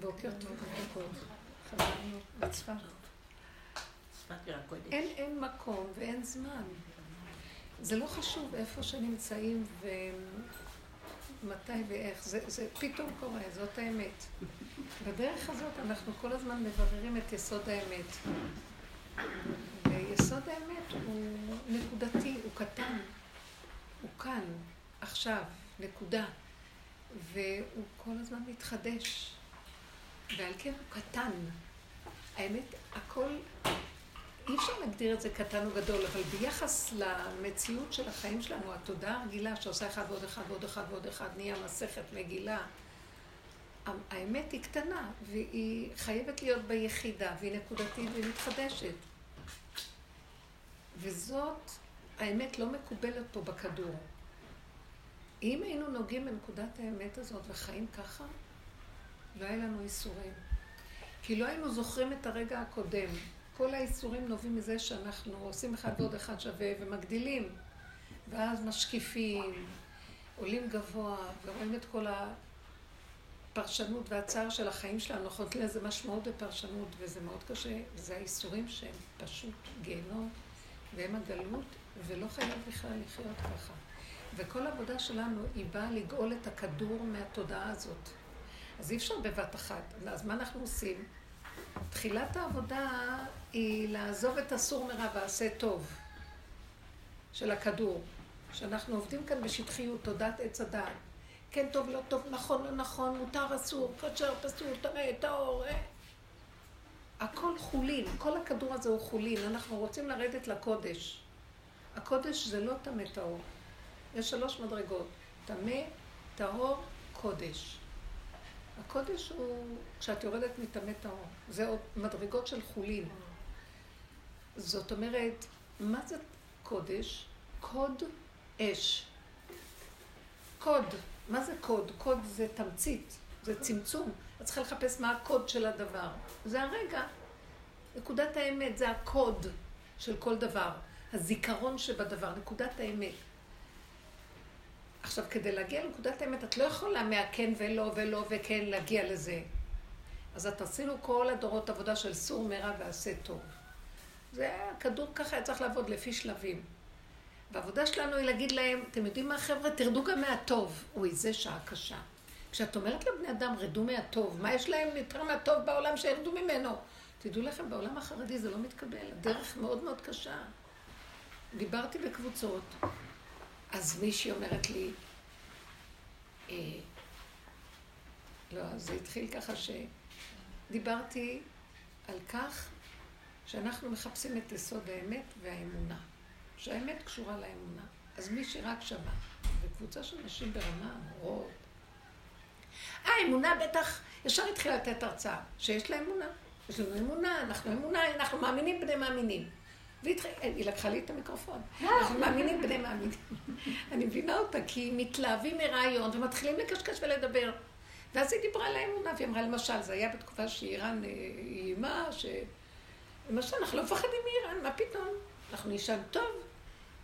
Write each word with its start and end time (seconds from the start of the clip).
בוקר 0.00 0.30
טוב. 0.40 0.56
אין, 4.92 5.08
אין 5.16 5.40
מקום 5.40 5.86
ואין 5.98 6.24
זמן. 6.24 6.62
זה 7.82 7.96
לא 7.96 8.06
חשוב 8.06 8.54
איפה 8.54 8.82
שנמצאים 8.82 9.66
ומתי 9.82 11.72
ואיך, 11.88 12.24
זה, 12.24 12.40
זה 12.46 12.68
פתאום 12.78 13.10
קורה, 13.20 13.40
זאת 13.54 13.78
האמת. 13.78 14.24
בדרך 15.06 15.50
הזאת 15.50 15.72
אנחנו 15.84 16.12
כל 16.20 16.32
הזמן 16.32 16.62
מבררים 16.62 17.16
את 17.16 17.32
יסוד 17.32 17.68
האמת. 17.68 18.06
ויסוד 19.84 20.48
האמת 20.48 21.04
הוא 21.06 21.38
נקודתי, 21.68 22.40
הוא 22.44 22.50
קטן, 22.54 22.98
הוא 24.02 24.10
כאן, 24.18 24.42
עכשיו, 25.00 25.42
נקודה. 25.80 26.24
והוא 27.32 27.84
כל 27.96 28.18
הזמן 28.20 28.42
מתחדש. 28.46 29.35
ועל 30.36 30.52
כן 30.58 30.72
הוא 30.72 31.02
קטן. 31.02 31.30
האמת, 32.36 32.74
הכל, 32.92 33.36
אי 34.48 34.54
אפשר 34.56 34.78
להגדיר 34.80 35.14
את 35.14 35.20
זה 35.20 35.30
קטן 35.30 35.66
או 35.66 35.70
גדול, 35.70 36.06
אבל 36.06 36.22
ביחס 36.22 36.92
למציאות 36.92 37.92
של 37.92 38.08
החיים 38.08 38.42
שלנו, 38.42 38.74
התודעה 38.74 39.22
הרגילה 39.22 39.56
שעושה 39.56 39.86
אחד 39.86 40.04
ועוד 40.08 40.24
אחד 40.24 40.42
ועוד 40.48 40.64
אחד 40.64 40.84
ועוד 40.90 41.06
אחד, 41.06 41.28
נהיה 41.36 41.56
מסכת 41.64 42.02
מגילה, 42.14 42.58
האמת 44.10 44.52
היא 44.52 44.62
קטנה, 44.62 45.10
והיא 45.30 45.90
חייבת 45.96 46.42
להיות 46.42 46.62
ביחידה, 46.62 47.34
והיא 47.40 47.56
נקודתית 47.56 48.10
והיא 48.12 48.24
מתחדשת. 48.28 48.94
וזאת, 50.98 51.70
האמת 52.18 52.58
לא 52.58 52.66
מקובלת 52.66 53.24
פה 53.32 53.40
בכדור. 53.40 53.94
אם 55.42 55.62
היינו 55.62 55.88
נוגעים 55.88 56.24
בנקודת 56.24 56.78
האמת 56.78 57.18
הזאת 57.18 57.42
וחיים 57.48 57.86
ככה, 57.96 58.24
לא 59.40 59.44
היה 59.46 59.56
לנו 59.56 59.82
איסורים. 59.82 60.32
כי 61.22 61.36
לא 61.36 61.46
היינו 61.46 61.72
זוכרים 61.72 62.12
את 62.12 62.26
הרגע 62.26 62.60
הקודם. 62.60 63.08
כל 63.56 63.74
האיסורים 63.74 64.28
נובעים 64.28 64.56
מזה 64.56 64.78
שאנחנו 64.78 65.32
עושים 65.38 65.74
אחד 65.74 65.92
ועוד 65.98 66.14
אחד 66.14 66.40
שווה 66.40 66.72
ומגדילים. 66.80 67.48
ואז 68.30 68.64
משקיפים, 68.64 69.66
עולים 70.36 70.68
גבוה, 70.68 71.16
ורואים 71.44 71.74
את 71.74 71.84
כל 71.84 72.06
הפרשנות 73.52 74.08
והצער 74.08 74.50
של 74.50 74.68
החיים 74.68 75.00
שלנו. 75.00 75.24
אנחנו 75.24 75.44
נותנים 75.44 75.64
לזה 75.64 75.82
משמעות 75.82 76.22
ופרשנות, 76.26 76.88
וזה 76.98 77.20
מאוד 77.20 77.44
קשה. 77.48 77.78
זה 77.96 78.16
האיסורים 78.16 78.68
שהם 78.68 78.94
פשוט 79.18 79.54
גיהנום, 79.82 80.30
והם 80.96 81.16
הגלות, 81.16 81.64
ולא 82.06 82.26
חייב 82.28 82.54
בכלל 82.68 83.00
לחיות 83.06 83.36
ככה. 83.38 83.72
וכל 84.36 84.66
העבודה 84.66 84.98
שלנו 84.98 85.42
היא 85.54 85.66
באה 85.72 85.90
לגאול 85.90 86.32
את 86.32 86.46
הכדור 86.46 87.02
מהתודעה 87.02 87.70
הזאת. 87.70 88.08
אז 88.80 88.92
אי 88.92 88.96
אפשר 88.96 89.18
בבת 89.18 89.54
אחת. 89.54 89.94
אז 90.08 90.26
מה 90.26 90.34
אנחנו 90.34 90.60
עושים? 90.60 91.04
תחילת 91.90 92.36
העבודה 92.36 92.90
היא 93.52 93.88
לעזוב 93.88 94.38
את 94.38 94.52
הסור 94.52 94.86
מרע 94.86 95.08
ועשה 95.14 95.48
טוב 95.58 95.86
של 97.32 97.50
הכדור. 97.50 98.02
שאנחנו 98.52 98.96
עובדים 98.96 99.26
כאן 99.26 99.42
בשטחיות, 99.42 100.00
תודעת 100.02 100.40
עץ 100.40 100.60
הדעת. 100.60 100.92
כן 101.50 101.66
טוב, 101.72 101.88
לא 101.88 102.00
טוב, 102.08 102.22
נכון, 102.30 102.64
לא 102.64 102.70
נכון, 102.70 103.18
מותר, 103.18 103.56
אסור, 103.56 103.94
כשר, 103.98 104.34
פסול, 104.42 104.76
טמא, 104.80 105.12
טהור. 105.20 105.64
אה. 105.66 105.82
הכל 107.20 107.58
חולין, 107.58 108.04
כל 108.18 108.40
הכדור 108.40 108.74
הזה 108.74 108.88
הוא 108.88 109.00
חולין. 109.00 109.38
אנחנו 109.46 109.76
רוצים 109.76 110.08
לרדת 110.08 110.48
לקודש. 110.48 111.20
הקודש 111.96 112.46
זה 112.46 112.60
לא 112.60 112.72
טמא 112.82 113.02
טהור. 113.14 113.40
יש 114.14 114.30
שלוש 114.30 114.60
מדרגות, 114.60 115.06
טמא, 115.46 115.80
טהור, 116.36 116.82
קודש. 117.12 117.78
הקודש 118.80 119.32
הוא 119.36 119.76
כשאת 120.00 120.24
יורדת 120.24 120.50
מטמא 120.58 120.92
טהור. 121.02 121.24
זה 121.48 121.68
עוד 121.68 121.78
מדרגות 121.96 122.46
של 122.46 122.62
חולין. 122.62 123.08
זאת 124.56 124.92
אומרת, 124.92 125.46
מה 125.80 126.06
זה 126.06 126.16
קודש? 126.62 127.26
קוד 127.60 128.02
אש. 128.60 129.06
קוד. 130.58 130.84
מה 131.28 131.44
זה 131.44 131.54
קוד? 131.60 131.92
קוד 131.98 132.18
זה 132.24 132.46
תמצית, 132.54 133.16
זה 133.42 133.60
צמצום. 133.60 134.12
את 134.40 134.44
צריכה 134.44 134.60
לחפש 134.60 135.00
מה 135.00 135.10
הקוד 135.10 135.48
של 135.48 135.66
הדבר. 135.66 136.08
זה 136.44 136.62
הרגע. 136.62 137.02
נקודת 137.96 138.36
האמת 138.36 138.78
זה 138.78 138.90
הקוד 138.90 139.46
של 139.98 140.16
כל 140.16 140.36
דבר. 140.36 140.70
הזיכרון 141.12 141.78
שבדבר, 141.78 142.34
נקודת 142.34 142.80
האמת. 142.80 143.14
עכשיו, 145.06 145.24
כדי 145.30 145.52
להגיע 145.52 145.84
לנקודת 145.84 146.22
האמת, 146.22 146.44
את 146.44 146.56
לא 146.56 146.64
יכולה 146.64 147.02
מהכן 147.02 147.52
ולא 147.56 147.92
ולא 147.96 148.24
וכן 148.30 148.64
להגיע 148.64 149.12
לזה. 149.12 149.40
אז 150.34 150.46
את 150.46 150.60
עשינו 150.60 150.96
כל 151.00 151.28
הדורות 151.28 151.70
עבודה 151.70 151.96
של 151.96 152.14
סור 152.14 152.48
מרע 152.48 152.72
ועשה 152.78 153.12
טוב. 153.22 153.40
זה 154.32 154.50
הכדור 154.70 155.08
ככה 155.14 155.36
היה 155.36 155.44
צריך 155.44 155.60
לעבוד 155.60 155.90
לפי 155.90 156.12
שלבים. 156.12 156.62
והעבודה 157.52 157.86
שלנו 157.86 158.16
היא 158.16 158.26
להגיד 158.26 158.52
להם, 158.52 158.84
אתם 158.90 159.06
יודעים 159.06 159.28
מה 159.28 159.38
חבר'ה? 159.38 159.70
תרדו 159.70 160.04
גם 160.04 160.20
מהטוב. 160.20 160.84
אוי, 160.96 161.14
זה 161.14 161.32
שעה 161.32 161.58
קשה. 161.64 161.98
כשאת 162.52 162.76
אומרת 162.76 163.04
לבני 163.06 163.30
אדם, 163.30 163.54
רדו 163.58 163.84
מהטוב, 163.84 164.42
מה 164.42 164.54
יש 164.54 164.68
להם 164.68 164.96
יותר 164.96 165.22
מהטוב 165.22 165.54
בעולם 165.64 165.96
שירדו 165.96 166.32
ממנו? 166.32 166.76
תדעו 167.18 167.42
לכם, 167.42 167.70
בעולם 167.70 167.98
החרדי 167.98 168.38
זה 168.38 168.50
לא 168.50 168.58
מתקבל. 168.58 169.12
הדרך 169.12 169.56
מאוד 169.56 169.84
מאוד 169.84 170.00
קשה. 170.00 170.36
דיברתי 171.56 171.98
בקבוצות, 171.98 172.62
אז 173.72 174.02
מישהי 174.02 174.30
אומרת 174.32 174.70
לי, 174.70 174.90
אה, 176.50 176.54
לא, 178.52 178.78
זה 178.78 178.92
התחיל 178.92 179.28
ככה 179.32 179.52
שדיברתי 179.56 181.40
על 182.08 182.18
כך 182.28 182.68
שאנחנו 183.46 183.90
מחפשים 183.90 184.36
את 184.36 184.52
יסוד 184.52 184.90
האמת 184.90 185.34
והאמונה, 185.42 185.98
שהאמת 186.56 187.02
קשורה 187.04 187.32
לאמונה. 187.32 187.82
אז 188.16 188.28
מישהי 188.28 188.60
רק 188.60 188.80
שמע, 188.80 189.10
וקבוצה 189.62 190.02
של 190.02 190.16
נשים 190.24 190.52
ברמה, 190.52 190.94
מורות, 191.08 191.50
האמונה 193.04 193.54
בטח, 193.64 194.00
ישר 194.24 194.42
התחילה 194.52 194.76
לתת 194.76 195.02
הרצאה, 195.02 195.40
שיש 195.58 195.90
לה 195.90 196.00
אמונה. 196.00 196.26
יש 196.68 196.80
לנו 196.80 196.98
אמונה, 196.98 197.42
אנחנו 197.42 197.72
אמונה, 197.72 198.14
אנחנו 198.14 198.38
מאמינים 198.38 198.80
בני 198.80 198.96
מאמינים. 198.96 199.50
והיא 200.02 200.66
לקחה 200.66 200.88
לי 200.88 200.98
את 200.98 201.10
המיקרופון. 201.10 201.62
אנחנו 201.80 202.18
מאמינים 202.18 202.62
בני 202.62 202.78
מאמינים. 202.78 203.18
אני 203.92 204.04
מבינה 204.04 204.38
אותה, 204.38 204.58
כי 204.66 204.90
מתלהבים 204.96 205.58
מרעיון 205.58 206.10
ומתחילים 206.14 206.58
לקשקש 206.58 206.98
ולדבר. 207.02 207.52
ואז 208.14 208.32
היא 208.32 208.42
דיברה 208.42 208.66
על 208.66 208.76
האמונה, 208.76 209.12
והיא 209.16 209.26
אמרה, 209.26 209.42
למשל, 209.42 209.82
זה 209.82 209.92
היה 209.92 210.08
בתקופה 210.08 210.48
שאיראן 210.48 211.04
אה, 211.04 211.10
איימה, 211.38 212.08
ש... 212.10 212.26
למשל, 213.30 213.56
אנחנו 213.60 213.78
לא 213.78 213.84
מפחדים 213.84 214.20
מאיראן, 214.24 214.62
מה 214.62 214.70
פתאום? 214.70 215.08
אנחנו 215.50 215.70
נשאל 215.70 215.98
טוב, 216.10 216.30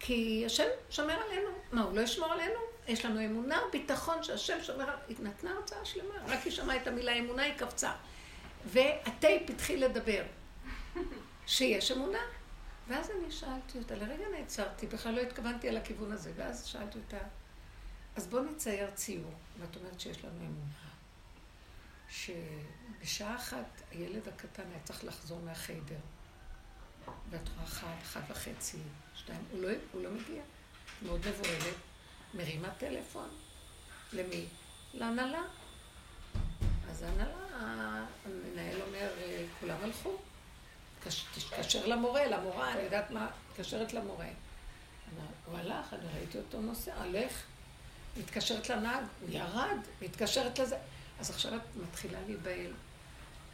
כי 0.01 0.43
השם 0.47 0.69
שומר 0.91 1.15
עלינו. 1.15 1.49
מה, 1.73 1.83
הוא 1.83 1.97
לא 1.97 2.01
ישמור 2.01 2.33
עלינו? 2.33 2.61
יש 2.89 3.05
לנו 3.05 3.25
אמונה, 3.25 3.61
ביטחון 3.73 4.23
שהשם 4.23 4.63
שומר 4.63 4.85
עלינו. 4.85 4.99
היא 5.09 5.17
נתנה 5.21 5.51
הרצאה 5.51 5.85
שלמה, 5.85 6.15
רק 6.27 6.43
היא 6.45 6.53
שמעה 6.53 6.77
את 6.77 6.87
המילה 6.87 7.13
אמונה, 7.13 7.43
היא 7.43 7.55
קפצה. 7.55 7.93
והטייפ 8.67 9.51
התחיל 9.51 9.85
לדבר. 9.85 10.23
שיש 11.47 11.93
אמונה. 11.93 12.19
ואז 12.89 13.11
אני 13.11 13.33
שאלתי 13.33 13.79
אותה, 13.79 13.95
לרגע 13.95 14.25
נעצרתי, 14.39 14.87
בכלל 14.87 15.15
לא 15.15 15.21
התכוונתי 15.21 15.69
על 15.69 15.77
הכיוון 15.77 16.13
הזה, 16.13 16.33
ואז 16.37 16.65
שאלתי 16.65 16.99
אותה, 16.99 17.19
אז 18.17 18.27
בוא 18.27 18.41
נצייר 18.41 18.91
ציור. 18.95 19.33
ואת 19.61 19.77
אומרת 19.77 20.01
שיש 20.01 20.25
לנו 20.25 20.41
אמונה, 20.41 20.93
שבשעה 22.11 23.37
אחת 23.37 23.83
הילד 23.91 24.29
הקטן 24.29 24.63
היה 24.71 24.81
צריך 24.85 25.05
לחזור 25.05 25.41
מהחיידר, 25.41 26.01
ואת 27.31 27.49
רואה 27.49 27.65
אחת, 27.65 27.87
אחת 28.03 28.23
וחצי, 28.29 28.79
שתיים, 29.15 29.45
הוא 29.51 29.63
לא, 29.63 29.69
הוא 29.93 30.03
לא 30.03 30.11
מגיע, 30.11 30.43
מאוד 31.03 31.21
מבוהלת, 31.21 31.77
מרימה 32.35 32.71
טלפון, 32.79 33.29
למי? 34.13 34.47
להנהלה. 34.95 35.43
אז 36.91 37.03
ההנהלה, 37.03 38.07
המנהל 38.25 38.83
אומר, 38.83 39.13
כולם 39.61 39.77
הלכו. 39.83 40.19
תתקשר 41.35 41.87
למורה, 41.87 42.27
למורה, 42.27 42.73
אני 42.73 42.83
יודעת 42.83 43.11
מה, 43.11 43.29
מתקשרת 43.51 43.93
למורה. 43.93 44.27
הוא 45.47 45.59
הלך, 45.59 45.93
אני 45.93 46.07
ראיתי 46.17 46.39
אותו 46.39 46.61
נוסע, 46.61 46.95
הלך, 46.97 47.43
מתקשרת 48.17 48.69
לנהג, 48.69 49.05
הוא 49.21 49.31
ירד, 49.31 49.79
מתקשרת 50.03 50.59
לזה. 50.59 50.77
אז 51.21 51.31
עכשיו 51.31 51.55
את 51.55 51.61
מתחילה 51.83 52.19
להיבהל, 52.27 52.73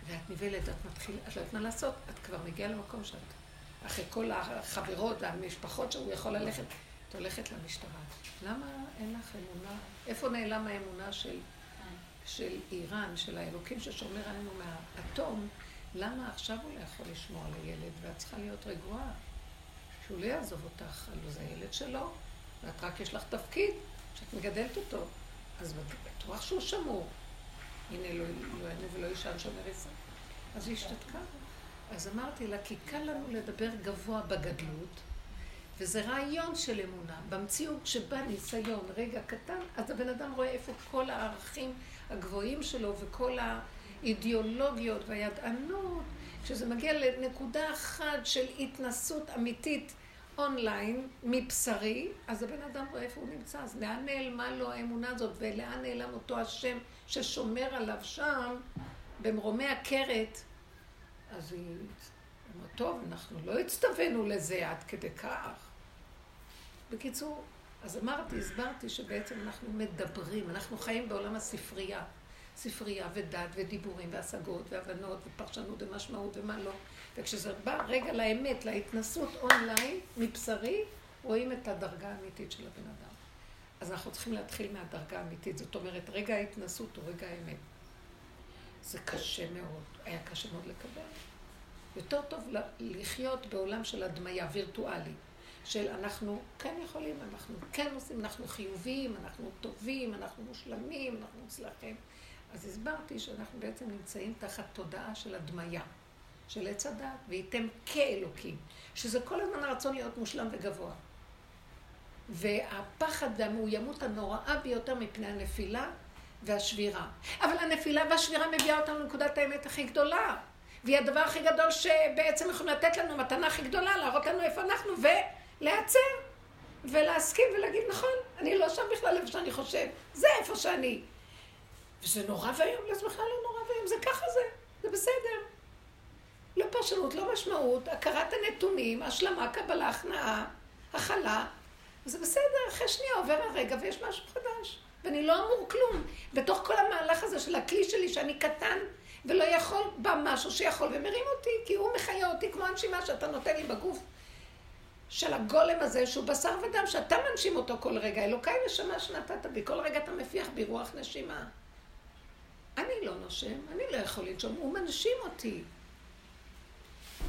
ואת 0.07 0.31
נבהלת, 0.31 0.69
את 0.69 0.75
מתחילה, 0.93 1.19
את 1.29 1.37
לא 1.37 1.41
יודעת 1.41 1.55
מה 1.55 1.61
לעשות, 1.61 1.95
את 2.11 2.19
כבר 2.19 2.39
מגיעה 2.47 2.71
למקום 2.71 3.05
שאת, 3.05 3.19
אחרי 3.87 4.05
כל 4.11 4.31
החברות 4.31 5.17
והמשפחות 5.21 5.93
שהוא 5.93 6.13
יכול 6.13 6.33
ללכת, 6.33 6.65
את 7.09 7.15
הולכת 7.15 7.51
למשטרה. 7.53 7.91
למה 8.43 8.67
אין 9.01 9.17
לך 9.21 9.33
אמונה? 9.37 9.79
איפה 10.07 10.29
נעלם 10.29 10.67
האמונה 10.67 11.13
של, 11.13 11.39
של 12.27 12.57
איראן, 12.73 13.17
של 13.17 13.39
האלוקים 13.39 13.81
ששומר 13.81 14.29
עלינו 14.29 14.51
מהאטום? 14.59 15.49
למה 15.95 16.29
עכשיו 16.29 16.57
הוא 16.63 16.75
לא 16.75 16.81
יכול 16.81 17.07
לשמור 17.13 17.45
על 17.45 17.53
הילד, 17.63 17.93
ואת 18.03 18.19
צריכה 18.19 18.39
להיות 18.39 18.67
רגועה? 18.67 19.11
שהוא 20.07 20.21
לא 20.21 20.27
יעזוב 20.27 20.65
אותך, 20.65 21.09
הלוא 21.09 21.31
זה 21.31 21.41
הילד 21.41 21.73
שלו, 21.73 22.11
ואת 22.65 22.85
רק 22.85 23.01
יש 23.01 23.15
לך 23.15 23.23
תפקיד, 23.29 23.71
שאת 24.15 24.35
מגדלת 24.35 24.77
אותו. 24.77 25.05
אז 25.61 25.75
בטוח 26.17 26.43
שהוא 26.43 26.61
שמור. 26.61 27.07
הנה, 27.91 28.15
לא 28.15 28.25
יענו 28.69 28.93
ולא 28.93 29.09
לישן 29.09 29.39
שומר 29.39 29.69
ישראל. 29.71 29.95
אז 30.57 30.69
היא 30.69 30.77
השתתקה. 30.77 31.19
אז 31.91 32.09
אמרתי 32.15 32.47
לה, 32.47 32.57
כי 32.65 32.77
קל 32.87 32.99
לנו 32.99 33.27
לדבר 33.31 33.69
גבוה 33.83 34.23
בגדלות, 34.23 35.01
וזה 35.79 36.03
רעיון 36.03 36.57
של 36.57 36.81
אמונה. 36.81 37.21
במציאות 37.29 37.87
שבה 37.87 38.23
ניסיון, 38.23 38.87
רגע 38.97 39.21
קטן, 39.27 39.61
אז 39.77 39.91
הבן 39.91 40.09
אדם 40.09 40.33
רואה 40.33 40.49
איפה 40.49 40.73
כל 40.91 41.11
הערכים 41.11 41.75
הגבוהים 42.11 42.63
שלו 42.63 42.95
וכל 43.01 43.39
האידיאולוגיות 44.03 45.03
והידענות, 45.07 46.03
כשזה 46.45 46.67
מגיע 46.67 46.93
לנקודה 46.93 47.73
אחת 47.73 48.27
של 48.27 48.47
התנסות 48.59 49.31
אמיתית 49.31 49.93
אונליין, 50.39 51.09
מבשרי, 51.23 52.09
אז 52.27 52.43
הבן 52.43 52.63
אדם 52.63 52.87
רואה 52.91 53.03
איפה 53.03 53.21
הוא 53.21 53.29
נמצא. 53.29 53.59
אז 53.59 53.77
לאן 53.81 54.05
נעלמה 54.05 54.51
לו 54.51 54.73
האמונה 54.73 55.11
הזאת, 55.11 55.33
ולאן 55.39 55.83
נעלם 55.83 56.15
אותו 56.15 56.39
השם 56.39 56.79
ששומר 57.07 57.75
עליו 57.75 57.99
שם, 58.03 58.57
במרומי 59.23 59.67
הכרת. 59.67 60.39
אז 61.31 61.53
היא 61.53 61.77
אמרה, 62.57 62.69
טוב, 62.77 63.01
אנחנו 63.09 63.39
לא 63.45 63.59
הצטווינו 63.59 64.27
לזה 64.27 64.71
עד 64.71 64.83
כדי 64.83 65.11
כך. 65.11 65.69
בקיצור, 66.91 67.45
אז 67.83 67.99
אמרתי, 67.99 68.39
הסברתי 68.39 68.89
שבעצם 68.89 69.41
אנחנו 69.41 69.73
מדברים, 69.73 70.51
אנחנו 70.51 70.79
חיים 70.79 71.09
בעולם 71.09 71.35
הספרייה. 71.35 72.05
ספרייה 72.59 73.09
ודת 73.15 73.49
ודיבורים 73.55 74.09
והשגות 74.13 74.63
והבנות 74.69 75.19
ופרשנות 75.27 75.83
ומשמעות 75.83 76.37
ומה 76.37 76.59
לא. 76.59 76.73
וכשזה 77.17 77.53
בא 77.65 77.85
רגע 77.89 78.13
לאמת, 78.13 78.65
להתנסות 78.65 79.29
אונליין, 79.43 80.01
מבשרי, 80.17 80.85
רואים 81.23 81.53
את 81.53 81.69
הדרגה 81.69 82.09
האמיתית 82.09 82.53
של 82.53 82.67
הבן 82.67 82.89
אדם. 82.89 83.15
אז 83.81 83.93
אנחנו 83.93 84.11
צריכים 84.11 84.33
להתחיל 84.33 84.73
מהדרגה 84.73 85.19
האמיתית. 85.19 85.59
זאת 85.59 85.75
אומרת, 85.75 86.11
רגע 86.11 86.35
ההתנסות 86.35 86.97
הוא 86.97 87.05
רגע 87.07 87.27
האמת. 87.27 87.57
זה 88.83 88.99
קשה 88.99 89.51
מאוד, 89.51 89.83
היה 90.05 90.19
קשה 90.23 90.49
מאוד 90.53 90.67
לקבל. 90.67 91.09
יותר 91.97 92.23
טוב 92.23 92.41
לחיות 92.81 93.47
בעולם 93.47 93.85
של 93.85 94.03
הדמיה 94.03 94.49
וירטואלי. 94.53 95.13
של 95.65 95.89
אנחנו 95.89 96.43
כן 96.59 96.75
יכולים, 96.85 97.17
אנחנו 97.33 97.55
כן 97.73 97.95
עושים, 97.95 98.21
אנחנו 98.21 98.49
חיוביים, 98.49 99.17
אנחנו 99.25 99.51
טובים, 99.61 100.15
אנחנו 100.15 100.45
מושלמים, 100.45 101.17
אנחנו 101.17 101.41
מוצלחים. 101.41 101.97
אז 102.55 102.67
הסברתי 102.67 103.19
שאנחנו 103.19 103.61
בעצם 103.61 103.91
נמצאים 103.91 104.35
תחת 104.39 104.65
תודעה 104.73 105.15
של 105.15 105.35
הדמיה, 105.35 105.83
של 106.49 106.67
עץ 106.67 106.87
הדת, 106.87 107.07
וייתם 107.29 107.67
כאלוקים, 107.87 108.57
שזה 108.95 109.21
כל 109.21 109.41
הזמן 109.41 109.65
הרצון 109.65 109.95
להיות 109.95 110.19
מושלם 110.19 110.49
וגבוה. 110.53 110.93
והפחד 112.29 113.29
והמאוימות 113.37 114.03
הנוראה 114.03 114.57
ביותר 114.63 114.95
מפני 114.95 115.27
הנפילה 115.27 115.91
והשבירה. 116.43 117.09
אבל 117.41 117.59
הנפילה 117.59 118.05
והשבירה 118.11 118.47
מביאה 118.49 118.81
אותנו 118.81 118.99
לנקודת 118.99 119.39
האמת 119.39 119.67
הכי 119.67 119.83
גדולה. 119.83 120.37
והיא 120.85 120.99
הדבר 120.99 121.21
הכי 121.21 121.41
גדול 121.41 121.71
שבעצם 121.71 122.51
יכולים 122.51 122.73
לתת 122.73 122.97
לנו, 122.97 123.17
מתנה 123.17 123.47
הכי 123.47 123.63
גדולה, 123.63 123.97
להראות 123.97 124.27
לנו 124.27 124.43
איפה 124.43 124.61
אנחנו, 124.61 124.91
ולהיעצר, 124.99 125.99
ולהסכים 126.85 127.45
ולהגיד, 127.59 127.83
נכון, 127.89 128.11
אני 128.39 128.59
לא 128.59 128.69
שם 128.69 128.83
בכלל 128.93 129.17
איפה 129.17 129.27
שאני 129.27 129.53
חושב, 129.53 129.87
זה 130.15 130.27
איפה 130.41 130.57
שאני. 130.57 131.01
וזה 132.03 132.23
נורא 132.29 132.51
ואיום, 132.57 132.83
זה 132.95 133.07
בכלל 133.07 133.25
לא 133.25 133.51
נורא 133.51 133.71
ואיום, 133.71 133.87
זה 133.87 133.95
ככה 134.03 134.27
זה, 134.35 134.41
זה 134.83 134.91
בסדר. 134.91 135.39
לא 136.57 136.67
פרשנות, 136.71 137.15
לא 137.15 137.33
משמעות, 137.33 137.89
הכרת 137.89 138.33
הנתונים, 138.33 139.03
השלמה, 139.03 139.53
קבלה, 139.53 139.89
הכנעה, 139.89 140.47
הכלה, 140.93 141.47
זה 142.05 142.19
בסדר, 142.19 142.69
אחרי 142.69 142.89
שנייה 142.89 143.15
עובר 143.15 143.39
הרגע 143.51 143.77
ויש 143.81 144.03
משהו 144.03 144.25
חדש. 144.27 144.79
ואני 145.05 145.27
לא 145.27 145.35
אמור 145.35 145.69
כלום. 145.69 146.05
בתוך 146.35 146.59
כל 146.59 146.77
המהלך 146.77 147.25
הזה 147.25 147.41
של 147.41 147.55
הכלי 147.55 147.85
שלי, 147.85 148.09
שאני 148.09 148.39
קטן 148.39 148.79
ולא 149.25 149.45
יכול, 149.45 149.83
בא 149.97 150.21
משהו 150.25 150.51
שיכול 150.51 150.89
ומרים 150.89 151.25
אותי, 151.37 151.51
כי 151.67 151.75
הוא 151.75 151.91
מחיה 151.97 152.31
אותי 152.31 152.53
כמו 152.53 152.65
הנשימה 152.65 153.07
שאתה 153.07 153.27
נותן 153.27 153.57
לי 153.57 153.63
בגוף 153.63 153.99
של 155.09 155.33
הגולם 155.33 155.81
הזה, 155.81 156.07
שהוא 156.07 156.25
בשר 156.25 156.59
ודם, 156.63 156.87
שאתה 156.87 157.17
מנשים 157.31 157.57
אותו 157.57 157.77
כל 157.81 157.99
רגע. 157.99 158.25
אלוקיי 158.25 158.55
נשמה 158.67 158.99
שנתת 158.99 159.47
בי, 159.53 159.65
כל 159.65 159.81
רגע 159.81 159.99
אתה 159.99 160.11
מפיח 160.11 160.47
בי 160.55 160.65
רוח 160.65 160.91
נשימה. 160.95 161.45
אני 162.79 163.07
לא 163.07 163.15
נושם, 163.15 163.61
אני 163.73 163.83
לא 163.93 163.97
יכול 163.97 164.29
לנשום, 164.29 164.57
הוא 164.57 164.75
מנשים 164.75 165.17
אותי. 165.25 165.63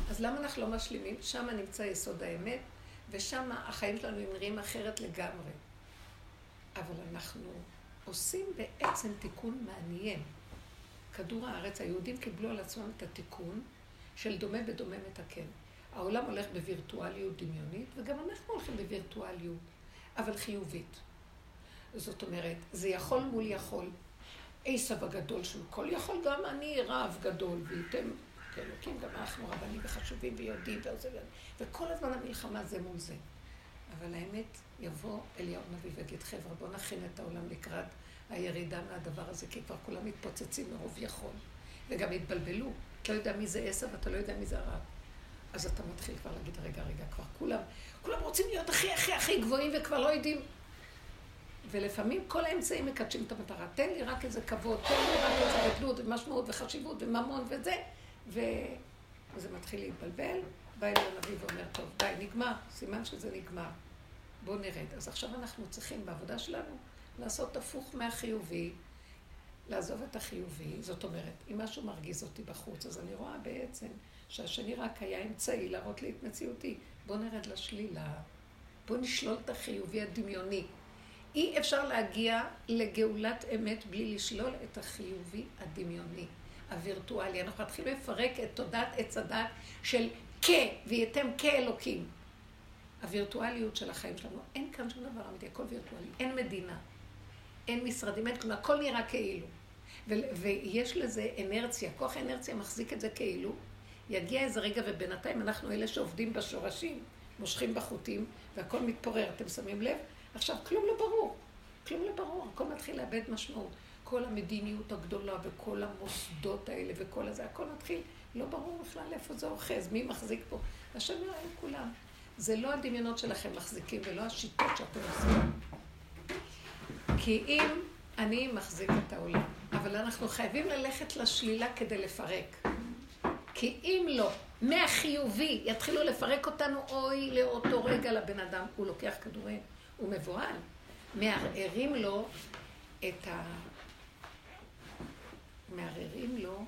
אז 0.09 0.19
למה 0.19 0.37
אנחנו 0.39 0.61
לא 0.61 0.67
משלימים? 0.67 1.15
שם 1.21 1.47
נמצא 1.57 1.83
יסוד 1.83 2.23
האמת, 2.23 2.59
ושם 3.11 3.49
החיים 3.51 3.97
שלנו 3.97 4.17
נראים 4.33 4.59
אחרת 4.59 4.99
לגמרי. 4.99 5.51
אבל 6.75 7.03
אנחנו 7.11 7.51
עושים 8.05 8.45
בעצם 8.55 9.11
תיקון 9.19 9.65
מעניין. 9.65 10.21
כדור 11.13 11.47
הארץ, 11.47 11.81
היהודים 11.81 12.17
קיבלו 12.17 12.49
על 12.49 12.59
עצמם 12.59 12.91
את 12.97 13.03
התיקון 13.03 13.61
של 14.15 14.37
דומה 14.37 14.57
בדומה 14.67 14.95
מתקן. 15.09 15.45
העולם 15.93 16.25
הולך 16.25 16.45
בווירטואליות 16.53 17.37
דמיונית, 17.37 17.87
וגם 17.95 18.17
אנחנו 18.29 18.53
הולכים 18.53 18.77
בווירטואליות, 18.77 19.57
אבל 20.17 20.37
חיובית. 20.37 20.99
זאת 21.95 22.23
אומרת, 22.23 22.57
זה 22.73 22.87
יכול 22.87 23.21
מול 23.21 23.43
יכול. 23.47 23.89
עשב 24.65 25.03
הגדול 25.03 25.43
של 25.43 25.59
כל 25.69 25.87
יכול, 25.89 26.21
גם 26.25 26.45
אני 26.45 26.81
רב 26.87 27.17
גדול, 27.21 27.61
וייתם 27.67 28.09
כאלוקים, 28.55 28.99
גם 28.99 29.09
אנחנו 29.15 29.47
רבנים 29.47 29.79
וחשובים 29.83 30.35
ויודעים 30.37 30.79
ועושים, 30.83 31.11
וכל 31.59 31.87
הזמן 31.87 32.11
המלחמה 32.13 32.63
זה 32.63 32.81
מול 32.81 32.97
זה. 32.97 33.15
אבל 33.97 34.13
האמת, 34.13 34.57
יבוא 34.79 35.19
אליהו 35.39 35.61
נביא 35.73 35.91
ויגיד, 35.95 36.23
חבר'ה, 36.23 36.53
בואו 36.59 36.71
נכין 36.71 36.99
את 37.13 37.19
העולם 37.19 37.49
לקראת 37.49 37.85
הירידה 38.29 38.81
מהדבר 38.91 39.29
הזה, 39.29 39.47
כי 39.49 39.61
כבר 39.61 39.75
כולם 39.85 40.05
מתפוצצים 40.05 40.65
מרוב 40.73 40.95
יכול. 40.97 41.31
וגם 41.89 42.11
התבלבלו. 42.11 42.71
אתה 43.01 43.13
לא 43.13 43.17
יודע 43.17 43.33
מי 43.33 43.47
זה 43.47 43.59
עשב, 43.59 43.87
אתה 44.01 44.09
לא 44.09 44.17
יודע 44.17 44.37
מי 44.37 44.45
זה 44.45 44.59
הרב. 44.59 44.79
אז 45.53 45.65
אתה 45.65 45.83
מתחיל 45.93 46.15
כבר 46.21 46.31
להגיד, 46.37 46.53
רגע, 46.63 46.83
רגע, 46.83 47.03
כבר 47.11 47.23
כולם, 47.39 47.59
כולם 48.01 48.19
רוצים 48.21 48.45
להיות 48.49 48.69
הכי 48.69 48.93
הכי 48.93 49.13
הכי 49.13 49.41
גבוהים 49.41 49.71
וכבר 49.77 49.99
לא 49.99 50.07
יודעים. 50.07 50.41
ולפעמים 51.71 52.21
כל 52.27 52.45
האמצעים 52.45 52.85
מקדשים 52.85 53.23
את 53.27 53.31
המטרה. 53.31 53.67
תן 53.75 53.89
לי 53.89 54.03
רק 54.03 54.25
איזה 54.25 54.41
כבוד, 54.41 54.79
תן 54.87 54.93
לי 54.93 55.17
רק 55.21 55.33
איזה 55.41 55.75
גדלות 55.77 55.99
ומשמעות 55.99 56.45
וחשיבות 56.47 57.03
וממון 57.03 57.45
וזה. 57.49 57.75
וזה 58.27 59.49
מתחיל 59.57 59.79
להתבלבל. 59.79 60.39
בא 60.79 60.87
אליו 60.87 61.03
הנביא 61.15 61.35
ואומר, 61.39 61.63
טוב, 61.71 61.85
די, 61.97 62.13
נגמר, 62.19 62.53
סימן 62.71 63.05
שזה 63.05 63.31
נגמר. 63.31 63.69
בואו 64.45 64.57
נרד. 64.57 64.93
אז 64.97 65.07
עכשיו 65.07 65.29
אנחנו 65.35 65.65
צריכים 65.69 66.05
בעבודה 66.05 66.39
שלנו 66.39 66.77
לעשות 67.19 67.57
הפוך 67.57 67.95
מהחיובי, 67.95 68.71
לעזוב 69.69 70.01
את 70.09 70.15
החיובי. 70.15 70.81
זאת 70.81 71.03
אומרת, 71.03 71.33
אם 71.51 71.61
משהו 71.61 71.83
מרגיז 71.83 72.23
אותי 72.23 72.43
בחוץ, 72.43 72.85
אז 72.85 72.99
אני 72.99 73.15
רואה 73.15 73.37
בעצם 73.37 73.87
שהשני 74.29 74.75
רק 74.75 75.01
היה 75.01 75.23
אמצעי 75.23 75.69
להראות 75.69 76.01
לי 76.01 76.09
את 76.09 76.23
מציאותי. 76.23 76.77
בואו 77.05 77.19
נרד 77.19 77.45
לשלילה. 77.45 78.13
בואו 78.87 78.99
נשלול 78.99 79.37
את 79.45 79.49
החיובי 79.49 80.01
הדמיוני. 80.01 80.65
אי 81.35 81.59
אפשר 81.59 81.87
להגיע 81.87 82.41
לגאולת 82.67 83.45
אמת 83.55 83.85
בלי 83.85 84.15
לשלול 84.15 84.51
את 84.63 84.77
החיובי 84.77 85.43
הדמיוני, 85.59 86.25
הווירטואלי. 86.71 87.41
אנחנו 87.41 87.63
נתחיל 87.63 87.89
לפרק 87.89 88.31
את 88.43 88.49
תודעת 88.53 88.87
עץ 88.97 89.17
הדת 89.17 89.47
של 89.83 90.07
כ, 90.41 90.49
וייתם 90.87 91.27
כאלוקים. 91.37 92.07
הווירטואליות 93.01 93.75
של 93.75 93.89
החיים 93.89 94.17
שלנו, 94.17 94.39
אין 94.55 94.69
כאן 94.73 94.89
שום 94.89 95.03
דבר 95.03 95.21
אמיתי, 95.29 95.45
הכל 95.45 95.63
וירטואלי. 95.69 96.07
אין 96.19 96.35
מדינה, 96.35 96.77
אין 97.67 97.83
משרדים, 97.83 98.27
אין 98.27 98.35
כלום, 98.35 98.51
הכל 98.51 98.79
נראה 98.81 99.03
כאילו. 99.03 99.47
ו- 100.07 100.13
ויש 100.33 100.97
לזה 100.97 101.27
אנרציה, 101.45 101.91
כוח 101.97 102.17
האנרציה 102.17 102.55
מחזיק 102.55 102.93
את 102.93 103.01
זה 103.01 103.09
כאילו. 103.09 103.55
יגיע 104.09 104.41
איזה 104.41 104.59
רגע, 104.59 104.81
ובינתיים 104.85 105.41
אנחנו 105.41 105.71
אלה 105.71 105.87
שעובדים 105.87 106.33
בשורשים, 106.33 107.03
מושכים 107.39 107.73
בחוטים, 107.73 108.25
והכל 108.55 108.79
מתפורר, 108.79 109.29
אתם 109.35 109.47
שמים 109.47 109.81
לב? 109.81 109.97
עכשיו, 110.35 110.55
כלום 110.63 110.83
לא 110.87 110.93
ברור. 110.97 111.35
כלום 111.87 112.03
לא 112.03 112.11
ברור, 112.15 112.47
הכל 112.53 112.63
מתחיל 112.63 112.97
לאבד 112.97 113.21
משמעות. 113.29 113.69
כל 114.03 114.25
המדיניות 114.25 114.91
הגדולה 114.91 115.33
וכל 115.43 115.83
המוסדות 115.83 116.69
האלה 116.69 116.93
וכל 116.97 117.27
הזה, 117.27 117.45
הכל 117.45 117.65
מתחיל, 117.75 118.01
לא 118.35 118.45
ברור 118.45 118.83
בכלל 118.85 119.13
איפה 119.13 119.33
זה 119.33 119.47
אוחז, 119.47 119.89
מי 119.91 120.03
מחזיק 120.03 120.41
פה. 120.49 120.59
השם 120.95 121.13
יראה 121.23 121.37
לכולם. 121.53 121.91
זה 122.37 122.55
לא 122.55 122.73
הדמיונות 122.73 123.17
שלכם 123.17 123.49
מחזיקים 123.55 124.01
ולא 124.05 124.21
השיטות 124.21 124.67
שאתם 124.77 124.99
עושים. 125.09 125.51
כי 127.17 127.43
אם 127.47 127.65
אני 128.17 128.47
מחזיק 128.47 128.89
את 129.07 129.13
העולם, 129.13 129.43
אבל 129.71 129.95
אנחנו 129.95 130.27
חייבים 130.27 130.67
ללכת 130.67 131.15
לשלילה 131.15 131.73
כדי 131.75 131.97
לפרק. 131.97 132.67
כי 133.53 133.79
אם 133.83 134.05
לא, 134.09 134.29
מהחיובי 134.61 135.61
יתחילו 135.65 136.03
לפרק 136.03 136.45
אותנו, 136.45 136.79
אוי 136.89 137.31
לאותו 137.31 137.83
רגע 137.83 138.11
לבן 138.11 138.39
אדם, 138.39 138.65
הוא 138.75 138.87
לוקח 138.87 139.13
כדורים. 139.23 139.59
הוא 139.99 140.09
מבוהל. 140.09 140.55
מערערים 141.15 141.95
לו 141.95 142.27
את 142.99 143.27
ה... 143.27 143.43
מערערים 145.75 146.37
לו 146.37 146.65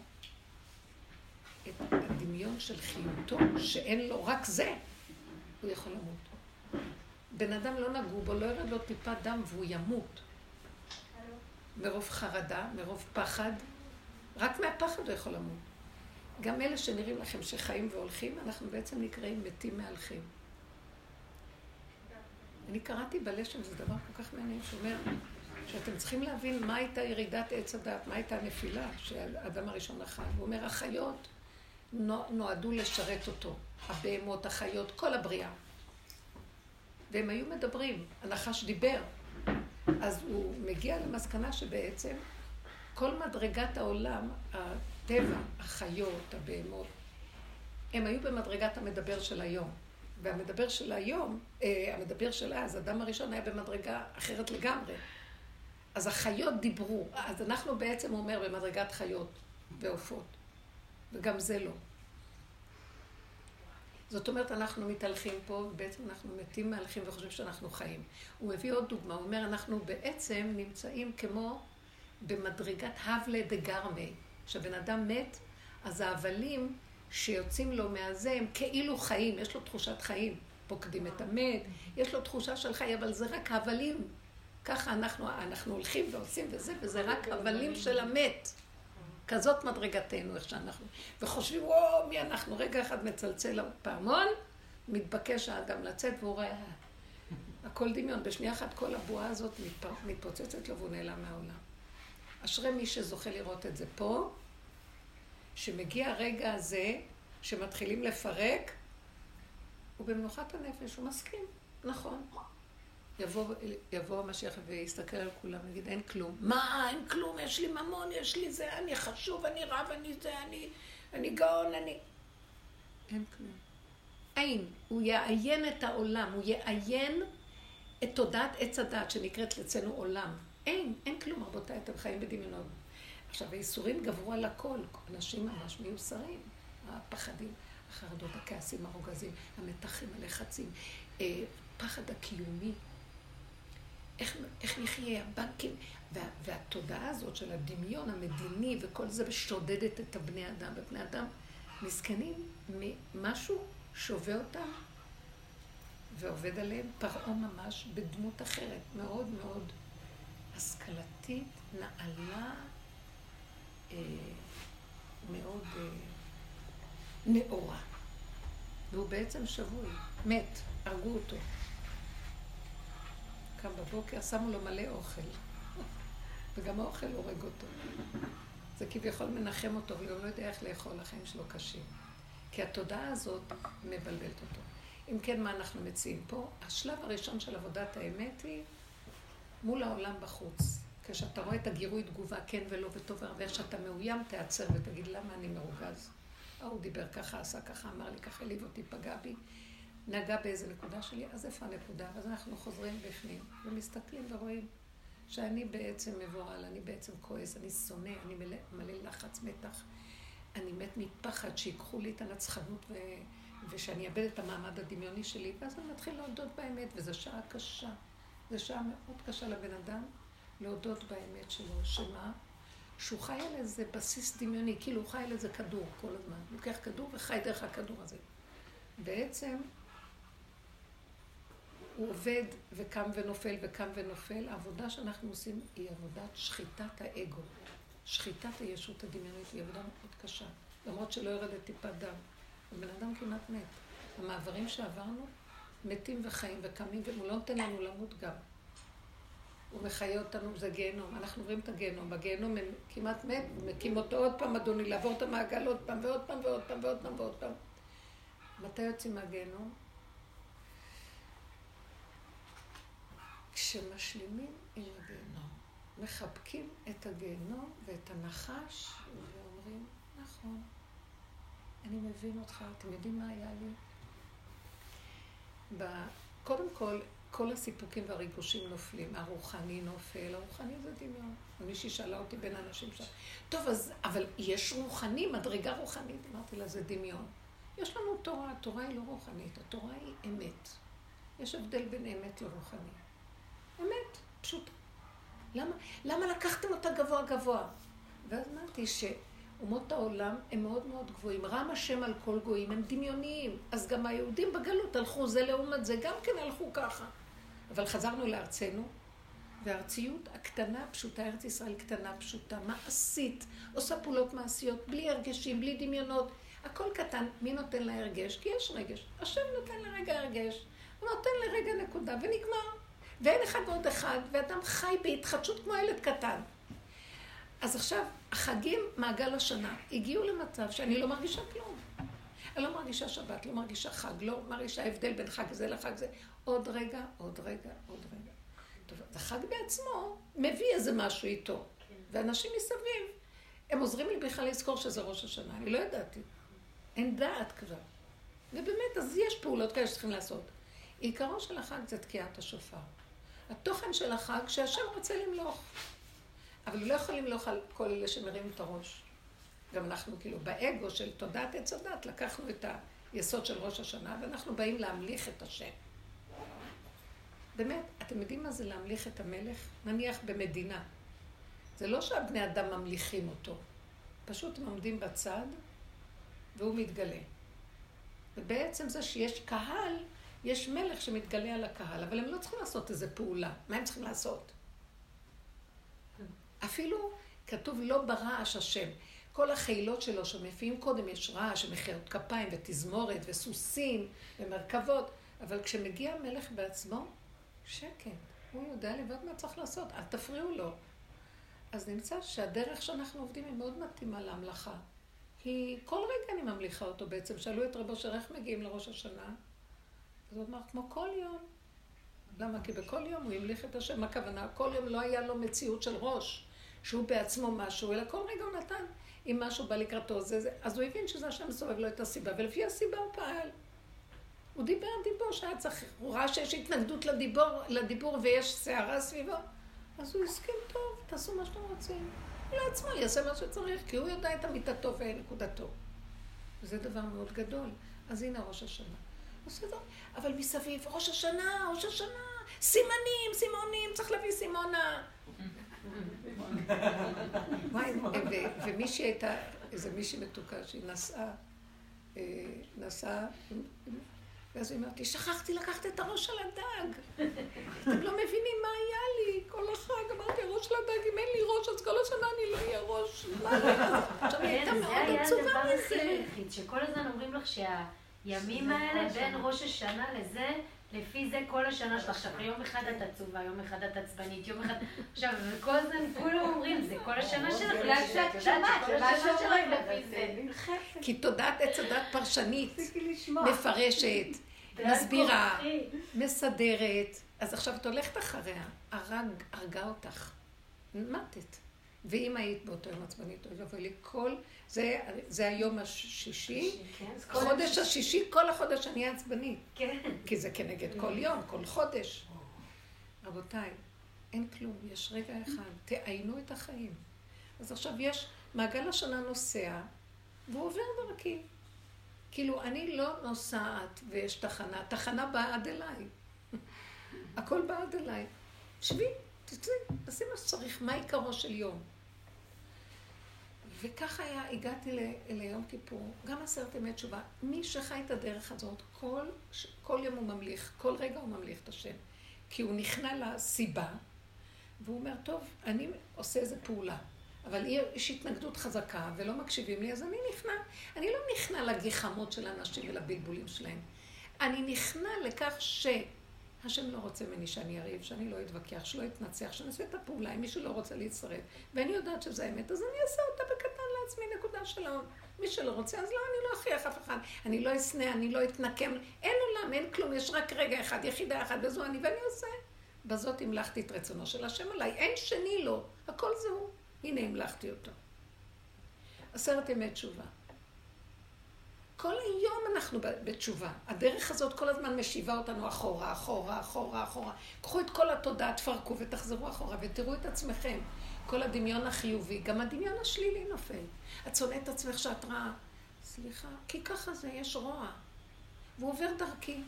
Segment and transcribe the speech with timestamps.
[1.67, 4.75] את הדמיון של חיותו, שאין לו רק זה,
[5.61, 6.83] הוא יכול למות.
[7.31, 10.19] בן אדם לא נגעו בו, לא ירד לו טיפת דם והוא ימות.
[11.77, 13.51] מרוב חרדה, מרוב פחד,
[14.37, 15.59] רק מהפחד הוא יכול למות.
[16.41, 20.21] גם אלה שנראים לכם שחיים והולכים, אנחנו בעצם נקראים מתים מהלכים.
[22.69, 24.95] אני קראתי בלשם, זה דבר כל כך מעניין, שאומר
[25.67, 30.21] שאתם צריכים להבין מה הייתה ירידת עץ הדת, מה הייתה הנפילה שהאדם הראשון אכל.
[30.37, 31.27] הוא אומר, החיות
[32.29, 33.55] נועדו לשרת אותו,
[33.89, 35.49] הבהמות, החיות, כל הבריאה.
[37.11, 39.01] והם היו מדברים, הנחש דיבר.
[40.01, 42.15] אז הוא מגיע למסקנה שבעצם
[42.93, 46.87] כל מדרגת העולם, הטבע, החיות, הבהמות,
[47.93, 49.69] הם היו במדרגת המדבר של היום.
[50.21, 54.93] והמדבר של היום, אה, המדבר של אז, אדם הראשון היה במדרגה אחרת לגמרי.
[55.95, 59.31] אז החיות דיברו, אז אנחנו בעצם, אומר, במדרגת חיות
[59.79, 60.25] ועופות.
[61.13, 61.71] וגם זה לא.
[64.09, 68.03] זאת אומרת, אנחנו מתהלכים פה, ובעצם אנחנו מתים מהלכים וחושבים שאנחנו חיים.
[68.39, 71.61] הוא מביא עוד דוגמה, הוא אומר, אנחנו בעצם נמצאים כמו
[72.27, 74.13] במדרגת הבלה דגרמי.
[74.45, 75.37] כשבן אדם מת,
[75.83, 76.77] אז ההבלים
[77.11, 80.37] שיוצאים לו מהזה הם כאילו חיים, יש לו תחושת חיים.
[80.71, 81.63] פוקדים את המת,
[81.97, 84.07] יש לו תחושה של חיים, אבל זה רק הבלים.
[84.65, 88.49] ככה אנחנו, אנחנו הולכים ועושים וזה, וזה רק הבלים של המת.
[89.27, 90.85] כזאת מדרגתנו, איך שאנחנו.
[91.21, 92.57] וחושבים, וואו, מי אנחנו?
[92.57, 94.27] רגע אחד מצלצל הפעמון,
[94.87, 96.55] מתבקש האדם לצאת, והוא רואה,
[97.63, 98.23] הכל דמיון.
[98.23, 99.51] בשנייה אחת כל הבועה הזאת
[100.05, 101.57] מתפוצצת לו והוא נעלם מהעולם.
[102.45, 104.31] אשרי מי שזוכה לראות את זה פה,
[105.55, 106.95] שמגיע הרגע הזה,
[107.41, 108.71] שמתחילים לפרק,
[109.99, 111.45] ובמנוחת הנפש הוא מסכים,
[111.83, 112.21] נכון.
[113.19, 113.45] יבוא,
[113.91, 116.37] יבוא המשיח ויסתכל על כולם ויגיד, אין כלום.
[116.39, 120.39] מה, אין כלום, יש לי ממון, יש לי זה, אני חשוב, אני רב, אני זה,
[120.39, 120.69] אני,
[121.13, 121.97] אני גאון, אני...
[123.11, 123.51] אין כלום.
[124.35, 124.65] אין.
[124.87, 127.21] הוא יעיין את העולם, הוא יעיין
[128.03, 130.37] את תודעת עץ הדת שנקראת אצלנו עולם.
[130.65, 132.65] אין, אין כלום, רבותיי, אתם חיים בדמיונות.
[133.31, 134.79] עכשיו, הייסורים גברו על הכל,
[135.15, 136.39] אנשים ממש מיוסרים,
[136.89, 137.53] הפחדים,
[137.89, 140.71] החרדות, הכעסים, הרוגזים, המתחים, הלחצים,
[141.21, 141.43] אה,
[141.77, 142.71] פחד הקיומי,
[144.19, 145.75] איך, איך נחיה הבנקים,
[146.13, 151.25] וה, והתודעה הזאת של הדמיון המדיני וכל זה שודדת את הבני אדם, ובני אדם
[151.81, 152.33] מסכנים
[153.15, 153.61] משהו
[153.93, 154.71] שובה אותם
[156.19, 159.71] ועובד עליהם פרעה ממש בדמות אחרת, מאוד מאוד
[160.55, 161.47] השכלתית,
[161.79, 162.53] נעלה,
[165.31, 165.81] מאוד אה,
[167.25, 167.77] נאורה.
[168.91, 169.89] והוא בעצם שבוי,
[170.25, 171.35] מת, הרגו אותו.
[173.61, 175.21] קם בבוקר, שמו לו מלא אוכל.
[176.55, 177.67] וגם האוכל הורג אותו.
[178.77, 181.83] זה כביכול מנחם אותו, אבל הוא לא יודע איך לאכול, החיים שלו קשים.
[182.51, 183.41] כי התודעה הזאת
[183.83, 184.61] מבלבלת אותו.
[185.09, 186.49] אם כן, מה אנחנו מציעים פה?
[186.67, 188.63] השלב הראשון של עבודת האמת היא
[189.63, 190.79] מול העולם בחוץ.
[191.11, 195.33] כשאתה רואה את הגירוי תגובה כן ולא וטוב ורע, ואיך שאתה מאוים, תעצר ותגיד למה
[195.33, 196.09] אני מרוגז.
[196.61, 199.35] ההוא דיבר ככה, עשה ככה, אמר לי ככה, העליב אותי, פגע בי.
[200.07, 202.07] נגע באיזה נקודה שלי, אז איפה הנקודה?
[202.17, 204.67] אז אנחנו חוזרים בפנים ומסתכלים ורואים
[205.27, 209.83] שאני בעצם מבוהל, אני בעצם כועס, אני שונא, אני מלא, מלא לחץ, מתח.
[210.55, 212.93] אני מת מפחד שיקחו לי את הנצחנות ו...
[213.69, 217.89] ושאני אאבד את המעמד הדמיוני שלי, ואז אני מתחיל להודות באמת, וזו שעה קשה.
[218.51, 220.03] זו שעה מאוד קשה לבן אדם
[220.61, 222.31] להודות באמת שלו, שמה?
[222.97, 226.35] שהוא חי על איזה בסיס דמיוני, כאילו הוא חי על איזה כדור כל הזמן.
[226.49, 228.17] הוא לוקח כדור וחי דרך הכדור הזה.
[228.97, 229.57] בעצם
[231.97, 237.41] הוא עובד וקם ונופל וקם ונופל, העבודה שאנחנו עושים היא עבודת שחיטת האגו.
[238.05, 240.45] שחיטת הישות הדמיונית היא עבודה מאוד קשה,
[240.87, 242.13] למרות שלא יורדת טיפת דם.
[242.71, 243.61] הבן אדם כמעט מת.
[244.19, 245.25] המעברים שעברנו,
[245.85, 248.33] מתים וחיים וקמים, והוא לא נותן לנו למות גם.
[249.71, 251.15] הוא מחיה אותנו, זה גיהנום.
[251.17, 252.09] אנחנו עוברים את הגיהנום.
[252.09, 252.55] בגיהנום
[252.89, 256.61] כמעט מת, מקים אותו עוד פעם, אדוני, לעבור את המעגל עוד פעם ועוד פעם ועוד
[256.67, 257.51] פעם ועוד פעם ועוד פעם.
[258.61, 259.73] מתי יוצאים מהגיהנום?
[263.53, 265.49] כשמשלימים עם הגיהנום,
[265.97, 269.85] מחבקים את הגיהנום ואת הנחש ואומרים,
[270.21, 270.61] נכון,
[271.85, 273.67] אני מבין אותך, אתם יודעים מה היה לי?
[276.43, 276.99] קודם כל,
[277.31, 279.15] כל הסיפוקים והריגושים נופלים.
[279.15, 281.35] הרוחני נופל, הרוחני זה דמיון.
[281.65, 283.03] מישהי שאלה אותי בין האנשים שם,
[283.49, 286.21] טוב, אז, אבל יש רוחני, מדרגה רוחנית.
[286.33, 287.25] אמרתי לה, זה דמיון.
[287.77, 290.69] יש לנו תורה, התורה היא לא רוחנית, התורה היא אמת.
[291.39, 292.91] יש הבדל בין אמת לרוחני.
[293.79, 294.71] אמת, פשוטה.
[295.55, 297.67] למה, למה לקחתם אותה גבוה גבוה?
[298.29, 301.45] ואז אמרתי שאומות העולם הם מאוד מאוד גבוהים.
[301.45, 303.57] רם השם על כל גויים, הם דמיוניים.
[303.71, 307.05] אז גם היהודים בגלות הלכו זה לעומת זה, גם כן הלכו ככה.
[307.75, 308.83] אבל חזרנו לארצנו,
[309.63, 316.31] והארציות הקטנה, פשוטה, ארץ ישראל קטנה, פשוטה, מעשית, עושה פעולות מעשיות, בלי הרגשים, בלי דמיונות,
[316.63, 317.25] הכל קטן.
[317.41, 318.37] מי נותן לה הרגש?
[318.37, 319.05] כי יש רגש.
[319.19, 320.65] השם נותן לרגע הרגש.
[320.99, 322.81] הוא נותן לרגע נקודה, ונגמר.
[323.21, 326.41] ואין אחד ועוד אחד, ואדם חי בהתחדשות כמו ילד קטן.
[327.61, 331.75] אז עכשיו, החגים, מעגל השנה, הגיעו למצב שאני לא מרגישה כלום.
[332.55, 336.07] אני לא מרגישה שבת, לא מרגישה חג, לא מרגישה הבדל בין חג זה לחג זה.
[336.43, 338.31] עוד רגע, עוד רגע, עוד רגע.
[338.85, 341.65] טוב, החג בעצמו מביא איזה משהו איתו.
[342.11, 343.17] ואנשים מסביב,
[343.69, 345.57] הם עוזרים לי בכלל לזכור שזה ראש השנה.
[345.57, 346.19] אני לא ידעתי.
[346.95, 347.75] אין דעת כבר.
[348.53, 350.43] ובאמת, אז יש פעולות כאלה שצריכים לעשות.
[350.99, 352.77] עיקרו של החג זה תקיעת השופר.
[353.49, 355.61] התוכן של החג שהשם רוצה למלוך.
[356.67, 359.03] אבל הוא לא יכול למלוך על כל אלה שמרימים את הראש.
[359.73, 362.65] גם אנחנו כאילו באגו של תודעת עץ הדת, לקחנו את
[363.13, 365.69] היסוד של ראש השנה, ואנחנו באים להמליך את השם.
[367.55, 369.57] באמת, אתם יודעים מה זה להמליך את המלך?
[369.85, 370.83] נניח במדינה.
[371.77, 373.57] זה לא שהבני אדם ממליכים אותו,
[374.25, 375.45] פשוט הם עומדים בצד
[376.57, 377.19] והוא מתגלה.
[378.37, 379.95] ובעצם זה שיש קהל,
[380.43, 383.53] יש מלך שמתגלה על הקהל, אבל הם לא צריכים לעשות איזה פעולה.
[383.69, 384.51] מה הם צריכים לעשות?
[386.65, 387.11] אפילו
[387.47, 388.89] כתוב לא ברעש השם.
[389.33, 394.07] כל החילות שלו שמופיעים קודם, יש רעש ומחיאות כפיים ותזמורת וסוסים
[394.39, 395.11] ומרכבות,
[395.41, 397.05] אבל כשמגיע המלך בעצמו,
[397.65, 398.11] שקט.
[398.51, 400.71] הוא יודע לבד מה צריך לעשות, אל תפריעו לו.
[401.71, 404.73] אז נמצא שהדרך שאנחנו עובדים היא מאוד מתאימה להמלכה.
[405.39, 407.37] כי כל רגע אני ממליכה אותו בעצם.
[407.37, 409.35] שאלו את רבו אשר איך מגיעים לראש השנה?
[410.31, 411.37] אז הוא אמר, כמו כל יום.
[412.39, 412.63] למה?
[412.63, 414.03] כי בכל יום הוא המליך את השם.
[414.03, 414.47] הכוונה?
[414.53, 416.45] כל יום לא היה לו מציאות של ראש,
[416.83, 418.85] שהוא בעצמו משהו, אלא כל רגע הוא נתן.
[419.25, 420.49] אם משהו בא לקראתו, זה זה.
[420.61, 423.49] אז הוא הבין שזה השם מסובב לו את הסיבה, ולפי הסיבה הוא פעל.
[424.53, 429.35] הוא דיבר דיבור שהיה צריך, הוא ראה שיש התנגדות לדיבור, לדיבור ויש סערה סביבו,
[429.97, 432.09] אז הוא הסכים טוב, תעשו מה שאתם רוצים.
[432.53, 435.67] לעצמו יעשה מה שצריך, כי הוא יודע את אמיתתו ונקודתו.
[436.63, 437.69] וזה דבר מאוד גדול.
[438.09, 438.95] אז הנה ראש השנה.
[439.45, 439.77] בסדר,
[440.15, 442.23] אבל מסביב, ראש השנה, ראש השנה,
[442.61, 445.03] סימנים, סימונים, צריך להביא סימונה.
[448.65, 449.35] ומישהי הייתה,
[449.71, 451.31] איזה מישהי מתוקה שהיא נסעה,
[452.17, 452.45] אה,
[452.77, 453.25] נסעה
[454.55, 456.93] ואז היא אומרת לי, שכחתי לקחת את הראש של הדג.
[457.81, 459.43] אתם לא מבינים מה היה לי.
[459.49, 462.57] כל החג אמרתי, הראש של הדג, אם אין לי ראש, אז כל השנה אני לא
[462.57, 463.25] אהיה ראש.
[464.21, 466.21] עכשיו, היא הייתה מאוד עצובה מזה.
[466.49, 467.47] שכל הזמן אומרים לך
[468.25, 470.49] שהימים האלה בין ראש השנה לזה,
[470.93, 472.09] לפי זה כל השנה שלך.
[472.09, 474.73] עכשיו, יום אחד את עצובה, יום אחד את עצבנית, יום אחד...
[475.13, 479.51] עכשיו, וכל הזמן כולם אומרים, זה כל השנה שלך, בגלל שאת שמעת, כל השנה שלך
[479.71, 480.35] לפי זה.
[481.01, 482.77] כי תודעת עץ הדת פרשנית,
[483.49, 484.27] מפרשת,
[484.91, 485.59] מסבירה,
[486.15, 487.15] מסדרת.
[487.39, 490.31] אז עכשיו את הולכת אחריה, הרג, הרגה אותך.
[490.95, 491.57] מתת.
[492.05, 494.35] ואם היית באותו יום עצבנית, אוי ואבוי לי, כל...
[494.71, 497.13] זה, זה היום השישי, כן.
[497.31, 499.59] חודש השישי, כל החודש אני עצבנית.
[499.75, 499.97] כן.
[500.25, 502.27] כי זה כנגד כל יום, כל חודש.
[503.25, 503.69] רבותיי,
[504.33, 506.93] אין כלום, יש רגע אחד, תעיינו את החיים.
[507.59, 509.81] אז עכשיו יש, מעגל השנה נוסע,
[510.47, 511.41] והוא עובר דרכי.
[512.31, 516.05] כאילו, אני לא נוסעת ויש תחנה, תחנה באה עד אליי.
[517.37, 518.25] הכל בא עד אליי.
[518.81, 519.07] שבי,
[519.45, 519.73] תצאי,
[520.05, 521.90] תעשי מה שצריך, מה עיקרו של יום.
[523.81, 527.21] וככה היה, הגעתי ל, ליום כיפור, גם עשרת ימי תשובה.
[527.43, 529.25] מי שחי את הדרך הזאת, כל,
[529.83, 531.95] כל יום הוא ממליך, כל רגע הוא ממליך את השם.
[532.49, 533.87] כי הוא נכנע לסיבה,
[534.81, 536.97] והוא אומר, טוב, אני עושה איזה פעולה.
[537.45, 540.53] אבל יש התנגדות חזקה ולא מקשיבים לי, אז אני נכנע.
[540.95, 543.79] אני לא נכנע לגחמות של האנשים ולבלבולים שלהם.
[544.41, 545.53] אני נכנע לכך
[546.63, 550.33] שהשם לא רוצה ממני שאני אריב, שאני לא אתווכח, שלא אתנצח, שאני אעשה את הפעולה
[550.33, 551.41] אם מישהו לא רוצה להצטרף.
[551.73, 555.05] ואני יודעת שזה האמת, אז אני אעשה אותה בקטן לעצמי, נקודה שלום.
[555.39, 557.17] מי שלא רוצה, אז לא, אני לא אכריח אף אחד.
[557.45, 558.91] אני לא אשנא, אני לא אתנקם.
[559.23, 562.47] אין עולם, אין כלום, יש רק רגע אחד, יחידה אחת, וזו אני, ואני עושה.
[563.05, 564.91] בזאת המלכתי את רצונו של השם עליי.
[564.91, 566.69] אין שני לו, הכל זה הוא.
[567.03, 567.91] הנה המלכתי אותו.
[569.33, 570.23] עשרת ימי תשובה.
[572.01, 573.69] כל היום אנחנו בתשובה.
[573.87, 577.33] הדרך הזאת כל הזמן משיבה אותנו אחורה, אחורה, אחורה, אחורה.
[577.61, 580.79] קחו את כל התודעה, תפרקו ותחזרו אחורה ותראו את עצמכם.
[581.25, 583.83] כל הדמיון החיובי, גם הדמיון השלילי נופל.
[584.27, 585.53] את שונאת את עצמך שאת רעה.
[586.03, 587.87] סליחה, כי ככה זה, יש רוע.
[588.79, 589.61] והוא עובר דרכי.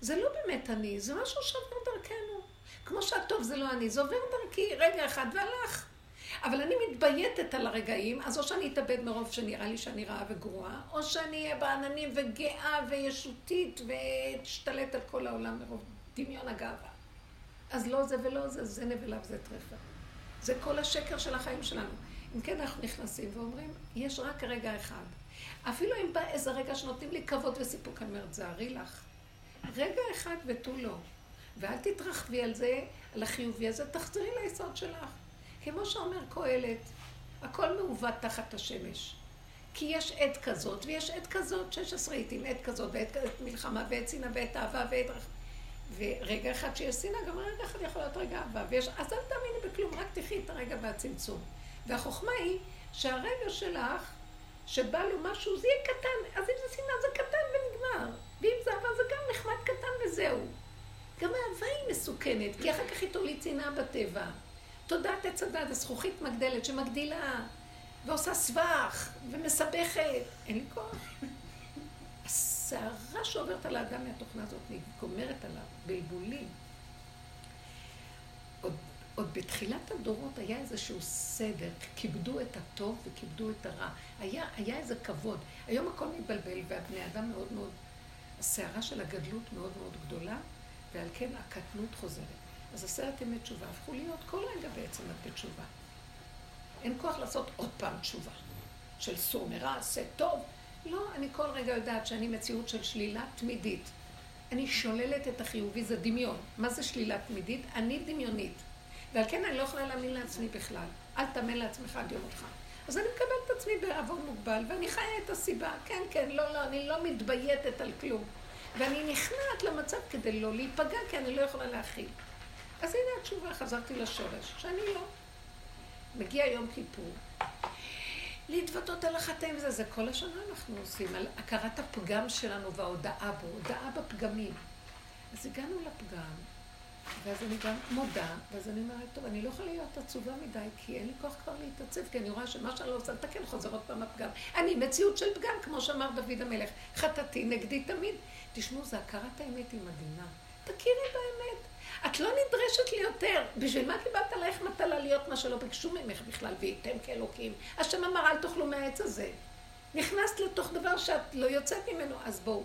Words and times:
זה 0.00 0.16
לא 0.16 0.28
באמת 0.32 0.70
אני, 0.70 1.00
זה 1.00 1.14
משהו 1.14 1.42
שעובר 1.42 1.76
דרכנו. 1.84 2.40
כמו 2.84 3.02
שהטוב 3.02 3.42
זה 3.42 3.56
לא 3.56 3.70
אני, 3.70 3.90
זה 3.90 4.00
עובר 4.00 4.16
דרכי 4.30 4.74
רגע 4.74 5.06
אחד 5.06 5.26
והלך. 5.34 5.86
אבל 6.44 6.60
אני 6.60 6.74
מתבייתת 6.90 7.54
על 7.54 7.66
הרגעים, 7.66 8.22
אז 8.22 8.38
או 8.38 8.42
שאני 8.42 8.72
אתאבד 8.72 9.00
מרוב 9.04 9.32
שנראה 9.32 9.68
לי 9.68 9.78
שאני 9.78 10.04
רעה 10.04 10.24
וגרועה, 10.28 10.80
או 10.92 11.02
שאני 11.02 11.42
אהיה 11.42 11.56
בעננים 11.56 12.12
וגאה 12.14 12.80
וישותית 12.90 13.80
ואשתלט 13.86 14.94
על 14.94 15.00
כל 15.10 15.26
העולם 15.26 15.58
מרוב 15.58 15.84
דמיון 16.16 16.48
הגאווה. 16.48 16.88
אז 17.70 17.86
לא 17.86 18.06
זה 18.06 18.16
ולא 18.22 18.48
זה, 18.48 18.64
זה 18.64 18.84
נבלה 18.84 19.18
וזה 19.22 19.38
טרפה. 19.38 19.76
זה 20.42 20.54
כל 20.60 20.78
השקר 20.78 21.18
של 21.18 21.34
החיים 21.34 21.62
שלנו. 21.62 21.94
אם 22.36 22.40
כן, 22.40 22.60
אנחנו 22.60 22.82
נכנסים 22.82 23.30
ואומרים, 23.34 23.70
יש 23.96 24.18
רק 24.18 24.44
רגע 24.44 24.76
אחד. 24.76 25.04
אפילו 25.68 25.92
אם 25.96 26.12
בא 26.12 26.20
איזה 26.20 26.50
רגע 26.50 26.74
שנותנים 26.74 27.10
לי 27.10 27.22
כבוד 27.26 27.58
וסיפוק, 27.60 28.02
אני 28.02 28.10
אומרת, 28.10 28.34
זהרי 28.34 28.68
לך. 28.68 29.00
רגע 29.76 30.02
אחד 30.14 30.36
ותו 30.46 30.72
לא. 30.76 30.94
ואל 31.56 31.78
תתרחבי 31.78 32.42
על 32.42 32.54
זה, 32.54 32.80
על 33.14 33.22
החיובי 33.22 33.68
הזה, 33.68 33.86
תחזרי 33.86 34.28
ליסוד 34.42 34.76
שלך. 34.76 35.06
כמו 35.72 35.86
שאומר 35.86 36.18
קהלת, 36.28 36.78
הכל 37.42 37.76
מעוות 37.76 38.14
תחת 38.20 38.54
השמש. 38.54 39.14
כי 39.74 39.84
יש 39.84 40.12
עת 40.18 40.36
כזאת, 40.36 40.84
ויש 40.86 41.10
עת 41.10 41.26
כזאת, 41.26 41.72
16 41.72 42.14
עיתים, 42.14 42.44
עת 42.46 42.56
כזאת, 42.64 42.90
ועת 42.92 43.16
מלחמה, 43.44 43.86
ועת 43.90 44.08
שנאה, 44.08 44.28
ועת 44.34 44.56
אהבה, 44.56 44.84
ועת... 44.90 45.06
ורגע 45.96 46.50
אחד 46.50 46.76
שיש 46.76 46.94
שנאה, 46.94 47.22
גם 47.28 47.38
רגע 47.38 47.64
אחד 47.64 47.80
יכול 47.82 48.02
להיות 48.02 48.16
רגע 48.16 48.38
אהבה. 48.38 48.64
ויש... 48.68 48.88
אז 48.88 49.12
אל 49.12 49.18
תאמיני 49.28 49.72
בכלום, 49.72 49.94
רק 49.94 50.06
תחי 50.12 50.40
את 50.44 50.50
הרגע 50.50 50.76
והצמצום. 50.80 51.40
והחוכמה 51.86 52.32
היא 52.32 52.58
שהרגע 52.92 53.48
שלך, 53.48 54.10
שבא 54.66 55.02
לו 55.02 55.18
משהו, 55.18 55.58
זה 55.58 55.68
יהיה 55.68 55.84
קטן. 55.84 56.40
אז 56.40 56.44
אם 56.44 56.54
זה 56.68 56.74
שנאה, 56.76 56.94
זה 57.02 57.08
קטן 57.14 57.38
ונגמר. 57.52 58.10
ואם 58.40 58.56
זה 58.64 58.70
אהבה, 58.70 58.88
זה 58.96 59.02
גם 59.10 59.18
נחמד 59.30 59.64
קטן 59.64 60.06
וזהו. 60.06 60.38
גם 61.20 61.30
האהבה 61.30 61.66
היא 61.66 61.90
מסוכנת, 61.90 62.56
כי 62.62 62.70
אחר 62.70 62.88
כך 62.88 63.02
היא 63.02 63.12
תוליד 63.12 63.42
שנאה 63.42 63.70
בטבע. 63.70 64.26
תודעת 64.88 65.24
עץ 65.24 65.42
הדת, 65.42 65.70
הזכוכית 65.70 66.22
מגדלת 66.22 66.64
שמגדילה, 66.64 67.40
ועושה 68.06 68.34
סבך, 68.34 69.10
ומסבכת. 69.30 70.22
אין 70.46 70.56
לי 70.56 70.64
כוח. 70.74 70.94
הסערה 72.24 73.24
שעוברת 73.24 73.66
על 73.66 73.76
האדם 73.76 74.04
מהתוכנה 74.04 74.42
הזאת, 74.42 74.60
היא 74.70 74.80
גומרת 75.00 75.44
עליו, 75.44 75.62
בלבולים. 75.86 76.48
עוד, 78.60 78.76
עוד 79.14 79.34
בתחילת 79.34 79.90
הדורות 79.90 80.38
היה 80.38 80.58
איזשהו 80.58 81.02
סדר, 81.02 81.70
כיבדו 81.96 82.40
את 82.40 82.56
הטוב 82.56 82.98
וכיבדו 83.04 83.50
את 83.50 83.66
הרע. 83.66 83.88
היה, 84.20 84.44
היה 84.56 84.78
איזה 84.78 84.94
כבוד. 84.96 85.40
היום 85.66 85.88
הכל 85.88 86.06
מתבלבל, 86.18 86.58
והבני 86.68 87.06
אדם 87.06 87.30
מאוד 87.30 87.52
מאוד, 87.52 87.70
הסערה 88.38 88.82
של 88.82 89.00
הגדלות 89.00 89.52
מאוד 89.52 89.72
מאוד 89.78 89.92
גדולה, 90.06 90.38
ועל 90.94 91.08
כן 91.14 91.30
הקטנות 91.38 91.94
חוזרת. 92.00 92.37
אז 92.74 92.84
עשרת 92.84 93.20
ימי 93.20 93.38
תשובה 93.38 93.66
הפכו 93.70 93.92
להיות 93.92 94.20
כל 94.30 94.44
רגע 94.56 94.68
בעצם 94.74 95.02
את 95.02 95.30
בתשובה. 95.30 95.62
אין 96.82 96.98
כוח 97.00 97.18
לעשות 97.18 97.50
עוד 97.56 97.70
פעם 97.76 97.98
תשובה. 98.00 98.30
של 98.98 99.16
סור 99.16 99.48
מרע, 99.48 99.76
עשה 99.76 100.02
טוב. 100.16 100.44
לא, 100.86 101.02
אני 101.14 101.28
כל 101.32 101.46
רגע 101.46 101.74
יודעת 101.74 102.06
שאני 102.06 102.28
מציאות 102.28 102.68
של 102.68 102.82
שלילה 102.82 103.24
תמידית. 103.36 103.82
אני 104.52 104.66
שוללת 104.66 105.28
את 105.28 105.40
החיובי, 105.40 105.84
זה 105.84 105.96
דמיון. 105.96 106.36
מה 106.58 106.68
זה 106.68 106.82
שלילה 106.82 107.18
תמידית? 107.28 107.62
אני 107.74 107.98
דמיונית. 107.98 108.54
ועל 109.12 109.24
כן 109.28 109.44
אני 109.44 109.56
לא 109.56 109.62
יכולה 109.62 109.86
להאמין 109.86 110.14
לעצמי 110.14 110.48
בכלל. 110.48 110.86
אל 111.18 111.24
תאמן 111.34 111.56
לעצמך 111.56 111.96
עד 111.96 112.12
יום 112.12 112.22
אותך. 112.24 112.44
אז 112.88 112.98
אני 112.98 113.06
מקבלת 113.14 113.30
את 113.46 113.50
עצמי 113.56 113.72
בעוון 113.80 114.20
מוגבל, 114.26 114.64
ואני 114.68 114.88
חיה 114.88 115.18
את 115.24 115.30
הסיבה. 115.30 115.72
כן, 115.84 116.02
כן, 116.10 116.28
לא, 116.30 116.52
לא, 116.52 116.64
אני 116.64 116.88
לא 116.88 117.04
מתבייתת 117.04 117.80
על 117.80 117.92
כלום. 118.00 118.24
ואני 118.78 119.12
נכנעת 119.12 119.62
למצב 119.62 119.96
כדי 120.10 120.40
לא 120.40 120.54
להיפגע, 120.54 120.98
כי 121.10 121.18
אני 121.18 121.36
לא 121.36 121.42
יכולה 121.42 121.66
להכיל. 121.66 122.08
אז 122.82 122.94
הנה 122.94 123.20
התשובה, 123.20 123.54
חזרתי 123.54 123.94
לשורש, 123.94 124.54
שאני 124.58 124.94
לא. 124.94 125.04
מגיע 126.16 126.46
יום 126.46 126.66
כיפור. 126.74 127.10
להתוודות 128.48 129.04
על 129.04 129.16
החטאים 129.16 129.56
וזה, 129.56 129.70
זה 129.70 129.84
כל 129.84 130.08
השנה 130.08 130.40
אנחנו 130.50 130.76
עושים, 130.80 131.14
על 131.14 131.26
הכרת 131.38 131.78
הפגם 131.78 132.28
שלנו 132.28 132.72
וההודעה 132.72 133.32
בו, 133.32 133.46
הודעה 133.46 133.90
בפגמים. 133.90 134.54
אז 135.32 135.46
הגענו 135.46 135.76
לפגם, 135.80 136.34
ואז 137.24 137.42
אני 137.42 137.56
גם 137.56 137.74
מודה, 137.90 138.34
ואז 138.52 138.68
אני 138.68 138.80
אומרת, 138.80 139.08
טוב, 139.14 139.24
אני 139.24 139.42
לא 139.42 139.48
יכולה 139.48 139.72
להיות 139.72 139.98
עצובה 139.98 140.32
מדי, 140.42 140.68
כי 140.76 140.96
אין 140.96 141.06
לי 141.06 141.12
כוח 141.20 141.34
כבר 141.44 141.54
להתעצב, 141.60 142.00
כי 142.12 142.18
אני 142.18 142.30
רואה 142.30 142.46
שמה 142.46 142.76
שאני 142.76 142.90
לא 142.90 142.94
רוצה 142.94 143.12
לתקן 143.12 143.46
חוזר 143.46 143.72
עוד 143.72 143.82
פעם 143.86 144.02
הפגם. 144.02 144.28
אני 144.54 144.74
מציאות 144.74 145.18
של 145.18 145.34
פגם, 145.34 145.54
כמו 145.62 145.80
שאמר 145.80 146.10
דוד 146.14 146.40
המלך, 146.40 146.70
חטאתי 146.96 147.44
נגדי 147.44 147.84
תמיד. 147.84 148.14
תשמעו, 148.52 148.84
זה 148.84 148.98
הכרת 148.98 149.40
האמת 149.40 149.72
היא 149.72 149.80
מדהימה. 149.80 150.26
תכירי. 150.64 151.08
את 152.06 152.20
לא 152.20 152.28
נדרשת 152.28 152.92
ליותר. 152.92 153.44
בשביל 153.56 153.86
מה 153.86 153.98
קיבלת 154.04 154.32
עלייך 154.32 154.62
מטלה 154.62 154.98
להיות 154.98 155.28
מה 155.28 155.36
שלא 155.36 155.56
ביקשו 155.56 155.90
ממך 155.90 156.20
בכלל, 156.28 156.54
וייתם 156.60 156.98
כאלוקים? 157.02 157.52
השם 157.78 158.04
אמר, 158.04 158.26
אל 158.26 158.38
תאכלו 158.38 158.66
מהעץ 158.66 159.00
הזה. 159.00 159.30
נכנסת 159.94 160.40
לתוך 160.40 160.72
דבר 160.72 160.96
שאת 160.96 161.34
לא 161.34 161.46
יוצאת 161.46 161.88
ממנו, 161.88 162.14
אז 162.24 162.40
בואו. 162.40 162.64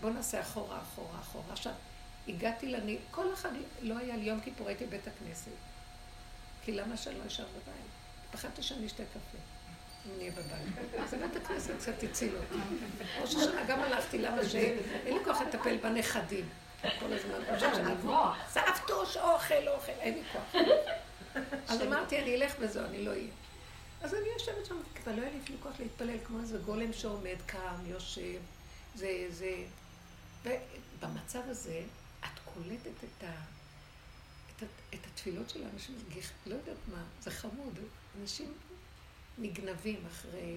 בואו 0.00 0.12
נעשה 0.12 0.40
אחורה, 0.40 0.78
אחורה, 0.82 1.20
אחורה. 1.20 1.52
עכשיו, 1.52 1.72
הגעתי 2.28 2.66
לני... 2.66 2.98
כל 3.10 3.32
אחד, 3.32 3.50
לא 3.80 3.98
היה 3.98 4.16
לי 4.16 4.24
יום 4.24 4.40
כיפור, 4.40 4.68
הייתי 4.68 4.86
בבית 4.86 5.06
הכנסת. 5.06 5.50
כי 6.64 6.72
למה 6.72 6.96
שאני 6.96 7.18
לא 7.18 7.26
אשאר 7.26 7.44
בבית? 7.44 7.90
פחדתי 8.30 8.62
שאני 8.62 8.86
אשתה 8.86 9.02
קפה. 9.02 9.38
אם 10.06 10.16
נהיה 10.18 10.30
בבית. 10.30 11.02
אז 11.04 11.14
בית 11.14 11.36
הכנסת 11.36 11.70
קצת 11.78 12.02
הציל 12.02 12.36
אותי. 12.36 12.84
ראש 13.20 13.34
השנה 13.34 13.64
גם 13.64 13.80
הלכתי, 13.80 14.18
למה 14.18 14.44
שאין 14.44 14.78
לי 15.04 15.24
כוח 15.24 15.40
לטפל 15.40 15.76
בנכדים. 15.76 16.48
כל 16.82 17.12
הזמן. 17.12 17.38
סבתוש, 18.48 19.16
אוכל, 19.16 19.68
אוכל, 19.68 19.92
אין 19.92 20.14
לי 20.14 20.22
כוח. 20.32 20.62
אז 21.68 21.82
אמרתי, 21.82 22.18
אני 22.18 22.34
אלך 22.34 22.54
וזהו, 22.60 22.84
אני 22.84 23.04
לא 23.04 23.10
אהיה. 23.10 23.30
אז 24.02 24.14
אני 24.14 24.28
יושבת 24.32 24.66
שם, 24.66 24.76
כבר 24.94 25.12
לא 25.16 25.22
היה 25.22 25.30
לי 25.30 25.56
כוח 25.62 25.80
להתפלל 25.80 26.18
כמו 26.24 26.40
איזה 26.40 26.58
גולם 26.58 26.92
שעומד, 26.92 27.36
קם, 27.46 27.74
יושב, 27.86 28.40
זה, 28.94 29.26
זה. 29.30 29.64
ובמצב 30.42 31.40
הזה, 31.48 31.82
את 32.20 32.38
קולטת 32.54 33.04
את, 33.04 33.24
ה, 33.24 33.32
את, 34.56 34.62
ה, 34.62 34.66
את 34.94 35.06
התפילות 35.06 35.50
של 35.50 35.64
האנשים, 35.64 35.94
לא 36.46 36.54
יודעת 36.54 36.76
מה, 36.92 37.02
זה 37.20 37.30
חמוד. 37.30 37.78
אנשים 38.20 38.52
נגנבים 39.38 40.04
אחרי 40.10 40.56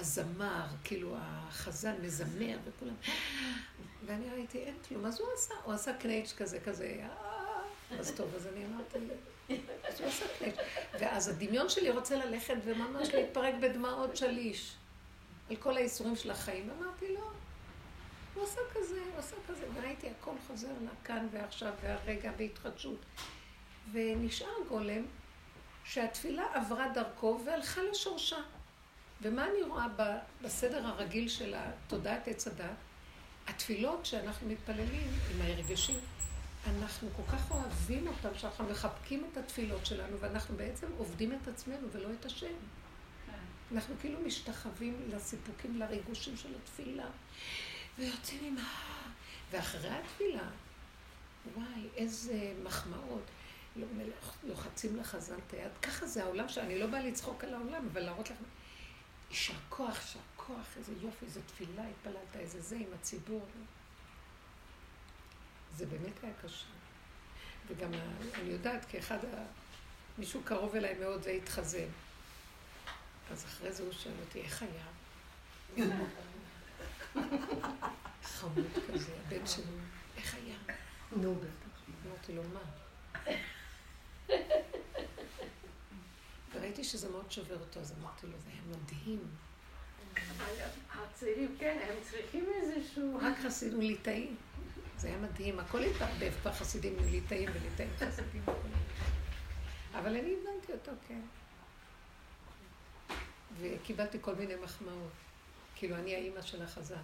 הזמר, 0.00 0.66
כאילו 0.84 1.16
החזן 1.18 1.94
מזמר 2.02 2.58
וכולם, 2.64 2.94
ואני 4.06 4.30
ראיתי, 4.30 4.58
אין 4.58 4.74
כלום. 4.88 5.06
אז 5.06 5.20
הוא 5.20 5.28
עשה, 5.34 5.54
הוא 5.64 5.74
עשה 5.74 5.92
קנייץ' 5.92 6.34
כזה, 6.36 6.60
כזה, 6.60 7.00
אה, 7.02 7.98
אז 7.98 8.12
טוב, 8.16 8.34
אז 8.34 8.46
אני 8.46 8.64
אמרתי, 8.66 8.98
אז 9.88 10.00
הוא 10.00 10.08
עשה 10.08 10.24
קנייץ'. 10.38 10.56
ואז 11.00 11.28
הדמיון 11.28 11.68
שלי 11.68 11.90
רוצה 11.90 12.16
ללכת 12.16 12.54
וממש 12.64 13.08
להתפרק 13.14 13.54
בדמעות 13.60 14.16
שליש, 14.16 14.76
על 15.50 15.56
כל 15.56 15.76
האיסורים 15.76 16.16
של 16.16 16.30
החיים. 16.30 16.70
אמרתי, 16.78 17.14
לא. 17.14 17.30
הוא 18.34 18.44
עשה 18.44 18.60
כזה, 18.74 19.00
הוא 19.10 19.18
עשה 19.18 19.36
כזה, 19.48 19.66
וראיתי 19.74 20.10
הכל 20.10 20.34
חוזר 20.46 20.68
לכאן 20.92 21.28
ועכשיו 21.32 21.72
והרגע 21.82 22.32
בהתחדשות. 22.36 23.04
ונשאר 23.92 24.54
גולם 24.68 25.02
שהתפילה 25.84 26.44
עברה 26.54 26.88
דרכו 26.94 27.40
והלכה 27.44 27.82
לשורשה. 27.82 28.38
ומה 29.22 29.44
אני 29.44 29.62
רואה 29.62 29.86
בסדר 30.42 30.86
הרגיל 30.86 31.28
של 31.28 31.54
תודעת 31.88 32.28
עץ 32.28 32.46
הדת? 32.46 32.64
התפילות 33.46 34.06
שאנחנו 34.06 34.48
מתפללים 34.48 35.08
עם 35.30 35.42
הרגשים, 35.42 35.98
אנחנו 36.68 37.08
כל 37.16 37.32
כך 37.32 37.50
אוהבים 37.50 38.06
אותם, 38.06 38.38
שאנחנו 38.38 38.64
מחבקים 38.64 39.26
את 39.32 39.36
התפילות 39.36 39.86
שלנו, 39.86 40.20
ואנחנו 40.20 40.56
בעצם 40.56 40.86
עובדים 40.98 41.32
את 41.32 41.48
עצמנו 41.48 41.92
ולא 41.92 42.08
את 42.20 42.24
השם. 42.24 42.46
כן. 43.26 43.32
אנחנו 43.74 43.94
כאילו 44.00 44.20
משתחווים 44.20 44.96
לסיפוקים, 45.08 45.78
לריגושים 45.78 46.36
של 46.36 46.54
התפילה, 46.62 47.06
ויוצאים 47.98 48.40
עם 48.44 48.58
ה... 48.58 48.62
ואחרי 49.50 49.90
התפילה, 49.90 50.48
וואי, 51.54 51.88
איזה 51.96 52.52
מחמאות. 52.62 53.22
לא, 53.76 53.86
לוחצים 54.44 54.96
לחזן 54.96 55.38
את 55.46 55.52
היד. 55.52 55.70
ככה 55.82 56.06
זה 56.06 56.24
העולם 56.24 56.48
שאני 56.48 56.78
לא 56.78 56.86
באה 56.86 57.02
לצחוק 57.02 57.44
על 57.44 57.54
העולם, 57.54 57.88
אבל 57.92 58.00
להראות 58.00 58.30
לכם. 58.30 58.44
יישר 59.30 59.54
כוח, 59.68 59.96
יישר 59.96 60.18
כוח, 60.36 60.76
איזה 60.76 60.92
יופי, 61.00 61.24
איזה 61.26 61.40
תפילה, 61.42 61.82
התפללת, 61.88 62.36
איזה 62.36 62.60
זה 62.60 62.76
עם 62.76 62.88
הציבור. 62.94 63.46
זה 65.76 65.86
באמת 65.86 66.24
היה 66.24 66.32
קשה. 66.42 66.66
וגם 67.68 67.90
אני 68.34 68.50
יודעת, 68.50 68.84
כאחד, 68.84 69.18
מישהו 70.18 70.40
קרוב 70.44 70.74
אליי 70.74 70.98
מאוד, 70.98 71.22
זה 71.22 71.30
התחזן. 71.30 71.88
אז 73.30 73.44
אחרי 73.44 73.72
זה 73.72 73.82
הוא 73.82 73.92
שואל 73.92 74.14
אותי, 74.20 74.40
איך 74.40 74.62
היה? 74.62 74.84
חמוד 78.22 78.66
כזה, 78.88 79.12
הבן 79.26 79.46
שלי, 79.46 79.64
איך 80.16 80.34
היה? 80.34 80.56
נו, 81.16 81.34
בטח. 81.34 81.80
אמרתי 82.06 82.32
לו, 82.32 82.42
מה? 82.42 82.60
וראיתי 86.54 86.84
שזה 86.84 87.10
מאוד 87.10 87.30
שובר 87.32 87.60
אותו, 87.60 87.80
אז 87.80 87.94
אמרתי 88.00 88.26
לו, 88.26 88.32
זה 88.38 88.50
היה 88.50 88.60
מדהים. 88.70 89.20
הצעירים, 90.92 91.56
כן, 91.58 91.78
הם 91.88 91.96
צריכים 92.02 92.46
איזשהו... 92.62 93.18
רק 93.22 93.34
חסידים 93.44 93.80
ליטאים. 93.80 94.36
זה 94.96 95.08
היה 95.08 95.18
מדהים, 95.18 95.58
הכל 95.58 95.82
התערבב 95.82 96.32
כבר 96.42 96.52
חסידים 96.52 96.96
ליטאים 97.10 97.48
וליטאים 97.52 97.90
חסידים. 97.98 98.42
אבל 99.94 100.16
אני 100.16 100.34
הבנתי 100.34 100.72
אותו, 100.72 100.92
כן. 101.08 101.20
וקיבלתי 103.60 104.18
כל 104.20 104.34
מיני 104.34 104.54
מחמאות. 104.54 105.10
כאילו, 105.74 105.96
אני 105.96 106.14
האימא 106.14 106.42
של 106.42 106.62
החזן. 106.62 107.02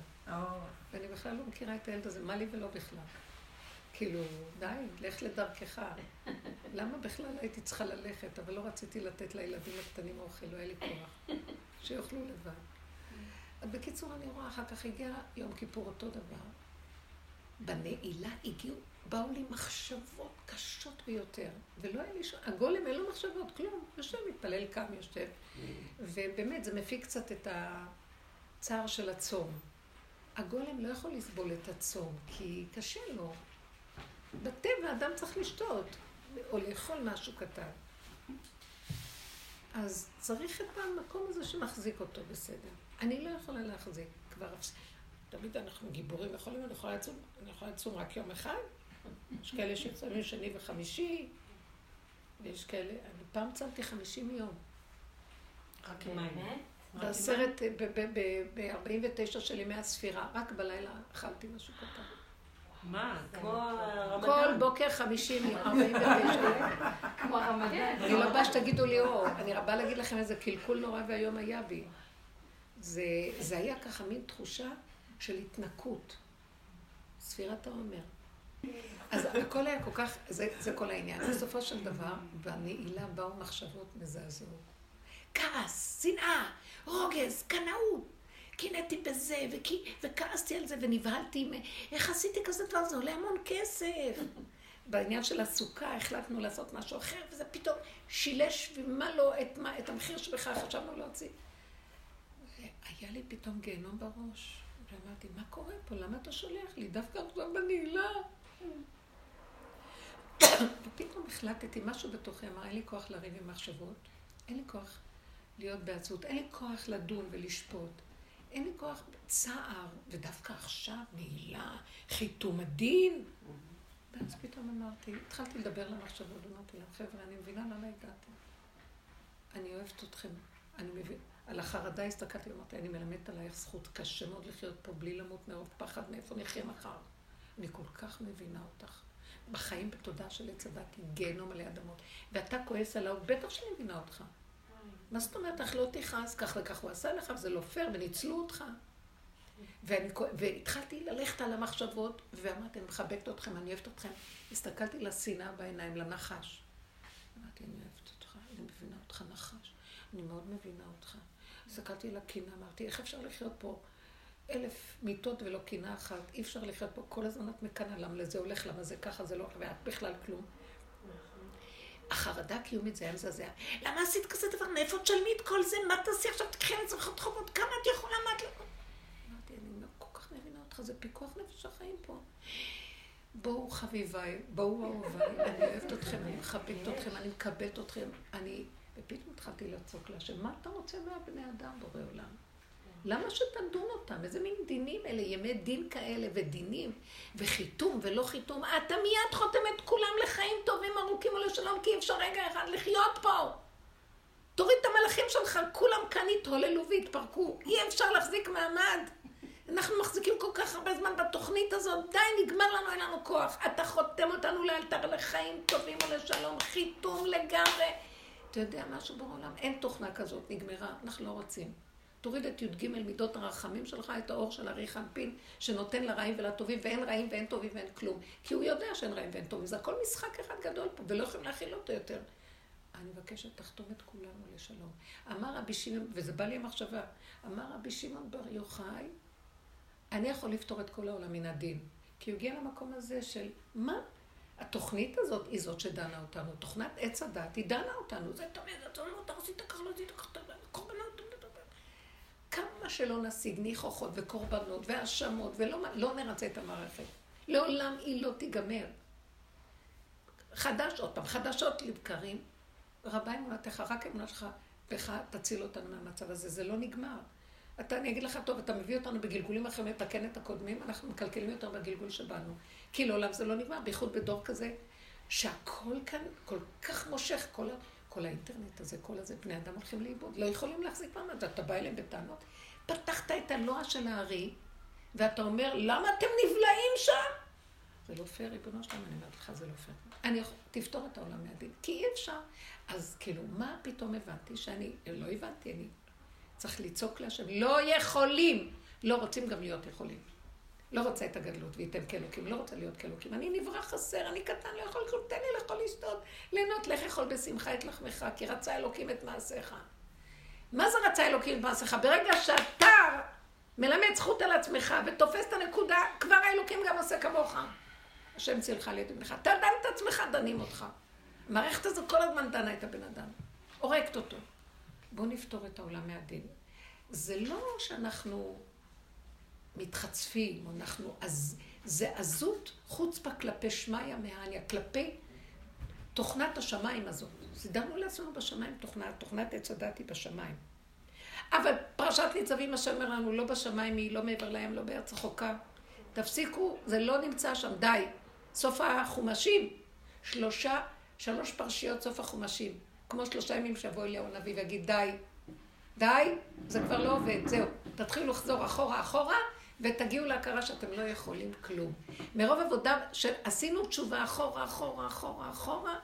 ואני 0.93 1.09
בכלל 1.13 1.37
לא 1.37 1.45
מכירה 1.49 1.77
את 1.77 1.89
הילד 1.89 2.07
הזה, 2.07 2.23
מה 2.23 2.37
לי 2.37 2.47
ולא 2.53 2.67
בכלל. 2.67 2.99
כאילו, 3.97 4.21
די, 4.59 4.67
לך 5.01 5.23
לדרכך. 5.23 5.83
למה 6.75 6.99
בכלל 6.99 7.39
הייתי 7.41 7.61
צריכה 7.61 7.85
ללכת, 7.85 8.39
אבל 8.39 8.55
לא 8.55 8.61
רציתי 8.61 9.01
לתת 9.01 9.35
לילדים 9.35 9.75
הקטנים 9.87 10.19
אוכל, 10.19 10.47
לא 10.47 10.57
היה 10.57 10.67
לי 10.67 10.75
כוח. 10.79 11.37
שיאכלו 11.83 12.25
לבד. 12.25 12.51
בקיצור, 13.71 14.15
אני 14.15 14.27
רואה, 14.27 14.49
אחר 14.49 14.65
כך 14.65 14.85
הגיע 14.85 15.15
יום 15.37 15.53
כיפור 15.53 15.87
אותו 15.87 16.11
דבר. 16.11 16.45
בנעילה 17.61 18.29
הגיעו, 18.45 18.77
באו 19.09 19.33
לי 19.33 19.45
מחשבות 19.51 20.33
קשות 20.47 21.03
ביותר, 21.07 21.51
ולא 21.81 22.01
היה 22.01 22.13
לי 22.13 22.25
ש... 22.25 22.35
הגולם 22.45 22.87
אין 22.87 22.95
לו 22.95 23.11
מחשבות, 23.11 23.57
כלום. 23.57 23.85
יושב, 23.97 24.19
מתפלל, 24.29 24.67
קם, 24.67 24.87
יושב. 24.97 25.27
ובאמת, 26.01 26.65
זה 26.65 26.75
מפיק 26.75 27.05
קצת 27.05 27.33
את 27.33 27.49
הצער 27.51 28.87
של 28.87 29.11
הצום. 29.11 29.51
הגולם 30.37 30.81
לא 30.81 30.89
יכול 30.89 31.11
לסבול 31.13 31.53
את 31.53 31.69
הצום, 31.69 32.17
כי 32.27 32.67
קשה 32.75 33.01
לו. 33.15 33.33
בטבע 34.43 34.93
אדם 34.93 35.11
צריך 35.15 35.37
לשתות, 35.37 35.87
או 36.51 36.59
לאכול 36.59 36.99
משהו 37.05 37.33
קטן. 37.37 37.69
אז 39.75 40.09
צריך 40.21 40.61
את 40.61 40.79
המקום 40.79 41.27
הזה 41.29 41.45
שמחזיק 41.45 42.01
אותו 42.01 42.21
בסדר. 42.31 42.69
אני 43.01 43.25
לא 43.25 43.31
יכולה 43.31 43.61
להחזיק 43.61 44.09
כבר... 44.31 44.49
תמיד 45.29 45.57
אנחנו 45.57 45.91
גיבורים 45.91 46.35
יכולים, 46.35 46.65
אני 46.65 46.73
יכולה 46.73 46.97
לצום, 46.97 47.15
אני 47.43 47.51
יכולה 47.51 47.71
לצום 47.71 47.95
רק 47.95 48.17
יום 48.17 48.31
אחד. 48.31 48.57
יש 49.43 49.55
כאלה 49.55 49.77
שצמים 49.77 50.23
שני 50.23 50.53
וחמישי, 50.57 51.29
ויש 52.41 52.65
כאלה, 52.65 52.91
אני 52.91 53.25
פעם 53.33 53.53
צמתי 53.55 53.83
חמישים 53.83 54.37
יום. 54.37 54.55
רק 55.89 56.07
עם 56.07 56.17
מים. 56.17 56.63
בעשרת, 56.95 57.63
ב-49 58.55 59.41
של 59.41 59.61
ימי 59.61 59.75
הספירה, 59.75 60.29
רק 60.35 60.53
בלילה 60.53 60.91
אכלתי 61.13 61.47
משהו 61.47 61.75
קטן. 61.75 62.16
מה? 62.91 63.23
כמו 63.33 63.51
הרמדאן? 63.51 64.31
כל 64.31 64.57
בוקר 64.59 64.91
50, 64.91 65.57
49. 65.57 66.11
כמו 67.23 67.39
הרמדאן. 67.39 67.97
אני 68.01 68.13
לא 68.13 68.33
באה 68.33 68.45
שתגידו 68.45 68.87
לי, 68.87 69.01
או, 69.01 69.27
אני 69.27 69.53
באה 69.67 69.77
להגיד 69.77 69.99
לכם 69.99 70.17
איזה 70.17 70.37
קלקול 70.37 70.81
נורא 70.81 71.03
ואיום 71.09 71.37
היה 71.37 71.63
בי. 71.63 71.85
זה, 72.81 73.03
זה 73.39 73.59
היה 73.59 73.79
ככה 73.81 74.05
מין 74.05 74.23
תחושה 74.27 74.69
של 75.19 75.35
התנקות. 75.35 76.17
ספירת 77.21 77.67
העומר. 77.67 78.03
אז 79.11 79.25
הכל 79.25 79.67
היה 79.67 79.83
כל 79.83 79.91
כך, 79.95 80.17
זה, 80.29 80.49
זה 80.61 80.73
כל 80.73 80.91
העניין. 80.91 81.31
בסופו 81.31 81.63
של 81.63 81.85
דבר, 81.85 82.15
בנעילה 82.41 83.07
באו 83.15 83.37
מחשבות 83.39 83.87
מזעזעות. 83.97 84.61
כעס, 85.35 86.03
שנאה, 86.03 86.51
רוגז, 86.87 87.45
קנאות. 87.49 88.16
קינאתי 88.57 88.97
בזה, 88.97 89.47
וכי, 89.53 89.85
וכעסתי 90.03 90.57
על 90.57 90.67
זה, 90.67 90.77
ונבהלתי, 90.81 91.51
איך 91.93 92.11
עשיתי 92.11 92.41
כזה 92.45 92.67
דבר, 92.67 92.85
זה 92.85 92.97
עולה 92.97 93.13
המון 93.13 93.37
כסף. 93.45 94.17
בעניין 94.91 95.25
של 95.25 95.41
הסוכה 95.41 95.97
החלטנו 95.97 96.41
לעשות 96.41 96.73
משהו 96.73 96.99
אחר, 96.99 97.21
וזה 97.31 97.45
פתאום 97.45 97.77
שילש, 98.09 98.73
ומה 98.77 99.17
לא, 99.17 99.41
את, 99.41 99.59
מה, 99.59 99.79
את 99.79 99.89
המחיר 99.89 100.19
שבכלל 100.19 100.55
חשבנו 100.55 100.97
להוציא. 100.97 101.29
היה 103.01 103.11
לי 103.11 103.23
פתאום 103.29 103.61
גיהנום 103.61 103.99
בראש, 103.99 104.63
ואמרתי, 104.91 105.29
מה 105.37 105.43
קורה 105.51 105.75
פה? 105.89 105.95
למה 105.95 106.19
אתה 106.23 106.33
שולח 106.33 106.77
לי? 106.77 106.89
דווקא 106.89 107.19
עכשיו 107.19 107.55
בנעילה. 107.55 108.11
ופתאום 110.87 111.27
החלטתי, 111.29 111.81
משהו 111.85 112.13
בתוכי 112.13 112.49
אמר, 112.49 112.65
אין 112.65 112.75
לי 112.75 112.83
כוח 112.85 113.11
לריב 113.11 113.35
עם 113.41 113.51
מחשבות, 113.51 113.97
אין 114.49 114.57
לי 114.57 114.63
כוח 114.67 114.99
להיות 115.59 115.81
בעצות, 115.81 116.25
אין 116.25 116.37
לי 116.37 116.47
כוח 116.51 116.89
לדון 116.89 117.27
ולשפוט. 117.31 117.91
אין 118.51 118.65
לי 118.65 118.71
כוח 118.77 119.03
צער, 119.27 119.87
ודווקא 120.11 120.53
עכשיו 120.53 120.99
נעילה, 121.15 121.77
חיתום 122.09 122.61
הדין. 122.61 123.25
ואז 124.13 124.35
פתאום 124.41 124.69
אמרתי, 124.69 125.15
התחלתי 125.27 125.59
לדבר 125.59 125.89
למחשבות, 125.89 126.47
אמרתי 126.53 126.77
להם, 126.77 126.87
חבר'ה, 126.97 127.25
אני 127.25 127.37
מבינה 127.37 127.61
למה 127.61 127.87
הגעתם. 127.87 128.33
אני 129.55 129.75
אוהבת 129.75 130.05
אתכם, 130.05 130.29
אני 130.79 130.91
מבין. 130.91 131.19
על 131.47 131.61
החרדה 131.61 132.05
הסתכלתי 132.05 132.53
ואמרתי, 132.53 132.79
אני 132.79 132.89
מלמדת 132.89 133.29
עלייך 133.29 133.55
זכות 133.55 133.89
קשה 133.93 134.27
מאוד 134.29 134.47
לחיות 134.47 134.75
פה 134.83 134.93
בלי 134.93 135.19
למות 135.19 135.49
מרוב 135.49 135.69
פחד, 135.77 136.11
מאיפה 136.11 136.35
נחיה 136.35 136.65
מחר. 136.65 136.97
אני 137.59 137.67
כל 137.73 137.85
כך 137.95 138.21
מבינה 138.21 138.61
אותך. 138.63 139.03
בחיים 139.51 139.91
בתודעה 139.91 140.31
של 140.31 140.51
עץ 140.51 140.67
הדת, 140.67 140.99
עם 140.99 141.05
גיהנום 141.15 141.53
עלי 141.53 141.69
אדמות. 141.69 142.03
ואתה 142.33 142.57
כועס 142.67 142.97
עליו, 142.97 143.17
בטח 143.27 143.51
שאני 143.51 143.67
מבינה 143.75 143.99
אותך. 143.99 144.25
מה 145.11 145.21
זאת 145.21 145.37
אומרת, 145.37 145.61
אך 145.61 145.75
לא 145.75 145.89
תכעס, 145.93 146.35
כך 146.35 146.57
וכך 146.61 146.79
הוא 146.79 146.91
עשה 146.91 147.13
לך, 147.13 147.33
וזה 147.35 147.51
לא 147.51 147.61
פייר, 147.61 147.89
וניצלו 147.95 148.39
אותך. 148.39 148.65
ואני, 149.85 150.09
והתחלתי 150.39 151.05
ללכת 151.05 151.41
על 151.41 151.53
המחשבות, 151.53 152.23
ואמרתי, 152.33 152.79
אני 152.79 152.89
מחבקת 152.89 153.29
אתכם, 153.29 153.57
אני 153.57 153.73
אוהבת 153.73 153.89
אתכם. 153.89 154.09
הסתכלתי 154.53 154.99
לשנאה 154.99 155.53
בעיניים, 155.53 155.97
לנחש. 155.97 156.63
אמרתי, 157.39 157.65
אני 157.65 157.73
אוהבת 157.73 158.11
אותך, 158.17 158.37
אני 158.51 158.65
מבינה 158.65 158.97
אותך 159.05 159.25
נחש. 159.33 159.73
אני 160.15 160.23
מאוד 160.23 160.51
מבינה 160.51 160.85
אותך. 160.97 161.17
הסתכלתי 161.67 162.11
לקינה, 162.11 162.55
אמרתי, 162.59 162.87
איך 162.87 163.01
אפשר 163.01 163.21
לחיות 163.21 163.53
פה 163.59 163.81
אלף 164.51 164.97
מיטות 165.03 165.43
ולא 165.43 165.59
קינה 165.59 165.95
אחת? 165.95 166.31
אי 166.35 166.43
אפשר 166.43 166.65
לחיות 166.65 166.91
פה, 166.95 167.03
כל 167.09 167.27
הזמן 167.27 167.49
את 167.49 167.63
מקנאה, 167.63 167.99
למה 167.99 168.15
לזה 168.15 168.39
הולך, 168.39 168.67
למה 168.67 168.83
זה 168.83 168.97
ככה, 168.97 169.25
זה 169.25 169.37
לא, 169.37 169.49
ואת 169.59 169.77
בכלל 169.85 170.15
כלום. 170.27 170.45
החרדה 172.11 172.57
הקיומית 172.57 172.97
זה 172.97 173.05
היה 173.05 173.15
מזעזע. 173.15 173.49
למה 173.83 174.03
עשית 174.03 174.27
כזה 174.27 174.47
דבר? 174.57 174.69
מאיפה 174.75 174.99
תשלמי 174.99 175.31
את 175.37 175.41
כל 175.41 175.63
זה? 175.63 175.77
מה 175.89 175.95
תעשי 176.05 176.29
עכשיו? 176.29 176.47
תקחי 176.51 176.75
את 176.85 176.89
זה 176.89 177.01
חובות, 177.01 177.51
כמה 177.51 177.67
את 177.83 177.87
יכולה? 177.97 178.15
מה 178.25 178.31
את 178.37 178.43
לא... 178.43 178.49
אמרתי, 179.31 179.55
אני 179.55 179.81
לא 179.83 179.87
כל 179.99 180.19
כך 180.19 180.33
מבינה 180.33 180.59
אותך, 180.65 180.81
זה 180.83 180.95
פיקוח 181.01 181.31
נפש 181.37 181.67
החיים 181.67 181.97
פה. 182.07 182.21
בואו 183.35 183.71
חביביי, 183.71 184.39
בואו 184.55 184.85
אהוביי, 184.85 185.27
אני 185.27 185.67
אוהבת 185.67 185.93
אתכם, 185.93 186.19
אני 186.25 186.37
מכבדת 186.37 186.89
אתכם, 186.89 187.17
אני 187.17 187.29
מקבלת 187.29 187.79
אתכם, 187.79 188.09
אני... 188.35 188.65
ופתאום 188.97 189.35
התחלתי 189.35 189.69
לצעוק 189.69 190.11
להשם, 190.11 190.43
מה 190.43 190.55
אתה 190.61 190.71
רוצה 190.71 190.99
מהבני 191.01 191.43
אדם, 191.51 191.81
בורא 191.81 192.05
עולם? 192.13 192.46
למה 193.07 193.31
שתדון 193.31 193.87
אותם? 193.91 194.25
איזה 194.25 194.41
מין 194.41 194.55
דינים 194.67 195.01
אלה, 195.07 195.23
ימי 195.23 195.55
דין 195.55 195.89
כאלה, 195.89 196.27
ודינים, 196.35 196.93
וחיתום 197.37 197.99
ולא 198.03 198.23
חיתום. 198.23 198.63
אתה 198.65 198.95
מיד 199.03 199.35
חותם 199.35 199.59
את 199.75 199.81
כולם 199.81 200.13
לחיים 200.23 200.57
טובים, 200.65 200.93
ארוכים 200.99 201.33
ולשלום, 201.33 201.81
כי 201.83 201.91
אי 201.91 201.99
אפשר 201.99 202.19
רגע 202.19 202.47
אחד 202.53 202.69
לחיות 202.69 203.19
פה. 203.23 203.51
תוריד 204.55 204.77
את 204.81 204.87
המלאכים 204.87 205.25
שלך, 205.29 205.61
כולם 205.73 206.01
כאן 206.11 206.27
התהוללו 206.39 206.89
והתפרקו. 206.89 207.59
אי 207.67 207.89
אפשר 207.89 208.11
להחזיק 208.13 208.49
מעמד. 208.49 209.01
אנחנו 209.69 209.95
מחזיקים 210.01 210.35
כל 210.39 210.51
כך 210.55 210.75
הרבה 210.75 210.95
זמן 210.95 211.11
בתוכנית 211.17 211.73
הזאת, 211.73 212.11
די, 212.11 212.45
נגמר 212.45 212.73
לנו, 212.73 212.91
אין 212.91 213.01
לנו 213.01 213.25
כוח. 213.25 213.59
אתה 213.67 213.85
חותם 213.85 214.31
אותנו 214.31 214.65
לאלתר 214.65 215.07
לחיים 215.07 215.63
טובים 215.67 215.99
ולשלום, 216.09 216.61
חיתום 216.61 217.27
לגמרי. 217.27 217.91
אתה 218.51 218.61
יודע 218.61 218.83
משהו 218.91 219.17
בעולם? 219.17 219.53
אין 219.59 219.79
תוכנה 219.81 220.13
כזאת, 220.15 220.51
נגמרה, 220.51 220.89
אנחנו 221.05 221.27
לא 221.27 221.31
רוצים. 221.31 221.86
תוריד 222.27 222.47
את 222.47 222.63
י"ג 222.63 222.89
מידות 222.89 223.37
הרחמים 223.37 223.87
שלך, 223.87 224.13
את 224.19 224.31
האור 224.31 224.51
של 224.51 224.69
ארי 224.69 224.87
חנפין, 224.87 225.37
שנותן 225.59 226.05
לרעים 226.05 226.35
ולטובים, 226.39 226.79
ואין 226.83 227.03
רעים 227.05 227.29
ואין 227.31 227.47
טובים 227.47 227.71
ואין 227.75 227.87
כלום. 227.95 228.21
כי 228.43 228.55
הוא 228.55 228.63
יודע 228.63 228.87
שאין 228.95 229.13
רעים 229.13 229.31
ואין 229.33 229.45
טובים. 229.45 229.67
זה 229.67 229.77
הכל 229.77 229.95
משחק 230.03 230.41
אחד 230.41 230.55
גדול 230.65 230.89
פה, 230.95 231.03
ולא 231.07 231.23
יכולים 231.23 231.47
להכיל 231.47 231.75
אותו 231.75 231.93
יותר. 231.93 232.19
אני 232.95 233.11
מבקשת, 233.11 233.57
תחתום 233.57 233.87
את 233.97 234.03
כולנו 234.03 234.45
לשלום. 234.55 234.91
אמר 235.31 235.57
רבי 235.57 235.75
שמעון, 235.75 236.07
וזה 236.13 236.33
בא 236.33 236.45
לי 236.45 236.57
המחשבה, 236.57 237.03
אמר 237.47 237.65
רבי 237.75 237.91
שמעון 237.91 238.31
בר 238.31 238.49
יוחאי, 238.51 239.07
אני 240.13 240.29
יכול 240.29 240.51
לפתור 240.51 240.81
את 240.81 240.91
כל 240.91 241.09
העולם 241.09 241.33
מן 241.33 241.47
הדין. 241.47 241.79
כי 242.21 242.31
הוא 242.31 242.37
הגיע 242.37 242.55
למקום 242.55 242.93
הזה 242.95 243.23
של, 243.23 243.49
מה? 243.75 244.01
התוכנית 244.59 245.19
הזאת 245.19 245.47
היא 245.47 245.61
זאת 245.61 245.81
שדנה 245.81 246.21
אותנו. 246.21 246.51
תוכנת 246.59 246.91
עץ 246.97 247.23
הדת 247.23 247.57
היא 247.57 247.67
דנה 247.67 247.95
אותנו. 247.95 248.33
זה 248.33 248.47
תמיד, 248.53 248.75
אתה 248.93 249.03
לא 249.05 249.39
עשית 249.43 249.61
ככה, 249.61 249.83
לא 249.83 249.91
עשית 249.95 250.11
ככה, 250.11 250.41
קורבנות. 250.73 251.16
כמה 252.57 252.91
שלא 252.91 253.23
נשיג 253.23 253.61
ניחוחות 253.61 254.11
וקורבנות 254.15 254.83
והאשמות, 254.87 255.53
ולא 255.57 255.79
לא 255.95 256.15
נרצה 256.15 256.47
את 256.47 256.59
המערכת. 256.59 257.05
לעולם 257.49 257.97
היא 258.01 258.23
לא 258.23 258.33
תיגמר. 258.39 258.85
חדש, 260.55 261.01
עוד 261.01 261.11
פעם, 261.11 261.25
חדשות 261.25 261.83
לבקרים. 261.83 262.39
רבה 263.05 263.35
אמונתך, 263.35 263.85
רק 263.91 264.07
אמונה 264.07 264.29
שלך, 264.29 264.47
בך 264.91 265.13
תציל 265.31 265.63
אותנו 265.63 265.91
מהמצב 265.91 266.31
הזה, 266.31 266.49
זה 266.49 266.65
לא 266.65 266.77
נגמר. 266.77 267.17
אתה, 267.81 267.99
אני 267.99 268.11
אגיד 268.11 268.23
לך, 268.23 268.39
טוב, 268.45 268.59
אתה 268.59 268.75
מביא 268.75 268.97
אותנו 268.97 269.21
בגלגולים 269.21 269.67
אחרים 269.67 269.89
לתקן 269.89 270.27
את 270.27 270.37
הקודמים, 270.37 270.83
אנחנו 270.83 271.09
מקלקלים 271.09 271.51
יותר 271.51 271.71
בגלגול 271.71 272.11
שבאנו. 272.11 272.55
כי 272.93 273.05
לעולם 273.05 273.33
זה 273.33 273.45
לא 273.45 273.55
נגמר, 273.55 273.81
בייחוד 273.85 274.13
בדור 274.13 274.45
כזה, 274.45 274.75
שהכל 275.29 275.97
כאן 276.07 276.23
כל 276.45 276.59
כך 276.83 277.11
מושך, 277.11 277.47
כל, 277.53 277.69
כל 278.17 278.27
האינטרנט 278.27 278.81
הזה, 278.81 278.97
כל 279.03 279.19
הזה, 279.19 279.37
בני 279.37 279.57
אדם 279.57 279.75
הולכים 279.75 280.01
לאיבוד, 280.01 280.37
לא 280.37 280.47
יכולים 280.47 280.83
להחזיק 280.83 281.17
מעמד, 281.17 281.45
אתה 281.45 281.63
בא 281.63 281.75
אליהם 281.75 281.97
בטענות. 281.97 282.45
פתחת 282.87 283.31
את 283.31 283.51
הנוע 283.51 283.85
של 283.85 284.07
הארי, 284.07 284.55
ואתה 285.15 285.43
אומר, 285.43 285.75
למה 285.75 286.09
אתם 286.19 286.27
נבלעים 286.45 286.93
שם? 286.97 287.33
זה 288.09 288.15
לא 288.15 288.25
פייר, 288.25 288.51
ריבונו 288.51 288.85
שלם, 288.85 289.01
אני 289.07 289.15
אומרת 289.15 289.35
לך, 289.35 289.53
זה 289.55 289.67
לא 289.67 289.73
פייר. 289.73 289.97
אני 290.25 290.39
יכול, 290.39 290.55
תפתור 290.71 291.09
את 291.13 291.19
העולם 291.19 291.45
מהדין, 291.45 291.71
כי 291.83 291.93
אי 291.93 292.05
אפשר. 292.13 292.41
אז 292.89 293.17
כאילו, 293.21 293.43
מה 293.59 293.79
פתאום 293.83 294.15
הבנתי 294.15 294.57
שאני, 294.57 294.93
לא 295.07 295.27
הבנתי, 295.27 295.73
אני 295.73 295.89
צריך 296.57 296.81
לצעוק 296.81 297.21
להשם, 297.21 297.45
לא 297.49 297.97
יכולים, 297.97 298.75
לא 299.03 299.17
רוצים 299.17 299.49
גם 299.49 299.61
להיות 299.61 299.87
יכולים. 299.87 300.19
לא 300.97 301.03
רוצה 301.03 301.27
את 301.27 301.37
הגדלות, 301.37 301.77
וייתם 301.77 302.07
כאלוקים, 302.09 302.47
לא 302.47 302.57
רוצה 302.57 302.77
להיות 302.77 302.97
כאלוקים. 302.97 303.35
אני 303.35 303.61
נברא 303.61 303.83
חסר, 303.83 304.29
אני 304.29 304.41
קטן, 304.41 304.69
לא 304.77 304.83
יכול 304.83 305.03
כלום, 305.11 305.23
תן 305.29 305.37
לי 305.37 305.59
לאכול 305.61 305.77
לשתות, 305.85 306.23
ליהנות, 306.53 306.87
לך 306.87 307.03
אכול 307.03 307.25
בשמחה 307.25 307.75
את 307.75 307.85
לחמך, 307.85 308.27
כי 308.37 308.47
רצה 308.47 308.77
אלוקים 308.77 309.11
את 309.11 309.25
מעשיך. 309.25 309.75
מה 310.73 310.91
זה 310.91 310.99
רצה 311.07 311.27
אלוקים 311.27 311.59
את 311.59 311.63
מעשיך? 311.63 311.97
ברגע 312.03 312.37
שאתה 312.37 312.87
מלמד 313.79 314.15
זכות 314.15 314.43
על 314.43 314.53
עצמך 314.53 314.95
ותופס 315.07 315.47
את 315.49 315.53
הנקודה, 315.53 315.99
כבר 316.21 316.35
האלוקים 316.35 316.79
גם 316.89 316.99
עושה 316.99 317.19
כמוך. 317.19 317.57
השם 318.37 318.61
צילך 318.61 318.89
על 318.89 318.99
ידי 318.99 319.15
בנך. 319.15 319.35
אתה 319.43 319.51
דן 319.61 319.69
את 319.81 319.87
עצמך, 319.95 320.23
דנים 320.33 320.61
אותך. 320.61 320.87
המערכת 321.49 321.87
הזאת 321.87 322.11
כל 322.11 322.23
הזמן 322.23 322.51
דנה 322.51 322.75
את 322.75 322.85
הבן 322.85 323.03
אדם. 323.03 323.29
הורגת 323.79 324.17
אותו. 324.17 324.37
בואו 325.13 325.27
נפתור 325.27 325.67
את 325.67 325.79
העולם 325.79 326.07
מהדין. 326.07 326.47
זה 327.11 327.41
לא 327.41 327.63
שאנחנו 327.79 328.61
מתחצפים, 329.77 330.65
אנחנו... 330.77 331.15
אז 331.21 331.57
זה 331.85 332.11
עזות 332.15 332.73
חוצפה 332.87 333.31
כלפי 333.31 333.71
שמיא 333.71 334.17
מהניה, 334.23 334.61
כלפי 334.71 335.11
תוכנת 336.15 336.59
השמיים 336.59 337.09
הזאת. 337.09 337.31
סידרנו 337.57 337.97
לעצמנו 337.97 338.33
בשמיים 338.33 338.77
תוכנה, 338.81 339.13
תוכנת 339.19 339.55
עץ 339.55 339.71
הדת 339.71 339.99
היא 339.99 340.07
בשמיים. 340.07 340.55
אבל 341.53 341.73
פרשת 341.97 342.29
ניצבים, 342.35 342.75
השם 342.75 342.95
אומר 342.95 343.09
לנו, 343.09 343.33
לא 343.33 343.45
בשמיים 343.45 343.97
היא, 343.97 344.13
לא 344.13 344.23
מעבר 344.23 344.49
לים, 344.49 344.75
לא 344.75 344.83
בארץ 344.83 345.13
רחוקה. 345.13 345.57
תפסיקו, 346.13 346.77
זה 346.87 346.99
לא 346.99 347.21
נמצא 347.21 347.55
שם, 347.55 347.73
די. 347.79 348.05
סוף 348.55 348.81
החומשים, 348.81 349.71
שלושה, 350.23 350.81
שלוש 351.19 351.53
פרשיות 351.53 352.03
סוף 352.03 352.21
החומשים. 352.21 352.73
כמו 353.09 353.27
שלושה 353.27 353.57
ימים 353.57 353.77
שיבוא 353.77 354.05
אליהו 354.05 354.27
הנביא 354.27 354.55
ויגיד, 354.57 354.87
די, 354.87 355.11
די, 355.99 356.35
זה 356.69 356.81
כבר 356.81 357.05
לא 357.05 357.13
עובד, 357.13 357.47
זהו. 357.47 357.67
תתחילו 357.95 358.27
לחזור 358.27 358.65
אחורה 358.65 359.01
אחורה, 359.01 359.37
ותגיעו 359.81 360.27
להכרה 360.27 360.63
שאתם 360.63 360.93
לא 360.93 361.03
יכולים 361.03 361.53
כלום. 361.61 361.93
מרוב 362.35 362.59
עבודה 362.61 363.01
שעשינו 363.13 363.87
תשובה 363.87 364.25
אחורה, 364.25 364.65
אחורה, 364.65 365.07
אחורה, 365.07 365.51
אחורה, 365.51 365.99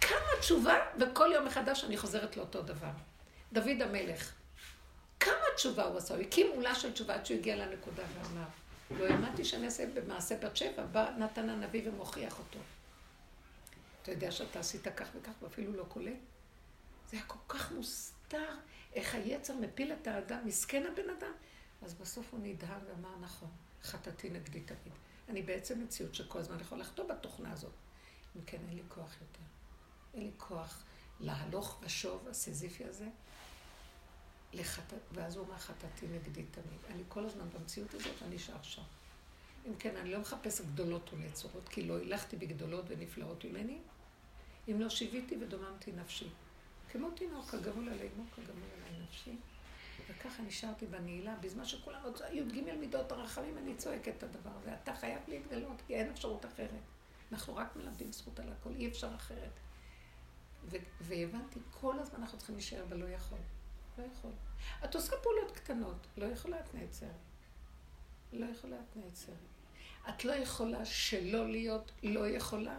כמה 0.00 0.40
תשובה, 0.40 0.74
וכל 1.00 1.30
יום 1.34 1.44
מחדש 1.44 1.84
אני 1.84 1.96
חוזרת 1.96 2.36
לאותו 2.36 2.62
דבר. 2.62 2.90
דוד 3.52 3.82
המלך, 3.82 4.32
כמה 5.20 5.44
תשובה 5.56 5.84
הוא 5.84 5.98
עשה? 5.98 6.14
הוא 6.14 6.22
הקים 6.22 6.46
עולה 6.54 6.74
של 6.74 6.92
תשובה 6.92 7.14
עד 7.14 7.26
שהוא 7.26 7.38
הגיע 7.38 7.56
לנקודה 7.56 8.02
ואמר, 8.14 8.46
לא 8.90 9.04
האמנתי 9.04 9.44
שאני 9.44 9.66
אעשה 9.66 9.86
במעשה 9.94 10.36
בת 10.36 10.56
שבע, 10.56 10.86
בא 10.92 11.10
נתן 11.18 11.50
הנביא 11.50 11.88
ומוכיח 11.88 12.38
אותו. 12.38 12.58
אתה 14.02 14.10
יודע 14.10 14.30
שאתה 14.30 14.58
עשית 14.58 14.88
כך 14.96 15.08
וכך 15.14 15.32
ואפילו 15.42 15.72
לא 15.72 15.84
קולט? 15.88 16.12
זה 17.10 17.16
היה 17.16 17.26
כל 17.26 17.38
כך 17.48 17.72
מוסתר, 17.72 18.54
איך 18.94 19.14
היצר 19.14 19.54
מפיל 19.54 19.92
את 19.92 20.06
האדם, 20.06 20.38
מסכן 20.44 20.82
הבן 20.92 21.10
אדם. 21.18 21.32
אז 21.82 21.94
בסוף 21.94 22.26
הוא 22.32 22.40
נדהר 22.42 22.78
ואמר, 22.88 23.16
נכון, 23.20 23.50
חטאתי 23.82 24.30
נגדי 24.30 24.60
תמיד. 24.60 24.92
אני 25.28 25.42
בעצם 25.42 25.82
מציאות 25.82 26.14
שכל 26.14 26.38
הזמן 26.38 26.60
יכול 26.60 26.80
לחטוא 26.80 27.08
בתוכנה 27.08 27.52
הזאת. 27.52 27.72
אם 28.36 28.40
כן, 28.46 28.58
אין 28.68 28.76
לי 28.76 28.82
כוח 28.88 29.14
יותר. 29.20 29.44
אין 30.14 30.22
לי 30.22 30.30
כוח 30.36 30.84
להלוך 31.20 31.80
ושוב, 31.82 32.28
הסיזיפי 32.28 32.84
הזה, 32.84 33.08
לחט... 34.52 34.92
ואז 35.12 35.36
הוא 35.36 35.46
אומר, 35.46 35.58
חטאתי 35.58 36.06
נגדי 36.06 36.42
תמיד. 36.42 36.80
אני 36.90 37.02
כל 37.08 37.26
הזמן 37.26 37.48
במציאות 37.50 37.94
הזאת, 37.94 38.22
אני 38.22 38.34
נשאר 38.34 38.62
שם. 38.62 38.82
אם 39.66 39.76
כן, 39.78 39.96
אני 39.96 40.10
לא 40.10 40.20
מחפש 40.20 40.60
גדולות 40.60 41.10
ונצורות, 41.12 41.68
כי 41.68 41.82
לא 41.82 41.98
הילכתי 41.98 42.36
בגדולות 42.36 42.84
ונפלאות 42.88 43.44
ממני. 43.44 43.78
אם 44.68 44.80
לא 44.80 44.88
שיוויתי 44.88 45.36
ודוממתי 45.40 45.92
נפשי. 45.92 46.28
כמו 46.92 47.10
תינוק, 47.10 47.54
הגמול 47.54 47.88
עלי 47.88 48.08
מו, 48.16 48.24
כגמול 48.36 48.68
עלי 48.86 48.98
נפשי. 49.04 49.36
וככה 50.08 50.42
נשארתי 50.42 50.86
בנעילה, 50.86 51.34
בזמן 51.40 51.64
שכולם 51.64 52.00
עוד 52.04 52.20
י"ג 52.32 52.74
מידות 52.80 53.12
הרחמים, 53.12 53.58
אני 53.58 53.74
צועקת 53.74 54.14
את 54.18 54.22
הדבר 54.22 54.50
הזה. 54.60 54.74
אתה 54.82 54.94
חייב 54.94 55.20
להתגלות, 55.28 55.82
כי 55.86 55.94
אין 55.94 56.10
אפשרות 56.10 56.46
אחרת. 56.46 56.80
אנחנו 57.32 57.56
רק 57.56 57.76
מלמדים 57.76 58.12
זכות 58.12 58.40
על 58.40 58.52
הכל, 58.52 58.70
אי 58.74 58.88
אפשר 58.88 59.14
אחרת. 59.14 59.52
והבנתי, 61.00 61.60
כל 61.70 61.98
הזמן 61.98 62.20
אנחנו 62.20 62.38
צריכים 62.38 62.54
להישאר 62.54 62.84
בלא 62.88 63.06
יכול. 63.06 63.38
לא 63.98 64.04
יכול. 64.04 64.30
את 64.84 64.94
עושה 64.94 65.16
פעולות 65.22 65.50
קטנות, 65.56 66.06
לא 66.16 66.24
יכולה 66.26 66.60
את 66.60 66.74
נעצרת. 66.74 67.10
לא 68.32 68.46
יכולה 68.46 68.76
את 68.76 68.96
נעצרת. 68.96 69.36
את 70.08 70.24
לא 70.24 70.32
יכולה 70.32 70.84
שלא 70.84 71.50
להיות 71.50 71.92
לא 72.02 72.28
יכולה, 72.28 72.78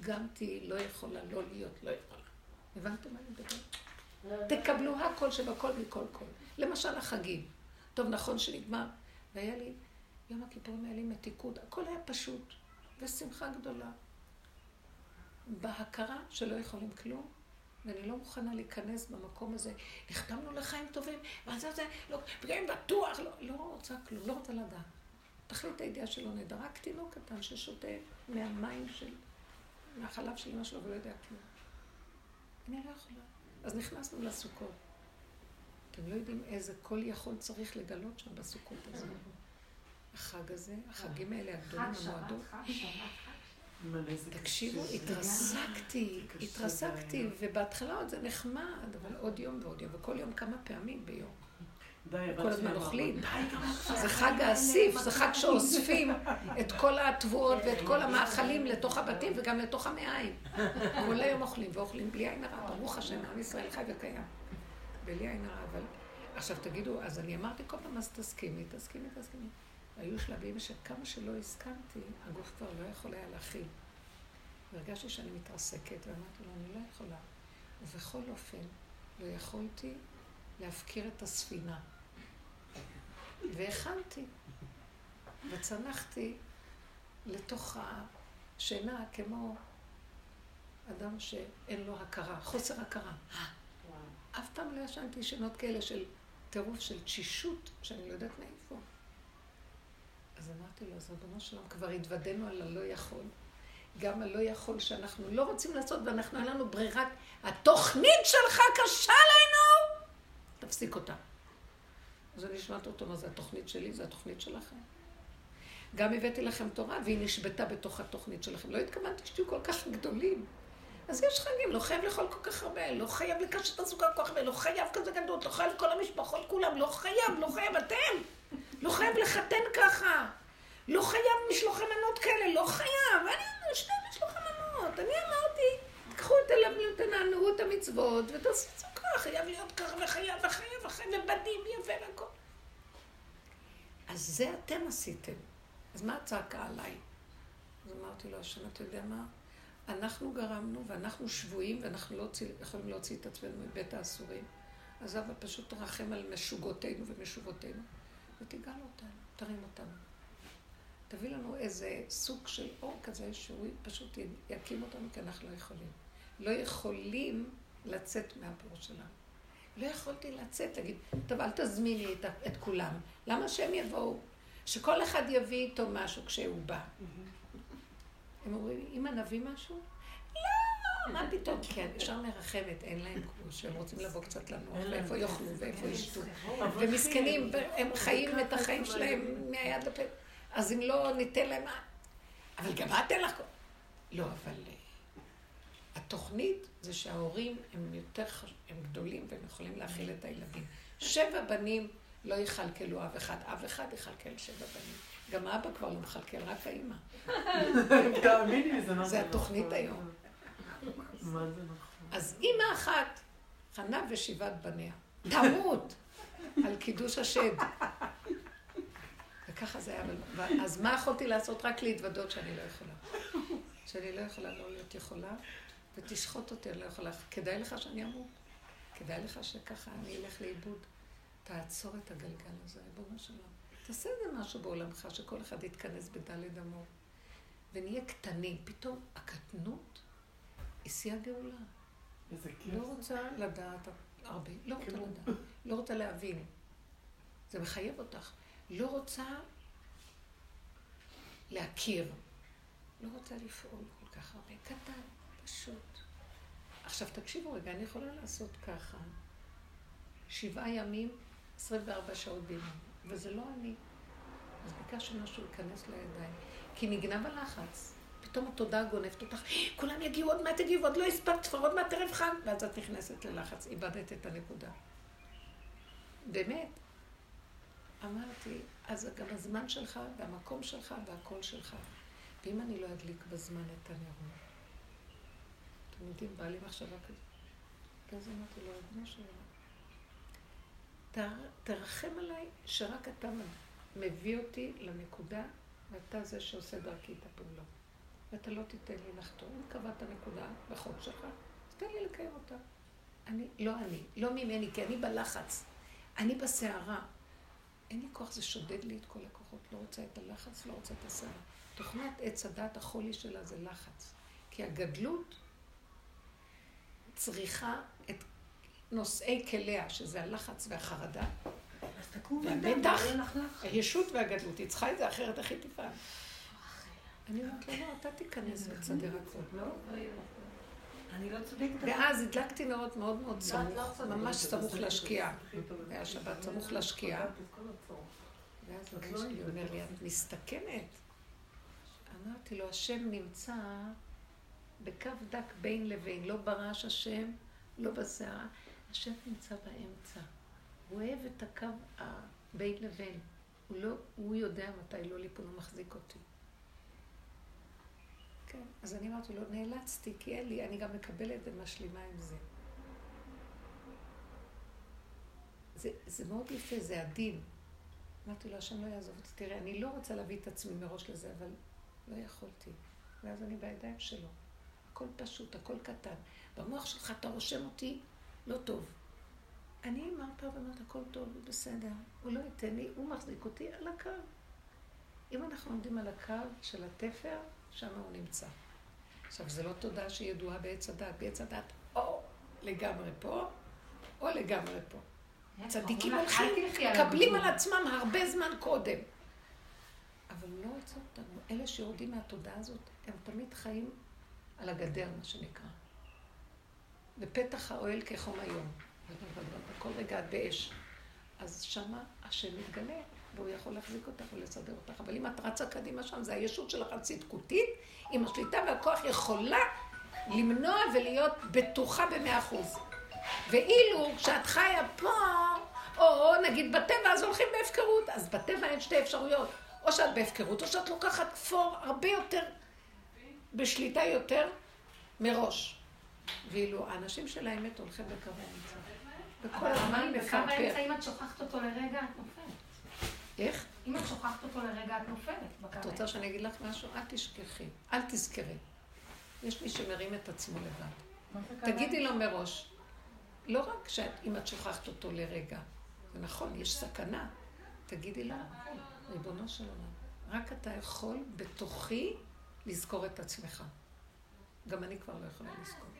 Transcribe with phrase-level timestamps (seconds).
[0.00, 2.22] גם תהיי לא יכולה לא להיות לא יכולה.
[2.76, 3.56] הבנתם מה אני מדבר?
[4.48, 6.24] תקבלו הכל שבכל מכל כל.
[6.58, 7.48] למשל החגים.
[7.94, 8.86] טוב, נכון שנגמר.
[9.34, 9.72] והיה לי,
[10.30, 12.52] יום הכיפורים היה לי מתיקות, הכל היה פשוט,
[13.00, 13.90] ושמחה גדולה.
[15.46, 17.26] בהכרה שלא יכולים כלום,
[17.84, 19.72] ואני לא מוכנה להיכנס במקום הזה.
[20.10, 24.84] נחתמנו לחיים טובים, ואז זה, לא, וגם בטוח, לא, לא רוצה כלום, לא רוצה לדעת.
[25.46, 27.88] תכלית הידיעה שלו נדע, רק תינוק קטן ששותה
[28.28, 29.14] מהמים של,
[29.96, 31.40] מהחלב של אמא שלו ולא יודע כלום.
[32.68, 33.20] אני לא יכולה.
[33.64, 34.83] אז נכנסנו לסוכות.
[35.94, 39.06] אתם לא יודעים איזה כל יכול צריך לגלות שם בסוכות הזה.
[40.14, 42.44] החג הזה, החגים האלה הגדולים, המועדות.
[44.30, 50.56] תקשיבו, התרסקתי, התרסקתי, ובהתחלה עוד זה נחמד, אבל עוד יום ועוד יום, וכל יום כמה
[50.64, 51.30] פעמים ביום.
[52.36, 53.20] כל הזמן אוכלים.
[54.00, 56.10] זה חג האסיף, זה חג שאוספים
[56.60, 60.36] את כל התבואות ואת כל המאכלים לתוך הבתים וגם לתוך המעיים.
[61.06, 64.22] כל היום אוכלים ואוכלים בלי עין הרע, ברוך השם, עם ישראל חי וקיים.
[65.04, 65.82] בלי עין הרע, אבל...
[66.36, 69.48] עכשיו תגידו, אז אני אמרתי כל פעם, אז תסכימי, תסכימי, תסכימי.
[69.96, 73.66] היו שלבים שכמה שלא הסכמתי, הגוף כבר לא יכול היה להכיל.
[74.72, 77.16] הרגשתי שאני מתרסקת, ואמרתי לו, אני לא יכולה.
[77.82, 78.58] ובכל אופן,
[79.20, 79.94] לא יכולתי
[80.60, 81.80] להפקיר את הספינה.
[83.56, 84.24] והכנתי,
[85.50, 86.36] וצנחתי
[87.26, 89.56] לתוך השינה כמו
[90.90, 93.12] אדם שאין לו הכרה, חוסר הכרה.
[94.38, 96.04] אף פעם לא ישנתי ישנות כאלה של
[96.50, 98.76] טירוף של תשישות, שאני לא יודעת מאיפה.
[100.36, 103.24] אז אמרתי לו, אז ריבונו שלום, כבר התוודענו על הלא יכול.
[103.98, 107.08] גם הלא יכול שאנחנו לא רוצים לעשות, ואנחנו, אין לנו ברירת,
[107.42, 110.04] התוכנית שלך קשה לנו!
[110.58, 111.14] תפסיק אותה.
[112.36, 113.92] אז אני שומעת אותו, מה זה התוכנית שלי?
[113.92, 114.76] זה התוכנית שלכם.
[115.94, 118.70] גם הבאתי לכם תורה, והיא נשבתה בתוך התוכנית שלכם.
[118.70, 120.46] לא התכוונתי שתהיו כל כך גדולים.
[121.08, 124.28] אז יש חגים, לא חייב לאכול כל כך הרבה, לא חייב לקשת הסוכר כל כך
[124.28, 128.22] הרבה, לא חייב כזה גדול, לא חייב לכל המשפחות כולם, לא חייב, לא חייב, אתם.
[128.82, 130.30] לא חייב לחתן ככה.
[130.88, 133.22] לא חייב משלוחי מנות כאלה, לא חייב.
[133.22, 134.98] אני שני משלוחי מנות.
[134.98, 140.84] אני אמרתי, תקחו את אליו, תנענו את המצוות ותעשו ככה, חייב להיות ככה וחייב וחייב
[140.84, 142.24] וחייב ובדים יפה והכל.
[144.08, 145.32] אז זה אתם עשיתם.
[145.94, 146.94] אז מה הצעקה עליי?
[147.86, 149.24] אז אמרתי לו, השם, אתה יודע מה?
[149.88, 152.28] אנחנו גרמנו ואנחנו שבויים ואנחנו לא
[152.60, 154.44] יכולים להוציא את עצמנו מבית האסורים.
[155.00, 157.82] אז אבא פשוט תרחם על משוגותינו ומשובותינו
[158.40, 159.92] ותגאל אותנו, תרים אותנו.
[161.08, 164.18] תביא לנו איזה סוג של אור כזה, שהוא פשוט
[164.50, 165.88] יקים אותנו, כי אנחנו לא יכולים.
[166.40, 167.50] לא יכולים
[167.84, 169.08] לצאת מהפירוש שלנו.
[169.76, 173.00] לא יכולתי לצאת, להגיד, טוב, אל תזמיני את, את כולם.
[173.26, 174.18] למה שהם יבואו?
[174.66, 176.84] שכל אחד יביא איתו משהו כשהוא בא.
[178.46, 179.80] הם אומרים, אמא, נביא משהו?
[180.34, 181.60] לא, מה פתאום?
[181.74, 186.20] כן, ישר מרחמת, אין להם כמו שהם רוצים לבוא קצת לנוח, ואיפה יאכלו, ואיפה ישתו.
[186.78, 190.02] ומסכנים, הם חיים את החיים שלהם מהיד לפה.
[190.52, 191.64] אז אם לא ניתן להם...
[192.58, 193.32] אבל גם את אין לך...
[194.12, 194.74] לא, אבל אה,
[195.94, 198.24] התוכנית זה שההורים הם יותר.
[198.68, 200.64] הם גדולים והם יכולים להכיל את הילדים.
[200.98, 201.88] שבע בנים
[202.24, 204.96] לא יכלכלו אב אחד, אב אחד יכלכל שבע בנים.
[205.34, 206.94] גם האבא כבר לא מכלכל, רק האימא.
[208.22, 209.04] תאמיני, זה נכון.
[209.04, 210.10] זה התוכנית היום.
[211.20, 212.08] מה זה נכון?
[212.12, 213.20] אז אימא אחת,
[213.74, 215.94] חנה ושבעת בניה, תמות
[216.64, 217.50] על קידוש השד.
[219.48, 220.04] וככה זה היה.
[220.64, 221.64] אז מה יכולתי לעשות?
[221.64, 222.92] רק להתוודות שאני לא יכולה.
[223.86, 225.34] שאני לא יכולה לא להיות יכולה,
[225.96, 227.10] ותשחוט אותי, אני לא יכולה.
[227.30, 228.26] כדאי לך שאני אמות?
[228.94, 230.78] כדאי לך שככה אני אלך לאיבוד?
[231.44, 233.53] תעצור את הגלגל הזה, ריבונו שלום.
[233.86, 236.86] תעשה איזה משהו בעולמך, שכל אחד יתכנס בדלת אמור.
[237.72, 238.58] ונהיה קטנים.
[238.64, 240.02] פתאום הקטנות
[240.84, 241.56] היא שיא הגאולה.
[242.32, 242.74] איזה כיף.
[242.74, 243.88] לא רוצה לדעת
[244.24, 246.44] הרבה, לא רוצה לדעת, לא רוצה להבין.
[247.50, 248.32] זה מחייב אותך.
[248.70, 249.24] לא רוצה
[251.50, 252.12] להכיר.
[253.00, 254.54] לא רוצה לפעול כל כך הרבה.
[254.64, 255.00] קטן,
[255.44, 255.98] פשוט.
[256.84, 258.98] עכשיו תקשיבו רגע, אני יכולה לעשות ככה.
[260.28, 261.08] שבעה ימים,
[261.56, 262.70] 24 שעות ביממה,
[263.06, 263.74] וזה לא אני.
[264.64, 266.34] אז ביקשתי משהו להיכנס לידיים.
[266.74, 267.94] כי נגנב הלחץ.
[268.20, 269.42] פתאום התודעה גונבת אותך,
[269.76, 272.78] כולם יגיעו, עוד מעט יגיעו, עוד לא הספקת, כבר עוד מעט ערב חג, ואז את
[272.78, 274.70] נכנסת ללחץ, איבדת את הנקודה.
[276.26, 276.68] באמת.
[278.04, 281.76] אמרתי, אז גם הזמן שלך, והמקום שלך, והקול שלך.
[282.44, 284.38] ואם אני לא אדליק בזמן את הנרות?
[285.90, 287.18] אתם יודעים, בא לי מחשבה כזאת.
[288.12, 289.43] ואז אמרתי לו, אדוני שלנו,
[291.64, 293.28] תרחם עליי שרק אתה
[293.96, 295.42] מביא אותי לנקודה,
[295.90, 297.62] ואתה זה שעושה דרכי את הפעולה.
[298.32, 299.48] ואתה לא תיתן לי לחתור.
[299.56, 301.24] אם קבעת נקודה בחוק שלך,
[301.68, 302.54] אז תן לי לקיים אותה.
[303.26, 305.64] אני, לא אני, לא ממני, כי אני בלחץ.
[306.18, 307.06] אני בסערה.
[307.90, 309.60] אין לי כוח, זה שודד לי את כל הכוחות.
[309.72, 311.32] לא רוצה את הלחץ, לא רוצה את הסערה.
[311.74, 314.14] תוכנת עץ הדת, החולי שלה זה לחץ.
[314.50, 315.34] כי הגדלות
[317.14, 317.82] צריכה
[318.94, 321.24] נושאי כליה, שזה הלחץ והחרדה.
[322.44, 323.00] והמתח,
[323.62, 324.58] הישות והגדלות.
[324.58, 325.88] היא צריכה את זה, אחרת איך היא תפעל?
[327.28, 329.60] אני אומרת לו, לא, אתה תיכנס ותסדר הכול.
[331.16, 331.74] אני לא צודקת.
[331.80, 335.34] ואז הדלקתי נרות מאוד מאוד סמוך, ממש סמוך לשקיעה.
[335.90, 337.26] היה שבת סמוך לשקיעה.
[338.68, 340.88] ואז הבן שלי אומר לי, את מסתכנת.
[342.26, 343.54] אמרתי לו, השם נמצא
[344.84, 347.30] בקו דק בין לבין, לא ברעש השם,
[347.78, 348.46] לא בסערה.
[348.94, 350.20] השם נמצא באמצע.
[350.88, 351.66] הוא אוהב את הקו
[351.98, 353.20] הבין לבין.
[353.68, 356.18] הוא, לא, הוא יודע מתי לא ליפול, הוא מחזיק אותי.
[358.46, 362.36] כן, אז אני אמרתי לו, נאלצתי, כי אין לי, אני גם מקבלת ומשלימה עם זה.
[365.76, 367.40] זה, זה מאוד יפה, זה עדין.
[368.26, 369.28] אמרתי לו, השם לא יעזוב אותי.
[369.34, 371.50] תראה, אני לא רוצה להביא את עצמי מראש לזה, אבל
[372.08, 372.70] לא יכולתי.
[373.24, 374.28] ואז אני בידיים שלו.
[374.92, 376.14] הכל פשוט, הכל קטן.
[376.56, 378.00] במוח שלך אתה רושם אותי
[378.46, 378.84] לא טוב.
[379.84, 381.92] אני אמרת ואומרת, הכל טוב, בסדר.
[382.22, 384.10] הוא לא ייתן לי, הוא מחזיק אותי על הקו.
[385.32, 387.38] אם אנחנו עומדים על הקו של התפר,
[387.70, 388.46] שם הוא נמצא.
[389.26, 391.14] עכשיו, זו לא תודה שידועה בעץ הדת.
[391.18, 392.22] בעץ הדת או
[392.62, 393.50] לגמרי פה,
[394.20, 394.98] או לגמרי פה.
[395.68, 396.52] צדיקים הולכים,
[396.92, 398.98] מקבלים על עצמם הרבה זמן קודם.
[400.30, 401.40] אבל לא רוצה אותנו.
[401.50, 403.90] אלה שיורדים מהתודעה הזאת, הם תמיד חיים
[404.58, 405.66] על הגדר, מה שנקרא.
[407.18, 408.66] בפתח האוהל כחום היום.
[409.78, 410.70] בכל רגע את באש.
[411.38, 413.00] אז שמה השם מתגלה,
[413.34, 415.00] והוא יכול להחזיק אותך ולסדר אותך.
[415.00, 417.70] אבל אם את רצה קדימה שם, זה הישות שלך הצדקותית,
[418.10, 419.60] עם השליטה והכוח יכולה
[420.28, 422.76] למנוע ולהיות בטוחה במאה אחוז.
[423.50, 425.10] ואילו כשאת חיה פה,
[425.98, 428.08] או נגיד בטבע, אז הולכים בהפקרות.
[428.08, 429.48] אז בטבע אין שתי אפשרויות.
[429.84, 432.42] או שאת בהפקרות, או שאת לוקחת כפור הרבה יותר,
[433.54, 434.48] בשליטה יותר
[435.20, 435.83] מראש.
[436.52, 438.76] ואילו האנשים של האמת הולכים בקו האמצע.
[439.42, 440.44] וכל הזמן מפרפר.
[440.44, 442.54] בקו האמצע, אם את שוכחת אותו לרגע, את נופלת.
[443.38, 443.66] איך?
[443.86, 445.74] אם את שוכחת אותו לרגע, את נופלת.
[445.80, 446.88] את רוצה שאני אגיד לך משהו?
[446.94, 448.56] אל תשכחי, אל תזכרי.
[449.42, 451.42] יש מי שמרים את עצמו לבד.
[451.60, 452.70] תגידי לו מראש,
[453.46, 453.88] לא רק
[454.24, 455.58] אם את שוכחת אותו לרגע,
[456.12, 457.28] זה נכון, יש סכנה.
[457.86, 458.42] תגידי לה,
[459.10, 459.90] ריבונו של עולם,
[460.30, 462.16] רק אתה יכול בתוכי
[462.66, 463.62] לזכור את עצמך.
[464.68, 465.93] גם אני כבר לא יכולה לזכור.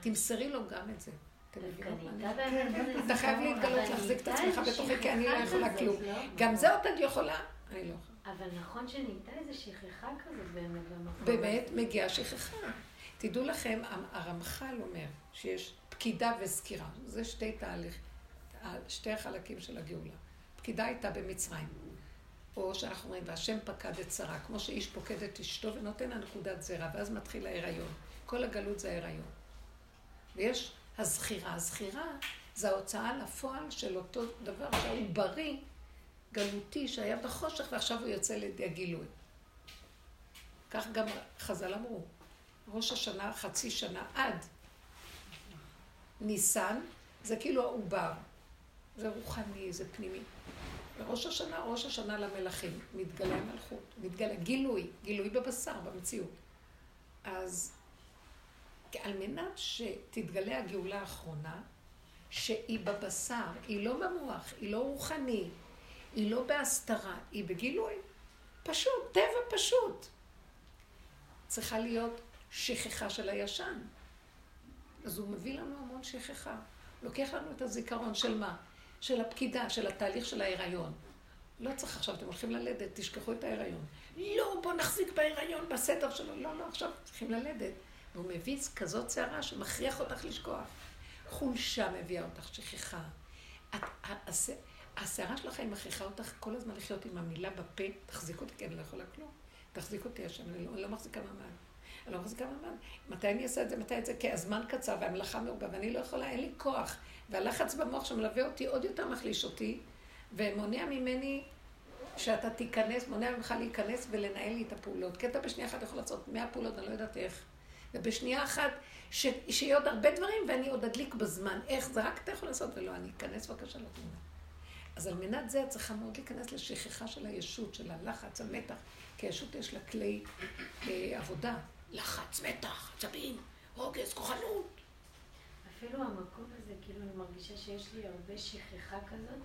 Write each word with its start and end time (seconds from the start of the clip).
תמסרי 0.00 0.48
לו 0.48 0.68
גם 0.68 0.90
את 0.90 1.00
זה. 1.00 1.10
אתם 1.50 1.60
מבינים? 1.60 3.04
אתה 3.06 3.16
חייב 3.16 3.40
להתגלות, 3.40 3.88
להחזיק 3.88 4.20
את 4.20 4.28
עצמך 4.28 4.60
בתוכי, 4.68 4.98
כי 5.02 5.12
אני 5.12 5.24
לא 5.24 5.36
יכולה 5.36 5.76
כלום. 5.76 5.96
גם 6.36 6.56
זה 6.56 6.74
עוד 6.74 6.86
אני 6.86 7.00
יכולה, 7.00 7.40
אני 7.70 7.84
לא 7.88 7.94
יכולה. 7.94 8.10
אבל 8.24 8.46
נכון 8.60 8.88
שנהייתה 8.88 9.32
איזו 9.32 9.60
שכחה 9.60 10.08
כזאת 10.24 10.50
באמת 10.54 10.82
במקום. 10.88 11.24
באמת 11.24 11.70
מגיעה 11.74 12.08
שכחה. 12.08 12.56
תדעו 13.18 13.44
לכם, 13.44 13.82
הרמח"ל 14.12 14.76
אומר 14.80 15.06
שיש 15.32 15.74
פקידה 15.88 16.32
וסקירה. 16.40 16.88
זה 17.06 17.24
שתי 17.24 17.52
תהליך, 17.52 17.94
שתי 18.88 19.12
החלקים 19.12 19.60
של 19.60 19.78
הגאולה. 19.78 20.14
פקידה 20.56 20.84
הייתה 20.84 21.10
במצרים. 21.10 21.68
או 22.56 22.74
שאנחנו 22.74 23.04
אומרים, 23.04 23.22
והשם 23.26 23.58
פקד 23.64 23.98
את 24.00 24.12
שרה, 24.12 24.38
כמו 24.38 24.60
שאיש 24.60 24.90
פוקד 24.90 25.22
את 25.22 25.40
אשתו 25.40 25.74
ונותן 25.74 26.10
לה 26.10 26.16
נקודת 26.18 26.62
זרע, 26.62 26.88
ואז 26.94 27.10
מתחיל 27.10 27.46
ההיריון. 27.46 27.88
כל 28.26 28.44
הגלות 28.44 28.78
זה 28.80 28.90
ההיריון. 28.90 29.22
ויש 30.36 30.72
הזכירה. 30.98 31.54
הזכירה 31.54 32.06
זה 32.54 32.70
ההוצאה 32.70 33.16
לפועל 33.16 33.70
של 33.70 33.96
אותו 33.96 34.22
דבר 34.42 34.68
שהעוברי, 34.82 35.60
גלותי, 36.32 36.88
שהיה 36.88 37.16
בחושך 37.16 37.64
ועכשיו 37.72 37.98
הוא 37.98 38.08
יוצא 38.08 38.34
לידי 38.34 38.64
הגילוי. 38.64 39.06
כך 40.70 40.86
גם 40.92 41.06
חז"ל 41.38 41.74
אמרו. 41.74 42.02
ראש 42.68 42.92
השנה, 42.92 43.32
חצי 43.32 43.70
שנה 43.70 44.02
עד 44.14 44.44
ניסן, 46.20 46.80
זה 47.24 47.36
כאילו 47.36 47.62
העובר. 47.62 48.12
זה 48.96 49.08
רוחני, 49.08 49.72
זה 49.72 49.84
פנימי. 49.96 50.20
וראש 50.98 51.26
השנה, 51.26 51.58
ראש 51.64 51.84
השנה 51.84 52.18
למלכים, 52.18 52.78
מתגלה 52.94 53.34
המלכות, 53.34 53.94
מתגלה 54.02 54.34
גילוי, 54.34 54.86
גילוי 55.04 55.30
בבשר, 55.30 55.80
במציאות. 55.80 56.30
אז 57.24 57.72
על 58.98 59.18
מנת 59.18 59.58
שתתגלה 59.58 60.58
הגאולה 60.58 61.00
האחרונה, 61.00 61.62
שהיא 62.30 62.80
בבשר, 62.84 63.46
היא 63.68 63.84
לא 63.84 63.94
במוח, 63.94 64.52
היא 64.60 64.72
לא 64.72 64.78
רוחני, 64.78 65.48
היא 66.14 66.30
לא 66.30 66.42
בהסתרה, 66.42 67.18
היא 67.32 67.44
בגילוי. 67.44 67.94
פשוט, 68.62 69.12
טבע 69.12 69.56
פשוט. 69.56 70.06
צריכה 71.46 71.78
להיות 71.78 72.20
שכחה 72.50 73.10
של 73.10 73.28
הישן. 73.28 73.78
אז 75.04 75.18
הוא 75.18 75.28
מביא 75.28 75.60
לנו 75.60 75.76
המון 75.78 76.02
שכחה. 76.02 76.56
לוקח 77.02 77.34
לנו 77.34 77.50
את 77.50 77.62
הזיכרון 77.62 78.14
של 78.14 78.38
מה? 78.38 78.56
של 79.00 79.20
הפקידה, 79.20 79.70
של 79.70 79.86
התהליך 79.86 80.26
של 80.26 80.42
ההיריון. 80.42 80.92
לא 81.60 81.70
צריך 81.76 81.96
עכשיו, 81.96 82.14
אתם 82.14 82.24
הולכים 82.24 82.50
ללדת, 82.50 82.88
תשכחו 82.94 83.32
את 83.32 83.44
ההיריון. 83.44 83.86
לא, 84.16 84.60
בואו 84.62 84.76
נחזיק 84.76 85.12
בהיריון, 85.12 85.68
בסדר 85.68 86.10
שלו. 86.10 86.36
לא, 86.36 86.58
לא, 86.58 86.68
עכשיו 86.68 86.90
צריכים 87.04 87.30
ללדת. 87.30 87.72
והוא 88.14 88.24
מביא 88.28 88.58
כזאת 88.76 89.10
סערה 89.10 89.42
שמכריח 89.42 90.00
אותך 90.00 90.24
לשכוח. 90.24 90.66
חולשה 91.28 91.90
מביאה 91.90 92.24
אותך, 92.24 92.54
שכחה. 92.54 93.02
הסערה 94.96 95.36
שלך 95.36 95.60
היא 95.60 95.68
מכריחה 95.68 96.04
אותך 96.04 96.32
כל 96.40 96.56
הזמן 96.56 96.74
לחיות 96.76 97.04
עם 97.04 97.18
המילה 97.18 97.50
בפה, 97.50 97.84
תחזיק 98.06 98.40
אותי, 98.40 98.54
כי 98.58 98.66
אני 98.66 98.74
לא 98.74 98.80
יכולה 98.80 99.04
כלום. 99.14 99.30
תחזיק 99.72 100.04
אותי 100.04 100.26
השם, 100.26 100.42
אני 100.54 100.64
לא, 100.64 100.70
אני 100.72 100.82
לא 100.82 100.88
מחזיקה 100.88 101.20
מעמד. 101.20 101.52
אני 102.06 102.14
לא 102.14 102.20
מחזיקה 102.20 102.44
מעמד. 102.44 102.76
מתי 103.08 103.30
אני 103.30 103.42
אעשה 103.42 103.62
את 103.62 103.70
זה, 103.70 103.76
מתי 103.76 103.98
את 103.98 104.06
זה? 104.06 104.14
כי 104.20 104.30
הזמן 104.32 104.62
קצר 104.68 104.96
והמלאכה 105.00 105.40
מרובה 105.40 105.66
ואני 105.72 105.92
לא 105.92 105.98
יכולה, 105.98 106.30
אין 106.30 106.40
לי 106.40 106.50
כוח. 106.56 106.96
והלחץ 107.30 107.74
במוח 107.74 108.04
שמלווה 108.04 108.46
אותי 108.46 108.66
עוד 108.66 108.84
יותר 108.84 109.08
מחליש 109.08 109.44
אותי, 109.44 109.80
ומונע 110.32 110.86
ממני 110.86 111.44
שאתה 112.16 112.50
תיכנס, 112.50 113.08
מונע 113.08 113.36
ממך 113.36 113.54
להיכנס 113.58 114.06
ולנהל 114.10 114.52
לי 114.52 114.64
את 114.68 114.72
הפעולות. 114.72 115.24
אתה 115.24 115.40
בשנייה 115.40 115.68
אחת 115.68 115.82
יכול 115.82 115.98
לעשות 115.98 116.28
מאה 116.28 116.46
פעולות, 116.52 116.78
אני 116.78 116.86
לא 116.86 116.92
יודעת 116.92 117.16
איך. 117.16 117.42
ובשנייה 117.94 118.44
אחת, 118.44 118.70
ש... 119.10 119.26
שיהיה 119.48 119.76
עוד 119.78 119.86
הרבה 119.86 120.10
דברים 120.10 120.42
ואני 120.48 120.68
עוד 120.68 120.84
אדליק 120.84 121.14
בזמן. 121.14 121.60
איך 121.68 121.90
זה 121.90 122.04
רק 122.04 122.20
אתה 122.24 122.32
יכול 122.32 122.48
לעשות 122.48 122.70
ולא 122.76 122.96
אני. 122.96 123.10
אכנס 123.16 123.46
בבקשה 123.46 123.78
לתמונה. 123.78 124.16
אז 124.96 125.06
על 125.06 125.14
מנת 125.14 125.50
זה 125.50 125.64
את 125.64 125.68
צריכה 125.68 125.94
מאוד 125.94 126.16
להיכנס 126.16 126.52
לשכחה 126.52 127.06
של 127.06 127.26
הישות, 127.26 127.74
של 127.74 127.90
הלחץ, 127.90 128.40
המתח, 128.40 128.74
כי 129.18 129.26
הישות 129.26 129.54
יש 129.54 129.74
לה 129.74 129.80
כלי 129.80 130.24
אה, 130.88 131.18
עבודה. 131.18 131.54
לחץ, 131.92 132.42
מתח, 132.42 132.92
עצבים, 132.96 133.36
רוגז, 133.76 134.12
כוחנות. 134.14 134.80
אפילו 135.70 136.02
המקום 136.02 136.44
הזה, 136.58 136.74
כאילו 136.82 137.02
אני 137.02 137.10
מרגישה 137.16 137.56
שיש 137.56 137.94
לי 137.94 138.06
הרבה 138.06 138.38
שכחה 138.38 138.98
כזאת, 139.08 139.40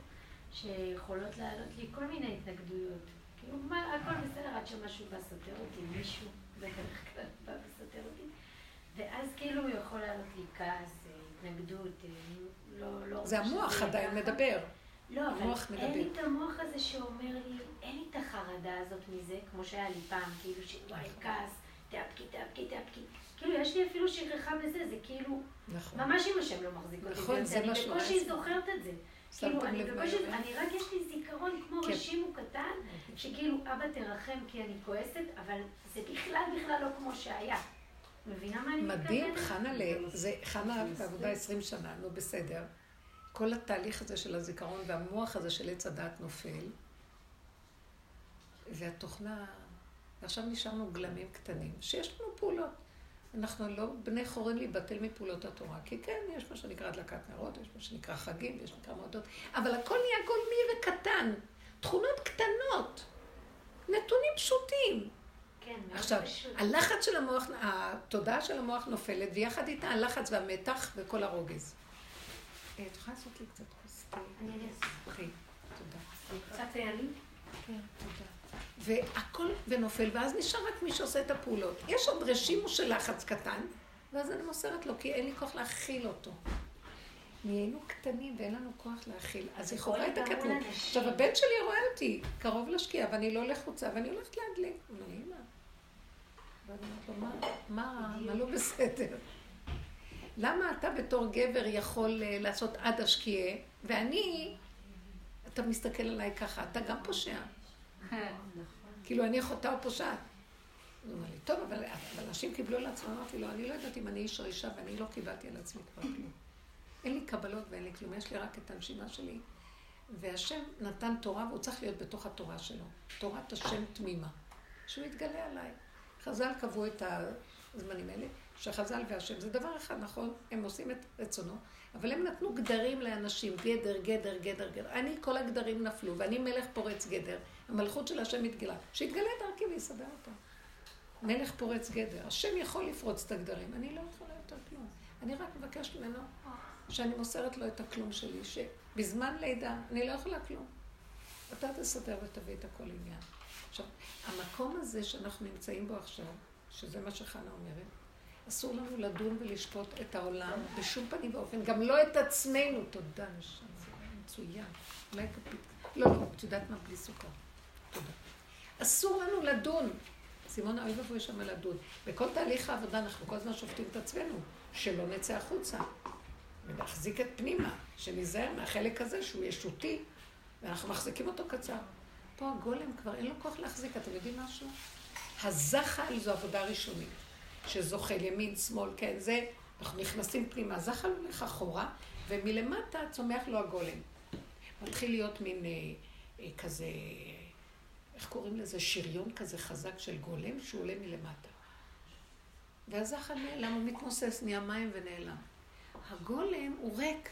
שיכולות 0.52 1.38
לעלות 1.38 1.70
לי 1.78 1.88
כל 1.92 2.06
מיני 2.06 2.38
התנגדויות. 2.38 3.02
כאילו, 3.40 3.58
מה, 3.58 3.96
הכל 3.96 4.28
בסדר 4.28 4.48
עד 4.48 4.68
שמשהו 4.68 5.06
בא 5.12 5.18
סותר 5.22 5.54
אותי, 5.60 5.98
מישהו 5.98 6.28
בדרך 6.60 7.14
כלל 7.14 7.24
בא 7.46 7.54
אותי, 7.54 7.68
ואז 8.96 9.30
כאילו 9.38 9.62
הוא 9.62 9.70
יכול 9.70 10.00
לעלות 10.00 10.26
לי 10.36 10.44
כעס, 10.58 10.92
התנגדות, 11.40 11.88
אה, 12.04 12.10
לא, 12.80 13.08
לא... 13.08 13.26
זה 13.26 13.40
המוח 13.40 13.82
עדיין 13.82 14.16
מדבר. 14.16 14.58
לא, 15.10 15.22
אבל 15.32 15.76
אין 15.78 15.92
לי 15.94 16.08
את 16.12 16.18
המוח 16.18 16.54
הזה 16.60 16.80
שאומר 16.80 17.34
לי, 17.48 17.58
אין 17.82 17.96
לי 17.96 18.04
את 18.12 18.16
החרדה 18.16 18.80
הזאת 18.80 19.02
מזה, 19.10 19.38
כמו 19.52 19.66
שהיה 19.66 19.90
לי 19.90 20.02
פעם, 20.10 20.32
כאילו 20.42 20.68
שוואי, 20.68 21.10
כעס, 21.22 21.52
תאפקי, 21.90 22.24
תאפקי, 22.32 22.66
תאפקי. 22.66 23.02
כאילו, 23.38 23.54
יש 23.54 23.76
לי 23.76 23.88
אפילו 23.88 24.08
שכחה 24.08 24.56
בזה, 24.56 24.88
זה 24.90 24.96
כאילו, 25.04 25.42
נכון. 25.68 26.00
ממש 26.00 26.28
אם 26.28 26.40
השם 26.40 26.64
לא 26.64 26.72
מחזיק 26.72 27.00
אותי. 27.04 27.22
נכון, 27.22 27.46
זה 27.46 27.66
מה 27.66 27.76
שהוא... 27.76 27.94
אני 27.94 28.00
בקושי 28.00 28.26
זוכרת 28.26 28.70
את 28.70 28.84
זה. 28.84 28.92
כאילו, 29.40 29.66
אני 29.66 29.84
בקושי, 29.84 30.18
אני 30.26 30.54
רק 30.54 30.74
יש 30.74 30.84
לי 30.92 31.04
זיכרון 31.04 31.62
כמו 31.68 31.84
כן. 31.84 31.92
רשימו 31.92 32.34
קטן, 32.34 32.74
שכאילו, 33.16 33.58
אבא 33.58 33.86
תרחם 33.94 34.40
כי 34.48 34.64
אני 34.64 34.74
כועסת, 34.86 35.26
אבל 35.46 35.60
זה 35.94 36.02
בכלל 36.12 36.44
בכלל 36.56 36.82
לא 36.82 36.88
כמו 36.98 37.16
שהיה. 37.16 37.58
מבינה 38.28 38.62
מה 38.62 38.74
אני 38.74 38.82
מתכוונת? 38.82 39.06
מדהים, 39.06 39.36
חנה, 39.38 39.74
זה 40.14 40.34
חנה 40.44 40.86
בעבודה 40.98 41.30
20 41.30 41.62
שנה, 41.62 41.96
נו 42.02 42.10
בסדר. 42.10 42.64
כל 43.32 43.54
התהליך 43.54 44.02
הזה 44.02 44.18
של 44.18 44.36
הזיכרון 44.36 44.82
והמוח 44.88 45.36
הזה 45.36 45.50
של 45.50 45.70
עץ 45.70 45.86
הדעת 45.86 46.20
נופל, 46.20 46.66
והתוכנה, 48.72 49.46
ועכשיו 50.22 50.46
נשארנו 50.46 50.92
גלמים 50.92 51.28
קטנים, 51.32 51.74
שיש 51.82 52.20
לנו 52.20 52.36
פעולות. 52.36 52.70
אנחנו 53.34 53.70
לא 53.70 53.86
בני 54.04 54.26
חורין 54.26 54.58
להיבטל 54.58 55.00
מפעולות 55.00 55.46
התורה, 55.46 55.80
כי 55.86 56.02
כן, 56.04 56.20
יש 56.38 56.46
מה 56.52 56.58
שנקרא 56.58 56.88
הדלקת 56.88 57.18
נרות, 57.30 57.58
יש 57.62 57.68
מה 57.76 57.82
שנקרא 57.82 58.16
חגים, 58.16 58.60
יש 58.64 58.72
מה 58.72 58.78
שנקרא 58.78 58.94
מועדות, 58.94 59.24
אבל 59.56 59.76
הכל 59.76 59.96
נהיה 59.96 60.28
גולמי 60.28 60.80
וקטן, 60.80 61.34
תכונות 61.80 62.20
קטנות, 62.24 63.06
נתונים 63.84 64.32
פשוטים. 64.36 65.10
כן, 65.66 65.80
עכשיו. 65.94 66.22
הלחץ 66.56 67.06
של 67.06 67.16
המוח, 67.16 67.44
התודעה 67.62 68.42
של 68.42 68.58
המוח 68.58 68.86
נופלת, 68.86 69.30
ויחד 69.34 69.68
איתה 69.68 69.88
הלחץ 69.88 70.32
והמתח 70.32 70.92
וכל 70.96 71.24
הרוגז. 71.24 71.74
אה, 72.80 72.86
את 72.86 72.98
יכולה 72.98 73.18
לעשות 73.18 73.34
לי 73.40 73.46
קצת 73.54 73.64
כוס? 73.82 74.06
אני 74.42 74.52
אעשה. 74.52 74.86
תודה. 75.78 76.44
קצת 76.54 76.76
העלים? 76.76 77.14
כן, 77.68 77.80
תודה. 77.98 78.30
והכל 78.78 79.48
ונופל, 79.68 80.10
ואז 80.14 80.34
נשאר 80.34 80.60
רק 80.68 80.84
מי 80.84 80.92
שעושה 80.92 81.22
את 81.22 81.32
הפעולות. 81.32 81.82
יש 81.88 82.08
עוד 82.08 82.30
רשימו 82.30 82.70
של 82.70 82.96
לחץ 82.96 83.24
קטן, 83.24 83.62
ואז 84.14 84.32
אני 84.32 84.44
מוסרת 84.44 84.86
לו, 84.86 84.94
כי 85.00 85.14
אין 85.14 85.26
לי 85.26 85.32
כוח 85.40 85.56
להכיל 85.56 86.08
אותו. 86.08 86.32
נהיינו 87.46 87.80
קטנים 87.88 88.36
ואין 88.40 88.56
לנו 88.56 88.72
כוח 88.78 89.08
להכיל. 89.08 89.48
אז 89.58 89.72
היא 89.72 89.80
חווה 89.80 90.08
את 90.08 90.18
הקטנות. 90.18 90.64
עכשיו, 90.70 91.10
הבן 91.10 91.36
שלי 91.36 91.62
רואה 91.66 91.78
אותי 91.92 92.22
קרוב 92.40 92.70
לשקיעה, 92.70 93.08
ואני 93.12 93.34
לא 93.34 93.48
לחוצה, 93.48 93.90
ואני 93.96 94.10
הולכת 94.10 94.38
להדליק. 94.38 94.78
הוא 94.88 94.98
אומר 94.98 95.16
אמא. 95.16 95.36
ואני 96.68 96.80
אומרת 96.82 97.08
לו, 97.08 97.14
מה, 97.70 98.18
מה 98.20 98.34
לא 98.34 98.46
בסדר? 98.46 99.18
למה 100.38 100.72
אתה 100.72 100.90
בתור 100.90 101.28
גבר 101.32 101.66
יכול 101.66 102.24
אה, 102.24 102.38
לעשות 102.40 102.78
עד 102.78 103.02
השקיעה, 103.02 103.58
ואני, 103.84 104.56
אתה 105.48 105.62
מסתכל 105.62 106.04
עליי 106.04 106.36
ככה, 106.36 106.64
אתה 106.72 106.80
גם 106.80 106.98
פושע. 107.04 107.38
כאילו, 109.04 109.26
אני 109.26 109.40
אחותה 109.40 109.74
או 109.74 109.78
פושעת. 109.82 110.20
הוא 111.04 111.14
אומר 111.14 111.28
לי, 111.32 111.40
טוב, 111.46 111.60
אבל 111.70 111.84
אנשים 112.28 112.54
קיבלו 112.54 112.78
על 112.78 112.86
עצמם, 112.86 113.10
אמרתי 113.18 113.38
לו, 113.38 113.50
אני 113.50 113.68
לא 113.68 113.74
יודעת 113.74 113.98
אם 113.98 114.08
אני 114.08 114.20
איש 114.20 114.40
או 114.40 114.46
אישה, 114.46 114.70
ואני 114.78 114.98
לא 114.98 115.06
קיבלתי 115.14 115.48
על 115.48 115.58
עצמי 115.58 115.82
כבר 115.94 116.04
כלום. 116.04 116.32
אין 117.04 117.14
לי 117.14 117.22
קבלות 117.26 117.64
ואין 117.70 117.84
לי 117.84 117.94
כלום, 117.94 118.14
יש 118.14 118.32
לי 118.32 118.38
רק 118.38 118.58
את 118.58 118.72
הנשימה 118.72 119.10
שלי. 119.10 119.40
והשם 120.20 120.64
נתן 120.82 121.16
תורה, 121.22 121.46
והוא 121.50 121.60
צריך 121.60 121.82
להיות 121.82 121.98
בתוך 121.98 122.26
התורה 122.26 122.58
שלו. 122.58 122.86
תורת 123.20 123.54
השם 123.54 123.84
תמימה. 123.94 124.28
שהוא 124.88 125.06
יתגלה 125.06 125.46
עליי. 125.46 125.72
חז"ל 126.26 126.52
קבעו 126.62 126.86
את 126.86 127.02
הזמנים 127.76 128.10
האלה, 128.10 128.26
שחז"ל 128.58 129.04
והשם 129.10 129.40
זה 129.40 129.50
דבר 129.50 129.78
אחד, 129.78 129.96
נכון? 130.00 130.34
הם 130.52 130.64
עושים 130.64 130.92
את 130.92 131.06
רצונו, 131.20 131.56
אבל 131.96 132.12
הם 132.12 132.24
נתנו 132.24 132.54
גדרים 132.54 133.02
לאנשים, 133.02 133.56
גדר, 133.56 134.02
גדר, 134.02 134.38
גדר, 134.38 134.70
גדר. 134.70 134.92
אני, 134.92 135.16
כל 135.22 135.38
הגדרים 135.38 135.84
נפלו, 135.84 136.18
ואני 136.18 136.38
מלך 136.38 136.66
פורץ 136.74 137.08
גדר. 137.08 137.38
המלכות 137.70 138.08
של 138.08 138.20
השם 138.20 138.44
מתגלה. 138.44 138.76
שיתגלה 138.94 139.30
דרכי 139.40 139.66
ויסדר 139.66 140.06
אותה. 140.20 140.32
מלך 141.22 141.52
פורץ 141.58 141.92
גדר. 141.92 142.28
השם 142.28 142.58
יכול 142.58 142.86
לפרוץ 142.86 143.24
את 143.26 143.32
הגדרים, 143.32 143.74
אני 143.74 143.96
לא 143.96 144.02
יכולה 144.14 144.34
יותר 144.44 144.56
כלום. 144.70 144.88
אני 145.24 145.36
רק 145.36 145.50
מבקשת 145.58 146.00
ממנו 146.00 146.20
שאני 146.90 147.16
מוסרת 147.16 147.58
לו 147.58 147.68
את 147.68 147.80
הכלום 147.80 148.12
שלי, 148.12 148.40
שבזמן 148.44 149.36
לידה 149.40 149.78
אני 149.92 150.08
לא 150.08 150.12
יכולה 150.12 150.40
כלום. 150.40 150.66
אתה 151.54 151.68
תסדר 151.74 152.18
ותביא 152.24 152.56
את 152.60 152.66
הכל 152.66 152.84
עניין. 152.84 153.20
עכשיו, 153.76 153.86
המקום 154.26 154.78
הזה 154.82 155.04
שאנחנו 155.04 155.46
נמצאים 155.46 155.88
בו 155.88 155.96
עכשיו, 155.96 156.26
שזה 156.72 157.02
מה 157.02 157.12
שחנה 157.12 157.52
אומרת, 157.60 157.88
אסור 158.48 158.74
לנו 158.74 158.98
לדון 158.98 159.38
ולשפוט 159.40 159.88
את 160.02 160.16
העולם 160.16 160.60
בשום 160.80 161.08
פנים 161.10 161.36
ואופן, 161.36 161.64
גם 161.64 161.82
לא 161.82 162.02
את 162.02 162.18
עצמנו. 162.18 162.84
תודה, 162.90 163.26
נשמה, 163.40 163.68
מצוין. 164.24 164.66
אולי 165.14 165.28
כפית. 165.28 165.60
לא, 165.96 166.06
לא, 166.06 166.24
את 166.36 166.44
יודעת 166.44 166.70
מה? 166.70 166.78
בלי 166.78 166.98
סוכר. 166.98 167.28
תודה. 167.92 168.12
אסור 168.82 169.24
לנו 169.24 169.42
לדון. 169.42 169.90
סימון, 170.48 170.80
אוי 170.80 170.92
ואבוי 170.92 171.20
שם 171.20 171.42
לדון. 171.42 171.78
בכל 172.08 172.28
תהליך 172.34 172.70
העבודה 172.70 173.00
אנחנו 173.00 173.28
כל 173.28 173.36
הזמן 173.36 173.54
שופטים 173.54 173.86
את 173.92 173.96
עצמנו, 173.96 174.40
שלא 174.74 175.08
נצא 175.08 175.36
החוצה. 175.36 175.78
ולהחזיק 176.66 177.22
את 177.22 177.28
פנימה, 177.36 177.76
שניזהר 177.98 178.54
מהחלק 178.56 179.02
הזה 179.02 179.24
שהוא 179.24 179.44
ישותי, 179.44 180.02
ואנחנו 180.62 180.90
מחזיקים 180.90 181.28
אותו 181.28 181.44
קצר. 181.48 181.78
פה 182.36 182.52
הגולם 182.52 182.98
כבר 183.02 183.16
אין 183.16 183.26
לו 183.26 183.34
כוח 183.42 183.60
להחזיק, 183.60 183.98
אתם 183.98 184.12
יודעים 184.12 184.40
משהו? 184.40 184.68
הזחל 185.44 186.20
זו 186.20 186.32
עבודה 186.32 186.64
ראשונית, 186.64 187.10
שזוחל 187.68 188.22
ימין, 188.22 188.56
שמאל, 188.56 188.90
כן, 188.98 189.16
זה, 189.20 189.46
אנחנו 189.80 190.02
נכנסים 190.02 190.50
פנימה, 190.50 190.76
הזחל 190.76 191.12
הולך 191.22 191.44
אחורה, 191.44 191.90
ומלמטה 192.28 193.00
צומח 193.12 193.48
לו 193.48 193.60
הגולם. 193.60 194.02
מתחיל 194.82 195.12
להיות 195.12 195.42
מין 195.42 195.66
אה, 195.66 195.72
אה, 196.40 196.50
כזה, 196.58 196.86
איך 198.16 198.30
קוראים 198.30 198.60
לזה? 198.60 198.80
שריון 198.80 199.32
כזה 199.32 199.58
חזק 199.58 200.00
של 200.00 200.18
גולם 200.18 200.60
שהוא 200.60 200.82
עולה 200.82 200.94
מלמטה. 201.02 201.50
והזחל 202.88 203.34
נעלם, 203.34 203.74
הוא 203.74 203.84
מתמוסס, 203.84 204.40
נהיה 204.44 204.60
מים 204.60 204.92
ונעלם. 204.94 205.36
הגולם 206.10 206.76
הוא 206.80 206.98
ריק, 206.98 207.30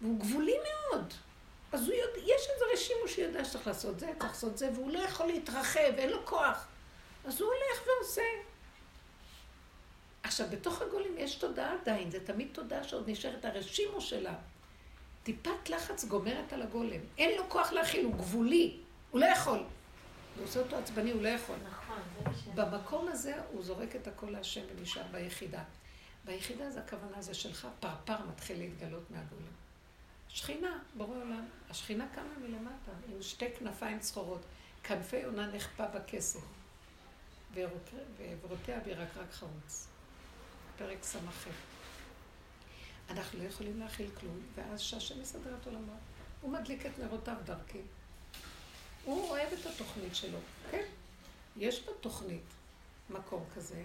והוא 0.00 0.20
גבולי 0.20 0.52
מאוד. 0.52 1.14
אז 1.72 1.88
הוא 1.88 1.94
יודע, 1.94 2.18
יש 2.18 2.48
איזה 2.54 2.64
רשימו 2.72 3.08
שיודע 3.08 3.44
שצריך 3.44 3.66
לעשות 3.66 4.00
זה, 4.00 4.06
צריך 4.18 4.24
לעשות 4.24 4.58
זה, 4.58 4.70
והוא 4.74 4.90
לא 4.90 4.98
יכול 4.98 5.26
להתרחב, 5.26 5.92
אין 5.98 6.10
לו 6.10 6.26
כוח. 6.26 6.66
אז 7.24 7.40
הוא 7.40 7.48
הולך 7.48 7.86
ועושה. 7.86 8.22
עכשיו, 10.22 10.46
בתוך 10.50 10.82
הגולים 10.82 11.18
יש 11.18 11.34
תודעה 11.34 11.74
עדיין, 11.80 12.10
זה 12.10 12.26
תמיד 12.26 12.48
תודעה 12.52 12.84
שעוד 12.84 13.10
נשארת 13.10 13.44
הרשימו 13.44 14.00
שלה. 14.00 14.34
טיפת 15.22 15.68
לחץ 15.68 16.04
גומרת 16.04 16.52
על 16.52 16.62
הגולם. 16.62 17.00
אין 17.18 17.38
לו 17.38 17.48
כוח 17.48 17.72
להכיל, 17.72 18.04
הוא 18.04 18.14
גבולי, 18.14 18.76
הוא 19.10 19.20
לא 19.20 19.26
יכול. 19.26 19.58
הוא 20.36 20.44
עושה 20.44 20.60
אותו 20.60 20.76
עצבני, 20.76 21.10
הוא 21.10 21.22
לא 21.22 21.28
יכול. 21.28 21.56
נכון, 21.70 22.02
זה. 22.44 22.50
במקום 22.54 23.08
הזה 23.08 23.34
הוא 23.52 23.62
זורק 23.62 23.96
את 23.96 24.06
הכל 24.06 24.30
להשם 24.30 24.60
ונשאר 24.76 25.02
ביחידה. 25.10 25.62
ביחידה 26.24 26.70
זה 26.70 26.80
הכוונה 26.80 27.22
זה 27.22 27.34
שלך, 27.34 27.68
פרפר 27.80 28.16
מתחיל 28.28 28.58
להתגלות 28.58 29.10
מהגולם. 29.10 29.61
שכינה, 30.34 30.78
בורא 30.96 31.16
עולם. 31.16 31.44
השכינה 31.70 32.06
קמה 32.14 32.38
מלמטה, 32.42 32.92
עם 33.08 33.22
שתי 33.22 33.46
כנפיים 33.58 33.98
צחורות. 33.98 34.40
כנפי 34.82 35.16
יונה 35.16 35.46
נחפה 35.46 35.86
בכסף, 35.86 36.40
ועברותיה 37.54 38.80
בירקרק 38.80 39.32
חרוץ. 39.32 39.86
פרק 40.78 41.02
ס"ח. 41.02 41.46
אנחנו 43.10 43.38
לא 43.38 43.44
יכולים 43.44 43.80
להכיל 43.80 44.10
כלום, 44.20 44.40
ואז 44.54 44.80
שהשם 44.80 45.20
מסדר 45.20 45.56
את 45.60 45.66
עולמו. 45.66 45.92
הוא 46.40 46.50
מדליק 46.50 46.86
את 46.86 46.98
נרותיו 46.98 47.36
דרכי. 47.44 47.80
הוא 49.04 49.30
אוהב 49.30 49.52
את 49.52 49.66
התוכנית 49.66 50.14
שלו. 50.14 50.38
כן, 50.70 50.84
יש 51.56 51.88
בתוכנית 51.88 52.44
מקום 53.10 53.44
כזה 53.54 53.84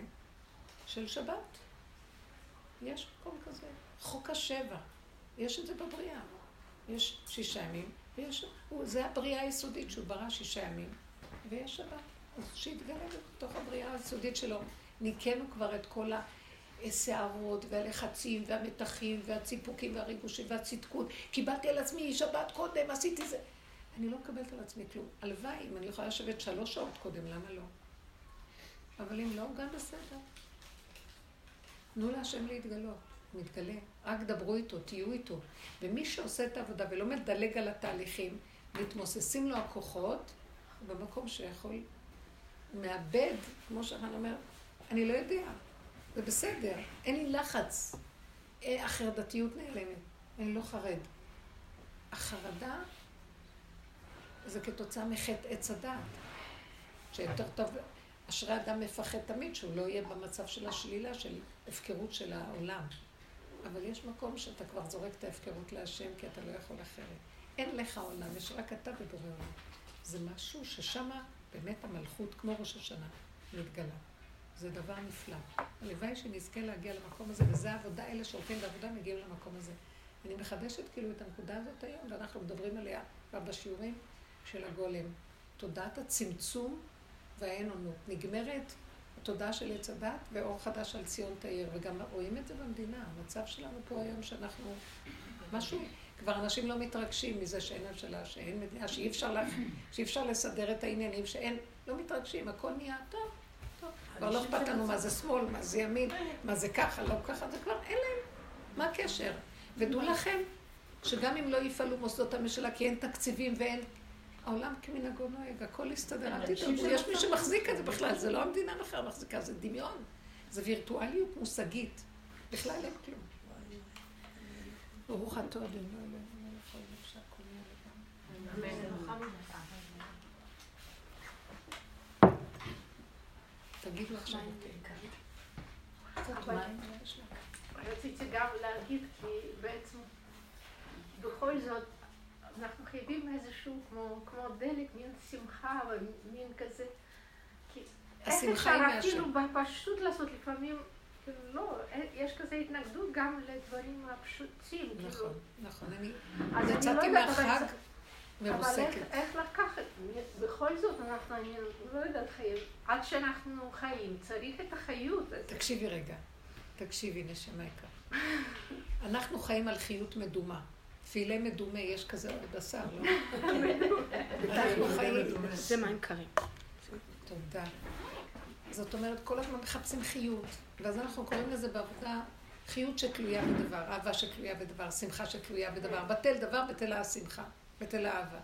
של 0.85 1.07
שבת. 1.07 1.57
יש 2.81 3.07
מקום 3.19 3.37
כזה. 3.45 3.67
חוק 4.01 4.29
השבע. 4.29 4.77
יש 5.37 5.59
את 5.59 5.67
זה 5.67 5.73
בבריאה. 5.73 6.19
יש 6.89 7.17
שישה 7.27 7.61
ימים, 7.61 7.91
ויש... 8.17 8.45
הוא, 8.69 8.85
זה 8.85 9.05
הבריאה 9.05 9.41
היסודית 9.41 9.91
שהוא 9.91 10.05
ברא 10.05 10.29
שישה 10.29 10.61
ימים, 10.61 10.89
ויש 11.49 11.75
שבת. 11.75 11.87
אז 12.37 12.43
שיתגלה 12.55 12.95
בתוך 13.37 13.55
הבריאה 13.55 13.93
היסודית 13.93 14.35
שלו. 14.35 14.59
ניקינו 15.01 15.45
כבר 15.53 15.75
את 15.75 15.85
כל 15.85 16.11
הסערות 16.85 17.65
והלחצים 17.69 18.43
והמתחים 18.47 19.21
והציפוקים 19.25 19.95
והריגושים 19.95 20.45
והצדקות. 20.49 21.07
קיבלתי 21.31 21.69
על 21.69 21.77
עצמי 21.77 22.13
שבת 22.13 22.51
קודם, 22.51 22.91
עשיתי 22.91 23.27
זה. 23.27 23.37
אני 23.97 24.09
לא 24.09 24.17
מקבלת 24.17 24.53
על 24.53 24.59
עצמי 24.59 24.83
כלום. 24.93 25.05
הלוואי, 25.21 25.67
אם 25.71 25.77
אני 25.77 25.85
יכולה 25.85 26.07
לשבת 26.07 26.41
שלוש 26.41 26.73
שעות 26.73 26.97
קודם, 27.03 27.27
למה 27.27 27.51
לא? 27.51 27.61
אבל 28.99 29.19
אם 29.19 29.35
לא, 29.35 29.43
גם 29.57 29.67
בסדר. 29.75 30.17
תנו 31.93 32.11
להשם 32.11 32.47
להתגלות. 32.47 32.97
מתגלה. 33.37 33.73
רק 34.05 34.19
דברו 34.19 34.55
איתו, 34.55 34.79
תהיו 34.79 35.11
איתו. 35.11 35.39
ומי 35.81 36.05
שעושה 36.05 36.45
את 36.45 36.57
העבודה 36.57 36.85
ולא 36.91 37.05
מדלג 37.05 37.57
על 37.57 37.67
התהליכים, 37.67 38.37
מתמוססים 38.73 39.49
לו 39.49 39.57
הכוחות, 39.57 40.31
במקום 40.87 41.27
שיכול, 41.27 41.79
מאבד, 42.73 43.35
כמו 43.67 43.83
שרן 43.83 44.13
אומר, 44.13 44.35
אני 44.91 45.05
לא 45.05 45.13
יודע, 45.13 45.43
זה 46.15 46.21
בסדר, 46.21 46.75
אין 47.05 47.15
לי 47.15 47.29
לחץ. 47.29 47.95
אה, 48.63 48.85
החרדתיות 48.85 49.57
נעלמת, 49.57 49.97
אני 50.39 50.53
לא 50.53 50.61
חרד. 50.61 50.99
החרדה 52.11 52.79
זה 54.45 54.59
כתוצאה 54.59 55.05
מחטא 55.05 55.47
עץ 55.47 55.71
הדעת, 55.71 55.99
שיותר 57.13 57.45
טוב, 57.55 57.69
אשרי 58.29 58.55
אדם 58.55 58.79
מפחד 58.79 59.19
תמיד 59.25 59.55
שהוא 59.55 59.75
לא 59.75 59.87
יהיה 59.87 60.03
במצב 60.03 60.47
של 60.47 60.67
השלילה, 60.67 61.13
של 61.13 61.39
הפקרות 61.67 62.13
של 62.13 62.33
העולם. 62.33 62.81
אבל 63.71 63.83
יש 63.83 64.05
מקום 64.05 64.37
שאתה 64.37 64.65
כבר 64.65 64.89
זורק 64.89 65.11
את 65.19 65.23
ההפקרות 65.23 65.71
להשם, 65.71 66.09
כי 66.17 66.27
אתה 66.27 66.41
לא 66.41 66.51
יכול 66.51 66.75
אחרת. 66.81 67.17
אין 67.57 67.75
לך 67.75 67.97
עולם, 67.97 68.37
יש 68.37 68.51
רק 68.51 68.73
אתה 68.73 68.91
בבורא 68.91 69.23
עולם. 69.23 69.51
זה 70.03 70.19
משהו 70.19 70.65
ששם 70.65 71.09
באמת 71.53 71.83
המלכות, 71.83 72.33
כמו 72.33 72.55
ראש 72.59 72.75
השנה, 72.75 73.07
מתגלה. 73.53 73.95
זה 74.57 74.69
דבר 74.69 74.95
נפלא. 75.07 75.37
הלוואי 75.81 76.15
שנזכה 76.15 76.61
להגיע 76.61 76.93
למקום 76.93 77.29
הזה, 77.29 77.43
וזה 77.51 77.71
העבודה, 77.71 78.07
אלה 78.07 78.23
שהולכים 78.23 78.59
בעבודה 78.61 78.91
מגיעים 78.91 79.19
למקום 79.19 79.53
הזה. 79.57 79.71
אני 80.25 80.35
מחדשת 80.35 80.83
כאילו 80.93 81.11
את 81.11 81.21
הנקודה 81.21 81.57
הזאת 81.57 81.83
היום, 81.83 82.11
ואנחנו 82.11 82.41
מדברים 82.41 82.77
עליה 82.77 83.01
כבר 83.29 83.39
בשיעורים 83.39 83.97
של 84.45 84.63
הגולם. 84.63 85.05
תודעת 85.57 85.97
הצמצום 85.97 86.81
והאין 87.39 87.69
עונות. 87.69 87.95
נגמרת 88.07 88.73
התודעה 89.29 89.53
של 89.53 89.71
עץ 89.75 89.89
הדת 89.89 90.27
ואור 90.31 90.59
חדש 90.59 90.95
על 90.95 91.03
ציון 91.03 91.35
תאיר, 91.39 91.69
וגם 91.73 91.97
רואים 92.11 92.37
את 92.37 92.47
זה 92.47 92.53
במדינה, 92.53 92.97
המצב 93.17 93.41
שלנו 93.45 93.79
פה 93.87 94.01
היום 94.01 94.23
שאנחנו, 94.23 94.73
משהו, 95.53 95.79
כבר 96.19 96.35
אנשים 96.35 96.67
לא 96.67 96.79
מתרגשים 96.79 97.41
מזה 97.41 97.61
שאין 97.61 97.81
ממשלה, 97.91 98.25
שאין 98.25 98.59
מדינה, 98.59 98.87
שאי 98.87 99.07
אפשר, 99.07 99.31
לה, 99.31 99.43
שאי 99.91 100.03
אפשר 100.03 100.25
לסדר 100.25 100.71
את 100.71 100.83
העניינים, 100.83 101.25
שאין, 101.25 101.57
לא 101.87 101.97
מתרגשים, 101.97 102.47
הכל 102.47 102.71
נהיה 102.77 102.95
טוב, 103.09 103.29
טוב, 103.79 103.89
כבר 104.17 104.29
לא 104.29 104.43
אכפת 104.43 104.67
לנו 104.67 104.87
מה 104.87 104.97
זה 104.97 105.09
שמאל, 105.09 105.45
מה 105.45 105.61
זה 105.61 105.81
ימין, 105.81 106.09
מה 106.43 106.55
זה 106.55 106.69
ככה, 106.69 107.03
לא 107.03 107.15
ככה, 107.23 107.51
זה 107.51 107.57
כבר 107.63 107.79
אין 107.87 107.97
להם, 107.97 108.25
מה 108.77 108.85
הקשר? 108.85 109.31
ודעו 109.77 110.01
לכם, 110.01 110.39
שגם 111.03 111.37
אם 111.37 111.49
לא 111.49 111.57
יפעלו 111.57 111.97
מוסדות 111.97 112.33
הממשלה, 112.33 112.71
כי 112.71 112.85
אין 112.85 112.95
תקציבים 112.95 113.53
ואין 113.57 113.81
העולם 114.47 114.73
כמנהגו 114.81 115.27
נוהג, 115.27 115.63
הכל 115.63 115.91
יסתדר, 115.91 116.35
אל 116.35 116.45
תדאגו, 116.45 116.87
יש 116.87 117.07
מי 117.07 117.15
שמחזיק 117.15 117.69
את 117.69 117.77
זה 117.77 117.83
בכלל, 117.83 118.17
זה 118.17 118.31
לא 118.31 118.43
המדינה 118.43 118.75
בכלל 118.81 119.07
מחזיקה, 119.07 119.41
זה 119.41 119.53
דמיון, 119.53 120.03
זה 120.49 120.61
וירטואליות 120.65 121.37
מושגית, 121.37 122.03
בכלל 122.51 122.79
אין 122.83 122.93
כלום. 123.05 123.19
ברוך 125.07 125.37
אתה 125.37 125.59
אדוני 125.59 125.67
אלוהינו 125.77 126.17
מלך 126.41 126.75
העולם 126.75 127.01
שהכל 127.11 127.43
נהיה 127.51 127.61
תגידו 133.81 134.17
עכשיו 134.17 134.41
לך. 136.27 136.51
רציתי 137.75 138.25
גם 138.31 138.47
להגיד, 138.61 139.01
כי 139.21 139.27
בעצם 139.61 139.97
בכל 141.21 141.59
זאת 141.59 141.96
אנחנו 142.59 142.85
חייבים 142.85 143.39
איזשהו, 143.39 143.79
כמו, 143.89 144.19
כמו 144.25 144.55
דלק, 144.57 144.87
מין 144.95 145.11
שמחה 145.31 145.79
ומין 145.89 146.47
כזה. 146.57 146.85
כי 147.73 147.79
השמחה 148.25 148.73
היא 148.73 148.81
איך 148.83 148.95
אפשר 148.97 149.09
אפילו 149.09 149.25
בפשוט 149.33 149.99
לעשות 149.99 150.29
לפעמים, 150.31 150.77
כאילו 151.23 151.37
לא, 151.53 151.77
יש 152.13 152.37
כזה 152.37 152.55
התנגדות 152.55 153.09
גם 153.11 153.39
לדברים 153.49 154.05
הפשוטים. 154.09 154.89
נכון, 154.97 155.09
כאילו. 155.11 155.29
נכון. 155.61 155.87
אני 155.99 156.11
אז 156.55 156.69
אני 156.69 156.77
יצאתי 156.79 157.07
לא 157.07 157.13
מהחג 157.13 157.43
זה- 157.43 157.55
אבל 157.55 157.63
איך, 157.63 158.55
מרוסקת. 158.55 159.11
איך 159.11 159.35
לקחת, 159.35 159.81
בכל 160.41 160.77
זאת 160.77 160.95
אנחנו, 161.01 161.35
אני 161.35 161.53
לא 161.93 161.99
יודעת, 161.99 162.29
חיים, 162.37 162.57
עד 162.87 163.03
שאנחנו 163.03 163.71
חיים, 163.71 164.17
צריך 164.21 164.61
את 164.61 164.73
החיות 164.73 165.27
הזאת. 165.33 165.47
תקשיבי 165.47 165.87
רגע, 165.87 166.15
תקשיבי, 166.75 167.23
נשמה 167.23 167.63
יקרה. 167.63 168.19
אנחנו 169.05 169.39
חיים 169.39 169.67
על 169.67 169.77
חיות 169.77 170.15
מדומה. 170.17 170.61
פילה 171.11 171.39
מדומה, 171.39 171.79
יש 171.79 172.05
כזה 172.05 172.29
עוד 172.29 172.41
בשר, 172.51 172.83
לא? 172.99 173.09
אנחנו 174.51 174.87
חיים. 174.95 175.15
זה 175.53 175.77
מים 175.77 175.99
קרים. 175.99 176.27
תודה. 177.25 177.63
זאת 178.71 178.93
אומרת, 178.93 179.19
כל 179.23 179.39
הזמן 179.39 179.59
מחפשים 179.59 180.03
חיות, 180.03 180.45
ואז 180.79 180.97
אנחנו 180.97 181.25
קוראים 181.25 181.49
לזה 181.49 181.67
בעבודה 181.67 182.21
חיות 182.67 182.99
שתלויה 182.99 183.41
בדבר, 183.45 183.77
אהבה 183.77 184.13
שתלויה 184.13 184.55
בדבר, 184.55 184.91
שמחה 184.91 185.25
שתלויה 185.25 185.71
בדבר. 185.71 186.05
בטל 186.05 186.37
דבר, 186.37 186.63
בטלה 186.69 186.99
השמחה. 186.99 187.43
בתל 187.79 188.05
אהבה. 188.05 188.39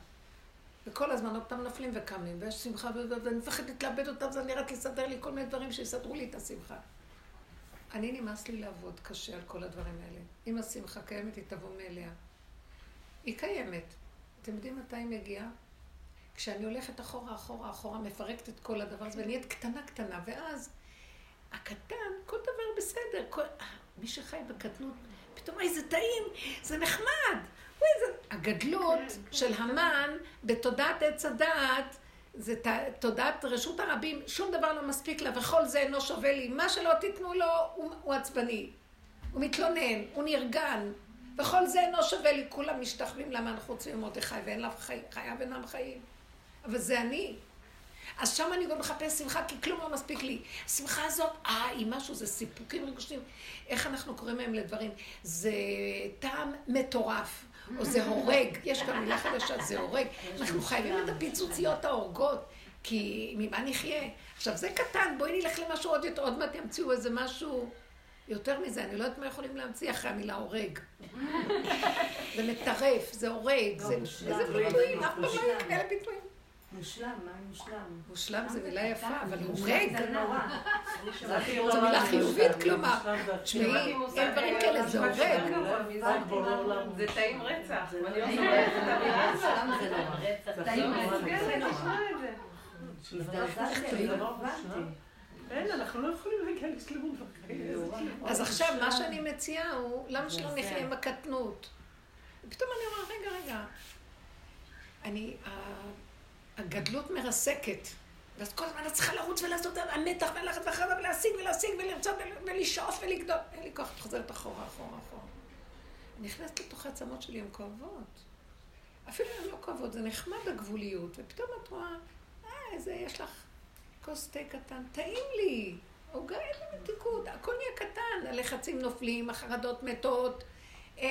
וכל 0.87 1.11
הזמן 1.11 1.35
עוד 1.35 1.43
פעם 1.43 1.63
נופלים 1.63 1.91
וקמים, 1.95 2.37
ויש 2.39 2.63
שמחה, 2.63 2.89
ואני 3.23 3.37
מפחדת 3.37 3.83
לאבד 3.83 4.07
אותם, 4.07 4.31
זה 4.31 4.43
נראה 4.43 4.61
לסדר 4.71 5.07
לי 5.07 5.17
כל 5.19 5.31
מיני 5.31 5.47
דברים 5.47 5.71
שיסדרו 5.71 6.15
לי 6.15 6.29
את 6.29 6.35
השמחה. 6.35 6.75
אני 7.93 8.21
נמאס 8.21 8.47
לי 8.47 8.57
לעבוד 8.57 8.99
קשה 9.03 9.35
על 9.35 9.41
כל 9.47 9.63
הדברים 9.63 9.95
האלה. 10.05 10.19
אם 10.47 10.57
השמחה 10.57 11.01
קיימת, 11.01 11.35
היא 11.35 11.43
תבוא 11.47 11.69
מאליה. 11.77 12.09
היא 13.25 13.37
קיימת. 13.37 13.93
אתם 14.41 14.55
יודעים 14.55 14.79
מתי 14.79 14.95
היא 14.95 15.05
מגיעה? 15.05 15.47
כשאני 16.35 16.65
הולכת 16.65 16.99
אחורה, 16.99 17.35
אחורה, 17.35 17.69
אחורה, 17.69 17.99
מפרקת 17.99 18.49
את 18.49 18.59
כל 18.59 18.81
הדבר 18.81 19.05
הזה, 19.05 19.21
ונהיית 19.21 19.45
קטנה 19.45 19.83
קטנה, 19.85 20.19
ואז 20.25 20.69
הקטן, 21.51 21.95
כל 22.25 22.37
דבר 22.43 22.77
בסדר. 22.77 23.25
כל... 23.29 23.41
אה, 23.41 23.65
מי 23.97 24.07
שחי 24.07 24.37
בקטנות, 24.47 24.93
פתאום, 25.35 25.57
אוי, 25.57 25.73
זה 25.73 25.87
טעים, 25.87 26.23
זה 26.63 26.77
נחמד. 26.77 27.39
אוי, 27.81 27.89
זה... 27.99 28.13
הגדלות 28.31 28.99
של 29.31 29.53
המן 29.53 30.17
בתודעת 30.43 31.03
עץ 31.03 31.25
הדעת, 31.25 31.97
זה 32.33 32.55
ת... 32.55 32.67
תודעת 32.99 33.45
רשות 33.45 33.79
הרבים, 33.79 34.21
שום 34.27 34.51
דבר 34.51 34.73
לא 34.73 34.87
מספיק 34.87 35.21
לה, 35.21 35.39
וכל 35.39 35.65
זה 35.65 35.79
אינו 35.79 36.01
שווה 36.01 36.31
לי. 36.31 36.47
מה 36.47 36.69
שלא 36.69 36.93
תיתנו 37.01 37.33
לו, 37.33 37.45
הוא, 37.75 37.93
הוא 38.03 38.13
עצבני. 38.13 38.69
הוא 39.31 39.41
מתלונן, 39.41 40.03
הוא 40.13 40.23
נרגן. 40.23 40.91
וכל 41.37 41.65
זה 41.65 41.79
אינו 41.79 42.03
שווה 42.03 42.31
לי, 42.31 42.45
כולם 42.49 42.81
משתחווים 42.81 43.31
למן 43.31 43.55
חוץ 43.65 43.87
ממרדכי, 43.87 44.35
ואין 44.45 44.59
לה 44.59 44.69
חי... 44.79 44.99
חייו 45.11 45.35
אינם 45.41 45.67
חיים. 45.67 46.01
אבל 46.65 46.77
זה 46.77 47.01
אני. 47.01 47.35
אז 48.19 48.37
שם 48.37 48.49
אני 48.53 48.65
גם 48.65 48.79
מחפש 48.79 49.19
שמחה, 49.19 49.43
כי 49.47 49.55
כלום 49.63 49.79
לא 49.79 49.89
מספיק 49.89 50.23
לי. 50.23 50.41
השמחה 50.65 51.05
הזאת, 51.05 51.31
אה, 51.45 51.67
היא 51.67 51.87
משהו, 51.89 52.15
זה 52.15 52.27
סיפוקים 52.27 52.85
רגשיים. 52.85 53.19
איך 53.67 53.87
אנחנו 53.87 54.15
קוראים 54.15 54.37
מהם 54.37 54.53
לדברים? 54.53 54.91
זה 55.23 55.51
טעם 56.19 56.51
מטורף, 56.67 57.45
או 57.77 57.85
זה 57.85 58.05
הורג. 58.05 58.57
יש 58.63 58.83
גם 58.83 58.99
מילה 58.99 59.17
חדשה, 59.17 59.61
זה 59.61 59.79
הורג. 59.79 60.07
אנחנו 60.39 60.61
חייבים 60.61 61.03
את 61.03 61.09
הפיצוציות 61.09 61.85
ההורגות, 61.85 62.45
כי 62.83 63.33
ממה 63.37 63.59
נחיה? 63.63 64.03
עכשיו, 64.35 64.57
זה 64.57 64.69
קטן, 64.69 65.15
בואי 65.17 65.41
נלך 65.41 65.59
למשהו 65.59 65.91
עוד 65.91 66.05
יותר, 66.05 66.21
עוד 66.21 66.37
מעט 66.37 66.55
ימציאו 66.55 66.91
איזה 66.91 67.09
משהו... 67.09 67.69
יותר 68.27 68.59
מזה, 68.59 68.83
אני 68.83 68.97
לא 68.97 69.03
יודעת 69.03 69.19
מה 69.19 69.25
יכולים 69.25 69.57
להמציא 69.57 69.91
אחרי 69.91 70.11
המילה 70.11 70.35
הורג. 70.35 70.79
זה 72.35 72.51
מטרף, 72.51 73.11
זה 73.13 73.27
הורג, 73.29 73.77
זה... 73.77 73.93
איזה 73.95 74.53
ביטויים, 74.53 75.03
אף 75.03 75.13
פעם 75.13 75.21
לא 75.21 75.31
היו 75.31 75.59
כאלה 75.67 75.83
ביטויים. 75.89 76.19
מושלם, 76.71 77.07
מה 77.25 77.31
עם 77.39 77.47
מושלם? 77.49 78.01
מושלם 78.09 78.45
זה 78.49 78.61
מילה 78.63 78.81
יפה, 78.81 79.07
אבל 79.23 79.37
הורג. 79.43 79.97
זה 79.97 80.09
נורא. 80.09 80.39
זו 81.71 81.81
מילה 81.81 82.05
חיובית, 82.05 82.51
כלומר. 82.61 82.97
תשמעי, 83.43 83.95
אין 84.17 84.31
דברים 84.31 84.59
כאלה, 84.59 84.87
זה 84.87 84.99
הורג. 84.99 85.13
זה 86.97 87.05
טעים 87.15 87.41
רצח. 87.41 87.93
ואני 88.03 88.19
לא 88.19 88.25
טעים 88.25 88.35
זוכרת 88.35 88.67
את 88.77 88.87
המילה. 88.87 89.31
מושלם 89.33 89.71
זה 89.79 89.89
נורא. 89.89 90.15
טעים 90.63 90.93
זה 93.11 93.43
רצח. 93.43 93.79
אין, 95.51 95.71
אנחנו 95.71 96.01
לא 96.01 96.13
יכולים 96.13 96.37
להגיע 96.45 96.67
לשלמות 96.75 97.15
בחיים. 97.19 98.23
אז 98.25 98.41
עכשיו, 98.41 98.73
מה 98.79 98.91
שאני 98.91 99.19
מציעה 99.19 99.71
הוא, 99.71 100.05
למה 100.09 100.29
שלא 100.29 100.51
נחיה 100.51 100.77
עם 100.77 100.93
הקטנות? 100.93 101.69
פתאום 102.49 102.69
אני 102.77 102.85
אומרת, 102.87 103.19
רגע, 103.19 103.37
רגע. 103.43 103.65
אני, 105.03 105.35
הגדלות 106.57 107.11
מרסקת. 107.11 107.87
ואז 108.37 108.53
כל 108.53 108.65
הזמן 108.65 108.87
את 108.87 108.93
צריכה 108.93 109.13
לרוץ 109.13 109.41
ולעשות 109.41 109.73
המתח 109.77 110.31
וללכת 110.35 110.61
ואחריו 110.65 110.97
ולהשיג 110.99 111.31
ולהשיג 111.39 111.69
ולרצות 111.79 112.15
ול- 112.15 112.49
ולשאוף 112.49 112.99
ולגדול. 113.01 113.37
אין 113.53 113.63
לי 113.63 113.71
כוח, 113.75 113.91
את 113.95 113.99
חוזרת 113.99 114.31
אחורה, 114.31 114.65
אחורה, 114.65 114.97
אחורה. 115.07 115.21
נכנסת 116.21 116.59
לתוך 116.59 116.85
העצמות 116.85 117.21
שלי, 117.21 117.39
הן 117.39 117.47
כואבות. 117.51 118.03
אפילו 119.09 119.29
הן 119.41 119.47
לא 119.51 119.57
כואבות, 119.61 119.93
זה 119.93 120.01
נחמד 120.01 120.47
הגבוליות. 120.47 121.11
ופתאום 121.17 121.47
את 121.63 121.67
רואה, 121.67 121.95
אה, 122.45 122.49
איזה, 122.73 122.91
יש 122.93 123.21
לך 123.21 123.42
כוס 124.05 124.27
תה 124.27 124.39
קטן, 124.49 124.83
טעים 124.91 125.25
לי. 125.37 125.75
עוגה 126.11 126.35
אין 126.35 126.55
לי 126.59 126.79
מתיקות, 126.79 127.27
הכל 127.27 127.51
נהיה 127.57 127.75
קטן, 127.75 128.27
הלחצים 128.27 128.79
נופלים, 128.79 129.29
החרדות 129.29 129.83
מתות. 129.83 130.43
אה, 130.99 131.07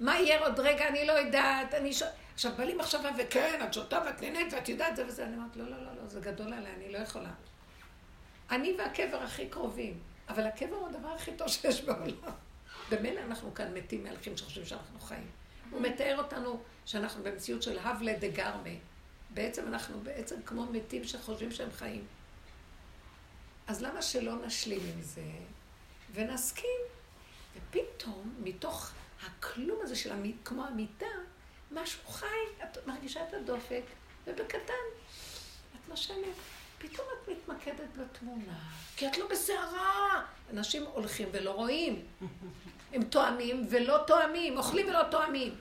מה 0.00 0.18
יהיה 0.20 0.46
עוד 0.46 0.60
רגע, 0.60 0.88
אני 0.88 1.06
לא 1.06 1.12
יודעת, 1.12 1.74
אני 1.74 1.92
ש... 1.92 2.02
עכשיו 2.34 2.52
בא 2.56 2.64
לי 2.64 2.74
מחשבה, 2.74 3.10
וכן, 3.18 3.60
את 3.64 3.74
שותה 3.74 4.02
ואת 4.06 4.22
נהנית 4.22 4.52
ואת 4.52 4.68
יודעת 4.68 4.96
זה 4.96 5.06
וזה, 5.06 5.24
אני 5.24 5.36
אומרת, 5.36 5.56
לא, 5.56 5.64
לא, 5.70 5.76
לא, 5.76 5.94
לא, 6.02 6.06
זה 6.06 6.20
גדול 6.20 6.52
עליי, 6.52 6.72
אני 6.76 6.92
לא 6.92 6.98
יכולה. 6.98 7.30
אני 8.50 8.74
והקבר 8.78 9.22
הכי 9.22 9.48
קרובים, 9.48 10.00
אבל 10.28 10.46
הקבר 10.46 10.76
הוא 10.76 10.88
הדבר 10.88 11.08
הכי 11.08 11.32
טוב 11.32 11.48
שיש 11.48 11.84
בעולם. 11.84 12.32
במילא 12.90 13.20
אנחנו 13.20 13.54
כאן 13.54 13.74
מתים 13.74 14.04
מהלכים 14.04 14.36
שחושבים 14.36 14.66
שאנחנו 14.66 15.00
חיים. 15.00 15.30
הוא 15.70 15.80
מתאר 15.80 16.18
אותנו 16.18 16.60
שאנחנו 16.86 17.24
במציאות 17.24 17.62
של 17.62 17.78
הבלה 17.78 18.12
דה 18.18 18.28
גרמה. 18.28 18.70
בעצם 19.34 19.68
אנחנו 19.68 20.00
בעצם 20.00 20.36
כמו 20.46 20.66
מתים 20.66 21.04
שחושבים 21.04 21.52
שהם 21.52 21.70
חיים. 21.72 22.04
אז 23.66 23.82
למה 23.82 24.02
שלא 24.02 24.46
נשלים 24.46 24.80
עם 24.94 25.02
זה 25.02 25.22
ונסכים? 26.14 26.80
ופתאום, 27.56 28.34
מתוך 28.42 28.90
הכלום 29.26 29.78
הזה 29.82 29.96
של 29.96 30.12
המ... 30.12 30.32
כמו 30.44 30.64
המיטה, 30.64 31.06
משהו 31.70 32.00
חי, 32.08 32.26
את 32.62 32.86
מרגישה 32.86 33.28
את 33.28 33.34
הדופק, 33.34 33.82
ובקטן, 34.26 34.84
את 35.74 35.88
נושמת. 35.88 36.34
פתאום 36.78 37.06
את 37.12 37.28
מתמקדת 37.28 37.96
בתמונה, 37.96 38.58
כי 38.96 39.08
את 39.08 39.18
לא 39.18 39.28
בסערה. 39.28 40.24
אנשים 40.50 40.82
הולכים 40.82 41.28
ולא 41.32 41.50
רואים. 41.50 42.06
הם 42.92 43.04
תואמים 43.04 43.66
ולא 43.70 43.98
תואמים, 44.06 44.58
אוכלים 44.58 44.88
ולא 44.88 45.02
תואמים. 45.10 45.54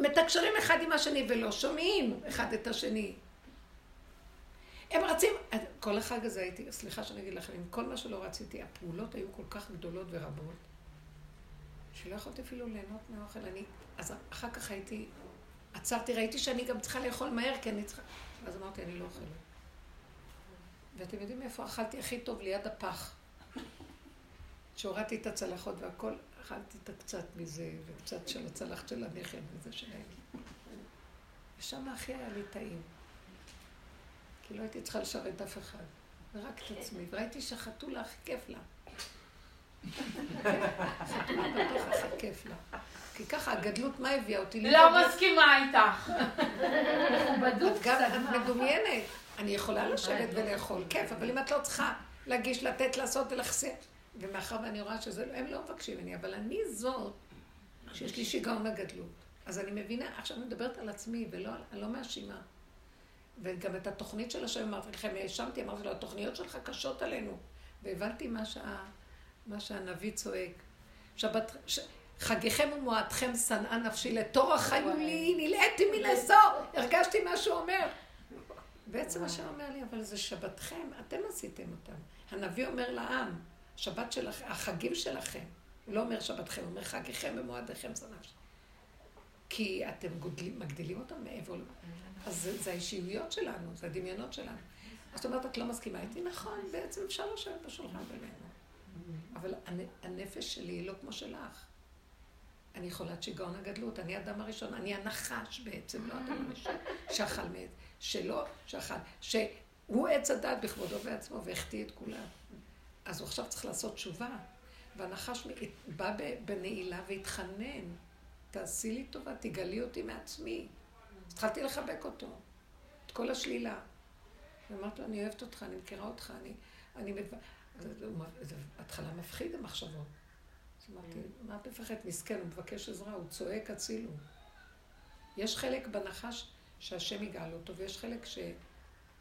מתקשרים 0.00 0.52
אחד 0.58 0.78
עם 0.82 0.92
השני 0.92 1.26
ולא 1.28 1.52
שומעים 1.52 2.20
אחד 2.28 2.52
את 2.52 2.66
השני. 2.66 3.14
הם 4.90 5.04
רצים, 5.04 5.32
כל 5.80 5.98
החג 5.98 6.24
הזה 6.24 6.40
הייתי, 6.40 6.72
סליחה 6.72 7.04
שאני 7.04 7.20
אגיד 7.20 7.34
לכם, 7.34 7.52
עם 7.52 7.64
כל 7.70 7.86
מה 7.86 7.96
שלא 7.96 8.24
רציתי, 8.24 8.62
הפעולות 8.62 9.14
היו 9.14 9.26
כל 9.32 9.42
כך 9.50 9.70
גדולות 9.70 10.06
ורבות, 10.10 10.54
שלא 11.94 12.14
יכולתי 12.14 12.42
אפילו 12.42 12.66
ליהנות 12.66 13.00
מהאוכל. 13.08 13.38
אני, 13.38 13.64
אז 13.98 14.12
אחר 14.32 14.50
כך 14.50 14.70
הייתי, 14.70 15.06
עצרתי, 15.74 16.14
ראיתי 16.14 16.38
שאני 16.38 16.64
גם 16.64 16.80
צריכה 16.80 17.00
לאכול 17.00 17.30
מהר, 17.30 17.54
כי 17.62 17.70
אני 17.70 17.84
צריכה... 17.84 18.02
אז 18.46 18.56
אמרתי, 18.56 18.82
אני 18.82 18.98
לא 18.98 19.04
אוכלת. 19.04 19.26
ואתם 20.98 21.20
יודעים 21.20 21.42
איפה 21.42 21.64
אכלתי 21.64 21.98
הכי 21.98 22.18
טוב? 22.18 22.40
ליד 22.40 22.66
הפח. 22.66 23.14
שהורדתי 24.76 25.16
את 25.16 25.26
הצלחות 25.26 25.74
והכל, 25.78 26.12
אכלתי 26.46 26.78
את 26.84 26.88
הקצת 26.88 27.24
מזה, 27.36 27.70
וקצת 27.86 28.28
של 28.28 28.46
הצלחת 28.46 28.88
של 28.88 29.04
הנכד 29.04 29.38
וזה 29.52 29.72
שלהם. 29.72 30.02
ושם 31.58 31.88
הכי 31.88 32.14
היה 32.14 32.28
לי 32.28 32.42
טעים. 32.50 32.82
כי 34.42 34.54
לא 34.54 34.60
הייתי 34.60 34.82
צריכה 34.82 35.00
לשרת 35.00 35.42
אף 35.42 35.58
אחד, 35.58 35.84
ורק 36.34 36.58
את 36.58 36.78
עצמי. 36.78 37.04
וראיתי 37.10 37.40
שהחתולה 37.40 38.00
הכי 38.00 38.16
כיף 38.24 38.48
לה. 38.48 38.58
חתולה 41.06 41.48
בתוך 41.48 41.82
הכי 41.88 42.18
כיף 42.18 42.46
לה. 42.46 42.78
כי 43.14 43.26
ככה 43.26 43.52
הגדלות, 43.52 44.00
מה 44.00 44.10
הביאה 44.10 44.40
אותי? 44.40 44.60
לא 44.60 45.08
מסכימה 45.08 45.66
איתך. 45.66 46.10
את 47.76 47.82
גם 47.82 48.32
את 48.34 48.40
מדומיינת. 48.40 49.04
אני 49.38 49.50
יכולה 49.50 49.88
לשבת 49.88 50.28
ולאכול, 50.32 50.84
כיף, 50.90 51.12
אבל 51.12 51.30
אם 51.30 51.38
את 51.38 51.50
לא 51.50 51.58
צריכה 51.62 51.94
להגיש, 52.26 52.62
לתת, 52.62 52.96
לעשות 52.96 53.32
ולחסר. 53.32 53.72
ומאחר 54.20 54.56
ואני 54.62 54.80
רואה 54.80 55.00
שזה, 55.00 55.26
הם 55.34 55.46
לא 55.46 55.62
מבקשים 55.62 55.98
ממני, 55.98 56.16
אבל 56.16 56.34
אני 56.34 56.58
זאת 56.72 57.14
שיש 57.92 58.16
לי 58.16 58.24
שיגעון 58.24 58.66
הגדלות. 58.66 59.24
אז 59.46 59.58
אני 59.58 59.82
מבינה, 59.82 60.18
עכשיו 60.18 60.36
אני 60.36 60.46
מדברת 60.46 60.78
על 60.78 60.88
עצמי, 60.88 61.28
ולא, 61.30 61.50
אני 61.72 61.80
לא 61.80 61.88
מאשימה. 61.88 62.40
וגם 63.42 63.76
את 63.76 63.86
התוכנית 63.86 64.30
של 64.30 64.44
השם 64.44 64.68
אמרתי 64.68 64.90
לכם, 64.90 65.14
האשמתי, 65.16 65.62
אמרתי 65.62 65.82
לו, 65.82 65.90
התוכניות 65.90 66.36
שלך 66.36 66.58
קשות 66.64 67.02
עלינו. 67.02 67.38
והבנתי 67.82 68.28
מה, 68.28 68.44
שה, 68.44 68.76
מה 69.46 69.60
שהנביא 69.60 70.12
צועק. 70.12 70.52
שבת, 71.16 71.56
ש... 71.66 71.80
חגיכם 72.20 72.68
ומועדכם 72.76 73.34
שנאה 73.34 73.78
נפשי, 73.78 74.12
לתור 74.12 74.58
חיו 74.58 74.96
לי, 74.96 75.34
נלאיתי 75.36 75.84
מנשוא, 75.90 76.34
הרגשתי 76.74 77.22
מה 77.24 77.36
שהוא 77.36 77.56
אומר. 77.56 77.88
בעצם 78.86 79.24
השם 79.24 79.42
אומר 79.48 79.70
לי, 79.70 79.82
אבל 79.90 80.02
זה 80.02 80.16
שבתכם, 80.16 80.90
אתם 81.00 81.16
עשיתם 81.28 81.64
אותם. 81.70 81.98
הנביא 82.30 82.66
אומר 82.66 82.90
לעם, 82.90 83.38
שבת 83.76 84.12
שלכם, 84.12 84.44
החגים 84.48 84.94
שלכם. 84.94 85.44
הוא 85.86 85.94
לא 85.94 86.00
אומר 86.02 86.20
שבתכם, 86.20 86.62
הוא 86.62 86.70
אומר 86.70 86.84
חגיכם 86.84 87.34
ומועדיכם 87.38 87.94
שנאה 87.96 88.10
נפשי. 88.18 88.32
כי 89.48 89.88
אתם 89.88 90.18
גודלים, 90.18 90.58
מגדילים 90.58 91.00
אותם 91.00 91.24
מעבר 91.24 91.54
ל... 91.56 91.60
אז 92.26 92.36
זה, 92.42 92.56
זה 92.62 92.70
האישיויות 92.70 93.32
שלנו, 93.32 93.74
זה 93.76 93.86
הדמיונות 93.86 94.32
שלנו. 94.32 94.58
זאת 95.14 95.24
אומרת, 95.26 95.46
את 95.46 95.58
לא 95.58 95.64
מסכימה 95.64 96.00
איתי? 96.02 96.22
נכון, 96.22 96.58
בעצם 96.72 97.00
אפשר 97.06 97.34
לשבת 97.34 97.66
בשולחן 97.66 98.04
בינינו. 98.04 98.32
אבל 99.36 99.54
הנ- 99.66 99.88
הנפש 100.06 100.54
שלי 100.54 100.72
היא 100.72 100.86
לא 100.86 100.92
כמו 101.00 101.12
שלך. 101.12 101.64
אני 102.74 102.90
חולת 102.90 103.22
שיגעון 103.22 103.54
הגדלות, 103.56 103.98
אני 103.98 104.16
האדם 104.16 104.40
הראשון, 104.40 104.74
אני 104.74 104.94
הנחש 104.94 105.60
בעצם, 105.60 106.08
לא 106.08 106.12
אדם 106.14 106.46
הראשון, 106.46 106.74
שאכל 107.10 107.42
מעץ, 107.42 107.70
שלא 108.00 108.44
שאכל, 108.66 108.94
שהוא 109.20 110.08
עץ 110.08 110.30
הדת 110.30 110.58
בכבודו 110.62 110.96
ועצמו 111.04 111.44
והחטיא 111.44 111.84
את 111.84 111.90
כולם. 111.90 112.24
אז 113.06 113.20
הוא 113.20 113.26
עכשיו 113.26 113.44
צריך 113.48 113.64
לעשות 113.64 113.94
תשובה. 113.94 114.36
והנחש 114.96 115.46
בא 115.96 116.16
בנעילה 116.44 117.02
והתחנן, 117.08 117.84
תעשי 118.50 118.92
לי 118.92 119.04
טובה, 119.04 119.34
תגלי 119.40 119.82
אותי 119.82 120.02
מעצמי. 120.02 120.68
התחלתי 121.32 121.62
לחבק 121.62 122.04
אותו, 122.04 122.26
את 123.06 123.12
כל 123.12 123.30
השלילה. 123.30 123.80
ואמרתי 124.70 125.00
לו, 125.00 125.06
אני 125.06 125.22
אוהבת 125.22 125.42
אותך, 125.42 125.62
אני 125.62 125.76
מכירה 125.76 126.06
אותך, 126.06 126.32
אני... 126.40 126.52
אני 126.96 127.12
מב... 127.12 127.26
זה 128.40 128.56
התחלה 128.78 129.12
מפחיד 129.14 129.54
המחשבות. 129.54 130.06
אז 130.78 130.94
אמרתי, 130.94 131.18
מה 131.48 131.56
את 131.56 131.66
מפחדת? 131.66 132.04
מסכן, 132.04 132.38
הוא 132.38 132.46
מבקש 132.46 132.88
עזרה, 132.88 133.12
הוא 133.12 133.28
צועק, 133.28 133.70
הצילו. 133.70 134.10
יש 135.36 135.56
חלק 135.56 135.86
בנחש 135.86 136.48
שהשם 136.78 137.22
יגאל 137.22 137.52
אותו, 137.52 137.76
ויש 137.76 137.98
חלק 137.98 138.24
שהוא 138.24 138.52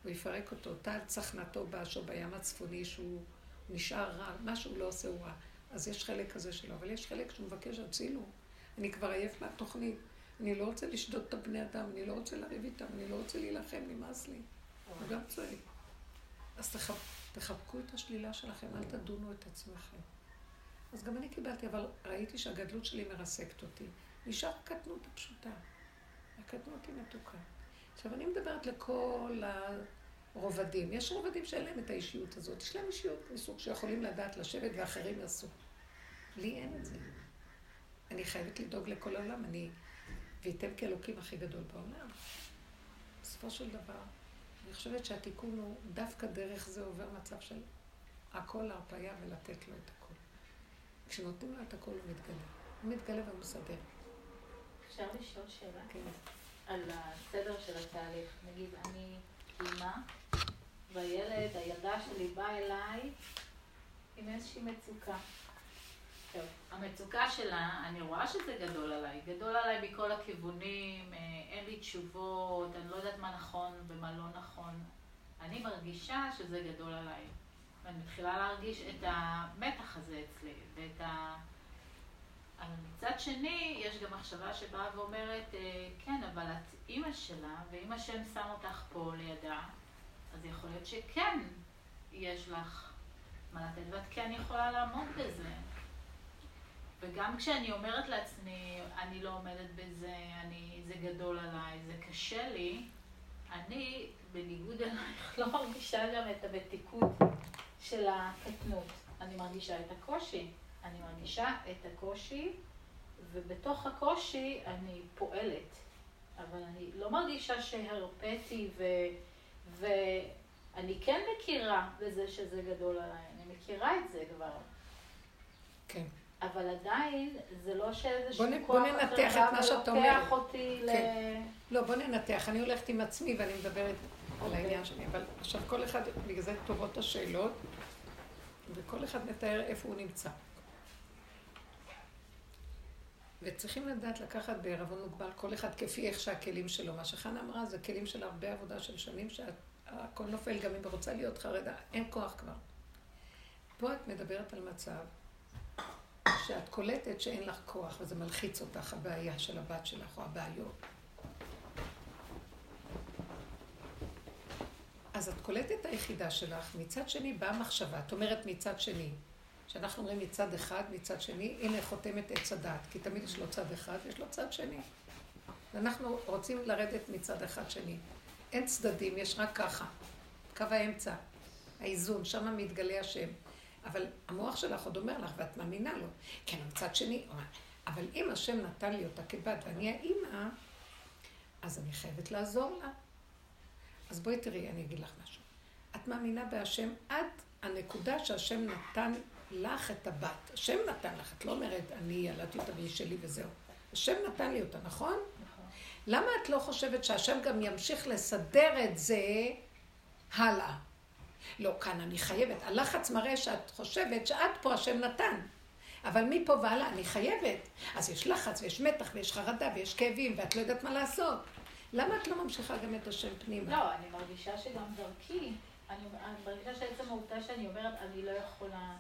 יפרק 0.06 0.52
אותו. 0.52 0.76
טל 0.76 1.00
צחנתו 1.06 1.68
באשו 1.68 2.04
בים 2.04 2.34
הצפוני, 2.34 2.86
שהוא 2.86 3.22
נשאר 3.70 4.12
רע, 4.12 4.36
מה 4.44 4.56
שהוא 4.56 4.78
לא 4.78 4.88
עושה 4.88 5.08
הוא 5.08 5.22
רע. 5.22 5.34
אז 5.72 5.88
יש 5.88 6.06
חלק 6.06 6.32
כזה 6.32 6.54
שלו, 6.54 6.76
אבל 6.76 6.90
יש 6.90 7.08
חלק 7.08 7.32
שהוא 7.32 7.46
מבקש, 7.46 7.80
הצילו. 7.80 8.26
אני 8.78 8.92
כבר 8.92 9.10
עייף 9.10 9.42
מהתוכנית. 9.42 9.96
אני 10.40 10.56
לא 10.56 10.66
רוצה 10.66 10.88
לשדוד 10.88 11.24
את 11.28 11.34
הבני 11.34 11.62
אדם, 11.62 11.86
אני 11.92 12.06
לא 12.06 12.14
רוצה 12.14 12.38
לריב 12.38 12.64
איתם, 12.64 12.86
אני 12.94 13.08
לא 13.08 13.16
רוצה 13.16 13.40
להילחם, 13.40 13.82
נמאס 13.88 14.28
לי. 14.28 14.42
הוא 15.00 15.08
גם 15.08 15.20
צועק. 15.28 15.58
אז 16.58 16.72
תחב, 16.72 16.94
תחבקו 17.32 17.80
את 17.80 17.94
השלילה 17.94 18.34
שלכם, 18.34 18.68
אל 18.76 18.84
תדונו 18.84 19.32
את 19.32 19.46
עצמכם. 19.48 19.98
אז 20.94 21.04
גם 21.04 21.18
אני 21.18 21.30
קיבלתי, 21.30 21.68
אבל 21.68 21.86
ראיתי 22.06 22.38
שהגדלות 22.38 22.86
שלי 22.86 23.06
מרסקת 23.14 23.64
אותי. 23.64 23.86
נשאר 24.26 24.50
הקטנות 24.50 25.08
הפשוטה. 25.14 25.50
הקטנות 26.40 26.86
היא 26.88 26.96
מתוקה. 27.02 27.38
עכשיו, 27.96 28.14
אני 28.14 28.26
מדברת 28.26 28.66
לכל 28.66 29.42
הרובדים. 30.36 30.94
יש 30.94 31.12
רובדים 31.12 31.46
שאין 31.46 31.66
להם 31.66 31.80
את 31.80 31.90
האישיות 31.90 32.38
הזאת. 32.38 32.62
יש 32.62 32.76
להם 32.76 32.86
אישיות 32.88 33.20
מסוג 33.34 33.60
שיכולים 33.60 34.04
לדעת 34.04 34.38
לשבת 34.38 34.72
ואחרים 34.76 35.20
יעשו. 35.20 35.48
לי 36.38 36.56
אין 36.56 36.74
את 36.80 36.86
זה. 36.86 36.96
אני 38.12 38.26
חייבת 38.26 38.60
לדאוג 38.60 38.90
לכל 38.90 39.16
העולם. 39.16 39.46
אני... 39.46 39.70
וייתם 40.44 40.76
כאלוקים 40.78 41.20
הכי 41.20 41.38
גדול 41.38 41.64
בעולם. 41.74 42.08
בסופו 43.22 43.50
של 43.50 43.70
דבר, 43.70 44.02
אני 44.66 44.74
חושבת 44.74 45.06
שהתיקון 45.06 45.60
הוא 45.60 45.76
דווקא 45.94 46.28
דרך 46.28 46.70
זה 46.70 46.84
עובר 46.84 47.08
מצב 47.22 47.40
של 47.40 47.62
הכל 48.34 48.72
הרפאיה 48.72 49.14
ולתת 49.22 49.68
לו 49.68 49.74
את 49.84 49.90
הכל. 49.98 50.14
כשנותנים 51.10 51.54
לו 51.54 51.64
את 51.64 51.74
הכל 51.74 51.92
הוא 51.92 52.00
מתגלה. 52.00 52.46
הוא 52.84 52.92
מתגלה 52.92 53.22
והוא 53.28 53.40
מסדר. 53.40 53.76
אפשר 54.88 55.08
לשאול 55.20 55.46
שאלה? 55.48 55.82
כן. 55.90 56.00
על 56.68 56.82
הסדר 56.90 57.56
של 57.66 57.78
התהליך. 57.78 58.30
נגיד, 58.52 58.70
אני 58.86 59.16
אימא, 59.62 59.92
והילד, 60.94 61.56
הילדה 61.56 62.02
שלי 62.02 62.28
באה 62.28 62.58
אליי 62.58 63.12
עם 64.18 64.30
איזושהי 64.30 64.62
מצוקה. 64.62 65.18
טוב, 66.34 66.44
המצוקה 66.72 67.30
שלה, 67.30 67.84
אני 67.88 68.02
רואה 68.02 68.28
שזה 68.28 68.58
גדול 68.62 68.94
עליי. 68.94 69.22
גדול 69.28 69.56
עליי 69.56 69.90
מכל 69.90 70.12
הכיוונים, 70.12 71.14
אה, 71.14 71.18
אין 71.50 71.66
לי 71.66 71.80
תשובות, 71.80 72.76
אני 72.76 72.90
לא 72.90 72.96
יודעת 72.96 73.20
מה 73.20 73.36
נכון 73.36 73.74
ומה 73.88 74.12
לא 74.12 74.24
נכון. 74.40 74.84
אני 75.42 75.60
מרגישה 75.60 76.30
שזה 76.38 76.72
גדול 76.74 76.94
עליי. 76.94 77.24
ואני 77.84 77.98
מתחילה 77.98 78.38
להרגיש 78.38 78.82
את 78.82 79.04
המתח 79.04 79.98
הזה 79.98 80.24
אצלי, 80.26 80.54
ואת 80.76 81.02
ה... 81.02 81.36
אבל 82.60 82.74
מצד 82.94 83.20
שני, 83.20 83.82
יש 83.86 83.98
גם 84.04 84.12
מחשבה 84.20 84.54
שבאה 84.54 84.98
ואומרת, 84.98 85.54
אה, 85.54 85.90
כן, 86.06 86.22
אבל 86.34 86.44
את 86.44 86.90
אימא 86.90 87.14
שלה, 87.14 87.56
ואם 87.72 87.92
השם 87.92 88.24
שם 88.34 88.48
אותך 88.52 88.84
פה 88.94 89.12
לידה, 89.18 89.62
אז 90.34 90.46
יכול 90.46 90.70
להיות 90.70 90.86
שכן 90.86 91.40
יש 92.14 92.50
לך 92.50 92.92
מה 93.54 93.62
לתת, 93.66 93.82
ואת 93.90 94.04
כן 94.10 94.32
יכולה 94.36 94.72
לעמוד 94.72 95.08
בזה. 95.16 95.50
וגם 97.00 97.38
כשאני 97.38 97.72
אומרת 97.72 98.10
לעצמי, 98.10 98.80
אני 98.98 99.24
לא 99.24 99.30
עומדת 99.38 99.70
בזה, 99.76 100.16
אני, 100.42 100.82
זה 100.88 100.94
גדול 101.04 101.40
עליי, 101.40 101.80
זה 101.86 101.94
קשה 102.10 102.50
לי, 102.50 102.86
אני, 103.52 104.08
בניגוד 104.32 104.82
אלייך, 104.82 105.40
לא 105.40 105.52
מרגישה 105.52 106.14
גם 106.16 106.30
את 106.32 106.44
המתיקות 106.44 107.12
של 107.82 108.08
הקטנות. 108.08 108.92
אני 109.22 109.36
מרגישה 109.36 109.80
את 109.80 109.92
הקושי. 109.92 110.48
אני 110.86 111.00
מרגישה 111.00 111.56
את 111.72 111.86
הקושי, 111.94 112.52
ובתוך 113.32 113.86
הקושי 113.86 114.60
אני 114.66 115.02
פועלת. 115.16 115.76
אבל 116.38 116.64
אני 116.64 116.90
לא 116.96 117.12
מרגישה 117.12 117.62
שהרפאתי, 117.62 118.70
ו... 118.78 118.84
ואני 119.80 120.98
כן 121.02 121.22
מכירה 121.36 121.90
בזה 122.00 122.28
שזה 122.28 122.62
גדול 122.62 122.98
עליי. 122.98 123.24
אני 123.36 123.54
מכירה 123.56 123.96
את 123.96 124.12
זה 124.12 124.24
כבר. 124.36 124.52
כן. 125.88 126.04
אבל 126.42 126.70
עדיין, 126.70 127.38
זה 127.64 127.74
לא 127.74 127.94
שאיזשהו 127.94 128.46
כוח 128.66 128.78
בוא 128.78 128.88
ננתח 128.88 129.38
את 129.38 129.54
מה 129.54 129.64
שאת 129.64 129.90
אומרת. 129.90 130.04
ולוקח 130.18 130.32
אותי 130.32 130.82
כן. 130.86 131.42
ל... 131.72 131.76
לא, 131.76 131.82
בוא 131.82 131.96
ננתח. 131.96 132.50
אני 132.50 132.60
הולכת 132.60 132.90
עם 132.90 133.02
עצמי 133.02 133.36
ואני 133.40 133.54
מדברת 133.54 133.96
על 134.42 134.48
אוקיי. 134.48 134.58
העניין 134.58 134.86
שלי. 134.86 135.06
אבל 135.06 135.24
עכשיו 135.40 135.62
כל 135.68 135.84
אחד, 135.84 136.02
בגלל 136.28 136.42
זה 136.42 136.56
טובות 136.66 136.98
השאלות, 136.98 137.52
וכל 138.76 139.04
אחד 139.04 139.26
מתאר 139.30 139.62
איפה 139.62 139.88
הוא 139.88 139.96
נמצא. 139.96 140.30
וצריכים 143.46 143.88
לדעת 143.88 144.20
לקחת 144.20 144.56
בערבון 144.62 145.00
מוגבל 145.02 145.30
כל 145.36 145.54
אחד 145.54 145.76
כפי 145.76 146.08
איך 146.08 146.20
שהכלים 146.20 146.70
שלו. 146.70 146.94
מה 146.94 147.06
שחנה 147.06 147.42
אמרה 147.42 147.66
זה 147.66 147.80
כלים 147.80 148.06
של 148.06 148.24
הרבה 148.24 148.54
עבודה 148.54 148.80
של 148.80 148.98
שנים 148.98 149.30
שהכל 149.30 150.26
נופל, 150.26 150.60
גם 150.60 150.70
אם 150.70 150.82
היא 150.84 150.92
רוצה 150.92 151.14
להיות 151.14 151.38
חרדה, 151.38 151.76
אין 151.94 152.04
כוח 152.10 152.36
כבר. 152.38 152.54
פה 153.78 153.94
את 153.94 154.08
מדברת 154.08 154.54
על 154.54 154.70
מצב 154.70 155.06
שאת 156.48 156.70
קולטת 156.70 157.22
שאין 157.22 157.44
לך 157.44 157.62
כוח, 157.66 157.98
וזה 158.02 158.16
מלחיץ 158.16 158.62
אותך, 158.62 158.94
הבעיה 158.94 159.40
של 159.40 159.58
הבת 159.58 159.86
שלך 159.86 160.18
או 160.18 160.24
הבעיות. 160.24 160.82
אז 165.14 165.30
את 165.30 165.42
קולטת 165.42 165.72
את 165.82 165.86
היחידה 165.86 166.32
שלך, 166.32 166.76
מצד 166.76 167.10
שני 167.10 167.34
באה 167.34 167.60
מחשבה, 167.60 168.00
את 168.00 168.12
אומרת 168.12 168.46
מצד 168.46 168.80
שני, 168.80 169.12
שאנחנו 169.76 170.04
אומרים 170.04 170.20
מצד 170.20 170.54
אחד, 170.54 170.84
מצד 170.92 171.22
שני, 171.22 171.58
הנה 171.62 171.82
חותמת 171.82 172.32
עץ 172.32 172.52
הדעת, 172.52 172.80
כי 172.92 173.00
תמיד 173.00 173.24
יש 173.24 173.38
לו 173.38 173.50
צד 173.50 173.72
אחד 173.72 173.98
ויש 174.06 174.20
לו 174.20 174.26
צד 174.30 174.54
שני. 174.54 174.80
ואנחנו 175.74 176.20
רוצים 176.26 176.62
לרדת 176.66 177.10
מצד 177.10 177.44
אחד 177.44 177.70
שני. 177.70 177.98
אין 178.54 178.66
צדדים, 178.66 179.18
יש 179.18 179.40
רק 179.40 179.56
ככה. 179.56 179.86
קו 180.58 180.64
האמצע, 180.64 181.16
האיזון, 181.80 182.26
שם 182.26 182.58
מתגלה 182.58 183.00
השם. 183.00 183.28
אבל 183.86 184.06
המוח 184.28 184.56
שלך 184.56 184.86
עוד 184.86 184.98
אומר 184.98 185.18
לך, 185.18 185.32
ואת 185.38 185.58
מאמינה 185.58 185.94
לו. 185.94 186.08
כן, 186.46 186.58
מצד 186.68 186.96
שני, 186.96 187.26
אבל 187.88 188.06
אם 188.14 188.32
השם 188.32 188.62
נתן 188.62 188.94
לי 188.94 189.06
אותה 189.06 189.24
כבת 189.24 189.64
ואני 189.66 189.90
האימא, 189.90 190.50
אז 191.62 191.80
אני 191.80 191.94
חייבת 191.94 192.32
לעזור 192.32 192.80
לה. 192.84 192.90
אז 194.10 194.20
בואי 194.20 194.38
תראי, 194.38 194.70
אני 194.70 194.84
אגיד 194.84 195.00
לך 195.00 195.12
משהו. 195.24 195.42
את 195.96 196.08
מאמינה 196.08 196.46
בהשם 196.46 196.90
עד 197.10 197.28
הנקודה 197.62 198.26
שהשם 198.26 198.68
נתן 198.68 199.14
לך 199.56 199.92
את 199.92 200.08
הבת. 200.08 200.52
השם 200.54 200.78
נתן 200.90 201.16
לך, 201.20 201.34
את 201.38 201.46
לא 201.46 201.52
אומרת, 201.52 201.92
אני 201.98 202.14
ילדתי 202.14 202.60
אותה 202.60 202.72
והיא 202.76 202.90
שלי 202.90 203.18
וזהו. 203.22 203.50
השם 203.94 204.16
נתן 204.28 204.52
לי 204.52 204.62
אותה, 204.62 204.78
נכון? 204.84 205.14
נכון. 205.44 205.66
למה 206.08 206.28
את 206.44 206.50
לא 206.50 206.60
חושבת 206.60 207.04
שהשם 207.04 207.38
גם 207.44 207.62
ימשיך 207.62 208.08
לסדר 208.08 208.84
את 208.84 208.98
זה 208.98 209.48
הלאה? 210.34 210.76
לא, 211.60 211.72
כאן 211.82 212.02
אני 212.02 212.18
חייבת. 212.18 212.58
הלחץ 212.64 213.12
מראה 213.12 213.38
שאת 213.38 213.70
חושבת 213.70 214.28
שאת 214.28 214.52
פה 214.62 214.74
השם 214.74 215.00
נתן. 215.00 215.42
אבל 216.04 216.24
מפה 216.30 216.54
והלאה 216.54 216.90
אני 216.90 217.04
חייבת. 217.04 217.60
אז 217.96 218.10
יש 218.10 218.28
לחץ 218.28 218.62
ויש 218.62 218.82
מתח 218.82 219.10
ויש 219.14 219.34
חרדה 219.34 219.70
ויש 219.76 219.94
כאבים 219.94 220.34
ואת 220.38 220.56
לא 220.56 220.62
יודעת 220.62 220.84
מה 220.84 220.94
לעשות. 220.94 221.40
למה 221.94 222.18
את 222.18 222.28
לא 222.28 222.44
ממשיכה 222.44 222.78
גם 222.78 222.96
את 222.96 223.08
השם 223.08 223.30
פנימה? 223.46 223.72
לא, 223.72 223.94
אני 223.94 224.10
מרגישה 224.12 224.58
שגם 224.58 224.84
דרכי, 224.96 225.52
אני, 225.90 225.98
אני 226.26 226.36
מרגישה 226.46 226.76
שעצם 226.80 227.10
העובדה 227.10 227.44
שאני 227.44 227.68
אומרת, 227.68 227.94
אני 228.02 228.22
לא 228.22 228.32
יכולה, 228.32 228.96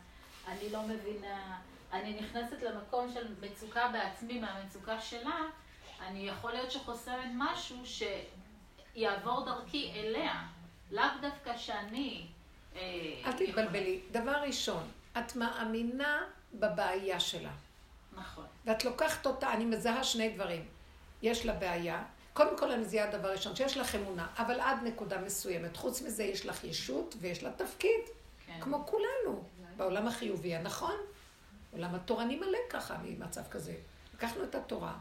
אני 0.48 0.70
לא 0.70 0.82
מבינה, 0.82 1.58
אני 1.94 2.22
נכנסת 2.22 2.62
למקום 2.62 3.12
של 3.14 3.28
מצוקה 3.42 3.88
בעצמי 3.88 4.40
מהמצוקה 4.40 5.02
שלה, 5.02 5.40
אני 6.08 6.30
יכול 6.30 6.52
להיות 6.52 6.72
שחוסמת 6.72 7.30
משהו 7.34 7.84
שיעבור 8.96 9.46
דרכי 9.46 9.92
אליה, 9.96 10.44
לאו 10.92 11.04
דווקא 11.22 11.58
שאני... 11.58 12.26
אה, 12.76 12.82
אל 13.26 13.32
תתבלבלי. 13.32 14.00
דבר 14.12 14.36
ראשון, 14.48 14.84
את 15.18 15.36
מאמינה 15.36 16.22
בבעיה 16.54 17.20
שלה. 17.20 17.52
נכון. 18.14 18.46
ואת 18.66 18.86
לוקחת 18.86 19.26
אותה, 19.26 19.54
אני 19.54 19.66
מזהה 19.66 20.04
שני 20.04 20.30
דברים. 20.30 20.66
יש 21.22 21.46
לה 21.46 21.54
בעיה. 21.54 22.04
קודם 22.34 22.58
כל 22.58 22.72
אני 22.72 22.82
מזהה 22.82 23.12
דבר 23.12 23.32
ראשון, 23.32 23.56
שיש 23.56 23.78
לך 23.78 23.96
אמונה, 23.96 24.28
אבל 24.38 24.60
עד 24.60 24.78
נקודה 24.84 25.18
מסוימת. 25.18 25.78
חוץ 25.78 26.02
מזה 26.02 26.24
יש 26.24 26.46
לך 26.46 26.64
ישות 26.64 27.16
ויש 27.20 27.44
לה 27.44 27.52
תפקיד, 27.52 28.02
כן. 28.46 28.62
כמו 28.62 28.86
כולנו, 28.86 29.44
בעולם 29.78 30.08
החיובי 30.08 30.56
הנכון. 30.56 30.96
עולם 31.72 31.96
התורני 31.96 32.36
מלא 32.36 32.58
ככה 32.70 32.98
ממצב 33.04 33.42
כזה. 33.52 33.74
לקחנו 34.14 34.44
את 34.44 34.56
התורה, 34.56 34.94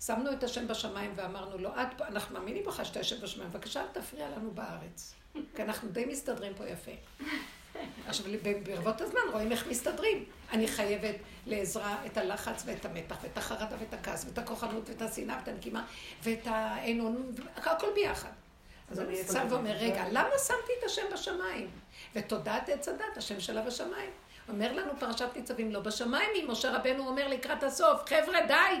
שמנו 0.00 0.32
את 0.32 0.42
השם 0.42 0.68
בשמיים 0.68 1.12
ואמרנו 1.14 1.58
לו, 1.58 1.74
עד 1.74 1.88
פה, 1.96 2.06
אנחנו 2.06 2.38
מאמינים 2.38 2.64
בך 2.64 2.84
שאתה 2.84 2.98
יושב 2.98 3.22
בשמיים, 3.22 3.50
בבקשה 3.50 3.80
אל 3.80 3.86
תפריע 3.92 4.28
לנו 4.28 4.50
בארץ. 4.50 5.14
כי 5.56 5.62
אנחנו 5.62 5.88
די 5.88 6.04
מסתדרים 6.04 6.54
פה 6.54 6.68
יפה. 6.68 6.90
עכשיו, 8.06 8.26
ברבות 8.64 9.00
הזמן 9.00 9.20
רואים 9.32 9.52
איך 9.52 9.66
מסתדרים. 9.66 10.24
אני 10.52 10.68
חייבת 10.68 11.14
לעזרה 11.46 12.06
את 12.06 12.16
הלחץ 12.16 12.62
ואת 12.66 12.84
המתח 12.84 13.16
ואת 13.22 13.38
החרדה 13.38 13.76
ואת 13.80 13.94
הכעס 13.94 14.24
ואת 14.24 14.38
הכוחנות 14.38 14.88
ואת 14.88 15.02
השנאה 15.02 15.36
ואת 15.38 15.48
הנקימה 15.48 15.86
ואת 16.22 16.46
האין 16.46 17.24
הכל 17.56 17.86
ביחד. 17.94 18.30
אז 18.90 19.00
אני 19.00 19.12
יצא 19.16 19.44
ואומר, 19.50 19.72
רגע, 19.72 20.04
למה 20.08 20.38
שמתי 20.46 20.72
את 20.78 20.84
השם 20.84 21.02
בשמיים? 21.12 21.70
ותודעת 22.18 22.68
עץ 22.68 22.88
הדת, 22.88 23.16
השם 23.16 23.40
שלה 23.40 23.62
בשמיים. 23.62 24.10
אומר 24.48 24.72
לנו 24.72 24.92
פרשת 24.98 25.28
ניצבים, 25.36 25.72
לא 25.72 25.80
בשמיים, 25.80 26.30
אם 26.34 26.46
משה 26.50 26.76
רבנו 26.76 27.08
אומר 27.08 27.28
לקראת 27.28 27.62
הסוף, 27.62 28.00
חבר'ה, 28.08 28.46
די, 28.46 28.80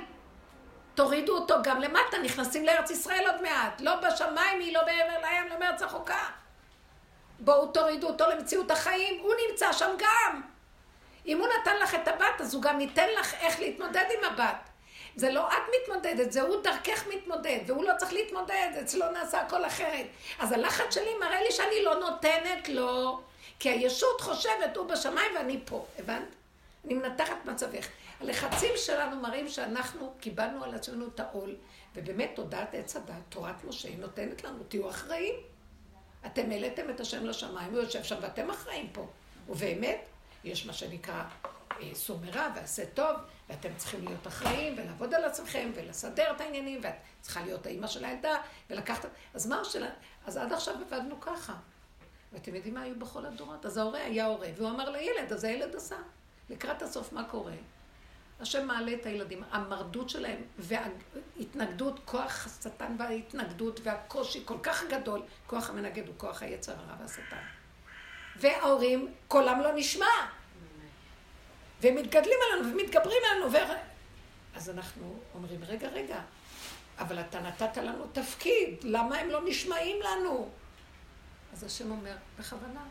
תורידו 0.94 1.34
אותו 1.34 1.54
גם 1.62 1.80
למטה, 1.80 2.18
נכנסים 2.24 2.64
לארץ 2.64 2.90
ישראל 2.90 3.24
עוד 3.26 3.42
מעט. 3.42 3.80
לא 3.80 3.96
בשמיים 3.96 4.60
היא, 4.60 4.74
לא 4.74 4.80
בעבר 4.80 5.28
לים, 5.28 5.48
לא 5.50 5.60
מארץ 5.60 5.82
החוקה. 5.82 6.26
בואו 7.40 7.66
תורידו 7.66 8.06
אותו 8.06 8.24
למציאות 8.30 8.70
החיים, 8.70 9.20
הוא 9.22 9.34
נמצא 9.48 9.72
שם 9.72 9.90
גם. 9.98 10.42
אם 11.26 11.38
הוא 11.38 11.48
נתן 11.60 11.76
לך 11.82 11.94
את 11.94 12.08
הבת, 12.08 12.40
אז 12.40 12.54
הוא 12.54 12.62
גם 12.62 12.80
ייתן 12.80 13.08
לך 13.20 13.34
איך 13.34 13.60
להתמודד 13.60 14.04
עם 14.18 14.32
הבת. 14.32 14.68
זה 15.16 15.30
לא 15.30 15.48
את 15.48 15.62
מתמודדת, 15.80 16.32
זה 16.32 16.42
הוא 16.42 16.62
דרכך 16.62 17.06
מתמודד, 17.06 17.58
והוא 17.66 17.84
לא 17.84 17.92
צריך 17.98 18.12
להתמודד, 18.12 18.70
אצלו 18.82 19.10
נעשה 19.10 19.40
הכל 19.40 19.64
אחרת. 19.64 20.06
אז 20.38 20.52
הלחץ 20.52 20.94
שלי 20.94 21.14
מראה 21.20 21.42
לי 21.42 21.50
שאני 21.50 21.82
לא 21.82 21.94
נותנת 21.94 22.68
לו, 22.68 23.20
כי 23.58 23.68
הישות 23.70 24.20
חושבת, 24.20 24.76
הוא 24.76 24.86
בשמיים 24.86 25.32
ואני 25.36 25.60
פה, 25.64 25.86
הבנת? 25.98 26.22
אני 26.84 26.94
מנתחת 26.94 27.44
מצבך. 27.44 27.88
הלחצים 28.20 28.70
שלנו 28.76 29.20
מראים 29.20 29.48
שאנחנו 29.48 30.14
קיבלנו 30.20 30.64
על 30.64 30.74
עצמנו 30.74 31.06
את 31.14 31.20
העול, 31.20 31.54
ובאמת 31.94 32.30
תודעת 32.34 32.74
עץ 32.74 32.96
הדת, 32.96 33.14
תורת 33.28 33.64
משה, 33.64 33.96
נותנת 33.96 34.44
לנו, 34.44 34.64
תהיו 34.68 34.90
אחראים. 34.90 35.34
אתם 36.26 36.50
העליתם 36.50 36.90
את 36.90 37.00
השם 37.00 37.26
לשמיים, 37.26 37.72
הוא 37.72 37.80
יושב 37.80 38.04
שם 38.04 38.16
ואתם 38.20 38.50
אחראים 38.50 38.88
פה. 38.92 39.06
ובאמת, 39.48 40.08
יש 40.44 40.66
מה 40.66 40.72
שנקרא 40.72 41.24
אה, 41.80 41.94
סור 41.94 42.18
מרע 42.18 42.48
ועשה 42.56 42.86
טוב, 42.86 43.16
ואתם 43.48 43.68
צריכים 43.76 44.04
להיות 44.04 44.26
אחראים 44.26 44.74
ולעבוד 44.78 45.14
על 45.14 45.24
עצמכם 45.24 45.70
ולסדר 45.74 46.32
את 46.36 46.40
העניינים, 46.40 46.80
ואת 46.82 46.94
צריכה 47.20 47.40
להיות 47.40 47.66
האימא 47.66 47.86
של 47.86 48.04
הילדה 48.04 48.36
ולקחת... 48.70 49.06
אז 49.34 49.46
מה 49.46 49.64
שלה... 49.64 49.88
אז 50.26 50.36
עד 50.36 50.52
עכשיו 50.52 50.74
עבדנו 50.74 51.20
ככה. 51.20 51.54
ואתם 52.32 52.54
יודעים 52.54 52.74
מה 52.74 52.82
היו 52.82 52.94
בכל 52.98 53.26
הדורות? 53.26 53.66
אז 53.66 53.76
ההורה 53.76 54.04
היה 54.04 54.26
הורה, 54.26 54.48
והוא 54.56 54.70
אמר 54.70 54.90
לילד, 54.90 55.32
אז 55.32 55.44
הילד 55.44 55.76
עשה. 55.76 55.96
לקראת 56.50 56.82
הסוף 56.82 57.12
מה 57.12 57.24
קורה? 57.24 57.52
השם 58.40 58.66
מעלה 58.66 58.92
את 58.92 59.06
הילדים, 59.06 59.42
המרדות 59.50 60.10
שלהם 60.10 60.42
וההתנגדות, 60.58 62.00
כוח 62.04 62.46
השטן 62.46 62.96
וההתנגדות 62.98 63.80
והקושי 63.82 64.42
כל 64.44 64.58
כך 64.62 64.82
גדול, 64.90 65.22
כוח 65.46 65.70
המנגד 65.70 66.06
הוא 66.06 66.14
כוח 66.16 66.42
היצר 66.42 66.72
הרע 66.72 66.96
והשטן. 67.00 67.36
וההורים, 68.36 69.14
קולם 69.28 69.60
לא 69.60 69.72
נשמע. 69.74 70.06
והם 71.80 71.94
מתגדלים 71.94 72.38
עלינו 72.52 72.72
ומתגברים 72.72 73.22
עלינו. 73.30 73.52
ו... 73.52 73.56
אז 74.54 74.70
אנחנו 74.70 75.18
אומרים, 75.34 75.64
רגע, 75.64 75.88
רגע, 75.88 76.20
אבל 76.98 77.20
אתה 77.20 77.40
נתת 77.40 77.76
לנו 77.76 78.06
תפקיד, 78.12 78.76
למה 78.82 79.16
הם 79.16 79.28
לא 79.28 79.40
נשמעים 79.44 79.96
לנו? 80.02 80.50
אז 81.52 81.64
השם 81.64 81.90
אומר, 81.90 82.16
בכוונה, 82.38 82.86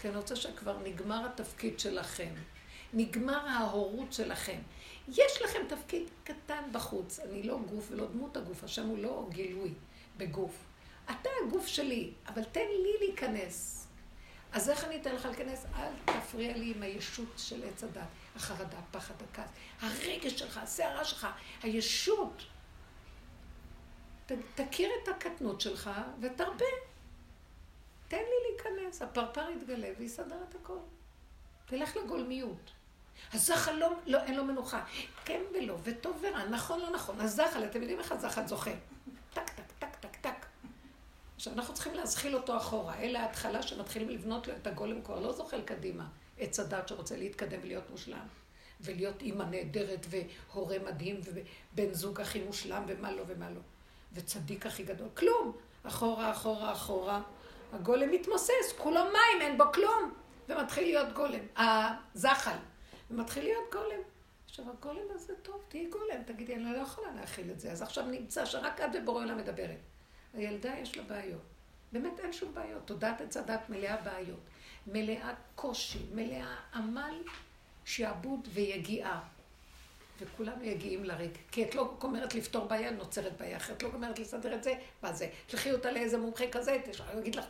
כי 0.00 0.08
אני 0.08 0.16
רוצה 0.16 0.36
שכבר 0.36 0.78
נגמר 0.84 1.26
התפקיד 1.26 1.80
שלכם. 1.80 2.34
נגמר 2.92 3.48
ההורות 3.48 4.12
שלכם. 4.12 4.58
יש 5.08 5.42
לכם 5.44 5.58
תפקיד 5.68 6.02
קטן 6.24 6.62
בחוץ. 6.72 7.20
אני 7.20 7.42
לא 7.42 7.58
גוף 7.58 7.88
ולא 7.90 8.06
דמות 8.06 8.36
הגוף, 8.36 8.64
השם 8.64 8.86
הוא 8.86 8.98
לא 8.98 9.26
גילוי 9.30 9.74
בגוף. 10.16 10.64
אתה 11.04 11.30
הגוף 11.46 11.66
שלי, 11.66 12.12
אבל 12.28 12.44
תן 12.44 12.60
לי 12.60 13.06
להיכנס. 13.06 13.86
אז 14.52 14.70
איך 14.70 14.84
אני 14.84 14.96
אתן 14.96 15.14
לך 15.14 15.24
להיכנס? 15.24 15.66
אל 15.76 15.92
תפריע 16.04 16.56
לי 16.56 16.72
עם 16.76 16.82
הישות 16.82 17.32
של 17.36 17.64
עץ 17.68 17.84
הדת. 17.84 18.02
החרדה, 18.36 18.78
הפחד, 18.78 19.14
הכעס, 19.30 19.48
הרגש 19.80 20.32
שלך, 20.32 20.58
הסערה 20.62 21.04
שלך, 21.04 21.26
הישות. 21.62 22.42
ת, 24.26 24.32
תכיר 24.54 24.90
את 25.02 25.08
הקטנות 25.08 25.60
שלך 25.60 25.90
ותרבה. 26.20 26.64
תן 28.08 28.16
לי 28.16 28.50
להיכנס, 28.50 29.02
הפרפר 29.02 29.50
יתגלה 29.50 29.88
ויסדר 29.98 30.36
את 30.48 30.54
הכל. 30.54 30.78
תלך 31.66 31.96
לגולמיות. 31.96 32.70
הזחל 33.32 33.72
לא, 33.72 33.92
לא, 34.06 34.22
אין 34.22 34.34
לו 34.34 34.44
מנוחה. 34.44 34.84
כן 35.24 35.40
ולא, 35.54 35.76
וטוב 35.82 36.22
ורע, 36.22 36.44
נכון 36.44 36.80
לא 36.80 36.90
נכון. 36.90 37.20
הזחל, 37.20 37.64
אתם 37.64 37.80
יודעים 37.80 37.98
איך 37.98 38.12
הזחל 38.12 38.46
זוכה? 38.46 38.70
טק, 39.34 39.50
טק, 39.50 39.72
טק, 39.78 39.96
טק, 40.00 40.16
טק. 40.20 40.46
עכשיו, 41.36 41.52
אנחנו 41.52 41.74
צריכים 41.74 41.94
להזחיל 41.94 42.36
אותו 42.36 42.56
אחורה. 42.56 42.98
אלה 42.98 43.20
ההתחלה 43.20 43.62
שמתחילים 43.62 44.08
לבנות 44.08 44.46
לו 44.46 44.54
את 44.54 44.66
הגולם, 44.66 45.02
כבר 45.02 45.20
לא 45.20 45.32
זוחל 45.32 45.62
קדימה. 45.62 46.06
עץ 46.38 46.60
הדת 46.60 46.88
שרוצה 46.88 47.16
להתקדם 47.16 47.58
ולהיות 47.62 47.90
מושלם. 47.90 48.26
ולהיות 48.80 49.22
אימא 49.22 49.42
נהדרת, 49.42 50.06
והורה 50.08 50.78
מדהים, 50.78 51.20
ובן 51.24 51.94
זוג 51.94 52.20
הכי 52.20 52.42
מושלם, 52.42 52.84
ומה 52.86 53.12
לא 53.12 53.22
ומה 53.26 53.50
לא. 53.50 53.60
וצדיק 54.12 54.66
הכי 54.66 54.82
גדול. 54.82 55.08
כלום. 55.14 55.56
אחורה, 55.82 56.32
אחורה, 56.32 56.72
אחורה. 56.72 57.22
הגולם 57.72 58.10
מתמוסס, 58.10 58.72
כולו 58.78 59.04
מים, 59.04 59.42
אין 59.42 59.58
בו 59.58 59.64
כלום. 59.74 60.14
ומתחיל 60.48 60.84
להיות 60.84 61.12
גולם. 61.12 61.46
הזחל. 61.56 62.56
ומתחיל 63.10 63.44
להיות 63.44 63.64
גולם. 63.72 64.02
עכשיו, 64.44 64.64
הגולם 64.70 65.06
הזה 65.10 65.34
טוב, 65.42 65.62
תהיי 65.68 65.86
גולם. 65.86 66.22
תגידי, 66.26 66.54
אני 66.54 66.72
לא 66.72 66.78
יכולה 66.78 67.08
להכיל 67.14 67.50
את 67.50 67.60
זה. 67.60 67.72
אז 67.72 67.82
עכשיו 67.82 68.06
נמצא 68.06 68.44
שרק 68.44 68.80
את 68.80 68.90
ובורא 68.94 69.24
עולם 69.24 69.36
מדברת. 69.36 69.78
הילדה 70.34 70.74
יש 70.78 70.96
לה 70.96 71.02
בעיות. 71.02 71.42
באמת 71.92 72.20
אין 72.20 72.32
שום 72.32 72.54
בעיות. 72.54 72.82
תודעת 72.84 73.20
עץ 73.20 73.36
הדת 73.36 73.70
מלאה 73.70 73.96
בעיות. 73.96 74.40
מלאה 74.86 75.34
קושי, 75.54 75.98
מלאה 76.14 76.56
עמל, 76.74 77.22
שעבוד 77.84 78.48
ויגיעה. 78.52 79.22
וכולנו 80.20 80.64
יגיעים 80.64 81.04
לריק. 81.04 81.38
כי 81.50 81.64
את 81.64 81.74
לא 81.74 81.94
גומרת 81.98 82.34
לפתור 82.34 82.64
בעיה, 82.64 82.90
נוצרת 82.90 83.36
בעיה 83.36 83.56
אחרת. 83.56 83.82
לא 83.82 83.88
גומרת 83.88 84.18
לסדר 84.18 84.54
את 84.54 84.64
זה, 84.64 84.74
מה 85.02 85.12
זה? 85.12 85.28
תלכי 85.46 85.72
אותה 85.72 85.90
לאיזה 85.90 86.18
מומחה 86.18 86.44
כזה, 86.52 86.76
אני 87.10 87.20
אגיד 87.20 87.34
לך, 87.34 87.44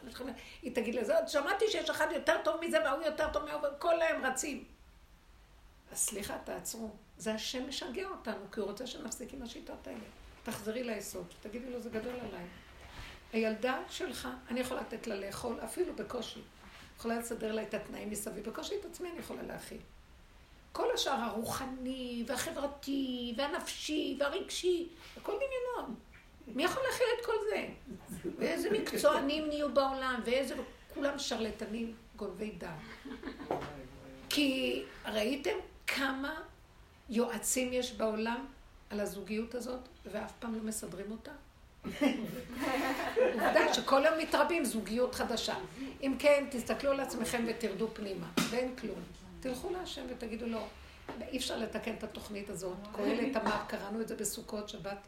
היא 0.62 0.74
תגיד 0.74 0.94
לזה, 0.94 1.14
שמעתי 1.26 1.64
שיש 1.68 1.90
אחד 1.90 2.06
יותר 2.12 2.36
טוב 2.44 2.60
מזה 2.60 2.78
והוא 2.84 3.02
יותר 3.02 3.32
טוב 3.32 3.44
מההוא, 3.44 3.62
וכל 3.76 4.02
הם 4.02 4.24
רצים. 4.24 4.64
אז 5.92 5.98
סליחה, 5.98 6.38
תעצרו. 6.44 6.90
זה 7.18 7.34
השם 7.34 7.68
משגע 7.68 8.08
אותנו, 8.08 8.50
כי 8.52 8.60
הוא 8.60 8.68
רוצה 8.68 8.86
שנפסיק 8.86 9.34
עם 9.34 9.42
השיטות 9.42 9.86
האלה. 9.86 9.98
תחזרי 10.42 10.82
ליסוד, 10.82 11.26
תגידי 11.42 11.70
לו, 11.70 11.80
זה 11.80 11.90
גדול 11.90 12.12
עליי. 12.12 12.44
הילדה 13.32 13.78
שלך, 13.88 14.28
אני 14.50 14.60
יכולה 14.60 14.80
לתת 14.80 15.06
לה 15.06 15.14
לאכול, 15.14 15.60
אפילו 15.64 15.94
בקושי. 15.94 16.40
יכולה 16.98 17.18
לסדר 17.18 17.52
לה 17.52 17.62
את 17.62 17.74
התנאים 17.74 18.10
מסביב, 18.10 18.48
בקושי 18.48 18.74
את 18.80 18.84
עצמי 18.84 19.10
אני 19.10 19.18
יכולה 19.18 19.42
להכיל. 19.42 19.78
כל 20.76 20.92
השאר 20.94 21.20
הרוחני, 21.20 22.24
והחברתי, 22.26 23.34
והנפשי, 23.36 24.16
והרגשי, 24.20 24.88
הכל 25.16 25.32
דמיונות. 25.32 25.96
מי 26.46 26.64
יכול 26.64 26.82
להכיל 26.90 27.06
את 27.20 27.26
כל 27.26 27.32
זה? 27.50 27.66
ואיזה 28.38 28.70
מקצוענים 28.70 29.48
נהיו 29.48 29.74
בעולם, 29.74 30.20
ואיזה... 30.24 30.54
כולם 30.94 31.18
שרלטנים 31.18 31.94
גונבי 32.16 32.50
דעת. 32.50 33.60
כי 34.28 34.82
ראיתם 35.06 35.56
כמה 35.86 36.40
יועצים 37.08 37.72
יש 37.72 37.92
בעולם 37.92 38.46
על 38.90 39.00
הזוגיות 39.00 39.54
הזאת, 39.54 39.80
ואף 40.12 40.32
פעם 40.38 40.54
לא 40.54 40.62
מסדרים 40.62 41.10
אותה? 41.10 41.32
עובדה 43.32 43.74
שכל 43.74 44.02
יום 44.04 44.18
מתרבים 44.18 44.64
זוגיות 44.64 45.14
חדשה. 45.14 45.54
אם 46.02 46.16
כן, 46.18 46.44
תסתכלו 46.50 46.90
על 46.90 47.00
עצמכם 47.00 47.44
ותרדו 47.48 47.88
פנימה, 47.94 48.26
ואין 48.50 48.76
כלום. 48.76 49.00
תלכו 49.47 49.70
להשם 49.70 50.07
ותגידו 50.09 50.47
לו, 50.47 50.66
אי 51.20 51.36
אפשר 51.36 51.59
לתקן 51.59 51.94
את 51.94 52.05
התוכנית 52.05 52.51
הזאת. 52.51 52.76
קהלת 52.97 53.36
אמר, 53.36 53.57
קראנו 53.68 54.01
את 54.01 54.09
זה 54.09 54.16
בסוכות, 54.16 54.68
שבת, 54.68 54.99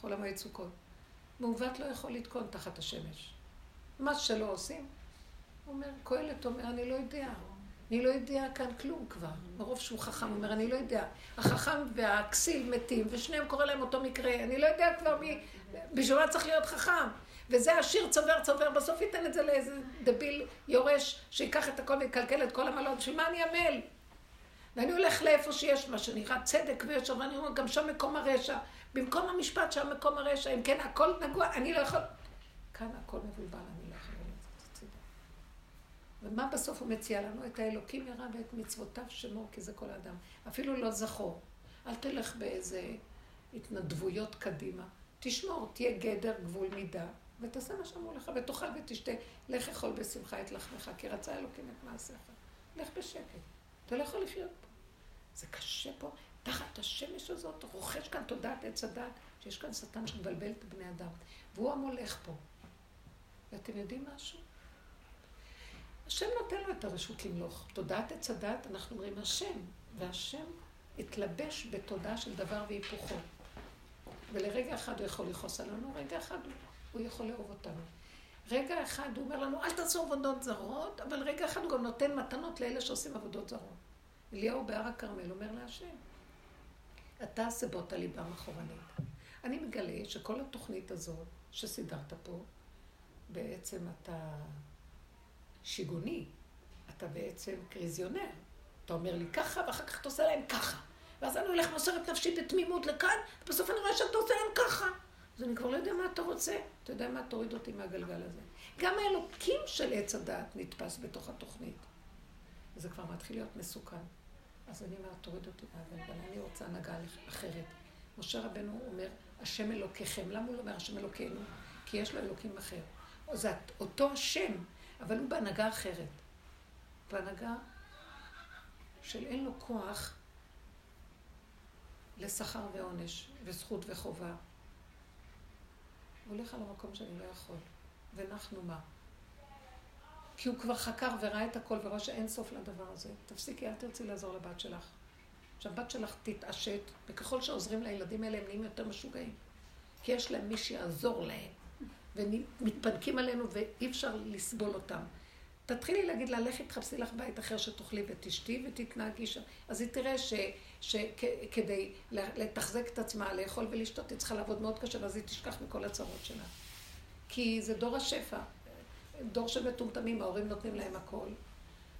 חול 0.00 0.12
המועד 0.12 0.36
סוכות. 0.36 0.70
מעוות 1.40 1.78
לא 1.78 1.84
יכול 1.84 2.12
לתקון 2.12 2.46
תחת 2.50 2.78
השמש. 2.78 3.34
מה 3.98 4.14
שלא 4.14 4.52
עושים, 4.52 4.86
הוא 5.64 5.74
אומר, 5.74 5.86
קהלת 6.04 6.46
אומר, 6.46 6.64
אני 6.64 6.90
לא 6.90 6.94
יודע. 6.94 7.28
אני 7.90 8.02
לא 8.02 8.10
יודע 8.10 8.46
כאן 8.54 8.74
כלום 8.80 9.06
כבר. 9.08 9.30
מרוב 9.58 9.80
שהוא 9.80 9.98
חכם, 9.98 10.26
הוא 10.26 10.36
אומר, 10.36 10.52
אני 10.52 10.68
לא 10.68 10.76
יודע. 10.76 11.04
החכם 11.38 11.78
והכסיל 11.94 12.70
מתים, 12.70 13.06
ושניהם 13.10 13.48
קורא 13.48 13.64
להם 13.64 13.80
אותו 13.80 14.02
מקרה. 14.02 14.34
אני 14.34 14.58
לא 14.58 14.66
יודע 14.66 14.94
כבר 14.98 15.18
מי... 15.20 15.40
בשביל 15.94 16.18
מה 16.18 16.28
צריך 16.28 16.46
להיות 16.46 16.66
חכם? 16.66 17.08
וזה 17.50 17.78
עשיר 17.78 18.08
צובר 18.08 18.40
צובר, 18.42 18.70
בסוף 18.70 19.00
ייתן 19.00 19.26
את 19.26 19.34
זה 19.34 19.42
לאיזה 19.42 19.78
דביל 20.04 20.46
יורש, 20.68 21.20
שיקח 21.30 21.68
את 21.68 21.80
הכל 21.80 21.96
ויקלקל 22.00 22.42
את 22.42 22.52
כל 22.52 22.68
המלון, 22.68 22.96
בשביל 22.96 23.16
מה 23.16 23.28
אני 23.28 23.42
עמל? 23.42 23.80
ואני 24.76 24.92
הולך 24.92 25.22
לאיפה 25.22 25.52
שיש 25.52 25.88
מה 25.88 25.98
שנראה 25.98 26.42
צדק 26.42 26.84
וישר, 26.88 27.18
ואני 27.18 27.36
אומר, 27.36 27.52
גם 27.54 27.68
שם 27.68 27.86
מקום 27.86 28.16
הרשע. 28.16 28.58
במקום 28.94 29.28
המשפט 29.28 29.72
שם 29.72 29.90
מקום 29.90 30.18
הרשע, 30.18 30.54
אם 30.54 30.62
כן 30.62 30.80
הכל 30.80 31.12
נגוע, 31.20 31.52
אני 31.54 31.72
לא 31.72 31.80
יכול... 31.80 32.00
כאן 32.74 32.90
הכל 33.04 33.18
מבולבל, 33.18 33.58
אני 33.58 33.90
לא 33.90 33.96
יכולה 33.96 34.18
לצאת 34.18 34.70
הצידה. 34.70 34.92
ומה 36.22 36.48
בסוף 36.52 36.80
הוא 36.80 36.88
מציע 36.88 37.22
לנו? 37.22 37.46
את 37.46 37.58
האלוקים 37.58 38.06
ירא 38.06 38.26
ואת 38.34 38.52
מצוותיו 38.52 39.04
שמור, 39.08 39.48
כי 39.52 39.60
זה 39.60 39.72
כל 39.72 39.90
האדם. 39.90 40.14
אפילו 40.48 40.76
לא 40.76 40.90
זכור. 40.90 41.40
אל 41.86 41.94
תלך 41.94 42.36
באיזה 42.36 42.82
התנדבויות 43.54 44.34
קדימה. 44.34 44.84
תשמור, 45.20 45.70
תהיה 45.74 45.98
גדר, 45.98 46.34
גבול 46.42 46.68
מידה, 46.74 47.06
ותעשה 47.40 47.76
מה 47.76 47.84
שאמרו 47.84 48.14
לך, 48.14 48.30
ותאכל 48.36 48.66
ותשתה. 48.78 49.12
לך 49.48 49.68
אכול 49.68 49.92
בשמחה 49.92 50.40
את 50.40 50.52
לחמך, 50.52 50.90
כי 50.98 51.08
רצה 51.08 51.38
אלוקים 51.38 51.68
את 51.68 51.84
מעשיך. 51.84 52.16
לך 52.76 52.88
בשקט. 52.98 53.40
אתה 53.86 53.96
לא 53.96 54.02
יכול 54.02 54.22
לחיות 54.22 54.50
פה. 54.60 54.66
זה 55.34 55.46
קשה 55.46 55.90
פה, 55.98 56.10
תחת 56.42 56.78
השמש 56.78 57.30
הזאת, 57.30 57.64
רוכש 57.72 58.08
כאן 58.08 58.24
תודעת 58.26 58.64
עץ 58.64 58.84
הדת, 58.84 59.12
שיש 59.40 59.58
כאן 59.58 59.72
שטן 59.72 60.06
שמבלבל 60.06 60.50
את 60.50 60.64
בני 60.64 60.90
אדם. 60.90 61.08
והוא 61.54 61.72
המולך 61.72 62.18
פה. 62.24 62.32
ואתם 63.52 63.76
יודעים 63.76 64.04
משהו? 64.14 64.38
השם 66.06 66.26
נותן 66.42 66.56
לו 66.66 66.72
את 66.72 66.84
הרשות 66.84 67.24
למלוך. 67.24 67.66
תודעת 67.72 68.12
עץ 68.12 68.30
הדת, 68.30 68.66
אנחנו 68.70 68.96
אומרים 68.96 69.18
השם, 69.18 69.60
והשם 69.98 70.44
התלבש 70.98 71.66
בתודעה 71.70 72.16
של 72.16 72.36
דבר 72.36 72.64
והיפוכו. 72.68 73.14
ולרגע 74.32 74.74
אחד 74.74 74.98
הוא 74.98 75.06
יכול 75.06 75.26
לכעוס 75.26 75.60
עלינו, 75.60 75.92
רגע 75.94 76.18
אחד 76.18 76.38
הוא 76.44 76.52
יכול 76.98 77.26
לאהוב 77.26 77.50
אותנו. 77.50 77.80
רגע 78.50 78.82
אחד 78.82 79.08
הוא 79.16 79.24
אומר 79.24 79.38
לנו, 79.38 79.62
אל 79.62 79.70
תעשו 79.70 80.02
עבודות 80.02 80.42
זרות, 80.42 81.00
אבל 81.00 81.22
רגע 81.22 81.46
אחד 81.46 81.60
הוא 81.60 81.70
גם 81.70 81.82
נותן 81.82 82.18
מתנות 82.18 82.60
לאלה 82.60 82.80
שעושים 82.80 83.16
עבודות 83.16 83.48
זרות. 83.48 83.76
אליהו 84.32 84.66
בהר 84.66 84.86
הכרמל 84.86 85.30
אומר 85.30 85.52
להשם, 85.52 85.96
אתה 87.22 87.50
סבות 87.50 87.92
הליבה 87.92 88.22
אחורנית. 88.34 88.80
אני 89.44 89.58
מגלה 89.58 90.04
שכל 90.04 90.40
התוכנית 90.40 90.90
הזאת 90.90 91.26
שסידרת 91.50 92.12
פה, 92.22 92.44
בעצם 93.28 93.86
אתה 94.02 94.18
שיגוני, 95.62 96.24
אתה 96.90 97.06
בעצם 97.06 97.54
קריזיונר. 97.68 98.30
אתה 98.84 98.94
אומר 98.94 99.16
לי 99.16 99.26
ככה, 99.32 99.60
ואחר 99.66 99.86
כך 99.86 100.00
אתה 100.00 100.08
עושה 100.08 100.22
להם 100.22 100.42
ככה. 100.48 100.80
ואז 101.22 101.36
אני 101.36 101.46
הולך 101.46 101.72
מוסר 101.72 101.96
את 102.02 102.08
נפשי 102.08 102.36
בתמימות 102.40 102.86
לכאן, 102.86 103.16
ובסוף 103.42 103.70
אני 103.70 103.78
רואה 103.78 103.96
שאתה 103.96 104.18
עושה 104.18 104.34
להם 104.34 104.54
ככה. 104.54 104.86
אז 105.40 105.44
אני 105.44 105.56
כבר 105.56 105.70
לא 105.70 105.76
יודע 105.76 105.92
מה 105.92 106.04
אתה 106.12 106.22
רוצה. 106.22 106.58
אתה 106.82 106.92
יודע 106.92 107.08
מה? 107.08 107.22
תוריד 107.28 107.52
אותי 107.52 107.72
מהגלגל 107.72 108.22
הזה. 108.22 108.40
גם 108.78 108.94
האלוקים 108.98 109.60
של 109.66 109.92
עץ 109.92 110.14
הדעת 110.14 110.56
נתפס 110.56 110.98
בתוך 110.98 111.28
התוכנית. 111.28 111.76
זה 112.76 112.88
כבר 112.88 113.04
מתחיל 113.04 113.36
להיות 113.36 113.56
מסוכן. 113.56 113.96
אז 114.68 114.82
אני 114.82 114.96
אומרת, 114.96 115.12
תוריד 115.20 115.46
אותי 115.46 115.66
מהגלגל, 115.74 116.12
אני 116.28 116.38
רוצה 116.38 116.64
הנהגה 116.64 116.94
אחרת. 117.28 117.64
משה 118.18 118.40
רבנו 118.40 118.80
אומר, 118.86 119.08
השם 119.40 119.72
אלוקיכם. 119.72 120.30
למה 120.30 120.46
הוא 120.46 120.54
לא 120.54 120.60
אומר 120.60 120.76
השם 120.76 120.98
אלוקינו? 120.98 121.40
כי 121.86 121.96
יש 121.96 122.14
לו 122.14 122.20
אלוקים 122.20 122.58
אחר. 122.58 122.80
זה 123.32 123.52
אותו 123.80 124.12
השם, 124.12 124.52
אבל 125.00 125.18
הוא 125.18 125.28
בהנהגה 125.28 125.68
אחרת. 125.68 126.08
בהנהגה 127.12 127.54
של 129.02 129.26
אין 129.26 129.44
לו 129.44 129.52
כוח 129.58 130.14
לשכר 132.18 132.66
ועונש, 132.74 133.30
וזכות 133.44 133.84
וחובה. 133.88 134.34
הולך 136.30 136.54
על 136.54 136.60
המקום 136.68 136.94
שאני 136.94 137.18
לא 137.18 137.24
יכול. 137.24 137.56
ואנחנו 138.14 138.62
מה? 138.62 138.80
כי 140.36 140.48
הוא 140.48 140.58
כבר 140.58 140.74
חקר 140.74 141.10
וראה 141.20 141.46
את 141.46 141.56
הכל 141.56 141.78
ורואה 141.82 141.98
שאין 141.98 142.28
סוף 142.28 142.52
לדבר 142.52 142.92
הזה. 142.92 143.08
תפסיקי, 143.26 143.66
אל 143.66 143.74
תרצי 143.74 144.04
לעזור 144.04 144.34
לבת 144.34 144.60
שלך. 144.60 144.86
שהבת 145.60 145.90
שלך 145.90 146.16
תתעשת, 146.22 146.80
וככל 147.08 147.40
שעוזרים 147.40 147.82
לילדים 147.82 148.22
האלה 148.22 148.38
הם 148.38 148.44
נהיים 148.44 148.64
יותר 148.64 148.84
משוגעים. 148.84 149.34
כי 150.02 150.12
יש 150.12 150.32
להם 150.32 150.48
מי 150.48 150.56
שיעזור 150.56 151.26
להם, 151.26 151.50
ומתפנקים 152.16 153.18
עלינו 153.18 153.50
ואי 153.50 153.90
אפשר 153.90 154.16
לסבול 154.16 154.74
אותם. 154.74 155.00
תתחילי 155.66 156.06
להגיד 156.06 156.28
לה, 156.28 156.40
לכי 156.40 156.64
תחפשי 156.64 156.98
לך 156.98 157.12
בית 157.16 157.38
אחר 157.38 157.56
שתאכלי 157.56 158.04
ותשתי 158.08 158.66
ותתנהגי 158.68 159.26
שם. 159.26 159.40
אז 159.68 159.80
היא 159.80 159.88
תראה 159.88 160.18
שכדי 160.80 161.92
לתחזק 162.12 162.88
את 162.88 162.98
עצמה, 162.98 163.34
לאכול 163.34 163.66
ולשתות, 163.70 164.10
היא 164.10 164.18
צריכה 164.18 164.34
לעבוד 164.34 164.62
מאוד 164.62 164.78
קשה, 164.78 164.98
ואז 165.02 165.16
היא 165.16 165.24
תשכח 165.24 165.56
מכל 165.62 165.84
הצרות 165.84 166.18
שלה. 166.22 166.44
כי 167.28 167.62
זה 167.62 167.74
דור 167.74 167.96
השפע. 167.96 168.38
דור 169.32 169.48
של 169.48 169.68
מטומטמים, 169.68 170.22
ההורים 170.22 170.48
נותנים 170.48 170.74
להם 170.74 170.96
הכל. 170.96 171.26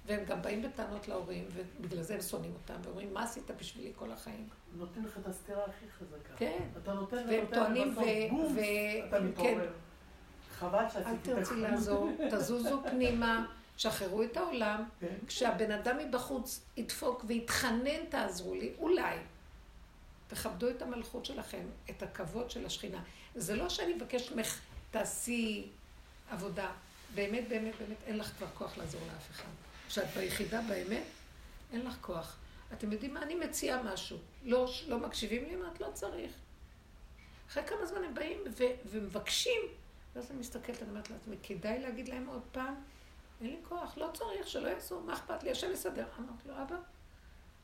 והם 0.05 0.25
גם 0.25 0.41
באים 0.41 0.61
בטענות 0.61 1.07
להורים, 1.07 1.45
ובגלל 1.53 2.01
זה 2.01 2.15
הם 2.15 2.21
שונאים 2.21 2.53
אותם, 2.53 2.73
ואומרים, 2.83 3.13
מה 3.13 3.23
עשית 3.23 3.51
בשבילי 3.59 3.91
כל 3.95 4.11
החיים? 4.11 4.49
נותן 4.77 5.03
לך 5.03 5.17
את 5.17 5.27
הסתירה 5.27 5.63
הכי 5.65 5.85
חזקה. 5.99 6.33
כן. 6.37 6.67
אתה 6.83 6.93
נותן 6.93 7.25
והם 7.29 7.45
טוענים, 7.53 7.97
ו... 7.97 7.99
ו... 8.55 8.59
אתה 9.07 9.17
כן. 9.17 9.25
מתעורר. 9.25 9.71
חבל 10.59 10.79
אל 10.79 10.89
שעשיתי 10.89 11.31
את 11.31 11.37
תרצי 11.37 11.55
לעזור, 11.55 12.09
תזוזו 12.31 12.81
פנימה, 12.89 13.45
שחררו 13.81 14.23
את 14.23 14.37
העולם. 14.37 14.83
כן. 14.99 15.15
כשהבן 15.27 15.71
אדם 15.71 15.97
מבחוץ 15.97 16.61
ידפוק 16.77 17.23
ויתחנן, 17.27 18.05
תעזרו 18.09 18.55
לי, 18.55 18.71
אולי. 18.77 19.17
תכבדו 20.27 20.69
את 20.69 20.81
המלכות 20.81 21.25
שלכם, 21.25 21.65
את 21.89 22.03
הכבוד 22.03 22.49
של 22.49 22.65
השכינה. 22.65 23.03
זה 23.35 23.55
לא 23.55 23.69
שאני 23.69 23.93
מבקש 23.93 24.31
ממך, 24.31 24.59
תעשי 24.91 25.67
עבודה. 26.29 26.71
באמת, 27.15 27.47
באמת, 27.49 27.73
באמת, 27.79 27.97
אין 28.05 28.17
לך 28.17 28.31
כבר 28.37 28.47
כוח 28.53 28.77
לעזור 28.77 29.01
לאף 29.01 29.31
אחד. 29.31 29.49
כשאת 29.87 30.07
ביחידה 30.15 30.61
באמת, 30.61 31.03
אין 31.73 31.85
לך 31.85 31.97
כוח. 32.01 32.37
אתם 32.73 32.91
יודעים 32.91 33.13
מה? 33.13 33.21
אני 33.21 33.35
מציעה 33.35 33.83
משהו. 33.83 34.17
לא, 34.43 34.71
לא 34.87 34.99
מקשיבים 34.99 35.45
לי? 35.45 35.55
אמרת, 35.55 35.81
לא 35.81 35.87
צריך. 35.93 36.31
אחרי 37.49 37.63
כמה 37.67 37.85
זמן 37.85 38.03
הם 38.03 38.13
באים 38.13 38.39
ו- 38.57 38.89
ומבקשים, 38.91 39.61
ואז 40.15 40.31
אני 40.31 40.39
מסתכלת, 40.39 40.81
אני 40.81 40.89
אומרת 40.89 41.09
לעצמי, 41.09 41.35
כדאי 41.43 41.79
להגיד 41.79 42.09
להם 42.09 42.27
עוד 42.27 42.41
פעם, 42.51 42.75
אין 43.41 43.49
לי 43.49 43.57
כוח, 43.63 43.97
לא 43.97 44.09
צריך, 44.13 44.47
שלא 44.47 44.67
יעשו, 44.67 45.01
מה 45.01 45.13
אכפת 45.13 45.43
לי, 45.43 45.51
השם 45.51 45.71
יסדר. 45.71 46.07
אמרתי 46.19 46.47
לו, 46.47 46.61
אבא, 46.61 46.75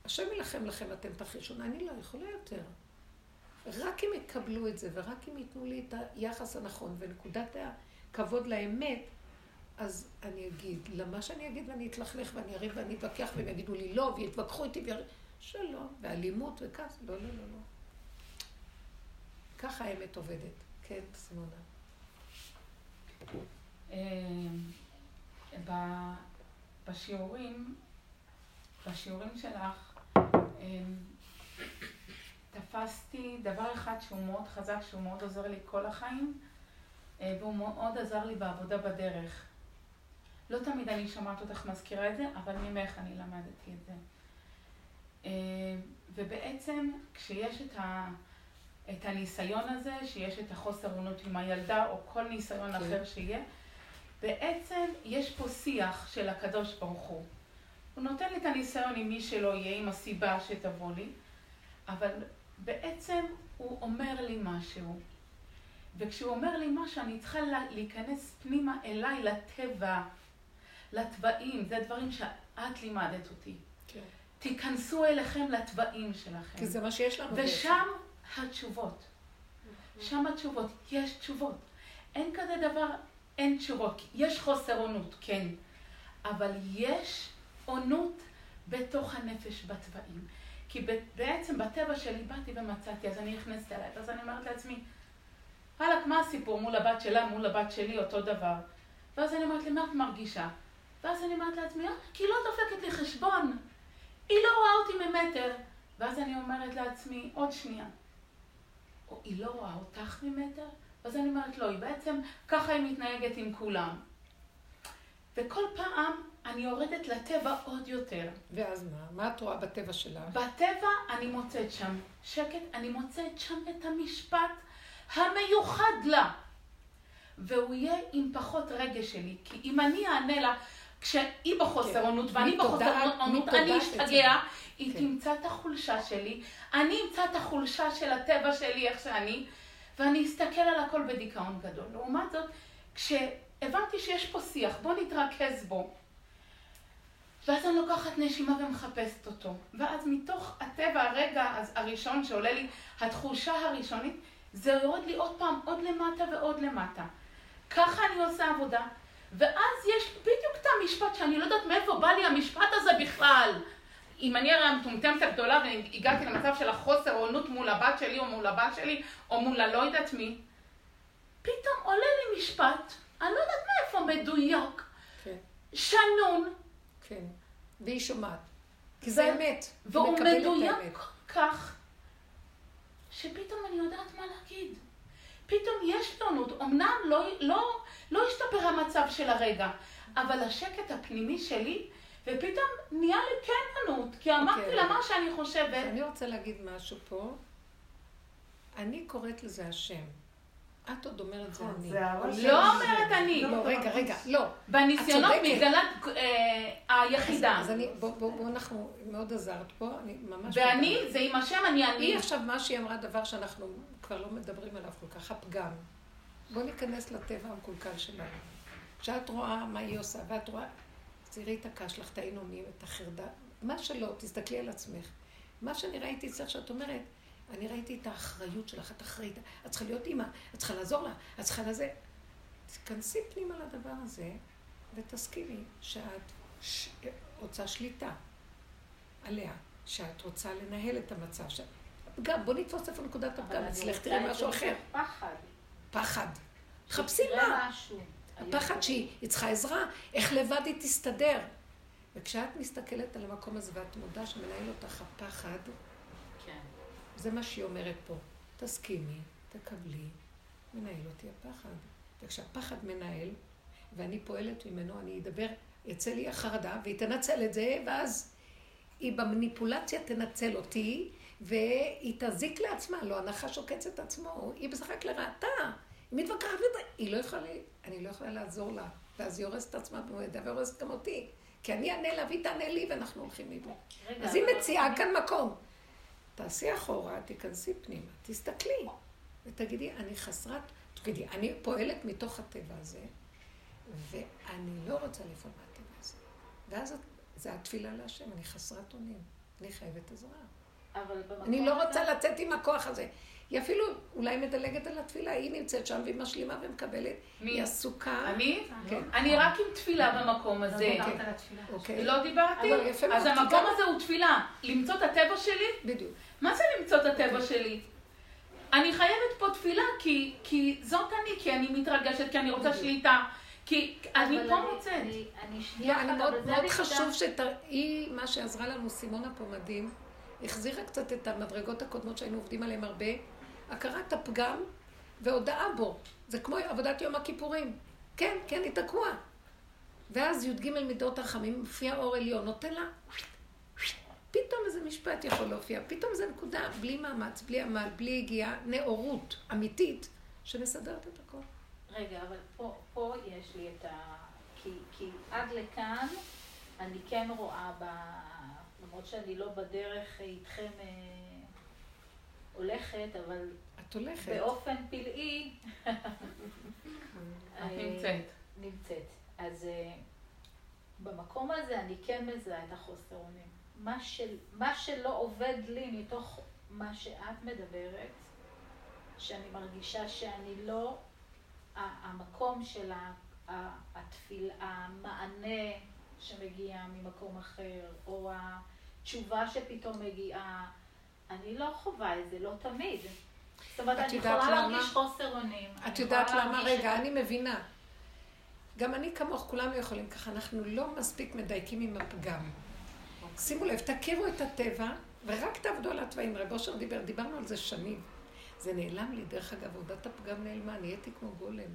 השם 0.05 0.23
יילחם 0.31 0.65
לכם, 0.65 0.93
אתם 0.93 1.09
תחישו, 1.13 1.53
אני 1.61 1.85
לא 1.85 1.91
יכולה 1.99 2.29
יותר. 2.29 2.61
רק 3.67 4.03
אם 4.03 4.09
יקבלו 4.15 4.67
את 4.67 4.77
זה, 4.77 4.89
ורק 4.93 5.29
אם 5.29 5.37
ייתנו 5.37 5.65
לי 5.65 5.85
את 5.87 5.93
היחס 6.15 6.55
הנכון 6.55 6.95
ונקודת 6.99 7.55
הכבוד 8.11 8.47
לאמת, 8.47 9.01
אז 9.77 10.09
אני 10.23 10.47
אגיד, 10.47 10.79
למה 10.93 11.21
שאני 11.21 11.47
אגיד 11.47 11.69
ואני 11.69 11.87
אתלכלך 11.87 12.31
ואני 12.33 12.55
אריב 12.55 12.71
ואני 12.75 12.95
אתווכח 12.95 13.29
והם 13.35 13.47
יגידו 13.47 13.75
לי 13.75 13.93
לא, 13.93 14.15
ויתווכחו 14.17 14.63
איתי 14.63 14.81
ויר... 14.81 15.03
שלא, 15.39 15.79
ואלימות 16.01 16.61
וכעס, 16.61 16.97
לא, 17.05 17.13
לא, 17.15 17.21
לא, 17.21 17.43
לא. 17.51 17.59
ככה 19.57 19.85
האמת 19.85 20.15
עובדת. 20.15 20.53
כן, 20.87 21.01
סימונה. 21.13 21.55
בשיעורים, 26.87 27.75
בשיעורים 28.87 29.29
שלך, 29.35 29.99
אמ, 30.61 30.95
תפסתי 32.51 33.37
דבר 33.43 33.73
אחד 33.73 33.95
שהוא 33.99 34.25
מאוד 34.25 34.47
חזק, 34.47 34.77
שהוא 34.89 35.01
מאוד 35.01 35.21
עוזר 35.21 35.47
לי 35.47 35.57
כל 35.65 35.85
החיים, 35.85 36.39
אה, 37.21 37.37
והוא 37.39 37.55
מאוד 37.55 37.97
עזר 37.97 38.25
לי 38.25 38.35
בעבודה 38.35 38.77
בדרך. 38.77 39.45
לא 40.49 40.59
תמיד 40.63 40.89
אני 40.89 41.07
שומעת 41.07 41.41
אותך 41.41 41.65
מזכירה 41.65 42.09
את 42.09 42.17
זה, 42.17 42.25
אבל 42.35 42.55
ממך 42.55 42.97
אני 42.97 43.15
למדתי 43.15 43.71
את 43.73 43.85
זה. 43.85 43.93
אה, 45.25 45.31
ובעצם 46.15 46.91
כשיש 47.13 47.61
את, 47.61 47.77
ה, 47.77 48.09
את 48.89 49.05
הניסיון 49.05 49.69
הזה, 49.69 49.95
שיש 50.05 50.39
את 50.39 50.51
החוסר 50.51 50.95
עונות 50.95 51.21
עם 51.25 51.35
הילדה, 51.35 51.89
או 51.89 51.97
כל 52.05 52.27
ניסיון 52.27 52.71
כן. 52.71 52.75
אחר 52.75 53.05
שיהיה, 53.05 53.39
בעצם 54.21 54.85
יש 55.05 55.29
פה 55.31 55.49
שיח 55.49 56.13
של 56.13 56.29
הקדוש 56.29 56.73
ברוך 56.73 57.01
הוא. 57.01 57.23
הוא 57.95 58.03
נותן 58.03 58.29
לי 58.29 58.37
את 58.37 58.45
הניסיון 58.45 58.95
עם 58.95 59.09
מי 59.09 59.21
שלא 59.21 59.55
יהיה, 59.55 59.77
עם 59.77 59.87
הסיבה 59.89 60.37
שתבוא 60.47 60.91
לי, 60.95 61.09
אבל 61.87 62.09
בעצם 62.57 63.25
הוא 63.57 63.77
אומר 63.81 64.25
לי 64.27 64.39
משהו. 64.43 64.99
וכשהוא 65.97 66.31
אומר 66.31 66.57
לי 66.57 66.67
משהו, 66.71 67.01
אני 67.01 67.19
צריכה 67.19 67.41
לה- 67.41 67.65
להיכנס 67.71 68.31
פנימה 68.43 68.77
אליי, 68.85 69.23
לטבע, 69.23 70.01
לטבעים, 70.93 71.65
זה 71.69 71.77
דברים 71.85 72.11
שאת 72.11 72.81
לימדת 72.83 73.27
אותי. 73.29 73.53
כן. 73.87 73.99
תיכנסו 74.39 75.05
אליכם 75.05 75.45
לטבעים 75.51 76.13
שלכם. 76.13 76.57
כי 76.57 76.67
זה 76.67 76.81
מה 76.81 76.91
שיש 76.91 77.19
לנו. 77.19 77.35
בעצם. 77.35 77.47
ושם 77.47 77.87
התשובות. 78.37 79.03
שם 80.01 80.27
התשובות. 80.27 80.71
יש 80.91 81.11
תשובות. 81.13 81.55
אין 82.15 82.31
כזה 82.33 82.55
דבר, 82.71 82.87
אין 83.37 83.57
תשובות. 83.57 84.01
יש 84.15 84.39
חוסר 84.39 84.79
עונות, 84.79 85.15
כן. 85.21 85.47
אבל 86.25 86.51
יש 86.73 87.29
עונות 87.65 88.21
בתוך 88.67 89.15
הנפש 89.15 89.63
בטבעים. 89.63 90.27
כי 90.69 90.87
בעצם 91.15 91.57
בטבע 91.57 91.95
שלי 91.95 92.23
באתי 92.23 92.51
ומצאתי, 92.55 93.07
אז 93.07 93.17
אני 93.17 93.37
נכנסת 93.37 93.71
אליי, 93.71 93.89
אז 93.97 94.09
אני 94.09 94.21
אומרת 94.21 94.43
לעצמי, 94.43 94.79
וואלכ, 95.79 96.07
מה 96.07 96.19
הסיפור 96.19 96.61
מול 96.61 96.75
הבת 96.75 97.01
שלה, 97.01 97.25
מול 97.25 97.45
הבת 97.45 97.71
שלי, 97.71 97.99
אותו 97.99 98.21
דבר. 98.21 98.55
ואז 99.17 99.33
אני 99.33 99.43
אומרת 99.43 99.63
לי, 99.63 99.69
מה 99.71 99.83
את 99.83 99.95
מרגישה? 99.95 100.49
ואז 101.03 101.23
אני 101.23 101.33
אומרת 101.33 101.55
לעצמי, 101.55 101.87
"אה, 101.87 101.93
כי 102.13 102.23
היא 102.23 102.29
לא 102.29 102.35
דופקת 102.51 102.81
לי 102.83 102.91
חשבון. 102.91 103.57
היא 104.29 104.37
לא 104.43 104.49
רואה 104.57 104.71
אותי 104.73 105.09
ממטר. 105.09 105.55
ואז 105.99 106.19
אני 106.19 106.35
אומרת 106.35 106.75
לעצמי, 106.75 107.31
עוד 107.33 107.51
שנייה. 107.51 107.85
או 109.11 109.21
היא 109.23 109.45
לא 109.45 109.51
רואה 109.51 109.73
אותך 109.73 110.23
ממטר? 110.23 110.65
אז 111.07 111.15
אני 111.15 111.29
אומרת, 111.29 111.57
לא, 111.57 111.69
היא 111.69 111.77
בעצם, 111.79 112.19
ככה 112.47 112.71
היא 112.73 112.81
מתנהגת 112.91 113.37
עם 113.37 113.53
כולם. 113.53 113.89
וכל 115.37 115.63
פעם 115.75 116.11
אני 116.45 116.61
יורדת 116.61 117.07
לטבע 117.07 117.55
עוד 117.65 117.87
יותר. 117.87 118.29
ואז 118.51 118.83
מה? 118.83 118.97
מה 119.23 119.27
את 119.35 119.41
רואה 119.41 119.57
בטבע 119.57 119.93
שלך? 119.93 120.21
בטבע 120.33 120.87
אני 121.09 121.27
מוצאת 121.27 121.71
שם 121.71 121.95
שקט, 122.23 122.59
אני 122.73 122.89
מוצאת 122.89 123.39
שם 123.39 123.55
את 123.69 123.85
המשפט 123.85 124.39
המיוחד 125.15 126.05
לה. 126.05 126.29
והוא 127.37 127.73
יהיה 127.73 127.95
עם 128.13 128.31
פחות 128.33 128.65
רגש 128.71 129.11
שלי. 129.11 129.35
כי 129.45 129.61
אם 129.63 129.79
אני 129.79 130.07
אענה 130.07 130.39
לה, 130.41 130.55
כשהיא 131.01 131.59
בחוסר 131.59 132.01
עונות 132.05 132.29
ואני 132.33 132.51
מתודעה- 132.55 133.07
בחוסר 133.07 133.25
מתודעה 133.25 133.61
אני. 133.63 133.77
אשתגע, 133.77 134.33
היא 134.77 134.93
כן. 134.93 134.99
תמצא 134.99 135.33
את 135.33 135.45
החולשה 135.45 136.03
שלי, 136.03 136.41
אני 136.73 136.97
אמצא 137.07 137.25
את 137.25 137.35
החולשה 137.35 137.91
של 137.91 138.11
הטבע 138.11 138.53
שלי, 138.53 138.87
איך 138.87 138.99
שאני, 139.03 139.45
ואני 139.99 140.25
אסתכל 140.25 140.61
על 140.61 140.79
הכל 140.79 141.01
בדיכאון 141.07 141.59
גדול. 141.63 141.85
לעומת 141.93 142.31
זאת, 142.31 142.45
כשהבנתי 142.95 143.99
שיש 143.99 144.25
פה 144.25 144.41
שיח, 144.41 144.75
בוא 144.81 144.93
נתרכז 145.01 145.65
בו. 145.65 145.93
ואז 147.47 147.65
אני 147.65 147.75
לוקחת 147.75 148.17
נשימה 148.17 148.57
ומחפשת 148.59 149.27
אותו. 149.27 149.53
ואז 149.79 150.01
מתוך 150.05 150.55
הטבע 150.59 151.01
הרגע 151.01 151.53
הראשון 151.75 152.23
שעולה 152.23 152.51
לי, 152.51 152.67
התחושה 153.01 153.53
הראשונית, 153.53 154.15
זה 154.53 154.79
יורד 154.83 155.05
לי 155.05 155.15
עוד 155.15 155.35
פעם, 155.37 155.59
עוד 155.65 155.79
למטה 155.83 156.23
ועוד 156.31 156.59
למטה. 156.59 157.03
ככה 157.69 158.01
אני 158.05 158.23
עושה 158.23 158.49
עבודה, 158.49 158.81
ואז 159.33 159.85
יש 159.97 160.11
בדיוק 160.21 160.55
את 160.61 160.65
המשפט 160.81 161.15
שאני 161.15 161.37
לא 161.37 161.43
יודעת 161.43 161.65
מאיפה 161.67 161.99
בא 161.99 162.07
לי 162.07 162.25
המשפט 162.25 162.69
הזה 162.73 162.91
בכלל. 163.01 163.51
אם 164.19 164.35
אני 164.35 164.53
הרי 164.53 164.65
המטומטמת 164.65 165.21
הגדולה 165.21 165.63
והגעתי 165.65 166.25
למצב 166.25 166.55
של 166.59 166.69
החוסר 166.69 167.15
עונות 167.15 167.49
מול 167.49 167.69
הבת 167.69 167.99
שלי 167.99 168.19
או 168.19 168.25
מול 168.25 168.47
הבת 168.47 168.75
שלי 168.75 169.01
או 169.29 169.41
מול 169.41 169.61
הלא 169.61 169.77
יודעת 169.77 170.13
מי, 170.13 170.37
פתאום 171.41 171.75
עולה 171.83 171.97
לי 171.97 172.39
משפט, 172.39 172.93
אני 173.21 173.29
לא 173.29 173.39
יודעת 173.39 173.67
מאיפה 173.67 174.05
מדויק, 174.05 174.83
כן, 175.23 175.37
שנון, 175.73 176.53
כן. 177.07 177.23
והיא 177.81 177.99
שומעת. 177.99 178.39
כי 179.01 179.11
זה 179.11 179.33
אמת. 179.33 179.65
והוא 179.85 180.19
מדויק. 180.19 180.99
כך, 181.27 181.75
שפתאום 183.11 183.59
אני 183.69 183.77
יודעת 183.77 184.15
מה 184.17 184.23
להגיד. 184.25 184.73
פתאום 185.45 185.75
יש 185.85 186.21
עונות, 186.21 186.61
אמנם 186.61 186.95
לא, 187.05 187.27
לא, 187.39 187.79
לא 188.11 188.27
השתפר 188.27 188.67
המצב 188.67 189.03
של 189.09 189.29
הרגע, 189.29 189.69
אבל 190.15 190.39
השקט 190.39 190.91
הפנימי 190.91 191.39
שלי, 191.39 191.87
ופתאום 192.27 192.67
נהיה 192.91 193.17
לי 193.17 193.47
כן 193.47 193.93
ענות, 193.93 194.09
כי 194.19 194.31
אמרתי 194.31 194.61
אוקיי. 194.61 194.75
לה 194.75 194.87
מה 194.87 194.99
שאני 195.07 195.31
חושבת. 195.35 195.73
אני 195.73 196.01
רוצה 196.01 196.27
להגיד 196.27 196.55
משהו 196.75 196.97
פה. 197.09 197.31
אני 198.77 199.03
קוראת 199.07 199.43
לזה 199.43 199.67
השם. 199.67 200.03
את 200.91 201.05
עוד 201.05 201.19
אומרת 201.19 201.53
זה 201.53 201.63
אני. 201.63 201.89
זה 201.89 202.11
הראש 202.11 202.39
לא 202.39 202.73
אומרת 202.73 203.11
אני. 203.11 203.41
לא, 203.41 203.61
רגע, 203.65 203.91
רגע, 203.91 204.15
לא. 204.25 204.45
בניסיונות 204.67 205.31
את 205.31 205.37
צודקת. 205.37 205.55
מתגלת 205.55 206.17
אה, 206.17 206.73
היחידה. 206.89 207.57
אז 207.59 207.69
אני, 207.71 207.89
בוא, 207.99 208.11
בוא, 208.17 208.31
בוא, 208.31 208.47
אנחנו 208.47 208.91
מאוד 209.11 209.33
עזרת 209.33 209.71
פה, 209.77 209.89
אני 210.03 210.17
ממש... 210.29 210.57
ואני, 210.57 210.99
זה 211.09 211.19
עם 211.19 211.35
השם, 211.35 211.59
אני 211.67 211.85
אני. 211.85 212.05
היא 212.05 212.17
עכשיו, 212.17 212.39
מה 212.39 212.59
שהיא 212.59 212.79
אמרה, 212.79 212.97
דבר 212.97 213.23
שאנחנו 213.23 213.65
כבר 214.01 214.21
לא 214.21 214.27
מדברים 214.31 214.75
עליו 214.75 214.91
כל 214.99 215.19
כך, 215.19 215.31
הפגם. 215.31 215.71
בוא 216.53 216.63
ניכנס 216.63 217.11
לטבע 217.11 217.49
המקולקל 217.49 217.97
שלנו. 217.97 218.29
כשאת 218.99 219.29
רואה 219.29 219.65
מה 219.65 219.79
היא 219.79 219.99
עושה, 219.99 220.19
ואת 220.27 220.49
רואה, 220.49 220.65
תראי 221.41 221.57
את 221.61 221.65
הקש 221.65 221.99
לך, 221.99 222.13
את 222.13 222.17
העינונים, 222.17 222.63
את 222.77 222.83
החרדה, 222.83 223.27
מה 223.61 223.77
שלא, 223.77 224.07
תסתכלי 224.17 224.59
על 224.59 224.69
עצמך. 224.69 225.07
מה 225.61 225.75
שאני 225.75 225.99
ראיתי 225.99 226.27
אצלך, 226.27 226.49
שאת 226.49 226.69
אומרת, 226.69 227.01
אני 227.49 227.67
ראיתי 227.67 227.99
את 228.01 228.07
האחריות 228.07 228.69
שלך, 228.69 228.91
את 228.91 229.01
אחראית, 229.01 229.37
את 229.65 229.71
צריכה 229.71 229.85
להיות 229.85 230.05
אימא, 230.05 230.23
את 230.53 230.59
צריכה 230.59 230.75
לעזור 230.75 231.03
לה, 231.03 231.13
את 231.39 231.45
צריכה 231.45 231.63
לזה. 231.63 231.89
תיכנסי 232.73 233.19
פנימה 233.33 233.55
לדבר 233.59 233.93
הזה, 234.03 234.31
ותסכימי 234.95 235.63
שאת 235.81 236.21
ש... 236.61 236.89
רוצה 237.39 237.67
שליטה 237.67 238.11
עליה, 239.23 239.53
שאת 239.85 240.21
רוצה 240.21 240.53
לנהל 240.53 240.97
את 240.97 241.11
המצב. 241.11 241.49
ש... 241.49 241.61
גם, 242.21 242.45
בוא 242.45 242.53
נתפוס 242.53 242.89
איפה 242.89 243.01
נקודת 243.01 243.39
הפגם, 243.39 243.63
אצלך 243.63 244.07
את 244.07 244.11
משהו 244.29 244.49
אחר. 244.49 244.75
פחד. 244.91 245.35
פחד. 245.91 246.27
תחפשי 246.87 247.23
מה. 247.35 247.71
הפחד 248.39 248.81
שהיא 248.81 249.09
היא 249.21 249.29
צריכה 249.29 249.49
עזרה, 249.49 249.85
איך 250.13 250.33
לבד 250.33 250.61
היא 250.65 250.75
תסתדר. 250.79 251.39
וכשאת 252.15 252.55
מסתכלת 252.59 253.15
על 253.15 253.25
המקום 253.25 253.57
הזה 253.57 253.71
ואת 253.73 253.95
מודה 253.95 254.25
שמנהל 254.25 254.69
אותך 254.69 255.01
הפחד, 255.01 255.57
כן. 256.45 256.59
זה 257.17 257.31
מה 257.31 257.43
שהיא 257.43 257.65
אומרת 257.65 257.95
פה. 258.07 258.15
תסכימי, 258.57 259.19
תקבלי, 259.49 260.07
מנהל 260.73 261.07
אותי 261.07 261.27
הפחד. 261.29 261.69
וכשהפחד 262.23 262.75
מנהל, 262.83 263.29
ואני 263.95 264.19
פועלת 264.19 264.65
ממנו, 264.65 264.99
אני 264.99 265.19
אדבר, 265.19 265.47
יצא 265.85 266.13
לי 266.13 266.27
החרדה, 266.27 266.79
והיא 266.83 266.99
תנצל 266.99 267.45
את 267.45 267.53
זה, 267.53 267.83
ואז 267.85 268.33
היא 268.99 269.17
במניפולציה 269.17 269.99
תנצל 270.05 270.55
אותי, 270.55 271.09
והיא 271.41 272.15
תזיק 272.19 272.59
לעצמה, 272.59 272.97
לא 273.03 273.19
הנחש 273.19 273.57
עוקץ 273.57 273.87
את 273.87 273.99
עצמו, 273.99 274.53
היא 274.55 274.69
משחק 274.69 275.05
לרעתה. 275.05 275.47
היא 276.11 276.23
מתווכחת 276.23 276.59
היא 276.97 277.11
לא 277.11 277.17
יכולה, 277.17 277.47
אני 277.87 278.03
לא 278.03 278.09
יכולה 278.09 278.31
לעזור 278.31 278.71
לה, 278.71 278.87
ואז 279.19 279.39
היא 279.39 279.47
הורסת 279.47 279.69
את 279.69 279.75
עצמה 279.75 280.01
במועדה 280.01 280.39
והורסת 280.45 280.81
גם 280.81 280.89
אותי. 280.91 281.29
כי 281.63 281.73
אני 281.73 281.91
אענה 281.91 282.13
לה 282.15 282.25
והיא 282.25 282.43
תענה 282.43 282.69
לי 282.69 282.87
ואנחנו 282.89 283.21
הולכים 283.21 283.49
לאיבוד. 283.49 283.73
אז 284.23 284.35
היא 284.35 284.43
אבל- 284.43 284.59
מציעה 284.59 284.95
כאן 284.97 285.07
מקום. 285.23 285.55
תעשי 286.35 286.73
אחורה, 286.73 287.21
תיכנסי 287.25 287.73
פנימה, 287.81 288.11
תסתכלי, 288.23 288.87
ותגידי, 289.45 289.91
אני 289.91 290.15
חסרת, 290.15 290.61
תגידי, 290.93 291.27
אני 291.27 291.53
פועלת 291.61 292.05
מתוך 292.05 292.39
הטבע 292.39 292.75
הזה, 292.81 292.99
ואני 294.11 294.87
לא 294.87 294.97
רוצה 294.97 295.23
לפעול 295.31 295.53
מהטבע 295.57 295.95
הזה. 296.01 296.13
ואז 296.69 296.93
זה 297.37 297.53
התפילה 297.53 297.93
להשם, 297.93 298.25
אני 298.35 298.43
חסרת 298.43 298.93
אונים, 298.93 299.19
אני 299.61 299.71
חייבת 299.71 300.11
עזרה. 300.11 300.29
אני 301.45 301.65
לא 301.65 301.83
רוצה 301.83 302.11
לצאת 302.13 302.39
עם 302.39 302.53
הכוח 302.53 302.87
הזה. 302.87 303.07
היא 303.49 303.59
אפילו 303.59 303.83
אולי 304.15 304.37
מדלגת 304.37 304.87
על 304.87 304.99
התפילה, 304.99 305.31
היא 305.31 305.51
נמצאת 305.51 305.87
שם 305.87 306.01
והיא 306.03 306.15
משלימה 306.15 306.57
ומקבלת. 306.61 307.13
מי? 307.41 307.51
היא 307.51 307.63
עסוקה. 307.63 308.21
אני? 308.25 308.63
כן. 308.89 309.01
אני 309.13 309.35
רק 309.35 309.53
עם 309.59 309.65
תפילה 309.75 310.11
במקום 310.23 310.61
לא 310.61 310.65
הזה. 310.67 310.77
דיברת 310.77 311.19
על 311.19 311.29
התפילה. 311.29 311.61
אוקיי. 311.73 312.03
לא 312.03 312.23
דיברתי? 312.23 312.73
אבל 312.75 312.87
יפה 312.87 313.07
אז 313.13 313.25
המקום 313.25 313.63
הזה 313.73 313.83
הוא 313.83 313.99
תפילה. 313.99 314.39
למצוא 314.63 314.95
את 314.95 315.01
הטבע 315.01 315.37
שלי? 315.37 315.65
בדיוק. 315.85 316.11
מה 316.41 316.55
זה 316.55 316.63
למצוא 316.79 316.97
את 316.97 317.05
הטבע 317.05 317.41
שלי? 317.41 317.79
אני 318.73 318.93
חייבת 318.93 319.13
פה 319.39 319.47
תפילה 319.53 319.83
כי, 319.99 320.33
כי 320.43 320.79
זאת 320.83 321.09
אני, 321.13 321.39
כי 321.39 321.51
אני 321.53 321.67
מתרגשת, 321.67 322.31
כי 322.31 322.39
אני 322.39 322.51
רוצה 322.51 322.69
בדיוק. 322.69 322.83
שליטה. 322.83 323.23
כי 323.65 323.97
אני 324.15 324.37
פה 324.49 324.57
אני- 324.57 324.71
מוצאת. 324.73 324.93
אני- 324.93 325.25
אני 325.47 325.61
שנייה 325.61 325.97
לא, 325.97 326.01
אני 326.01 326.17
מאוד, 326.17 326.45
מאוד. 326.45 326.67
חשוב 326.67 327.13
שתראי 327.13 328.09
מה 328.11 328.27
שעזרה 328.27 328.67
לנו 328.67 328.89
סימונה 328.89 329.27
פה 329.37 329.43
מדהים, 329.51 329.89
החזירה 330.43 330.83
קצת 330.83 331.13
את 331.13 331.27
המדרגות 331.27 331.81
הקודמות 331.81 332.17
שהיינו 332.17 332.37
עובדים 332.37 332.63
עליהן 332.63 332.83
הרבה, 332.83 333.05
הכרת 333.69 334.13
הפגם 334.13 334.63
והודאה 335.21 335.65
בו. 335.77 335.97
זה 336.27 336.39
כמו 336.39 336.57
עבודת 336.57 337.01
יום 337.01 337.15
הכיפורים. 337.15 337.77
כן, 338.17 338.37
כן, 338.47 338.61
היא 338.63 338.71
תקוע. 338.71 339.07
ואז 340.11 340.45
י"ג 340.45 340.69
מידות 340.69 341.19
הרחמים 341.19 341.59
מופיע 341.59 341.97
אור 341.97 342.15
עליון, 342.15 342.45
נותן 342.45 342.73
לה... 342.73 342.81
פתאום 344.31 344.61
איזה 344.65 344.83
משפט 344.83 345.25
יכול 345.25 345.45
להופיע, 345.45 345.81
פתאום 345.87 346.11
איזה 346.11 346.29
נקודה, 346.29 346.69
בלי 346.81 346.97
מאמץ, 346.97 347.41
בלי 347.41 347.61
עמל, 347.61 347.89
בלי 347.95 348.17
הגיעה, 348.17 348.57
נאורות 348.65 349.35
אמיתית, 349.51 350.09
שמסדרת 350.43 351.07
את 351.07 351.19
הכל. 351.19 351.37
רגע, 351.89 352.21
אבל 352.27 352.37
פה, 352.57 352.75
פה 352.93 353.13
יש 353.25 353.55
לי 353.55 353.67
את 353.77 353.85
ה... 353.85 354.15
כי, 354.63 354.69
כי 354.97 355.09
עד 355.31 355.49
לכאן 355.51 356.07
אני 356.79 356.97
כן 357.09 357.27
רואה 357.37 357.71
ב... 357.79 357.85
למרות 358.83 359.07
שאני 359.07 359.35
לא 359.35 359.49
בדרך 359.49 360.21
איתכם 360.21 360.71
אה, 360.79 360.85
הולכת, 362.57 363.09
אבל 363.25 363.49
את 363.79 363.93
הולכת. 363.93 364.31
באופן 364.31 364.75
פלאי... 364.89 365.53
את 365.83 365.89
אה, 367.59 367.67
נמצאת. 367.77 368.25
נמצאת. 368.61 369.07
אז 369.37 369.65
אה, 369.65 369.93
במקום 370.99 371.51
הזה 371.51 371.79
אני 371.81 371.95
כן 372.05 372.25
מזהה 372.25 372.65
את 372.65 372.73
החוסר 372.73 373.15
אונים. 373.15 373.47
מה, 373.75 374.03
של, 374.03 374.37
מה 374.53 374.75
שלא 374.75 375.19
עובד 375.19 375.57
לי 375.67 375.91
מתוך 375.91 376.39
מה 376.69 376.93
שאת 376.93 377.43
מדברת, 377.43 378.09
שאני 379.17 379.49
מרגישה 379.53 380.09
שאני 380.09 380.65
לא, 380.65 380.97
המקום 381.75 382.63
של 382.63 382.91
התפיל, 383.95 384.49
המענה 384.59 385.71
שמגיע 386.19 386.85
ממקום 386.87 387.37
אחר, 387.37 387.85
או 388.07 388.31
התשובה 388.33 389.49
שפתאום 389.49 389.99
מגיעה, 389.99 390.71
אני 391.31 391.57
לא 391.57 391.71
חווה 391.75 392.19
את 392.19 392.29
זה, 392.29 392.39
לא 392.39 392.51
תמיד. 392.61 392.99
זאת 393.71 393.79
אומרת, 393.79 393.99
אני 393.99 394.17
יכולה? 394.17 394.49
להרגיש 394.49 394.93
חוסר 394.93 395.37
אונים. 395.37 395.69
את 395.87 395.99
יודעת 395.99 396.31
למה? 396.31 396.61
רגע, 396.63 396.95
אני 396.95 397.09
מבינה. 397.09 397.59
גם 398.77 398.95
אני 398.95 399.11
כמוך, 399.15 399.41
כולנו 399.41 399.75
יכולים 399.75 400.09
ככה, 400.09 400.31
אנחנו 400.31 400.63
לא 400.65 400.95
מספיק 400.95 401.35
מדייקים 401.35 401.81
עם 401.81 401.97
הפגם. 401.97 402.49
שימו 403.37 403.65
לב, 403.65 403.79
תכירו 403.79 404.27
את 404.27 404.41
הטבע, 404.41 404.87
ורק 405.25 405.57
תעבדו 405.57 405.91
על 405.91 405.99
התוואים. 405.99 406.37
רב 406.37 406.51
אושר 406.51 406.77
דיבר, 406.77 407.01
דיברנו 407.01 407.37
על 407.37 407.47
זה 407.47 407.57
שנים. 407.57 408.01
זה 408.59 408.73
נעלם 408.73 409.11
לי, 409.15 409.25
דרך 409.25 409.53
אגב, 409.53 409.63
עבודת 409.63 410.05
הפגם 410.05 410.43
נעלמה, 410.43 410.79
נהייתי 410.79 411.11
כמו 411.19 411.29
גולם. 411.29 411.71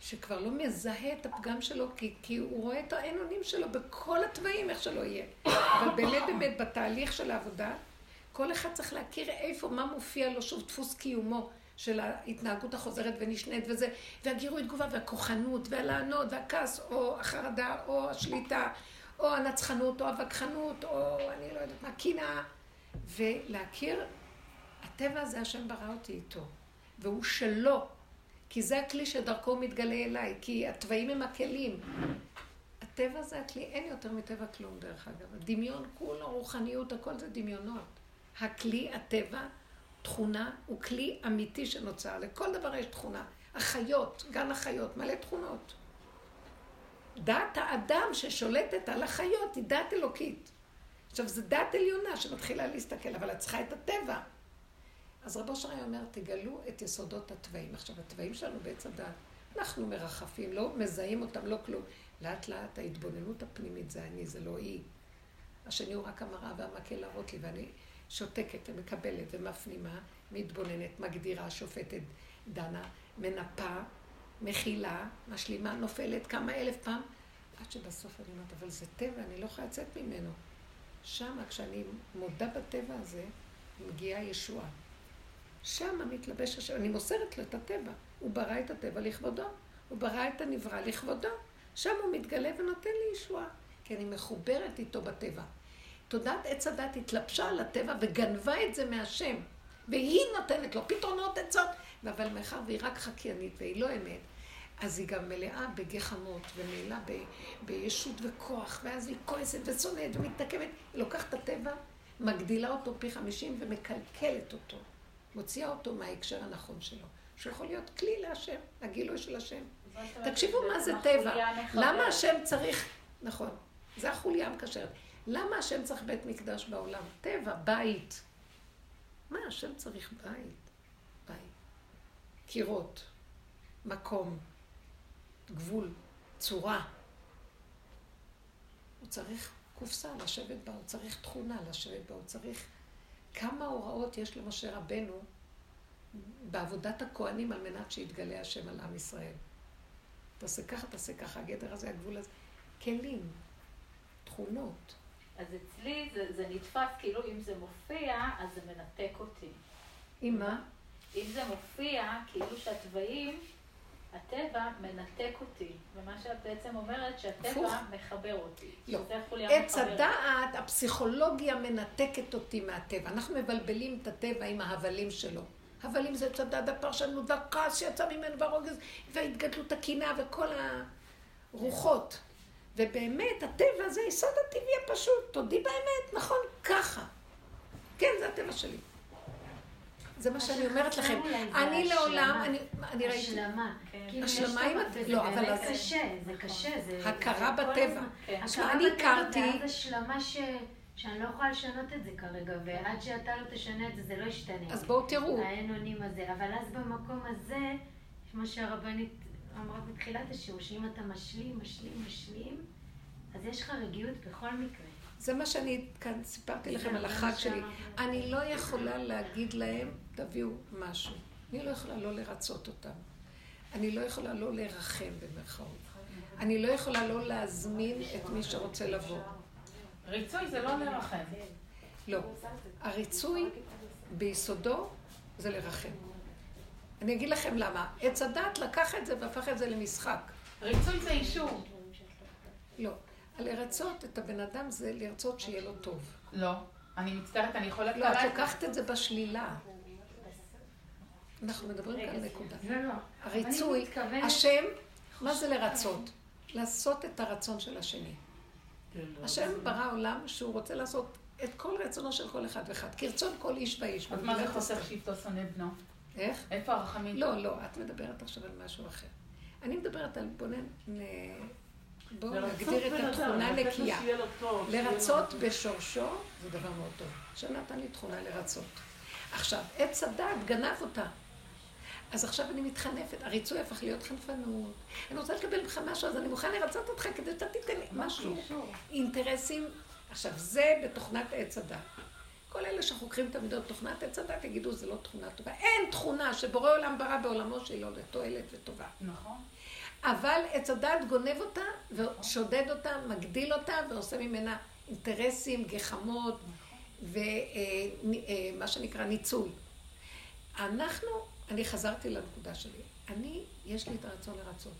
שכבר 0.00 0.40
לא 0.40 0.50
מזהה 0.50 1.12
את 1.12 1.26
הפגם 1.26 1.62
שלו, 1.62 1.86
כי, 1.96 2.14
כי 2.22 2.36
הוא 2.36 2.62
רואה 2.62 2.80
את 2.80 2.92
האין 2.92 3.18
אונים 3.18 3.44
שלו 3.44 3.68
בכל 3.68 4.24
התוואים, 4.24 4.70
איך 4.70 4.82
שלא 4.82 5.00
יהיה. 5.00 5.24
אבל 5.46 5.88
באמת, 5.96 6.22
באמת, 6.26 6.60
בתהליך 6.60 7.12
של 7.12 7.30
העבודה, 7.30 7.74
כל 8.32 8.52
אחד 8.52 8.68
צריך 8.72 8.92
להכיר 8.92 9.30
איפה, 9.30 9.68
מה 9.68 9.86
מופיע 9.86 10.30
לו, 10.30 10.42
שוב, 10.42 10.62
דפוס 10.66 10.94
קיומו, 10.94 11.50
של 11.76 12.00
ההתנהגות 12.00 12.74
החוזרת 12.74 13.14
ונשנית 13.18 13.64
וזה, 13.68 13.88
והגירוי 14.24 14.62
תגובה 14.62 14.86
והכוחנות 14.90 15.68
והלענות 15.70 16.26
והכעס 16.30 16.80
או 16.80 17.20
החרדה 17.20 17.76
או 17.86 18.10
השליטה 18.10 18.72
או 19.18 19.34
הנצחנות 19.34 20.00
או 20.00 20.08
הווכחנות 20.08 20.84
או 20.84 21.18
אני 21.30 21.54
לא 21.54 21.60
יודעת 21.60 21.82
מה, 21.82 21.92
קנאה 21.92 22.42
ולהכיר, 23.16 24.04
הטבע 24.82 25.20
הזה 25.20 25.40
השם 25.40 25.68
ברא 25.68 25.88
אותי 25.88 26.12
איתו 26.12 26.40
והוא 26.98 27.22
שלו 27.22 27.86
כי 28.48 28.62
זה 28.62 28.80
הכלי 28.80 29.06
שדרכו 29.06 29.56
מתגלה 29.56 29.94
אליי 29.94 30.34
כי 30.40 30.66
התוואים 30.66 31.10
הם 31.10 31.22
הכלים 31.22 31.80
הטבע 32.92 33.22
זה 33.22 33.40
הכלי, 33.40 33.62
אין 33.62 33.84
יותר 33.90 34.12
מטבע 34.12 34.46
כלום 34.46 34.78
דרך 34.78 35.08
אגב. 35.08 35.34
הדמיון 35.34 35.86
כולו, 35.94 36.30
רוחניות, 36.30 36.92
הכל 36.92 37.18
זה 37.18 37.28
דמיונות. 37.28 38.00
הכלי, 38.40 38.90
הטבע, 38.94 39.46
תכונה, 40.02 40.50
הוא 40.66 40.80
כלי 40.80 41.20
אמיתי 41.26 41.66
שנוצר. 41.66 42.18
לכל 42.18 42.54
דבר 42.54 42.74
יש 42.74 42.86
תכונה. 42.86 43.24
החיות, 43.54 44.24
גן 44.30 44.50
החיות, 44.50 44.96
מלא 44.96 45.14
תכונות. 45.14 45.74
דעת 47.16 47.56
האדם 47.56 48.08
ששולטת 48.12 48.88
על 48.88 49.02
החיות 49.02 49.56
היא 49.56 49.64
דעת 49.64 49.92
אלוקית. 49.92 50.50
עכשיו, 51.10 51.28
זו 51.28 51.42
דעת 51.48 51.74
עליונה 51.74 52.16
שמתחילה 52.16 52.66
להסתכל, 52.66 53.14
אבל 53.14 53.30
את 53.32 53.38
צריכה 53.38 53.60
את 53.60 53.72
הטבע. 53.72 54.20
אז 55.24 55.36
רבו 55.36 55.56
שרי 55.56 55.82
אומר, 55.82 56.04
תגלו 56.10 56.60
את 56.68 56.82
יסודות 56.82 57.30
התוואים. 57.30 57.74
עכשיו, 57.74 57.96
התוואים 58.00 58.34
שלנו 58.34 58.60
בעץ 58.62 58.86
הדעת, 58.86 59.14
אנחנו 59.56 59.86
מרחפים, 59.86 60.52
לא 60.52 60.72
מזהים 60.76 61.22
אותם, 61.22 61.46
לא 61.46 61.58
כלום. 61.66 61.82
לאט 62.22 62.48
לאט 62.48 62.78
ההתבוננות 62.78 63.42
הפנימית 63.42 63.90
זה 63.90 64.02
אני, 64.02 64.26
זה 64.26 64.40
לא 64.40 64.58
היא. 64.58 64.80
השני 65.66 65.92
הוא 65.92 66.04
רק 66.04 66.22
המראה 66.22 66.52
והמקל 66.56 66.96
להראות 66.96 67.32
לי, 67.32 67.38
ואני 67.42 67.68
שותקת 68.12 68.68
ומקבלת 68.68 69.26
ומפנימה, 69.30 69.98
מתבוננת, 70.32 71.00
מגדירה, 71.00 71.50
שופטת, 71.50 72.00
דנה, 72.52 72.88
מנפה, 73.18 73.76
מכילה, 74.42 75.08
משלימה, 75.28 75.72
נופלת 75.72 76.26
כמה 76.26 76.54
אלף 76.54 76.76
פעם, 76.76 77.00
עד 77.60 77.72
שבסוף 77.72 78.20
אני 78.20 78.28
אומרת, 78.32 78.52
אבל 78.58 78.68
זה 78.68 78.86
טבע, 78.96 79.22
אני 79.28 79.40
לא 79.40 79.44
יכולה 79.44 79.66
לצאת 79.66 79.86
ממנו. 79.96 80.30
שמה, 81.04 81.44
כשאני 81.48 81.82
מודה 82.14 82.46
בטבע 82.46 82.94
הזה, 82.94 83.24
מגיעה 83.88 84.24
ישועה. 84.24 84.68
שמה 85.62 86.04
מתלבש 86.04 86.58
השם, 86.58 86.76
אני 86.76 86.88
מוסרת 86.88 87.38
לו 87.38 87.44
את 87.44 87.54
הטבע. 87.54 87.92
הוא 88.18 88.30
ברא 88.30 88.60
את 88.60 88.70
הטבע 88.70 89.00
לכבודו, 89.00 89.46
הוא 89.88 89.98
ברא 89.98 90.28
את 90.28 90.40
הנברא 90.40 90.80
לכבודו. 90.80 91.28
שם 91.74 91.94
הוא 92.02 92.12
מתגלה 92.12 92.50
ונותן 92.58 92.90
לי 92.90 93.16
ישועה, 93.16 93.48
כי 93.84 93.96
אני 93.96 94.04
מחוברת 94.04 94.78
איתו 94.78 95.02
בטבע. 95.02 95.42
תודעת 96.12 96.46
עץ 96.46 96.66
הדת 96.66 96.96
התלבשה 96.96 97.48
על 97.48 97.60
הטבע 97.60 97.94
וגנבה 98.00 98.64
את 98.64 98.74
זה 98.74 98.90
מהשם, 98.90 99.36
והיא 99.88 100.20
נותנת 100.38 100.74
לו 100.74 100.88
פתרונות 100.88 101.38
עצות, 101.38 101.68
אבל 102.04 102.28
מאחר 102.28 102.60
והיא 102.66 102.78
רק 102.82 102.98
חקיינית 102.98 103.52
והיא 103.58 103.80
לא 103.80 103.88
אמת, 103.88 104.20
אז 104.80 104.98
היא 104.98 105.08
גם 105.08 105.28
מלאה 105.28 105.66
בגחמות 105.74 106.42
ומלאה 106.56 106.98
ב, 107.06 107.12
בישות 107.62 108.14
וכוח, 108.22 108.80
ואז 108.84 109.08
היא 109.08 109.16
כועסת 109.24 109.58
ושונאת 109.64 110.10
ומתנקמת. 110.16 110.60
היא 110.60 110.68
לוקחת 110.94 111.28
את 111.28 111.34
הטבע, 111.34 111.72
מגדילה 112.20 112.70
אותו 112.70 112.94
פי 112.98 113.10
חמישים 113.10 113.58
ומקלקלת 113.60 114.52
אותו. 114.52 114.76
מוציאה 115.34 115.68
אותו 115.68 115.94
מההקשר 115.94 116.44
הנכון 116.44 116.80
שלו, 116.80 117.06
שיכול 117.36 117.66
להיות 117.66 117.90
כלי 117.98 118.22
להשם, 118.22 118.60
הגילוי 118.82 119.18
של 119.18 119.36
השם. 119.36 119.62
תקשיבו 120.24 120.58
מה 120.72 120.80
זה 120.80 120.92
טבע. 121.02 121.52
למה 121.74 122.06
השם 122.06 122.34
צריך... 122.44 122.88
נכון, 123.22 123.50
זה 123.96 124.10
החוליה 124.10 124.46
המקשרת. 124.46 124.88
למה 125.26 125.56
השם 125.56 125.84
צריך 125.84 126.02
בית 126.02 126.26
מקדש 126.26 126.68
בעולם? 126.68 127.02
טבע, 127.20 127.54
בית. 127.54 128.22
מה 129.30 129.38
השם 129.48 129.74
צריך 129.76 130.12
בית? 130.12 130.70
בית. 131.28 131.36
קירות, 132.46 133.04
מקום, 133.84 134.38
גבול, 135.54 135.92
צורה. 136.38 136.88
הוא 139.00 139.08
צריך 139.08 139.52
קופסה 139.78 140.14
לשבת 140.24 140.56
בה, 140.64 140.72
הוא 140.72 140.82
צריך 140.86 141.20
תכונה 141.20 141.58
לשבת 141.68 142.06
בה, 142.08 142.14
הוא 142.14 142.24
צריך... 142.26 142.66
כמה 143.34 143.66
הוראות 143.66 144.18
יש 144.18 144.36
למשה 144.36 144.76
רבנו 144.76 145.20
בעבודת 146.50 147.02
הכוהנים 147.02 147.52
על 147.52 147.62
מנת 147.62 147.90
שיתגלה 147.90 148.40
השם 148.40 148.68
על 148.68 148.80
עם 148.80 148.94
ישראל. 148.94 149.32
תעשה 150.38 150.62
ככה, 150.66 150.86
תעשה 150.86 151.14
ככה, 151.14 151.40
הגדר 151.40 151.72
הזה, 151.72 151.90
הגבול 151.90 152.16
הזה. 152.16 152.30
כלים, 152.82 153.32
תכונות. 154.24 154.94
אז 155.38 155.46
אצלי 155.46 156.08
זה, 156.14 156.26
זה 156.36 156.46
נתפס, 156.50 156.88
כאילו 156.98 157.20
אם 157.28 157.40
זה 157.40 157.54
מופיע, 157.60 158.14
אז 158.38 158.48
זה 158.54 158.60
מנתק 158.66 159.20
אותי. 159.20 159.48
עם 160.20 160.38
מה? 160.38 160.60
אם 161.16 161.24
זה 161.32 161.44
מופיע, 161.44 162.18
כאילו 162.32 162.56
שהתוואים, 162.56 163.40
הטבע 164.14 164.68
מנתק 164.80 165.34
אותי. 165.40 165.72
ומה 165.94 166.14
שאת 166.22 166.42
בעצם 166.42 166.76
אומרת, 166.76 167.18
שהטבע 167.18 167.50
הפוך. 167.50 167.72
מחבר 167.90 168.34
אותי. 168.34 168.70
לא. 168.88 169.00
עץ 169.48 169.78
הדעת, 169.78 170.54
הפסיכולוגיה 170.54 171.54
מנתקת 171.54 172.34
אותי 172.34 172.60
מהטבע. 172.60 173.10
אנחנו 173.10 173.34
מבלבלים 173.34 173.98
את 174.02 174.06
הטבע 174.06 174.44
עם 174.44 174.60
ההבלים 174.60 175.10
שלו. 175.10 175.42
אבל 175.84 176.06
אם 176.06 176.14
זה 176.14 176.32
צדד 176.32 176.68
הפרשנות 176.68 177.30
והכעס 177.30 177.78
שיצא 177.78 178.08
ממנו 178.08 178.38
והרוגז 178.38 178.76
וההתגדלות 179.12 179.72
הקנאה 179.72 180.12
וכל 180.18 180.46
הרוחות. 181.52 182.18
ובאמת, 182.76 183.42
הטבע 183.42 183.88
זה 183.88 184.00
יסוד 184.08 184.30
הטבעי 184.46 184.72
הפשוט. 184.84 185.32
תודי 185.32 185.60
באמת, 185.60 186.14
נכון, 186.14 186.38
ככה. 186.64 187.04
כן, 187.98 188.10
זה 188.20 188.28
הטבע 188.28 188.52
שלי. 188.52 188.76
זה 190.18 190.30
מה 190.30 190.40
שאני 190.40 190.66
אומרת 190.66 190.96
לכם. 190.96 191.20
אני 191.54 191.84
לעולם, 191.84 192.42
אני 192.92 193.06
ראיתי... 193.06 193.18
השלמה. 193.18 193.74
כאילו, 194.08 194.24
השלמה 194.24 194.60
עם 194.60 194.78
הטבע. 194.78 195.08
לא, 195.08 195.28
אבל... 195.28 195.56
זה 195.56 195.72
קשה, 195.72 196.08
זה 196.26 196.32
קשה. 196.38 196.70
הכרה 197.04 197.50
בטבע. 197.50 198.02
אני 198.58 198.86
הכרתי... 198.86 199.40
ואז 199.40 199.70
השלמה 199.70 200.20
ש... 200.20 200.36
שאני 200.96 201.18
לא 201.18 201.28
יכולה 201.28 201.50
לשנות 201.50 201.92
את 201.96 202.04
זה 202.04 202.10
כרגע, 202.16 202.52
ועד 202.64 203.02
שאתה 203.02 203.36
לא 203.36 203.54
תשנה 203.54 203.88
את 203.88 203.96
זה, 203.96 204.02
זה 204.02 204.16
לא 204.16 204.24
ישתנה. 204.24 204.72
אז 204.72 204.84
בואו 204.84 205.06
תראו. 205.06 205.38
האין 205.42 205.74
אונים 205.74 206.02
הזה. 206.02 206.32
אבל 206.32 206.52
אז 206.60 206.72
במקום 206.72 207.22
הזה, 207.26 207.72
כמו 208.32 208.46
שהרבנית 208.46 209.12
אמרה 209.60 209.80
בתחילת 209.80 210.30
השיעור, 210.30 210.60
שאם 210.60 210.86
אתה 210.86 211.02
משלים, 211.02 211.58
משלים, 211.62 212.04
משלים, 212.06 212.60
אז 213.34 213.44
יש 213.44 213.62
לך 213.62 213.70
רגיעות 213.70 214.16
בכל 214.28 214.52
מקרה. 214.56 214.86
זה 215.18 215.34
מה 215.34 215.46
שאני 215.46 215.84
כאן 216.00 216.24
סיפרתי 216.24 216.70
לכם 216.70 216.96
על 216.96 217.04
החג 217.04 217.32
שלי. 217.36 217.60
אני 217.98 218.30
לא 218.30 218.44
יכולה 218.44 218.98
להגיד 218.98 219.54
להם, 219.54 219.90
תביאו 220.14 220.48
משהו. 220.78 221.14
אני 221.52 221.64
לא 221.64 221.70
יכולה 221.70 221.96
לא 221.96 222.14
לרצות 222.14 222.68
אותם. 222.68 222.90
אני 223.74 223.90
לא 223.90 224.00
יכולה 224.00 224.34
לא 224.34 224.54
לרחם 224.54 225.10
במרכאות. 225.20 225.76
אני 226.38 226.62
לא 226.62 226.68
יכולה 226.68 227.06
לא 227.06 227.26
להזמין 227.26 228.02
את 228.16 228.30
מי 228.30 228.42
שרוצה 228.42 228.86
לבוא. 228.86 229.18
ריצוי 230.06 230.50
זה 230.50 230.62
לא 230.62 230.76
לרחם. 230.76 231.24
לא. 232.08 232.20
הריצוי 232.80 233.50
ביסודו 234.18 234.88
זה 235.38 235.50
לרחם. 235.50 236.11
אני 237.02 237.14
אגיד 237.14 237.28
לכם 237.28 237.56
למה. 237.56 237.86
עץ 238.00 238.22
הדת 238.22 238.58
לקח 238.58 238.94
את 238.94 239.06
זה 239.06 239.14
והפך 239.20 239.48
את 239.48 239.58
זה 239.58 239.70
למשחק. 239.70 240.20
ריצוי 240.62 241.00
זה 241.00 241.10
אישור. 241.10 241.64
לא. 242.78 242.90
לרצות 243.38 244.04
את 244.04 244.18
הבן 244.18 244.40
אדם 244.40 244.70
זה 244.70 244.92
לרצות 244.92 245.40
שיהיה 245.40 245.62
לו 245.62 245.74
טוב. 245.74 246.00
לא. 246.32 246.52
אני 246.98 247.12
מצטערת, 247.12 247.56
אני 247.56 247.66
יכולה... 247.66 247.96
לא, 247.96 248.12
את 248.12 248.16
לוקחת 248.24 248.64
את 248.64 248.74
זה 248.74 248.82
בשלילה. 248.82 249.54
אנחנו 251.42 251.68
מדברים 251.68 252.06
כאן 252.06 252.14
על 252.14 252.24
נקודה. 252.24 252.56
לא, 252.68 252.82
לא. 252.82 252.94
הריצוי, 253.22 253.86
השם, 254.22 254.64
מה 255.20 255.34
זה 255.34 255.48
לרצות? 255.48 256.10
לעשות 256.54 257.04
את 257.04 257.20
הרצון 257.20 257.60
של 257.60 257.78
השני. 257.78 258.14
כן, 258.92 259.00
לא, 259.20 259.24
השם 259.24 259.50
ברא 259.62 259.92
עולם 259.92 260.20
שהוא 260.26 260.52
רוצה 260.52 260.74
לעשות 260.74 261.18
את 261.44 261.50
כל 261.56 261.76
רצונו 261.84 262.12
של 262.12 262.28
כל 262.28 262.46
אחד 262.46 262.62
ואחד, 262.66 262.94
כרצון 262.94 263.32
כל 263.38 263.56
איש 263.56 263.80
ואיש. 263.80 264.12
אז 264.12 264.18
מה 264.22 264.38
זה 264.38 264.52
חוסר 264.52 264.82
שבטו 264.82 265.14
שונא 265.16 265.42
בנו? 265.56 265.68
איך? 266.16 266.38
איפה 266.50 266.72
הרחמים? 266.72 267.16
לא, 267.16 267.36
לא, 267.36 267.54
את 267.64 267.76
מדברת 267.76 268.22
עכשיו 268.22 268.44
על 268.44 268.50
משהו 268.64 268.86
אחר. 268.86 269.06
אני 269.62 269.76
מדברת 269.76 270.16
על 270.16 270.26
בוא 270.36 270.46
בואו 272.20 272.46
נגדיר 272.46 272.86
את 272.86 273.04
התכונה 273.04 273.52
נקייה. 273.52 273.98
לרצות 274.68 275.34
בשורשו 275.34 276.06
זה 276.42 276.50
דבר 276.50 276.70
מאוד 276.70 276.90
טוב. 276.98 277.08
השם 277.34 277.52
נתן 277.52 277.78
לי 277.78 277.88
תכונה 277.88 278.22
לרצות. 278.22 278.64
עכשיו, 279.32 279.60
עץ 279.78 280.02
הדעת 280.02 280.44
גנב 280.46 280.76
אותה. 280.80 281.04
אז 282.12 282.24
עכשיו 282.24 282.46
אני 282.50 282.60
מתחנפת, 282.60 283.22
הריצוי 283.22 283.60
הפך 283.60 283.82
להיות 283.82 284.02
חנפנות. 284.02 284.74
אני 285.10 285.18
רוצה 285.18 285.34
לקבל 285.34 285.60
ממך 285.60 285.80
משהו, 285.90 286.08
אז 286.08 286.16
אני 286.16 286.28
מוכן 286.28 286.52
לרצות 286.52 286.88
אותך 286.88 287.08
כדי 287.16 287.30
שאתה 287.30 287.46
תיתן 287.46 287.80
לי 287.80 287.86
משהו. 287.92 288.36
אינטרסים. 288.90 289.66
עכשיו, 290.10 290.32
זה 290.36 290.74
בתוכנת 290.84 291.26
עץ 291.32 291.58
הדת. 291.58 291.76
כל 292.52 292.64
אלה 292.64 292.82
שחוקרים 292.82 293.30
את 293.30 293.36
המידות 293.36 293.66
תוכנת 293.66 294.02
עץ 294.02 294.18
הדת 294.18 294.44
יגידו, 294.44 294.72
זה 294.72 294.86
לא 294.86 294.96
תכונה 295.02 295.30
טובה. 295.30 295.52
אין 295.52 295.90
תכונה 295.90 296.34
שבורא 296.34 296.70
עולם 296.70 296.98
ברא 296.98 297.16
בעולמו 297.16 297.66
שהיא 297.66 297.82
לא 297.82 297.92
לתועלת 297.92 298.44
וטובה. 298.52 298.86
נכון. 299.00 299.36
אבל 300.02 300.40
עץ 300.52 300.70
הדת 300.70 301.04
גונב 301.08 301.40
אותה, 301.40 301.60
ושודד 301.90 302.70
אותה, 302.70 302.90
מגדיל 303.08 303.52
אותה, 303.52 303.74
ועושה 303.90 304.18
ממנה 304.18 304.56
אינטרסים, 304.88 305.64
גחמות, 305.64 306.40
ומה 307.02 307.16
אה, 308.28 308.60
אה, 308.60 308.66
שנקרא 308.66 309.04
ניצול. 309.04 309.48
אנחנו 310.58 311.08
אני 311.50 311.64
חזרתי 311.64 312.10
לנקודה 312.10 312.54
שלי. 312.54 312.82
אני, 313.08 313.42
יש 313.66 313.88
לי 313.88 313.94
את 314.00 314.04
הרצון 314.04 314.34
לרצות. 314.38 314.72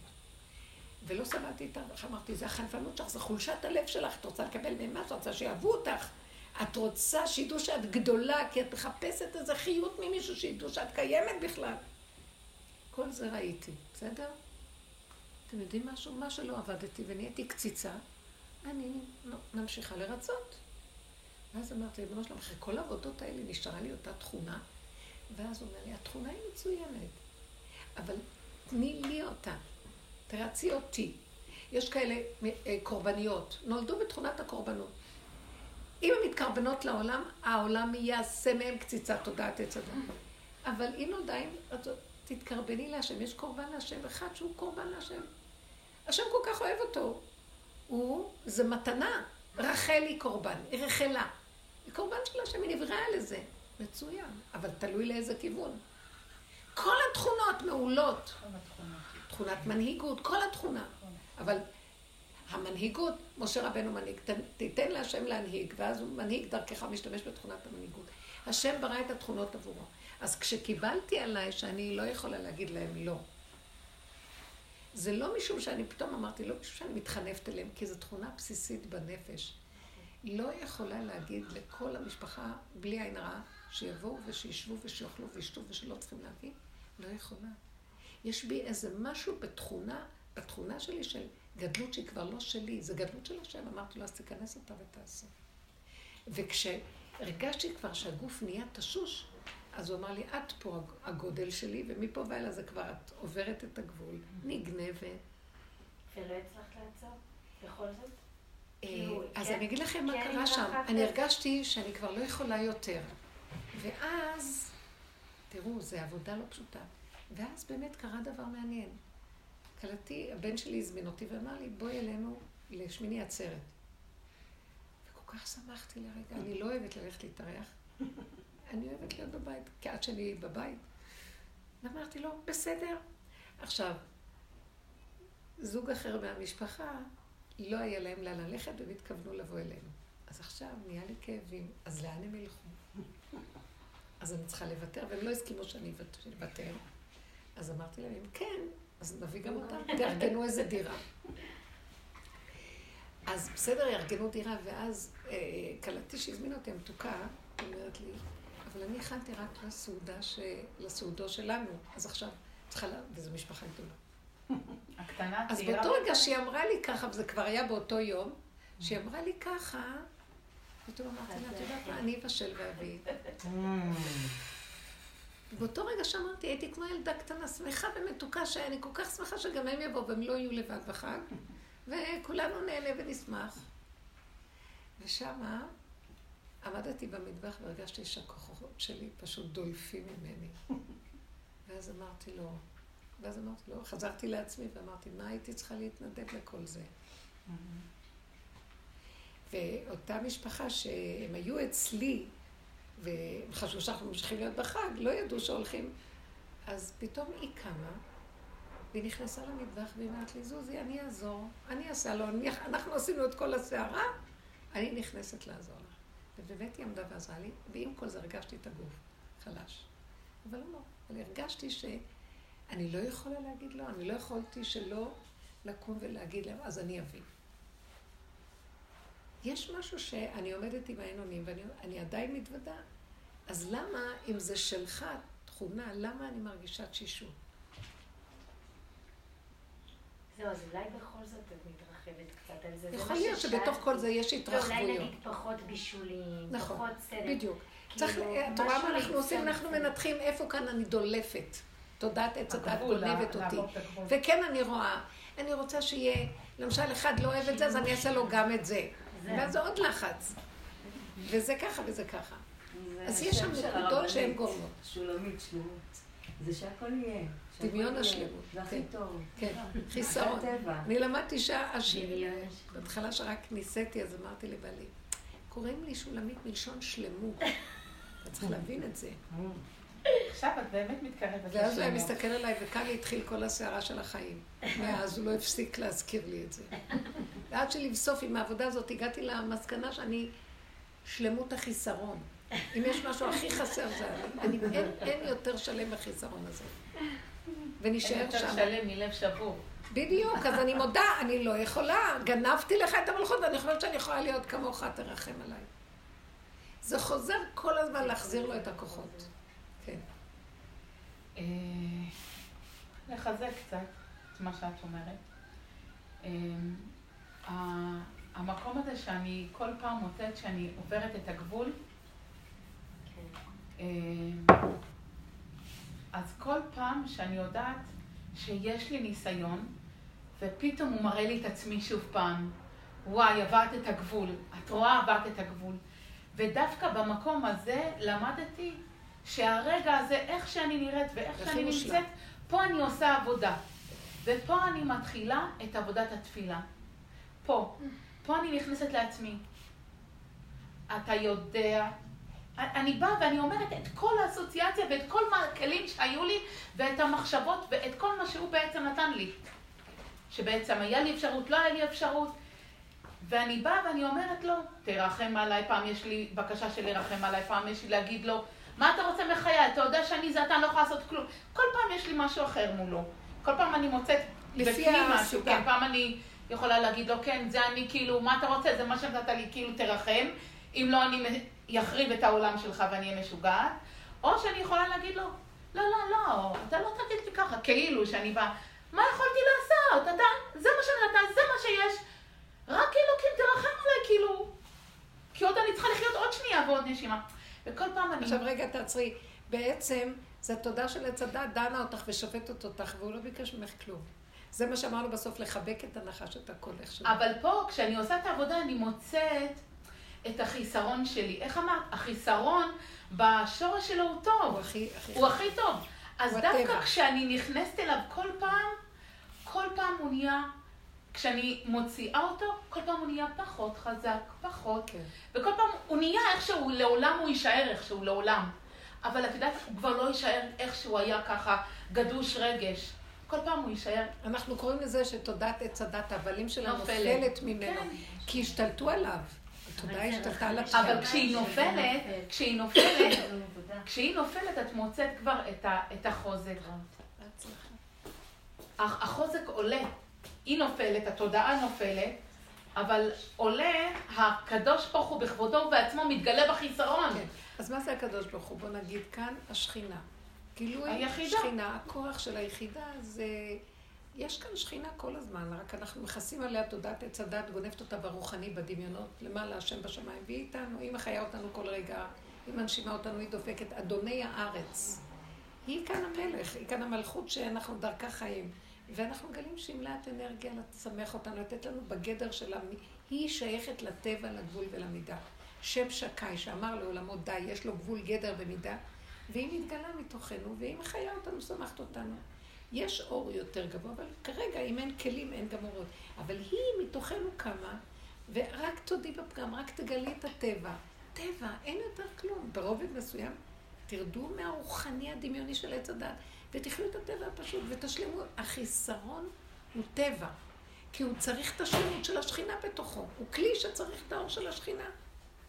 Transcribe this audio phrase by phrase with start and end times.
[1.06, 4.74] ולא סבלתי את איך אמרתי, זה החנפנות שלך, זה חולשת הלב שלך, את רוצה לקבל
[4.92, 6.08] משהו, את רוצה שיאהבו אותך.
[6.62, 11.74] את רוצה שידעו שאת גדולה, כי את מחפשת איזה חיות ממישהו שידעו שאת קיימת בכלל.
[12.90, 14.28] כל זה ראיתי, בסדר?
[15.48, 16.12] אתם יודעים משהו?
[16.14, 17.92] מה שלא עבדתי ונהייתי קציצה,
[18.66, 18.90] אני
[19.54, 20.54] ממשיכה לרצות.
[21.54, 24.58] ואז אמרתי, ריבונו שלום, אחרי כל העבודות האלה נשארה לי אותה תכונה,
[25.36, 27.10] ואז הוא אומר לי, התכונה היא מצוינת,
[27.96, 28.14] אבל
[28.70, 29.56] תני לי אותה,
[30.26, 31.12] תרצי אותי.
[31.72, 32.14] יש כאלה
[32.44, 34.90] אה, קורבניות, נולדו בתכונת הקורבנות.
[36.02, 40.06] אם הן מתקרבנות לעולם, העולם יעשה מהם קציצת תודעת עץ אדם.
[40.66, 41.34] אבל אם נולדה,
[42.24, 45.20] תתקרבני להשם, יש קורבן להשם, אחד שהוא קורבן להשם.
[46.06, 47.20] השם כל כך אוהב אותו.
[47.88, 49.24] הוא, זה מתנה.
[49.58, 51.26] רחל היא קורבן, היא רחלה.
[51.86, 53.38] היא קורבן של השם, היא נבראה לזה.
[53.80, 55.78] מצוין, אבל תלוי לאיזה כיוון.
[56.74, 58.34] כל התכונות מעולות.
[59.28, 60.84] תכונת מנהיגות, כל התכונה.
[61.38, 61.58] אבל
[62.52, 64.16] המנהיגות, משה רבנו מנהיג,
[64.56, 68.06] תיתן להשם להנהיג, ואז הוא מנהיג דרכך משתמש בתכונת המנהיגות.
[68.46, 69.84] השם ברא את התכונות עבורו.
[70.20, 73.16] אז כשקיבלתי עליי שאני לא יכולה להגיד להם לא,
[74.94, 78.86] זה לא משום שאני פתאום אמרתי, לא משום שאני מתחנפת אליהם, כי זו תכונה בסיסית
[78.86, 79.54] בנפש.
[80.24, 86.50] לא יכולה להגיד לכל המשפחה, בלי עין רעה, שיבואו ושישבו ושיאכלו וישתו ושלא צריכים להביא,
[86.98, 87.48] לא יכולה.
[88.24, 90.06] יש בי איזה משהו בתכונה,
[90.36, 91.26] בתכונה שלי של
[91.56, 93.68] גדלות שהיא כבר לא שלי, זה גדלות של השם.
[93.72, 95.26] אמרתי לו, אז תיכנס אותה ותעשה.
[96.28, 99.26] וכשהרגשתי כבר שהגוף נהיה תשוש,
[99.72, 103.78] אז הוא אמר לי, את פה הגודל שלי, ומפה ואלה זה כבר, את עוברת את
[103.78, 105.02] הגבול, נגנבת.
[106.16, 107.16] ולא הצלחת לעצור?
[107.64, 108.10] בכל זאת?
[108.84, 110.70] אה, כאילו, אז כן, אני אגיד לכם מה כן, קרה שם.
[110.88, 113.00] אני הרגשתי שאני כבר לא יכולה יותר.
[113.80, 114.70] ואז,
[115.48, 116.78] תראו, זו עבודה לא פשוטה.
[117.36, 118.88] ואז באמת קרה דבר מעניין.
[119.82, 122.40] כלתי, הבן שלי הזמין אותי ואמר לי, בואי אלינו
[122.70, 123.58] לשמיני עצרת.
[125.10, 127.66] וכל כך שמחתי לרגע, אני לא אוהבת ללכת להתארח.
[128.70, 130.78] אני אוהבת להיות בבית, כי עד שאני בבית.
[131.82, 132.96] ואמרתי לו, בסדר.
[133.60, 133.94] עכשיו,
[135.58, 136.98] זוג אחר מהמשפחה,
[137.58, 139.88] לא היה להם לאן ללכת והם התכוונו לבוא אלינו.
[140.26, 142.68] אז עכשיו נהיה לי כאבים, אז לאן הם ילכו?
[144.20, 145.92] אז אני צריכה לוותר, והם לא הסכימו שאני
[146.26, 146.74] אוותר.
[147.56, 148.60] אז אמרתי להם, כן,
[149.02, 150.94] אז נביא גם אותם, תארגנו איזה דירה.
[153.26, 155.36] אז בסדר, יארגנו דירה, ואז אה,
[155.84, 157.12] כלתי שהזמינה אותי, המתוקה,
[157.62, 158.12] אומרת לי,
[158.72, 160.38] אבל אני הכנתי רק לסעודה, ש...
[160.80, 162.28] לסעודו שלנו, אז עכשיו
[162.68, 163.00] צריכה לה...
[163.14, 163.94] וזו משפחה גדולה.
[164.98, 168.32] הקטנה, אז באותו רגע שהיא אמרה לי ככה, וזה כבר היה באותו יום,
[168.80, 169.82] שהיא אמרה לי ככה,
[170.86, 172.98] פתאום אמרתי לה, את יודעת מה, אני אבשל ואביא.
[175.58, 179.80] באותו רגע שאמרתי, הייתי כמו ילדה קטנה, שמחה ומתוקה, שאני כל כך שמחה שגם הם
[179.80, 181.18] יבואו והם לא יהיו לבד בחג,
[181.88, 183.58] וכולנו נהנה ונשמח.
[185.04, 185.66] ושמה
[186.64, 190.78] עמדתי במטבח והרגשתי שהכוחות שלי פשוט דולפים ממני.
[191.68, 192.52] ואז אמרתי לו,
[193.20, 196.82] ואז אמרתי לו, חזרתי לעצמי ואמרתי, מה הייתי צריכה להתנדב לכל זה?
[199.52, 202.26] ואותה משפחה שהם היו אצלי,
[203.02, 205.92] והם חשבו שאנחנו ממשיכים להיות בחג, לא ידעו שהולכים.
[206.66, 207.90] אז פתאום היא קמה,
[208.92, 212.24] והיא נכנסה למטבח והיא אמרת לי, זוזי, אני אעזור, אני אעשה לו,
[212.66, 214.04] אנחנו עשינו את כל הסערה,
[214.74, 215.96] אני נכנסת לעזור לך.
[216.38, 218.92] ובאמת היא עמדה ועזרה לי, ועם כל זה הרגשתי את הגוף
[219.44, 219.84] חלש.
[220.50, 220.78] אבל לא,
[221.10, 225.14] אבל הרגשתי שאני לא יכולה להגיד לא, אני לא יכולתי שלא
[225.64, 227.20] לקום ולהגיד להם, אז אני אביא.
[229.44, 232.74] יש משהו שאני עומדת עם העין אונים ואני עדיין מתוודה.
[233.48, 233.98] אז למה,
[234.28, 235.04] אם זה שלך,
[235.44, 237.32] תכונה, למה אני מרגישה תשישות?
[240.36, 242.88] זהו, אז אולי בכל זאת את מתרחבת קצת על זה.
[242.92, 244.80] יכול להיות שבתוך כל זה יש התרחבויות.
[244.80, 247.20] אולי נגיד פחות בישולים, נכון, פחות סדר.
[247.28, 247.58] בדיוק.
[247.96, 249.42] צריך, את רואה מה אנחנו עושים?
[249.42, 251.56] אנחנו מנתחים איפה כאן אני דולפת.
[251.98, 253.56] תודעת עץ הדת גונבת אותי.
[254.08, 255.00] וכן אני רואה,
[255.38, 256.28] אני רוצה שיהיה,
[256.58, 258.88] למשל אחד לא אוהב את זה, אז אני אעשה לו גם את זה.
[259.24, 260.34] ואז זה עוד לחץ.
[261.30, 262.36] וזה ככה וזה ככה.
[263.06, 264.70] אז יש שם נקודות שהן גורמות.
[264.84, 266.00] שולמית, שלמות.
[266.46, 267.24] זה שהכל יהיה.
[267.60, 268.44] דמיון השלמות.
[268.54, 269.22] זה הכי טוב.
[269.36, 269.52] כן,
[269.90, 270.40] חיסרון.
[270.86, 272.32] אני למדתי שהשיר,
[272.72, 274.86] בהתחלה שרק ניסיתי, אז אמרתי לבעלי,
[275.48, 277.36] קוראים לי שולמית מלשון שלמות.
[278.22, 279.10] אתה צריך להבין את זה.
[280.30, 284.40] עכשיו את באמת מתקרבת ואז הוא היה מסתכל עליי, וכאן התחיל כל הסערה של החיים.
[284.80, 286.62] מאז הוא לא הפסיק להזכיר לי את זה.
[287.52, 290.28] ועד שלבסוף עם העבודה הזאת הגעתי למסקנה שאני
[291.06, 292.18] שלמות החיסרון.
[292.52, 294.08] אם יש משהו הכי חסר זה
[294.40, 294.58] אני.
[294.58, 296.64] אני אין, אין יותר שלם בחיסרון הזה.
[297.80, 298.56] ונשאר אין יותר שם.
[298.56, 299.58] שלם מלב שבור.
[299.92, 304.20] בדיוק, אז אני מודה, אני לא יכולה, גנבתי לך את המלכות ואני חושבת שאני יכולה
[304.20, 305.58] להיות כמוך, תרחם עליי.
[306.82, 309.24] זה חוזר כל הזמן להחזיר לו את הכוחות.
[309.86, 309.98] כן.
[311.38, 311.44] אה,
[313.08, 313.78] לחזק קצת
[314.34, 315.18] את מה שאת אומרת.
[318.34, 321.72] המקום הזה שאני כל פעם מוצאת שאני עוברת את הגבול,
[323.80, 323.86] אה,
[326.12, 327.76] אז כל פעם שאני יודעת
[328.34, 329.66] שיש לי ניסיון,
[330.40, 332.50] ופתאום הוא מראה לי את עצמי שוב פעם,
[333.06, 334.28] וואי, עברת את הגבול,
[334.58, 335.74] את רואה, עברת את הגבול.
[336.36, 338.72] ודווקא במקום הזה למדתי
[339.24, 341.64] שהרגע הזה, איך שאני נראית ואיך שאני.
[341.64, 342.04] נמצאת,
[342.48, 343.56] פה אני עושה עבודה.
[344.24, 346.60] ופה אני מתחילה את עבודת התפילה.
[347.46, 347.76] פה.
[348.26, 349.34] פה אני נכנסת לעצמי.
[350.96, 351.88] אתה יודע,
[352.58, 356.38] אני באה ואני אומרת את כל האסוציאציה ואת כל הכלים שהיו לי
[356.76, 359.30] ואת המחשבות ואת כל מה שהוא בעצם נתן לי.
[360.30, 362.36] שבעצם היה לי אפשרות, לא היה לי אפשרות.
[363.28, 364.54] ואני באה ואני אומרת לו,
[364.84, 368.44] תרחם עליי, פעם יש לי בקשה של לרחם עליי, פעם יש לי להגיד לו,
[368.78, 369.72] מה אתה רוצה מחיי?
[369.72, 371.26] אתה יודע שאני זה אתה, לא יכולה לעשות כלום.
[371.52, 373.04] כל פעם יש לי משהו אחר מולו.
[373.42, 374.20] כל פעם אני מוצאת
[374.56, 375.40] בפנים משהו.
[375.44, 376.16] כן, פעם אני
[376.50, 378.76] יכולה להגיד לו, כן, זה אני כאילו, מה אתה רוצה?
[378.76, 380.26] זה מה שנתת לי, כאילו, תרחם.
[380.74, 383.72] אם לא, אני יחריב את העולם שלך ואני אהיה משוגעת.
[384.24, 385.24] או שאני יכולה להגיד לו,
[385.74, 388.54] לא, לא, לא, אתה לא תגיד לי ככה, כאילו שאני באה,
[388.92, 390.08] מה יכולתי לעשות?
[390.14, 390.22] אתה,
[390.54, 392.00] זה מה שנתת, זה מה שיש.
[392.68, 394.46] רק אלוקים תרחם עליי, כאילו.
[395.34, 397.20] כי עוד אני צריכה לחיות עוד שנייה ועוד נשימה.
[397.66, 398.22] וכל פעם אני...
[398.22, 399.14] עכשיו רגע תעצרי.
[399.50, 404.00] בעצם, זה התודה של עץ הדת דנה אותך ושופטת אותך, והוא לא ביקש ממך כלום.
[404.52, 407.08] זה מה שאמרנו בסוף, לחבק את הנחש, את הכל איך שלו.
[407.08, 409.60] אבל פה, כשאני עושה את העבודה, אני מוצאת
[410.26, 411.38] את החיסרון שלי.
[411.42, 411.82] איך אמרת?
[411.92, 412.72] החיסרון
[413.12, 414.52] בשורש שלו הוא טוב.
[414.52, 415.12] הוא הכי, הכי...
[415.14, 415.76] הוא הכי טוב.
[416.18, 416.80] אז דווקא.
[416.80, 418.68] כשאני נכנסת אליו כל פעם,
[419.44, 420.42] כל פעם הוא נהיה,
[421.14, 424.90] כשאני מוציאה אותו, כל פעם הוא נהיה פחות חזק, פחות.
[424.90, 425.02] כן.
[425.34, 428.50] וכל פעם הוא נהיה איכשהו, לעולם הוא יישאר איכשהו, לעולם.
[429.04, 431.62] אבל את יודעת, הוא כבר לא יישאר איך שהוא היה ככה,
[431.92, 432.92] גדוש רגש.
[433.32, 434.04] כל פעם הוא יישאר.
[434.24, 436.96] אנחנו קוראים לזה שתודעת עץ הדת, ההבלים שלה נופלת.
[437.20, 437.80] נופלת ממנו.
[437.80, 437.88] כן.
[438.26, 439.18] כי השתלטו עליו.
[439.78, 440.58] התודעה השתלטה על.
[440.58, 440.80] עצמה.
[440.80, 443.18] אבל כשהיא נופלת, כשהיא נופלת,
[443.86, 445.40] כשהיא נופלת, את מוצאת כבר
[445.92, 446.56] את, החוזק.
[448.78, 449.80] הח- החוזק עולה.
[450.46, 452.10] היא נופלת, התודעה נופלת,
[452.76, 457.10] אבל עולה, הקדוש ברוך הוא בכבודו ובעצמו מתגלה בחיסרון.
[457.14, 457.24] כן.
[457.58, 458.58] אז מה זה הקדוש ברוך הוא?
[458.58, 459.96] בוא נגיד כאן השכינה.
[460.56, 461.36] גילוי היחידה.
[461.38, 463.26] שכינה, הכוח של היחידה זה...
[464.16, 468.50] יש כאן שכינה כל הזמן, רק אנחנו מכסים עליה תודעת עץ הדת, גונבת אותה ברוחני,
[468.50, 472.06] בדמיונות, למעלה השם בשמיים, והיא איתנו, היא מחיה אותנו כל רגע,
[472.46, 475.00] היא מנשימה אותנו, היא דופקת, אדוני הארץ.
[475.66, 478.50] היא כאן המלך, היא כאן המלכות שאנחנו דרכה חיים.
[478.94, 482.60] ואנחנו מגלים שהיא מלאת אנרגיה לשמח אותנו, לתת לנו בגדר שלה,
[483.10, 485.16] היא שייכת לטבע, לגבול ולמידה.
[485.62, 488.76] שם שקאי שאמר לעולמו די, יש לו גבול גדר ומידה,
[489.30, 492.14] והיא מתגלה מתוכנו, והיא מחיה אותנו, שמחת אותנו.
[492.72, 495.86] יש אור יותר גבוה, אבל כרגע אם אין כלים אין גם אורות.
[496.18, 497.78] אבל היא מתוכנו קמה,
[498.32, 500.74] ורק תודי בפגם, רק תגלי את הטבע.
[501.14, 502.50] טבע, אין יותר כלום.
[502.52, 503.32] ברובד מסוים,
[503.86, 506.14] תרדו מהרוחני הדמיוני של עץ הדת,
[506.52, 508.22] ותחיו את הטבע הפשוט, ותשלימו.
[508.36, 509.28] החיסרון
[509.74, 510.28] הוא טבע,
[510.92, 513.06] כי הוא צריך את השלמות של השכינה בתוכו.
[513.18, 514.90] הוא כלי שצריך את האור של השכינה.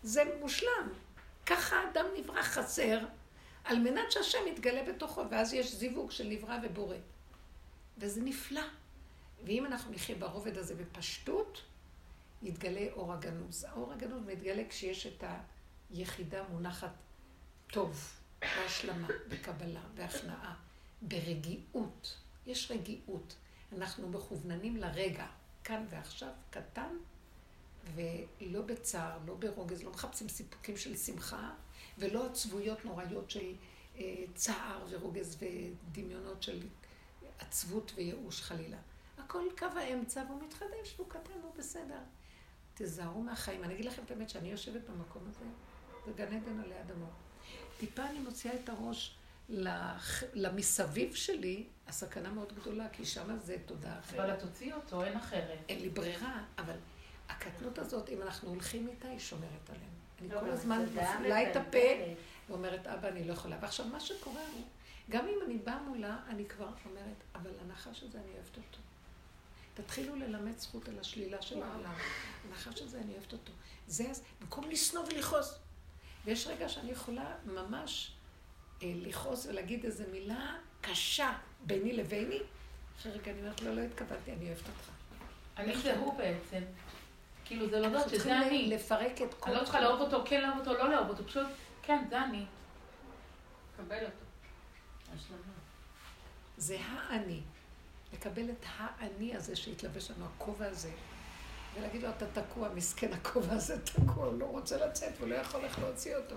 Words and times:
זה 0.03 0.23
מושלם. 0.39 0.89
ככה 1.45 1.75
האדם 1.75 2.05
נברא 2.17 2.41
חסר, 2.41 2.99
על 3.63 3.79
מנת 3.79 4.11
שהשם 4.11 4.39
יתגלה 4.47 4.83
בתוכו, 4.93 5.23
ואז 5.31 5.53
יש 5.53 5.75
זיווג 5.75 6.11
של 6.11 6.27
נברא 6.27 6.57
ובורא. 6.63 6.95
וזה 7.97 8.21
נפלא. 8.21 8.61
ואם 9.45 9.65
אנחנו 9.65 9.91
נחיה 9.91 10.15
ברובד 10.15 10.57
הזה 10.57 10.75
בפשטות, 10.75 11.61
יתגלה 12.43 12.87
אור 12.93 13.13
הגנוז. 13.13 13.63
האור 13.63 13.93
הגנוז 13.93 14.23
מתגלה 14.25 14.63
כשיש 14.69 15.07
את 15.07 15.23
היחידה 15.89 16.43
מונחת 16.49 16.91
טוב, 17.67 18.13
בהשלמה, 18.41 19.07
בקבלה, 19.27 19.81
בהכנעה, 19.95 20.55
ברגיעות. 21.01 22.17
יש 22.45 22.71
רגיעות. 22.71 23.35
אנחנו 23.77 24.09
מכווננים 24.09 24.77
לרגע, 24.77 25.27
כאן 25.63 25.85
ועכשיו, 25.89 26.29
קטן, 26.49 26.95
ולא 27.95 28.61
בצער, 28.61 29.17
לא 29.25 29.33
ברוגז, 29.35 29.83
לא 29.83 29.91
מחפשים 29.91 30.29
סיפוקים 30.29 30.77
של 30.77 30.97
שמחה, 30.97 31.53
ולא 31.97 32.25
עצבויות 32.25 32.85
נוראיות 32.85 33.29
של 33.29 33.53
אה, 33.97 34.23
צער 34.35 34.85
ורוגז 34.89 35.37
ודמיונות 35.39 36.43
של 36.43 36.59
עצבות 37.39 37.91
וייאוש 37.95 38.41
חלילה. 38.41 38.77
הכל 39.17 39.43
קו 39.57 39.65
האמצע 39.65 40.23
והוא 40.27 40.43
מתחדש 40.43 40.95
והוא 40.95 41.09
קטן, 41.09 41.39
הוא 41.43 41.51
בסדר. 41.57 41.99
תיזהרו 42.73 43.21
מהחיים. 43.21 43.63
אני 43.63 43.73
אגיד 43.73 43.85
לכם 43.85 44.01
את 44.05 44.11
האמת 44.11 44.29
שאני 44.29 44.51
יושבת 44.51 44.81
במקום 44.89 45.23
הזה, 45.29 45.45
זה 46.05 46.11
גן 46.15 46.37
עדן 46.37 46.59
עלי 46.59 46.81
אדמות. 46.81 47.09
טיפה 47.77 48.05
אני 48.09 48.19
מוציאה 48.19 48.55
את 48.55 48.69
הראש 48.69 49.15
לח... 49.49 50.23
למסביב 50.33 51.15
שלי, 51.15 51.67
הסכנה 51.87 52.31
מאוד 52.31 52.53
גדולה, 52.53 52.89
כי 52.89 53.05
שם 53.05 53.37
זה 53.39 53.57
תודעה 53.65 53.99
אחרת. 53.99 54.19
אבל 54.19 54.33
את 54.33 54.39
תוציאי 54.39 54.73
אותו, 54.73 55.03
אין 55.03 55.17
אחרת. 55.17 55.59
אין 55.69 55.81
לי 55.81 55.89
ברירה, 55.89 56.43
אבל 56.57 56.75
הקטנות 57.29 57.77
הזאת, 57.77 58.09
אם 58.09 58.21
אנחנו 58.21 58.49
הולכים 58.49 58.87
איתה, 58.87 59.07
היא 59.07 59.19
שומרת 59.19 59.69
עלינו. 59.69 60.02
אני 60.23 60.35
לא, 60.35 60.39
כל 60.39 60.49
הזמן 60.49 60.85
מפעילה 60.85 61.51
את 61.51 61.55
הפה. 61.55 61.77
ואומרת, 62.49 62.87
אבא, 62.87 63.07
אני 63.07 63.27
לא 63.27 63.33
יכולה. 63.33 63.57
ועכשיו, 63.61 63.85
מה 63.85 63.99
שקורה 63.99 64.41
הוא, 64.53 64.65
גם 65.09 65.27
אם 65.27 65.37
אני 65.45 65.57
באה 65.57 65.81
מולה, 65.81 66.19
אני 66.29 66.45
כבר 66.45 66.69
אומרת, 66.85 67.23
אבל 67.35 67.51
הנחש 67.61 68.03
הזה, 68.03 68.17
אני 68.17 68.33
אוהבת 68.33 68.57
אותו. 68.57 68.77
תתחילו 69.73 70.15
ללמד 70.15 70.57
זכות 70.57 70.89
על 70.89 70.99
השלילה 70.99 71.41
של 71.41 71.63
העולם. 71.63 71.93
הנחש 72.49 72.81
הזה, 72.81 72.99
אני 72.99 73.13
אוהבת 73.13 73.33
אותו. 73.33 73.51
זה, 73.87 74.11
במקום 74.41 74.69
לשנוא 74.69 75.03
ולכעוס, 75.03 75.59
ויש 76.25 76.47
רגע 76.47 76.69
שאני 76.69 76.91
יכולה 76.91 77.35
ממש 77.45 78.11
אה, 78.83 78.91
לכעוס 78.95 79.45
ולהגיד 79.45 79.85
איזו 79.85 80.03
מילה 80.11 80.55
קשה 80.81 81.33
ביני 81.65 81.93
לביני, 81.93 82.39
אחרי 82.99 83.11
רגע 83.11 83.31
אני 83.31 83.39
אומרת, 83.39 83.61
לא, 83.61 83.75
לא 83.75 83.81
התכוונתי, 83.81 84.31
אני 84.31 84.47
אוהבת 84.47 84.67
אותך. 84.67 84.89
אני 85.57 85.77
זה 85.77 85.97
הוא 85.97 86.17
בעצם. 86.17 86.61
כאילו, 87.45 87.69
זה 87.69 87.79
לדעת 87.79 87.93
אנחנו 87.93 88.09
שזה 88.09 88.17
צריכים 88.17 88.43
אני. 88.43 88.67
לפרק 88.67 89.21
את 89.21 89.33
כל... 89.33 89.49
אני 89.49 89.59
לא 89.59 89.63
צריכה 89.63 89.81
לאהוב 89.81 90.01
אותו, 90.01 90.23
כן 90.25 90.41
לאהוב 90.41 90.59
אותו, 90.59 90.73
לא 90.73 90.91
לאהוב 90.91 91.09
אותו, 91.09 91.27
פשוט, 91.27 91.47
כן, 91.81 92.05
זה 92.09 92.23
אני. 92.23 92.45
קבל 93.77 94.05
אותו. 94.05 94.25
זה 96.57 96.77
האני. 96.79 97.41
לקבל 98.13 98.49
את 98.49 98.65
האני 98.77 99.35
הזה 99.35 99.55
שהתלבש 99.55 100.11
לנו, 100.11 100.25
הכובע 100.25 100.65
הזה, 100.65 100.91
ולהגיד 101.75 102.03
לו, 102.03 102.09
אתה 102.09 102.25
תקוע, 102.41 102.69
מסכן 102.69 103.13
הכובע 103.13 103.53
הזה 103.53 103.85
תקוע, 103.85 104.25
הוא 104.25 104.39
לא 104.39 104.45
רוצה 104.45 104.85
לצאת, 104.85 105.19
הוא 105.19 105.27
לא 105.27 105.35
יכול 105.35 105.61
איך 105.61 105.79
להוציא 105.79 106.15
אותו. 106.15 106.35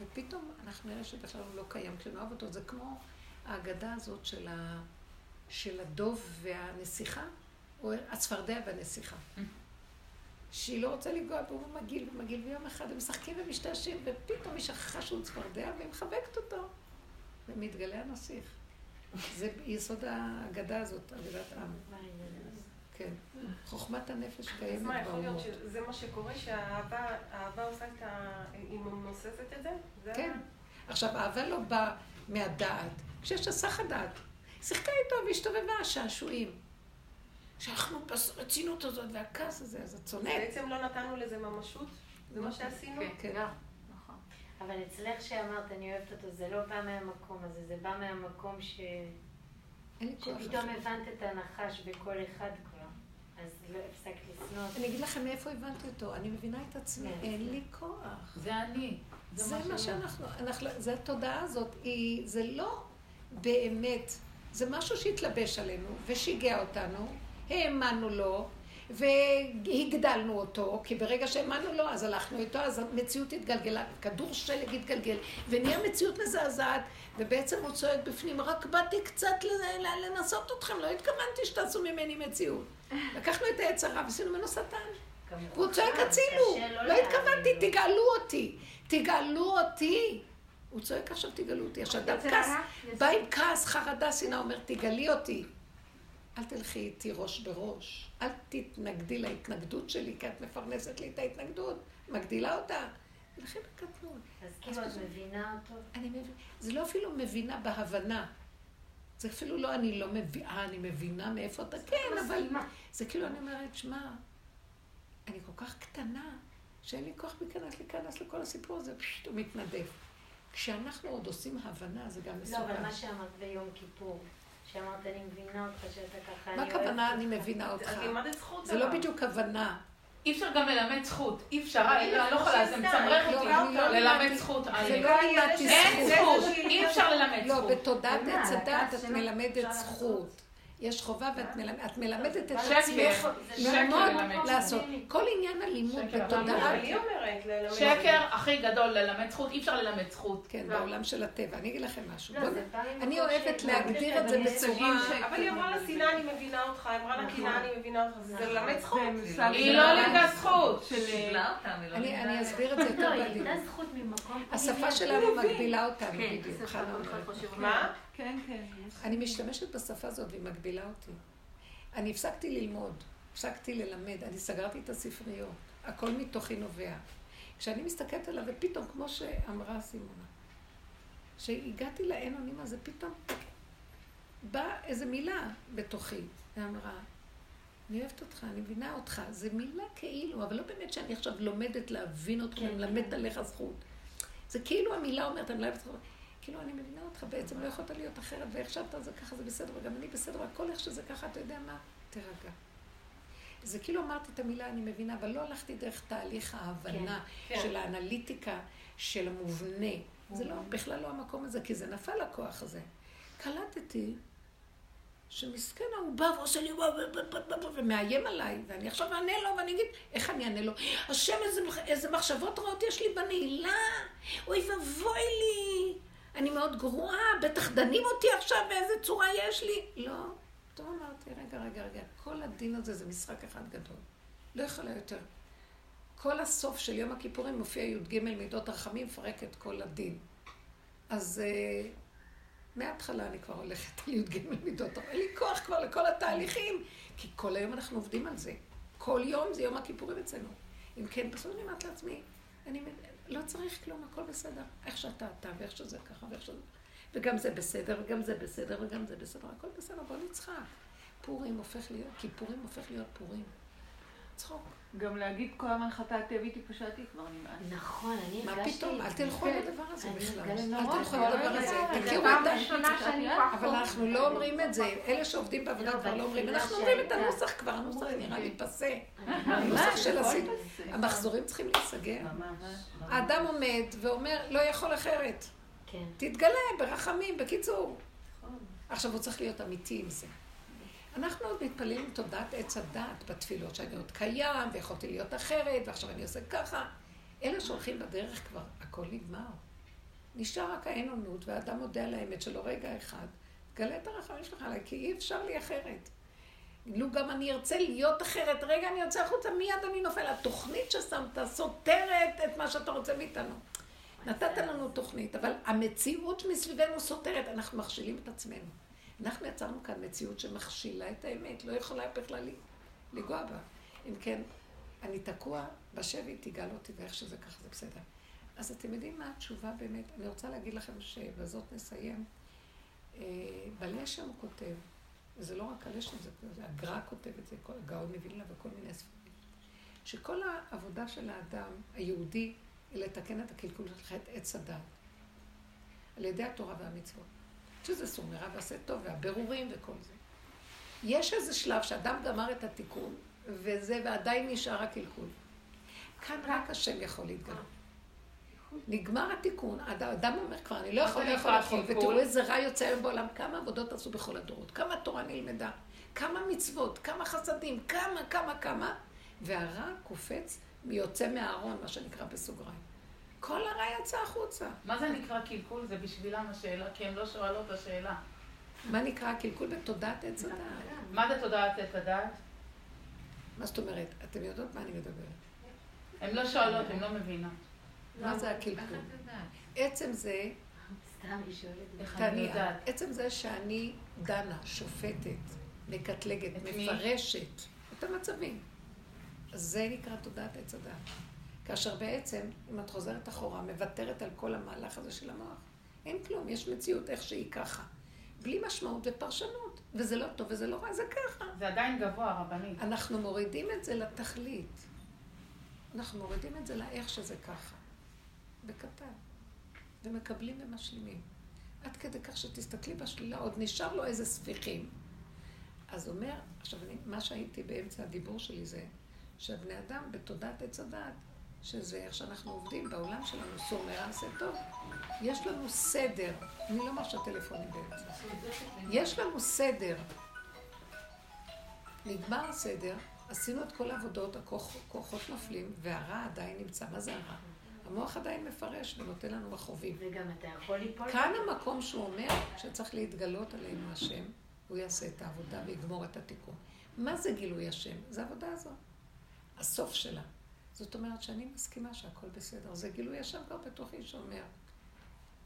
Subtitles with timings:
[0.00, 1.96] ופתאום אנחנו נראה שבכלל לא קיים.
[1.98, 3.00] כשנאהב אותו, זה כמו
[3.46, 4.82] האגדה הזאת של, ה...
[5.48, 7.24] של הדוב והנסיכה,
[7.82, 9.16] או הצפרדע והנסיכה.
[10.52, 14.62] שהיא לא רוצה לנגוע בו, הוא מגעיל ומגעיל, ויום אחד הם משחקים ומשתעשעים, ופתאום היא
[14.62, 16.68] שכחה שהוא צפרדע, והיא מחבקת אותו.
[17.48, 18.44] ומתגלה הנסיך.
[19.36, 21.72] זה יסוד האגדה הזאת, אגדת עם.
[22.94, 23.10] כן.
[23.66, 25.60] חוכמת הנפש אז קיימת מה, יכול להיות באומות.
[25.62, 28.44] שזה מה שקורה, שהאהבה האהבה עושה את ה...
[28.52, 29.62] היא מנוססת את
[30.02, 30.12] זה?
[30.14, 30.38] כן.
[30.88, 31.96] עכשיו, אהבה לא באה
[32.28, 32.92] מהדעת.
[33.22, 34.10] כשיש הסח הדעת.
[34.62, 36.52] שיחקה איתו והשתובבה, שעשועים.
[37.60, 37.98] שאנחנו
[38.36, 40.32] ברצינות הזאת והכעס הזה, אז את צונאת.
[40.36, 41.88] בעצם לא נתנו לזה ממשות?
[42.34, 43.02] זה מה שעשינו?
[43.18, 43.46] כן.
[43.94, 44.14] נכון.
[44.60, 48.80] אבל אצלך שאמרת, אני אוהבת אותו, זה לא בא מהמקום הזה, זה בא מהמקום ש...
[50.00, 50.36] שפתאום.
[50.68, 52.86] הבנת את הנחש בכל אחד כבר,
[53.44, 54.78] אז לא הפסקת לשנוא אותו.
[54.78, 56.14] אני אגיד לכם מאיפה הבנתי אותו.
[56.14, 57.18] אני מבינה את עצמי, כן.
[57.22, 58.36] אין לי כוח.
[58.36, 58.98] זה אני.
[59.34, 62.84] זה מה שאנחנו, אנחנו, זה התודעה הזאת, היא, זה לא
[63.30, 64.12] באמת,
[64.52, 67.08] זה משהו שהתלבש עלינו ושיגע אותנו,
[67.50, 68.48] האמנו לו
[68.90, 75.16] והגדלנו אותו, כי ברגע שהאמנו לו אז הלכנו איתו, אז המציאות התגלגלה, כדור שלג התגלגל,
[75.48, 76.80] ונהיה מציאות מזעזעת,
[77.18, 79.44] ובעצם הוא צועק בפנים, רק באתי קצת
[80.02, 82.64] לנסות אתכם, לא התכוונתי שתעשו ממני מציאות.
[83.16, 84.76] לקחנו את העץ הרע ועשינו ממנו שטן.
[85.54, 87.60] והוא צועק הצילו, לא התכוונתי, לו.
[87.60, 88.56] תגאלו אותי,
[88.88, 90.20] תגאלו אותי.
[90.70, 91.82] הוא צועק עכשיו תגאלו אותי.
[91.82, 92.60] עכשיו אדם יצר כעס, הרע,
[92.98, 95.44] בא עם כעס, חרדה, שנאה, אומר תגאלי אותי.
[96.38, 101.82] אל תלכי איתי ראש בראש, אל תתנגדי להתנגדות שלי, כי את מפרנסת לי את ההתנגדות,
[102.08, 102.88] מגדילה אותה.
[103.34, 104.20] תלכי בקטנות.
[104.42, 105.80] אז כאילו את מבינה אותו?
[105.94, 106.26] אני מבינה,
[106.60, 108.32] זה לא אפילו מבינה בהבנה.
[109.18, 111.96] זה אפילו לא אני לא מבינה, אני מבינה מאיפה אתה, כן,
[112.26, 112.48] אבל.
[112.92, 114.10] זה כאילו אני אומרת, שמע,
[115.28, 116.36] אני כל כך קטנה,
[116.82, 119.90] שאין לי כוח להיכנס, להיכנס לכל הסיפור הזה, פשוט הוא מתנדף.
[120.52, 122.82] כשאנחנו עוד עושים הבנה, זה גם לא, אבל מסוכן.
[122.82, 124.22] מה שאמרת ביום כיפור,
[124.72, 127.92] שאמרת אני מבינה אותך שאתה ככה, מה אני הכוונה אני אותך." מבינה אותך?
[127.92, 128.86] את לימדת זכות זה לא.
[128.86, 129.78] בדיוק הבנה.
[130.26, 131.42] אי אפשר גם ללמד זכות.
[131.52, 133.54] אי אפשר, לא, אני לא יכולה, זה מצמרר לא, אותי.
[133.54, 134.64] אני לא ללמד זכות.
[134.64, 135.00] זה.
[135.00, 136.42] לא לימדתי אין זכות.
[136.42, 137.70] זכות, אי אפשר ללמד לא, זכות.
[137.70, 140.42] בתודעת מה, עץ הדת את מלמדת זכות.
[140.80, 142.76] יש חובה ואת מלמדת, את מלמדת את שקר.
[142.76, 144.46] עצמך שקר ללמוד.
[144.46, 144.82] לעשות.
[145.08, 146.74] כל עניין הלימוד בתודעה,
[147.70, 150.46] שקר הכי גדול ללמד זכות, אי אפשר ללמד זכות.
[150.48, 151.58] כן, בעולם של הטבע.
[151.58, 152.34] אני אגיד לכם משהו.
[152.34, 152.48] לא,
[153.00, 154.90] אני אוהבת להגדיר את זה בצורה...
[155.28, 158.78] אבל היא אמרה לשנאה אני מבינה אותך, היא אמרה לקנאה אני מבינה אותך, זה ללמד
[158.78, 159.00] זכות.
[159.52, 160.92] היא לא לימדה זכות.
[161.32, 163.64] לא אני לימדה אני אסביר את זה לא, יותר בעדינות.
[163.66, 163.86] זכות.
[164.52, 164.90] השפה.
[164.90, 167.56] שלנו מגבילה אותנו, כן, בדיוק.
[167.56, 167.92] מה?
[168.20, 168.64] כן, כן.
[169.04, 171.10] אני משתמשת בשפה הזאת והיא מגבילה אותי.
[171.94, 172.94] אני הפסקתי ללמוד,
[173.32, 176.94] הפסקתי ללמד, אני סגרתי את הספריות, הכל מתוכי נובע.
[177.58, 180.24] כשאני מסתכלת עליו, ופתאום, כמו שאמרה סימונה,
[181.38, 183.12] שהגעתי לאין אונים הזה, פתאום
[184.50, 186.20] באה איזו מילה בתוכי,
[186.56, 186.98] ואמרה,
[187.90, 189.22] אני אוהבת אותך, אני מבינה אותך.
[189.30, 193.14] זו מילה כאילו, אבל לא באמת שאני עכשיו לומדת להבין אותך, כן, ומלמדת כן.
[193.14, 193.74] עליך זכות.
[194.48, 196.09] זה כאילו המילה אומרת, אני לא אוהבת אותך.
[196.42, 199.72] כאילו, אני מבינה אותך, בעצם לא יכולת להיות אחרת, ואיך שאתה זה ככה, זה בסדר,
[199.80, 201.78] וגם אני בסדר, הכל איך שזה ככה, אתה יודע מה?
[202.10, 202.50] תירגע.
[203.62, 207.60] זה כאילו אמרתי את המילה, אני מבינה, אבל לא הלכתי דרך תהליך ההבנה כן, כן.
[207.62, 208.60] של האנליטיקה,
[208.96, 209.96] של המובנה.
[210.34, 212.80] זה לא, בכלל לא המקום הזה, כי זה נפל הכוח הזה.
[213.38, 214.14] קלטתי
[215.28, 216.72] שמסכן הוא בא ועושה לי
[217.74, 220.72] ומאיים עליי, ואני עכשיו אענה לו, ואני אגיד, איך אני אענה לו?
[221.08, 223.78] השם, איזה, איזה מחשבות רעות יש לי בנעילה,
[224.46, 225.94] אוי ואבוי לי,
[226.34, 230.06] אני מאוד גרועה, בטח דנים אותי עכשיו, באיזה צורה יש לי.
[230.06, 230.24] לא.
[230.74, 233.96] טוב אמרתי, רגע, רגע, רגע, כל הדין הזה זה משחק אחד גדול.
[234.54, 235.18] לא יכולה יותר.
[236.16, 240.18] כל הסוף של יום הכיפורים מופיע י"ג מידות רחמים, מפרק את כל הדין.
[241.08, 241.90] אז אה,
[242.76, 246.84] מההתחלה אני כבר הולכת על י"ג מידות, אין לי כוח כבר לכל התהליכים,
[247.16, 248.52] כי כל היום אנחנו עובדים על זה.
[248.98, 250.48] כל יום זה יום הכיפורים אצלנו.
[250.98, 252.22] אם כן, בסוף אני אומרת לעצמי,
[252.66, 252.80] אני
[253.30, 254.62] לא צריך כלום, הכל בסדר.
[254.86, 256.60] איך שאתה אתה, ואיך שזה ככה, ואיך שזה...
[257.14, 260.52] וגם זה בסדר, וגם זה בסדר, וגם זה בסדר, הכל בסדר, בוא נצחק.
[261.22, 263.44] פורים הופך להיות, כיפורים הופך להיות פורים.
[264.36, 264.62] צחוק.
[264.96, 267.72] גם להגיד כל הזמן חטאתי, הביתי, פשעתי, כבר נמאס.
[267.72, 268.78] נכון, אני מה הרגשתי...
[268.78, 269.00] פתאום?
[269.00, 269.62] אל תלכו כן.
[269.62, 270.50] לדבר הזה בכלל.
[270.50, 271.66] אל תלכו כל לדבר רגע, הזה.
[271.66, 272.82] זה תכירו פעם את ה...
[272.82, 273.54] ככה.
[273.54, 274.84] אבל אנחנו לא אומרים את זה.
[275.08, 276.48] אלה שעובדים בעבודה לא, כבר לא אומרים.
[276.48, 277.12] אנחנו אומרים את.
[277.12, 278.94] הנוסח כבר, הנוסח נראה לי פסה.
[279.26, 280.20] הנוסח של.
[280.20, 280.52] בסדר.
[280.92, 282.20] המחזורים צריכים להיסגר.
[283.00, 285.44] האדם עומד ואומר, לא יכול אחרת.
[285.86, 286.04] כן.
[286.16, 287.96] תתגלה ברחמים, בקיצור.
[288.88, 290.26] עכשיו הוא צריך להיות אמיתי עם זה.
[291.16, 296.22] אנחנו עוד מתפללים תודעת עץ הדת בתפילות, שאני עוד קיים, ויכולתי להיות אחרת, ועכשיו אני
[296.22, 296.88] עושה ככה.
[297.42, 299.50] אלה שהולכים בדרך כבר, הכל נגמר.
[300.34, 303.26] נשאר רק האין אונות, והאדם מודה על האמת שלו רגע אחד.
[303.74, 306.08] תגלה את הרחמים שלך עליי, כי אי אפשר לי אחרת.
[306.86, 310.26] לו גם אני ארצה להיות אחרת, רגע אני יוצא החוצה, מיד אני נופל.
[310.26, 313.54] התוכנית ששמת סותרת את מה שאתה רוצה מאיתנו.
[314.26, 318.70] נתת לנו תוכנית, אבל המציאות מסביבנו סותרת, אנחנו מכשילים את עצמנו.
[319.24, 322.48] אנחנו יצרנו כאן מציאות שמכשילה את האמת, לא יכולה בכלל
[323.12, 323.58] לנגוע בה.
[324.08, 324.42] אם כן,
[325.02, 328.00] אני תקוע בשבי, תיגל אותי, ואיך שזה ככה זה בסדר.
[328.56, 330.04] אז אתם יודעים מה התשובה באמת?
[330.18, 332.24] אני רוצה להגיד לכם שבזאת נסיים.
[333.14, 333.24] אה,
[333.78, 334.74] בלשם הוא כותב,
[335.36, 336.16] וזה לא רק הלשם,
[336.56, 339.32] זה, הגר"א כותב את זה, הגאון מווילנה וכל מיני ספרים,
[340.04, 342.54] שכל העבודה של האדם היהודי
[342.90, 344.76] היא לתקן את הקלקול של חטא עץ הדת,
[346.16, 347.39] על ידי התורה והמצוות.
[347.84, 350.12] שזה סור מרע ועשה טוב, והבירורים וכל זה.
[351.04, 353.14] יש איזה שלב שאדם גמר את התיקון,
[353.48, 355.24] וזה, ועדיין נשאר הקלקול.
[356.26, 357.58] כאן רק השם יכול להתגלות.
[358.88, 361.80] נגמר התיקון, האד- האדם אומר כבר, אני לא יכול זה לאכול לאכול?
[361.86, 365.70] ותראו איזה רע יוצא היום בעולם, כמה עבודות עשו בכל הדורות, כמה תורה נלמדה,
[366.14, 368.94] כמה מצוות, כמה חסדים, כמה, כמה, כמה,
[369.42, 372.78] והרע קופץ, יוצא מהארון, מה שנקרא בסוגריים.
[373.40, 374.68] כל הרע יצא החוצה.
[374.84, 375.86] מה זה נקרא קלקול?
[375.88, 378.14] זה בשבילם השאלה, כי הם לא שואלות את השאלה.
[378.90, 380.56] מה נקרא הקלקול בתודעת עץ הדעת?
[381.10, 382.32] מה זה תודעת את הדעת?
[383.58, 384.14] מה זאת אומרת?
[384.24, 385.40] אתם יודעות מה אני מדברת.
[386.20, 387.52] הן לא שואלות, הן לא מבינות.
[388.20, 388.98] מה זה הקלקול?
[389.76, 390.50] עצם זה,
[391.18, 392.76] סתם, היא שואלת.
[392.86, 393.92] עצם זה שאני
[394.22, 395.30] דנה, שופטת,
[395.88, 396.50] מקטלגת?
[396.64, 397.62] מפרשת
[397.98, 398.58] את המצבים.
[399.52, 400.94] זה נקרא תודעת עץ הדעת.
[401.70, 402.40] כאשר בעצם,
[402.70, 405.58] אם את חוזרת אחורה, מוותרת על כל המהלך הזה של המוח,
[406.06, 407.82] אין כלום, יש מציאות איך שהיא ככה.
[408.42, 409.80] בלי משמעות ופרשנות.
[409.94, 411.44] וזה לא טוב וזה לא רע, זה ככה.
[411.58, 412.80] זה עדיין גבוה, רבנית.
[412.80, 414.86] אנחנו מורידים את זה לתכלית.
[415.94, 417.76] אנחנו מורידים את זה לאיך שזה ככה.
[418.66, 419.12] בקטן.
[420.04, 421.20] ומקבלים ומשלימים.
[421.84, 424.90] עד כדי כך שתסתכלי בשלילה, עוד נשאר לו איזה ספיחים.
[425.88, 428.84] אז אומר, עכשיו, אני, מה שהייתי באמצע הדיבור שלי זה,
[429.38, 431.14] שהבני אדם בתודעת עץ הדעת,
[431.62, 434.54] שזה איך שאנחנו עובדים בעולם שלנו, סור מרע עשה טוב,
[435.22, 436.32] יש לנו סדר.
[436.68, 438.12] אני לא מרשה טלפונים באמצע.
[438.90, 439.96] יש לנו סדר.
[442.06, 442.96] נגמר הסדר,
[443.28, 446.86] עשינו את כל העבודות, הכוח- הכוחות נופלים, והרע עדיין נמצא.
[446.92, 447.36] מה זה הרע?
[447.86, 449.96] המוח עדיין מפרש ונותן לנו מכאובים.
[450.00, 451.12] וגם אתה יכול ליפול.
[451.12, 452.28] כאן המקום שהוא אומר
[452.58, 454.24] שצריך להתגלות עלינו השם,
[454.68, 456.54] הוא יעשה את העבודה ויגמור את התיקון.
[456.98, 457.96] מה זה גילוי השם?
[458.10, 458.70] זה העבודה הזו.
[459.58, 460.22] הסוף שלה.
[460.80, 462.74] זאת אומרת שאני מסכימה שהכל בסדר.
[462.74, 464.42] זה גילוי השם כבר בתוכי שאומר,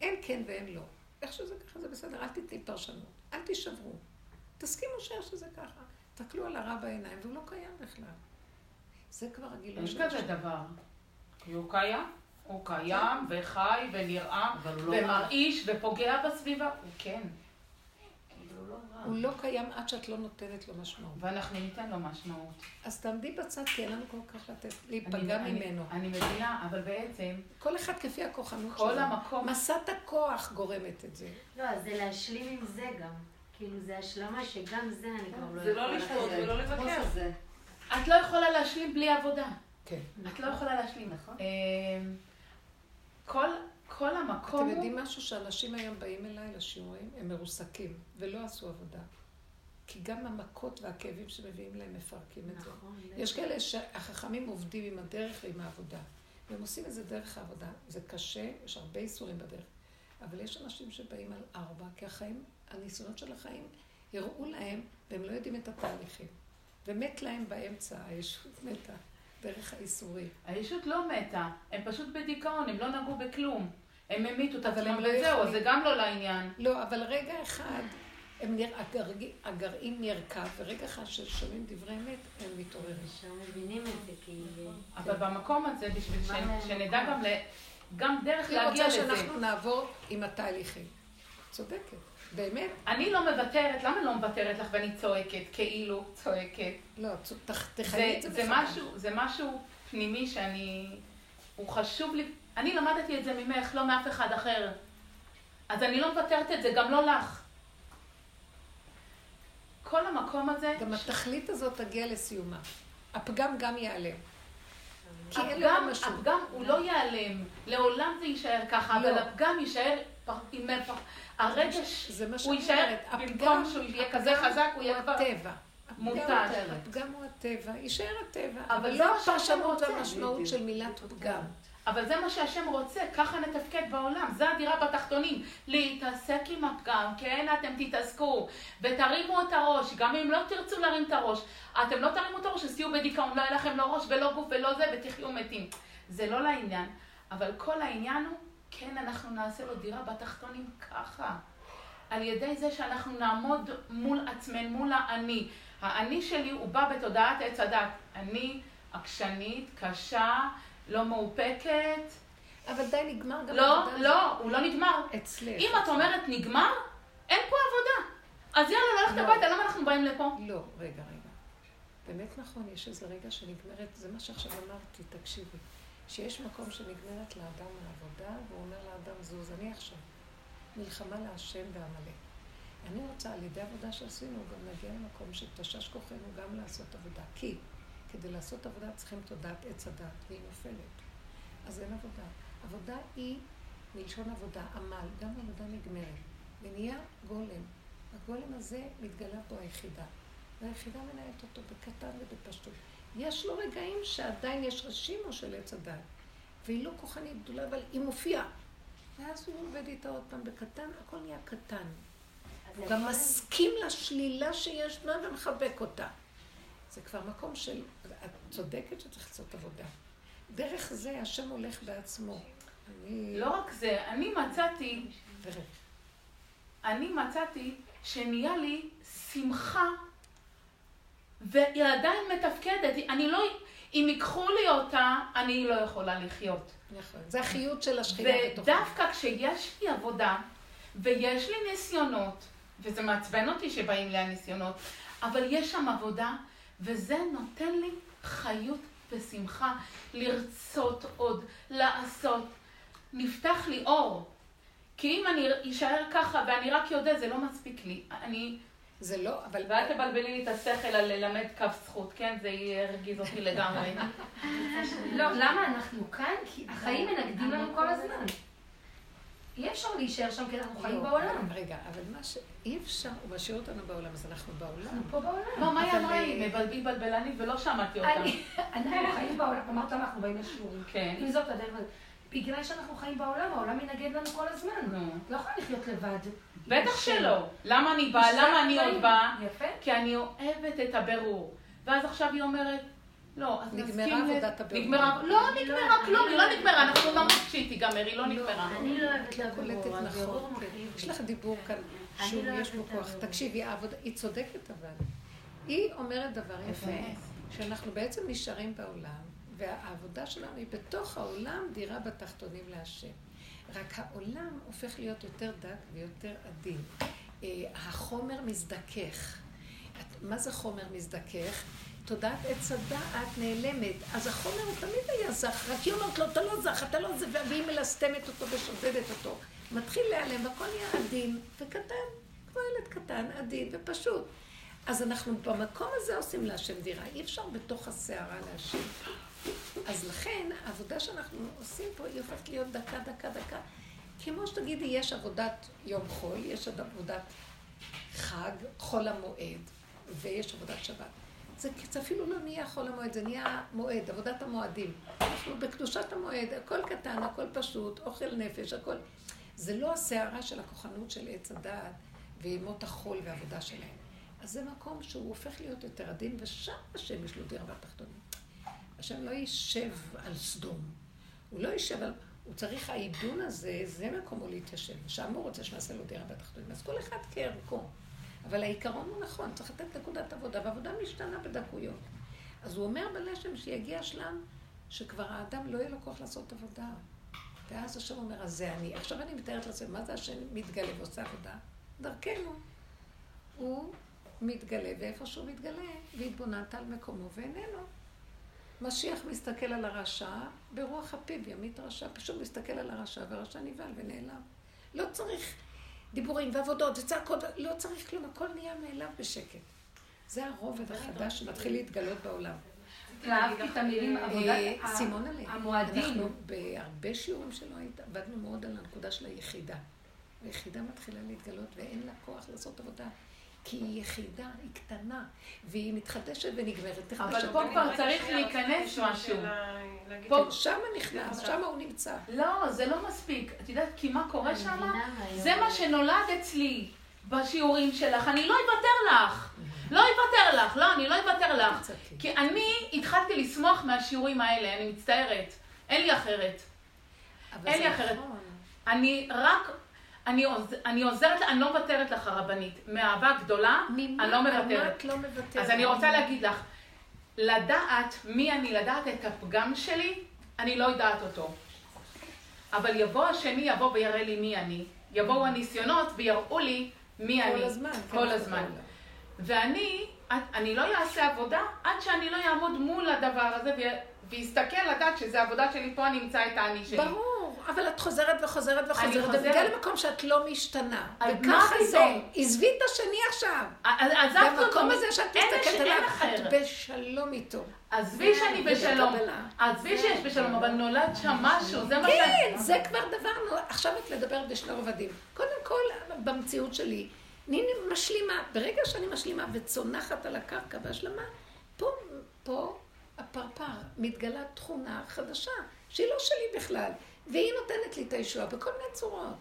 [0.00, 0.82] אין כן ואין לא.
[1.22, 3.92] איך שזה ככה זה בסדר, אל תתני פרשנות, אל תישברו.
[4.58, 5.80] תסכימו שאיך שזה ככה.
[6.14, 8.14] תסתכלו על הרע בעיניים, והוא לא קיים בכלל.
[9.10, 10.22] זה כבר הגילוי של כזה.
[10.22, 10.60] דבר.
[11.38, 12.12] כי הוא קיים,
[12.44, 15.02] הוא קיים וחי ונראה לא רע.
[15.02, 16.70] ומרעיש ופוגע בסביבה.
[16.82, 17.22] הוא כן.
[18.74, 19.04] הוא לא.
[19.04, 21.14] הוא לא קיים עד שאת לא נותנת לו משמעות.
[21.20, 22.62] ואנחנו ניתן לו משמעות.
[22.84, 25.82] אז תעמדי בצד, כי אין לנו כל כך לתת, אני- להיפגע אני- ממנו.
[25.90, 29.00] אני מבינה, אבל בעצם כל אחד כפי הכוחנות כל שלו.
[29.00, 29.48] המקום...
[29.48, 31.28] מסת הכוח גורמת את זה.
[31.56, 33.12] לא, אז זה להשלים עם זה גם.
[33.56, 35.98] כאילו, זה השלמה שגם זה אני כבר לא זה לא יכולה.
[35.98, 37.02] לשפוט ולא לבקר.
[38.02, 39.46] את לא יכולה להשלים בלי עבודה.
[39.86, 40.00] כן.
[40.32, 41.10] את לא יכולה להשלים.
[41.14, 41.36] נכון.
[43.26, 43.48] כל,
[43.98, 44.70] כל המקום אתם.
[44.70, 48.98] יודעים משהו שאנשים היום באים אליי לשיעורים, הם מרוסקים, ולא עשו עבודה.
[49.86, 52.70] כי גם המכות והכאבים שמביאים להם מפרקים את זה.
[52.70, 53.00] נכון.
[53.16, 55.98] יש כאלה שהחכמים עובדים עם הדרך ועם העבודה.
[56.50, 57.72] והם עושים את זה דרך העבודה.
[57.88, 59.64] זה קשה, יש הרבה איסורים בדרך.
[60.22, 63.66] אבל יש אנשים שבאים על ארבע, כי החיים, הניסיונות של החיים,
[64.12, 64.80] הראו להם,
[65.10, 66.26] והם לא יודעים את התהליכים.
[66.86, 68.92] ומת להם באמצע, הישות מתה,
[69.42, 70.28] דרך האיסורים.
[70.46, 73.70] הישות לא מתה, הם פשוט בדיכאון, הם לא נגעו בכלום.
[74.10, 75.50] הם המיתו את עצמם וזהו.
[75.50, 76.50] זה גם לא לעניין.
[76.58, 77.82] לא, אבל רגע אחד,
[78.40, 78.66] הם נר...
[78.76, 79.24] הגרג...
[79.44, 82.96] הגרעין נרקב, ורגע אחד ששומעים דברי אמת, הם מתעוררים.
[83.06, 84.32] ישר מבינים את זה, כי...
[84.96, 86.20] אבל במקום הזה, בשביל
[86.68, 87.04] שנדע?
[87.08, 87.26] גם, ל...
[87.96, 89.16] גם דרך היא להגיע רוצה לזה.
[89.16, 90.84] שאנחנו נעבור עם התהליכים.
[91.50, 91.96] צודקת.
[92.36, 92.70] באמת?
[92.86, 96.72] אני לא מוותרת, למה לא מוותרת לך ואני צועקת, כאילו צועקת?
[96.98, 98.44] לא, צ- תח- תחייי את זה
[98.96, 99.60] זה משהו
[99.90, 100.86] פנימי שאני...
[101.56, 102.24] הוא חשוב לי...
[102.56, 104.70] אני למדתי את זה ממך, לא מאף אחד אחר.
[105.68, 107.40] אז אני לא מוותרת את זה, גם לא לך.
[109.82, 110.74] כל המקום הזה...
[110.80, 112.56] גם התכלית הזאת תגיע לסיומה.
[113.14, 114.16] הפגם גם ייעלם.
[115.30, 116.12] כי אין לו משהו.
[116.14, 119.10] הפגם הוא לא ייעלם, לעולם זה יישאר ככה, לא.
[119.10, 119.98] אבל הפגם יישאר
[120.52, 120.66] עם
[121.38, 122.10] הרגש,
[122.44, 122.94] הוא יישאר.
[123.18, 125.16] במקום שהוא יהיה כזה חזק, הוא יהיה כבר...
[125.98, 126.20] מותש.
[126.86, 128.60] הפגם- הוא הטבע, יישאר הטבע.
[128.68, 129.82] אבל לא הפרשנות.
[129.82, 131.42] והמשמעות של מילת פגם.
[131.86, 135.42] אבל זה מה שהשם רוצה, ככה נתפקד בעולם, זה הדירה בתחתונים.
[135.66, 138.48] להתעסק עם הפגם, כן, אתם תתעסקו,
[138.80, 141.40] ותרימו את הראש, גם אם לא תרצו להרים את הראש,
[141.82, 144.46] אתם לא תרימו את הראש, אז תהיו בדיכאון, לא יהיה לכם לא ראש ולא גוף
[144.50, 145.70] ולא זה, ותחיו מתים.
[146.08, 146.88] זה לא לעניין,
[147.30, 148.38] אבל כל העניין הוא,
[148.70, 151.36] כן, אנחנו נעשה לו דירה בתחתונים ככה.
[152.10, 155.48] על ידי זה שאנחנו נעמוד מול עצמנו, מול האני.
[155.82, 157.88] האני שלי הוא בא בתודעת עץ הדת.
[158.14, 158.60] אני
[158.92, 160.48] עקשנית, קשה,
[160.88, 162.02] לא מאופקת.
[162.68, 165.06] אבל די נגמר גם לא, העבודה לא, הוא לא נגמר.
[165.16, 165.58] אצלך.
[165.58, 166.72] אם את אומרת נגמר,
[167.28, 168.10] אין פה עבודה.
[168.54, 169.22] אז יאללה, ללכת לא.
[169.22, 170.30] הביתה, למה אנחנו באים לפה?
[170.40, 171.30] לא, רגע, רגע.
[172.06, 175.58] באמת נכון, יש איזה רגע שנגמרת, זה מה שעכשיו אמרתי, תקשיבי.
[176.08, 179.98] שיש מקום שנגמרת לאדם העבודה, והוא אומר לאדם, זוז, אני עכשיו.
[180.76, 182.14] מלחמה להשם ועמלק.
[182.92, 187.22] אני רוצה, על ידי עבודה שעשינו, גם נגיע למקום שתשש כוחנו גם לעשות עבודה.
[187.34, 187.56] כי
[188.14, 190.94] כדי לעשות עבודה צריכים תודעת עץ הדת, והיא נופלת.
[191.66, 192.22] אז אין עבודה.
[192.64, 193.38] עבודה היא
[193.94, 196.14] מלשון עבודה, עמל, גם עבודה נגמרת.
[196.62, 197.62] ונהיה גולם.
[198.14, 200.04] הגולם הזה מתגלה פה היחידה.
[200.62, 202.72] והיחידה מנהלת אותו בקטן ובפשטות.
[203.16, 206.00] יש לו רגעים שעדיין יש רשימו של עץ הדת.
[206.66, 208.48] והיא לא כוחנית גדולה, אבל היא מופיעה.
[209.18, 211.86] ואז הוא עובד איתה עוד פעם בקטן, הכל נהיה קטן.
[212.76, 216.08] הוא גם מסכים לשלילה שיש בה ומחבק אותה.
[216.94, 217.82] זה כבר מקום של...
[218.24, 219.84] את צודקת שצריך לעשות עבודה.
[220.54, 222.40] דרך זה השם הולך בעצמו.
[222.88, 223.40] אני...
[223.40, 225.06] לא רק זה, אני מצאתי,
[226.84, 227.74] אני מצאתי
[228.04, 228.88] שנהיה לי
[229.32, 229.88] שמחה,
[231.40, 232.94] והיא עדיין מתפקדת.
[233.08, 233.44] אני לא,
[233.94, 236.72] אם ייקחו לי אותה, אני לא יכולה לחיות.
[236.90, 237.20] נכון.
[237.28, 238.72] זה החיות של השכינה בתוכה.
[238.72, 240.36] ודווקא כשיש לי עבודה,
[240.96, 242.44] ויש לי ניסיונות,
[242.80, 244.76] וזה מעצבן אותי שבאים לי הניסיונות,
[245.22, 246.32] אבל יש שם עבודה,
[246.80, 247.90] וזה נותן לי
[248.24, 248.80] חיות
[249.12, 249.74] ושמחה
[250.14, 252.44] לרצות עוד, לעשות.
[253.12, 254.30] נפתח לי אור.
[254.96, 258.02] כי אם אני אשאר ככה ואני רק יודע, זה לא מספיק לי.
[258.22, 258.58] אני...
[259.00, 259.62] זה לא, אבל...
[259.68, 262.38] ואל תבלבלי לי את השכל על ללמד קו זכות, כן?
[262.42, 263.94] זה ירגיז אותי לגמרי.
[265.18, 266.34] לא, למה אנחנו כאן?
[266.46, 268.26] כי החיים מנגדים לנו כל הזמן.
[269.56, 271.48] אי אפשר להישאר שם כי אנחנו חיים בעולם.
[271.54, 272.38] רגע, אבל מה ש...
[272.66, 274.82] אי אפשר, הוא משאיר אותנו בעולם, אז אנחנו בעולם.
[274.82, 275.42] אנחנו פה בעולם.
[275.60, 276.14] לא, מה היא אמרה?
[276.18, 278.14] אה, מבלבי בלבלני ולא שמעתי אותה.
[278.14, 278.42] אני-
[278.74, 280.82] אנחנו חיים בעולם, אמרת אנחנו באים לשיעורים.
[280.92, 281.14] כן.
[281.18, 281.74] עם זאת הדרך,
[282.32, 284.72] בגלל שאנחנו חיים בעולם, העולם מנגד לנו כל הזמן.
[284.92, 285.10] נו.
[285.30, 286.18] לא יכולה לחיות לבד.
[286.68, 287.46] בטח שלא.
[287.64, 288.32] למה אני באה?
[288.32, 289.34] למה אני עוד באה?
[289.46, 289.64] יפה.
[289.80, 291.54] כי אני אוהבת את הבירור.
[291.84, 292.80] ואז עכשיו היא אומרת,
[293.36, 294.30] לא, אז נגמרה נסכים...
[294.30, 294.84] עבודת הבירור.
[294.84, 298.76] נגמרה, לא נגמרה כלום, היא לא- לא נגמרה, אנחנו נמות כשהיא תיגמר, היא לא נגמרה.
[298.78, 300.54] אני לא אוהבת לבירור, נכון.
[300.60, 300.66] כן.
[300.96, 301.04] יש.
[301.08, 303.12] לך דיבור כאן, לא יש אוהבת כוח.
[303.20, 303.62] תקשיבי,
[304.04, 304.88] היא צודקת אבל.
[305.68, 306.90] היא אומרת דבר יפה,
[307.50, 309.22] שאנחנו בעצם נשארים בעולם,
[309.56, 313.08] והעבודה שלנו היא בתוך העולם דירה בתחתונים להשם.
[313.74, 316.78] רק העולם הופך להיות יותר דק ויותר עדין.
[317.42, 319.38] אה, החומר מזדכך.
[320.22, 321.64] מה זה חומר מזדכך?
[322.04, 323.96] תודעת עץ הדעת נעלמת.
[324.14, 327.18] אז החומר הוא תמיד היה זך, רק היא אומרת לו, אתה לא זך, אתה לא
[327.18, 329.38] זה, והיא מלסתמת אותו ושודדת אותו.
[329.72, 332.04] מתחיל להיעלם, והכל נהיה עדין וקטן,
[332.52, 334.24] כמו ילד קטן, עדין ופשוט.
[334.86, 338.78] אז אנחנו במקום הזה עושים להשם דירה, אי אפשר בתוך הסערה להשם.
[339.86, 343.60] אז לכן, העבודה שאנחנו עושים פה היא הופכת להיות דקה, דקה, דקה.
[344.24, 347.22] כמו שתגידי, יש עבודת יום חול, יש עבודת
[348.14, 349.60] חג, חול המועד,
[350.20, 351.23] ויש עבודת שבת.
[351.58, 354.92] זה, זה אפילו לא נהיה חול המועד, זה נהיה מועד, עבודת המועדים.
[355.20, 358.96] אנחנו בקדושת המועד, הכל קטן, הכל פשוט, אוכל נפש, הכל...
[359.56, 361.92] זה לא הסערה של הכוחנות של עץ הדעת
[362.42, 363.96] וימות החול והעבודה שלהם.
[364.40, 368.18] אז זה מקום שהוא הופך להיות יותר עדין, ושם השם יש לו דירה בתחתונים.
[368.98, 370.80] השם לא יישב על סדום.
[371.50, 372.14] הוא לא יישב על...
[372.44, 374.94] הוא צריך, העידון הזה, זה מקומו להתיישב.
[375.06, 376.70] שם הוא רוצה שנעשה לו דירה בתחתונים.
[376.70, 377.82] אז כל אחד כערכו.
[378.48, 382.00] אבל העיקרון הוא נכון, צריך לתת נקודת עבודה, והעבודה משתנה בדקויות.
[382.62, 384.34] אז הוא אומר בלשם שיגיע שלב
[384.90, 386.88] שכבר האדם לא יהיה לו כוח לעשות עבודה.
[387.68, 388.94] ואז השם אומר, אז זה אני.
[388.94, 391.54] עכשיו אני מתארת לעצמי, מה זה השם מתגלה ועושה עבודה?
[392.00, 392.52] דרכנו.
[393.56, 393.92] הוא
[394.42, 397.78] מתגלה, ואיפה שהוא מתגלה, והתבוננת על מקומו ואיננו.
[398.80, 400.38] משיח מסתכל על הרשע
[400.74, 404.40] ברוח הפיו, ימית רשע, פשוט מסתכל על הרשע, והרשע נבהל ונעלם.
[404.94, 405.54] לא צריך
[406.14, 409.58] דיבורים ועבודות וצעקות, לא צריך כלום, הכל נהיה מאליו בשקט.
[410.28, 412.56] זה הרובד החדש שמתחיל להתגלות בעולם.
[413.26, 415.50] אהבתי את המילים אה, עבודת ה- סימון עליה.
[415.50, 416.02] המועדים.
[416.04, 419.76] אנחנו בהרבה שיעורים שלא היית, עבדנו מאוד על הנקודה של היחידה.
[420.44, 423.08] היחידה מתחילה להתגלות ואין לה כוח לעשות עבודה.
[423.64, 425.24] כי היא יחידה, היא קטנה,
[425.64, 427.12] והיא מתחדשת ונגמרת.
[427.18, 427.62] אבל פה.
[427.70, 429.36] כבר צריך להיכנס משהו.
[430.28, 432.16] כן, שם נכנס, שם הוא נמצא.
[432.28, 433.52] לא, זה לא מספיק.
[433.60, 434.90] את יודעת, כי מה קורה שם?
[435.36, 435.70] זה מה.
[435.70, 436.90] שנולד אצלי
[437.28, 438.28] בשיעורים שלך.
[438.28, 439.50] אני לא אוותר לך.
[439.90, 440.76] לא אוותר לך.
[440.76, 441.90] לא, אני לא אוותר לך.
[442.18, 445.54] כי אני התחלתי לשמוח מהשיעורים האלה, אני מצטערת.
[445.88, 446.62] אין לי אחרת.
[447.66, 448.16] אין לי אחרת.
[448.18, 448.38] נכון.
[448.86, 449.70] אני רק,
[450.26, 452.74] אני, עוז, אני עוזרת, אני לא מוותרת לך הרבנית.
[452.88, 455.04] מאהבה גדולה, אני לא מוותרת.
[455.04, 455.56] לא מוותרת?
[455.64, 456.62] אז אני רוצה להגיד לך,
[457.38, 460.14] לדעת מי אני, לדעת את הפגם שלי,
[460.58, 461.54] אני לא יודעת אותו.
[462.72, 464.84] אבל יבוא השני, יבוא ויראה לי מי אני.
[465.12, 467.52] יבואו הניסיונות ויראו לי מי אני.
[467.52, 467.92] כל הזמן.
[467.92, 468.56] כן, כל זה הזמן.
[468.56, 468.72] בעולם.
[469.38, 473.74] ואני, אני לא אעשה עבודה עד שאני לא אעמוד מול הדבר הזה
[474.30, 476.96] ויסתכל לדעת שזה עבודה שלי, פה אני אמצא את האני שלי.
[476.96, 477.33] ברור,
[477.68, 479.44] אבל את חוזרת וחוזרת וחוזרת, חוזרת.
[479.44, 481.06] ומגיעה למקום שאת לא משתנה.
[481.16, 481.98] וככה זה?
[482.34, 483.64] עזבי את השני עכשיו.
[484.58, 485.98] במקום הזה שאת מסתכלת ש- עליו.
[486.34, 487.64] את בשלום איתו.
[487.90, 489.14] עזבי שאני בשלום.
[489.58, 492.12] עזבי שיש בשלום, אבל נולד שם משהו, זה מה ש...
[492.12, 495.10] כן, זה כבר דבר, נו, עכשיו את מדברת בשני רבדים.
[495.34, 495.80] קודם כל,
[496.24, 497.08] במציאות שלי,
[497.48, 497.62] אני
[497.92, 501.22] משלימה, ברגע שאני משלימה וצונחת על הקרקע בהשלמה,
[501.76, 501.90] פה,
[502.42, 502.78] פה
[503.18, 503.64] הפרפר
[503.98, 505.50] מתגלה תכונה חדשה,
[505.88, 506.90] שהיא לא שלי בכלל,
[507.26, 509.34] והיא נותנת לי את הישועה בכל מיני צורות.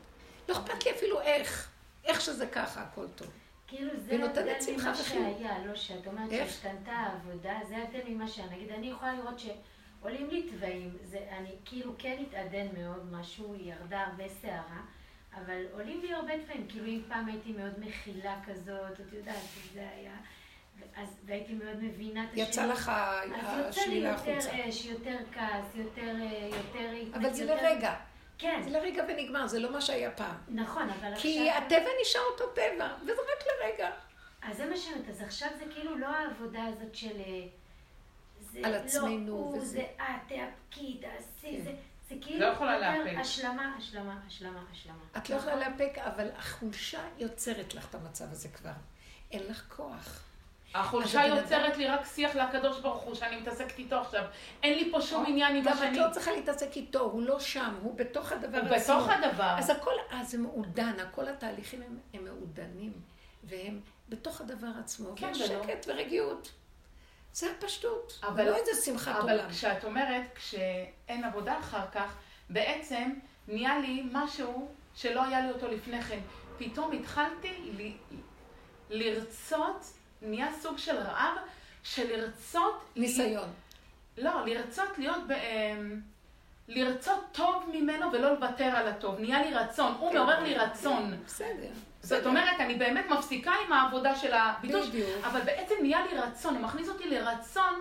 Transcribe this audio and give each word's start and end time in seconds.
לא 0.50 0.54
אכפת 0.54 0.86
לי 0.86 0.92
אפילו 0.92 1.22
איך, 1.22 1.70
איך 2.06 2.22
שזה 2.22 2.48
ככה, 2.48 2.82
הכל 2.82 3.06
טוב. 3.16 3.28
כאילו 3.68 3.92
זה 3.98 4.18
שמחה 4.62 4.90
ממה. 4.90 4.96
שהיה, 4.96 5.66
לא 5.66 5.76
שאת 5.76 6.08
אומרת? 6.08 6.30
שהשתנתה 6.30 6.92
העבודה, 6.92 7.60
זה 7.70 7.78
ההבדל 7.78 8.00
ממה 8.08 8.28
שהיה. 8.28 8.48
נגיד, 8.50 8.72
אני 8.72 8.88
יכולה 8.88 9.14
לראות 9.14 9.40
שעולים 9.40 10.30
לי 10.30 10.50
תוואים, 10.52 10.98
זה, 11.04 11.20
אני 11.32 11.50
כאילו 11.66 11.94
כן 11.98 12.24
התעדן 12.28 12.68
מאוד 12.78 13.12
משהו, 13.12 13.56
ירדה 13.60 14.02
הרבה 14.02 14.24
שערה, 14.42 14.82
אבל 15.34 15.66
עולים 15.74 16.02
לי 16.02 16.14
הרבה 16.14 16.34
תוואים, 16.42 16.68
כאילו 16.70 16.86
אם 16.86 17.02
פעם 17.08 17.28
הייתי 17.28 17.52
מאוד 17.52 17.74
מכילה 17.80 18.40
כזאת, 18.48 19.00
את 19.08 19.14
יודעת, 19.14 19.38
זה 19.74 19.90
היה, 19.96 20.16
אז, 20.96 21.08
והייתי 21.26 21.54
מאוד 21.54 21.84
מבינה 21.84 22.24
את 22.24 22.30
יצא 22.34 22.66
לך 22.66 22.90
ה- 22.90 23.22
אז 23.24 23.30
יוצא 23.58 23.62
לי 23.62 23.70
השלילה 23.70 24.10
יותר 24.10 24.32
החוצה. 24.32 24.70
אש, 24.70 24.86
יותר 24.86 25.18
כעס, 25.34 25.66
יותר, 25.76 26.02
אה, 26.22 26.50
יותר... 26.58 26.90
אבל 27.18 27.34
זה 27.34 27.44
יותר- 27.44 27.56
לרגע, 27.56 27.96
כן, 28.38 28.62
זה 28.64 28.70
לרגע 28.70 29.04
ונגמר, 29.08 29.48
זה 29.48 29.60
לא 29.60 29.72
מה 29.72 29.82
שהיה 29.82 30.12
פעם. 30.12 30.36
נכון, 30.48 30.90
אבל 30.90 31.16
כי 31.16 31.50
עכשיו... 31.50 31.64
הטבע 31.66 31.90
נשאר 32.02 32.22
אותו 32.32 32.46
טבע, 32.52 32.96
וזה 33.04 33.12
רק 33.12 33.44
לרגע. 33.62 33.90
אז 34.42 34.58
זה 34.58 34.66
מה 34.70 34.78
שאני 34.78 34.94
אומרת, 34.96 35.10
אז 35.10 35.22
עכשיו 35.22 35.50
זה 35.60 35.66
כאילו 35.74 35.98
לא 35.98 36.08
העבודה 36.08 36.64
הזאת 36.66 36.96
של... 36.96 37.20
אה, 37.20 37.48
זה 38.40 38.60
על 38.64 38.74
עצמנו 38.74 39.28
לא, 39.28 39.32
הוא, 39.34 39.58
וזה. 39.58 39.66
זה 39.66 39.82
את, 39.98 40.04
תאפקי, 40.30 41.02
תעשי, 41.02 41.58
כן. 41.58 41.64
זה, 41.64 41.72
זה 42.10 42.16
כאילו... 42.22 42.40
לא 42.40 42.46
יכולה 42.46 42.80
לאפק. 42.80 43.18
השלמה, 43.20 43.76
השלמה, 43.78 44.20
השלמה, 44.28 44.64
השלמה. 44.72 45.04
את 45.18 45.30
לא 45.30 45.36
יכולה? 45.36 45.56
לאפק, 45.56 45.98
אבל 45.98 46.30
החולשה 46.38 47.02
יוצרת 47.18 47.74
לך 47.76 47.90
את 47.90 47.96
המצב 47.96 48.32
הזה 48.32 48.50
כבר. 48.50 48.72
אין 49.32 49.44
לך 49.50 49.64
כוח. 49.76 50.24
החולשה 50.74 51.26
יוצרת 51.26 51.78
לי 51.78 51.88
רק 51.88 52.06
שיח 52.06 52.36
לקדוש 52.36 52.80
ברוך 52.80 53.02
הוא, 53.02 53.16
שאני 53.16 53.38
מתעסקת 53.42 53.80
איתו 53.80 53.96
עכשיו. 53.96 54.24
אין 54.64 54.78
לי 54.78 54.92
פה 54.92 55.02
שום 55.02 55.26
עניין 55.28 55.56
עם 55.56 55.64
גם 55.64 55.72
את 55.74 55.78
השני. 55.78 56.00
לא 56.00 56.06
צריכה 56.12 56.32
להתעסק 56.32 56.76
איתו, 56.78 57.00
הוא 57.00 57.22
לא 57.24 57.40
שם, 57.40 57.76
הוא 57.82 57.98
בתוך 57.98 58.32
הדבר 58.32 58.58
הוא 58.60 58.68
עצמו. 58.76 58.96
בתוך 58.96 59.10
הדבר. 59.10 59.56
אז 59.58 59.70
הכל, 59.70 59.92
אז 60.12 60.32
זה 60.32 60.38
מעודן, 60.38 60.94
כל 61.12 61.28
התהליכים 61.28 61.82
הם, 62.14 62.26
מעודנים, 62.26 62.94
והם 63.44 63.80
בתוך 64.10 64.42
הדבר 64.42 64.68
עצמו, 64.80 65.10
כן, 65.16 65.28
ויש 65.28 65.50
ולא. 65.50 65.64
שקט 65.64 65.86
ורגיעות. 65.88 66.52
זה 67.34 67.48
הפשטות, 67.58 68.20
אבל- 68.24 68.46
לא 68.50 68.56
איזה 68.56 68.82
שמחת 68.86 69.16
אבל 69.16 69.32
עולם. 69.40 69.50
כשאת 69.50 69.84
אומרת, 69.84 70.22
כשאין 70.36 71.24
עבודה 71.24 71.60
אחר 71.60 71.86
כך, 71.94 72.16
בעצם 72.50 73.14
נהיה 73.48 73.80
לי 73.80 74.04
משהו 74.12 74.68
שלא 74.96 75.24
היה 75.24 75.40
לי 75.42 75.52
אותו 75.52 75.68
לפני 75.68 76.02
כן. 76.02 76.20
פתאום 76.58 76.92
התחלתי 76.92 77.72
ל- 77.78 78.16
לרצות, 78.90 79.86
נהיה 80.24 80.48
סוג 80.62 80.78
של 80.78 80.98
רעב, 80.98 81.38
של 81.84 82.16
לרצות... 82.18 82.84
ניסיון. 82.96 83.50
לא, 84.18 84.46
לרצות 84.46 84.98
להיות 84.98 85.28
ב... 85.28 85.32
אמ, 85.32 86.02
לרצות 86.68 87.24
טוב 87.32 87.70
ממנו 87.74 88.12
ולא 88.12 88.34
לוותר 88.34 88.64
על 88.64 88.88
הטוב. 88.88 89.20
נהיה 89.20 89.42
לי 89.42 89.54
רצון, 89.54 89.96
הוא 90.00 90.12
כן. 90.12 90.18
מעורר 90.18 90.44
לי 90.44 90.56
רצון. 90.56 91.14
בסדר. 91.26 91.70
זאת. 92.02 92.26
אומרת, 92.26 92.60
אני 92.60 92.76
באמת 92.76 93.06
מפסיקה 93.10 93.52
עם 93.66 93.74
העבודה 93.74 94.16
של 94.16 94.34
הביטוש. 94.34 94.88
אבל 95.24 95.42
בעצם 95.42 95.76
נהיה 95.82 96.06
לי 96.06 96.18
רצון, 96.18 96.56
הוא 96.56 96.64
מכניס 96.64 96.90
אותי 96.90 97.10
לרצון 97.10 97.80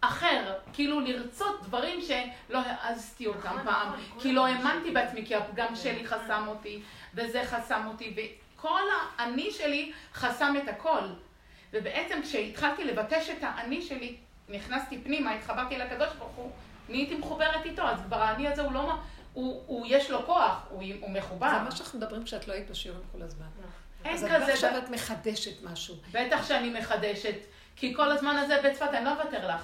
אחר, 0.00 0.54
כאילו 0.72 1.00
לרצות 1.00 1.62
דברים 1.62 2.00
שלא 2.00 2.58
העזתי 2.58 3.26
אותם 3.26 3.48
נכון, 3.48 3.64
פעם, 3.64 3.88
נכון, 3.88 4.20
כי 4.20 4.28
כולם 4.28 4.34
לא. 4.34 4.46
האמנתי 4.46 4.90
בעצמי, 4.90 5.26
כי 5.26 5.34
הפגם 5.34 5.76
שלי 5.76 6.06
חסם 6.06 6.44
אותי, 6.48 6.82
וזה 7.14 7.42
חסם 7.44 7.86
אותי, 7.86 8.14
וכל 8.56 8.80
האני 9.18 9.50
שלי 9.50 9.92
חסם 10.14 10.54
את 10.62 10.68
הכל. 10.68 11.02
ובעצם 11.76 12.20
כשהתחלתי 12.22 12.84
לבטש 12.84 13.30
את 13.30 13.36
האני 13.42 13.82
שלי, 13.82 14.16
נכנסתי 14.48 14.98
פנימה, 14.98 15.32
התחברתי 15.34 15.78
לקדוש 15.78 16.08
ברוך 16.18 16.32
הוא, 16.36 16.50
נהייתי 16.88 17.14
מחוברת 17.16 17.64
איתו, 17.64 17.82
אז 17.82 17.98
כבר 18.06 18.22
האני 18.22 18.48
הזה 18.48 18.62
הוא 18.62 18.72
לא, 18.72 18.86
מה- 18.86 19.02
הוא, 19.32 19.62
הוא 19.66 19.86
יש 19.88 20.10
לו 20.10 20.26
כוח, 20.26 20.66
הוא, 20.70 20.82
הוא 21.00 21.10
מחובר. 21.10 21.50
זה 21.50 21.64
מה 21.64 21.70
שאנחנו 21.70 21.98
מדברים 21.98 22.24
כשאת 22.24 22.48
לא 22.48 22.52
היית 22.52 22.70
בשיעורים 22.70 23.02
כל 23.12 23.22
הזמן. 23.22 23.46
אין 24.04 24.14
אז 24.14 24.24
כזה 24.24 24.52
עכשיו 24.52 24.70
דבר. 24.70 24.78
את 24.78 24.88
מחדשת 24.90 25.62
משהו. 25.62 25.94
בטח 26.12 26.48
שאני 26.48 26.78
מחדשת, 26.80 27.34
כי 27.76 27.94
כל 27.94 28.10
הזמן 28.12 28.36
הזה 28.36 28.56
בצפת 28.64 28.88
אני 28.92 29.04
לא 29.04 29.12
אוותר 29.22 29.48
לך. 29.48 29.62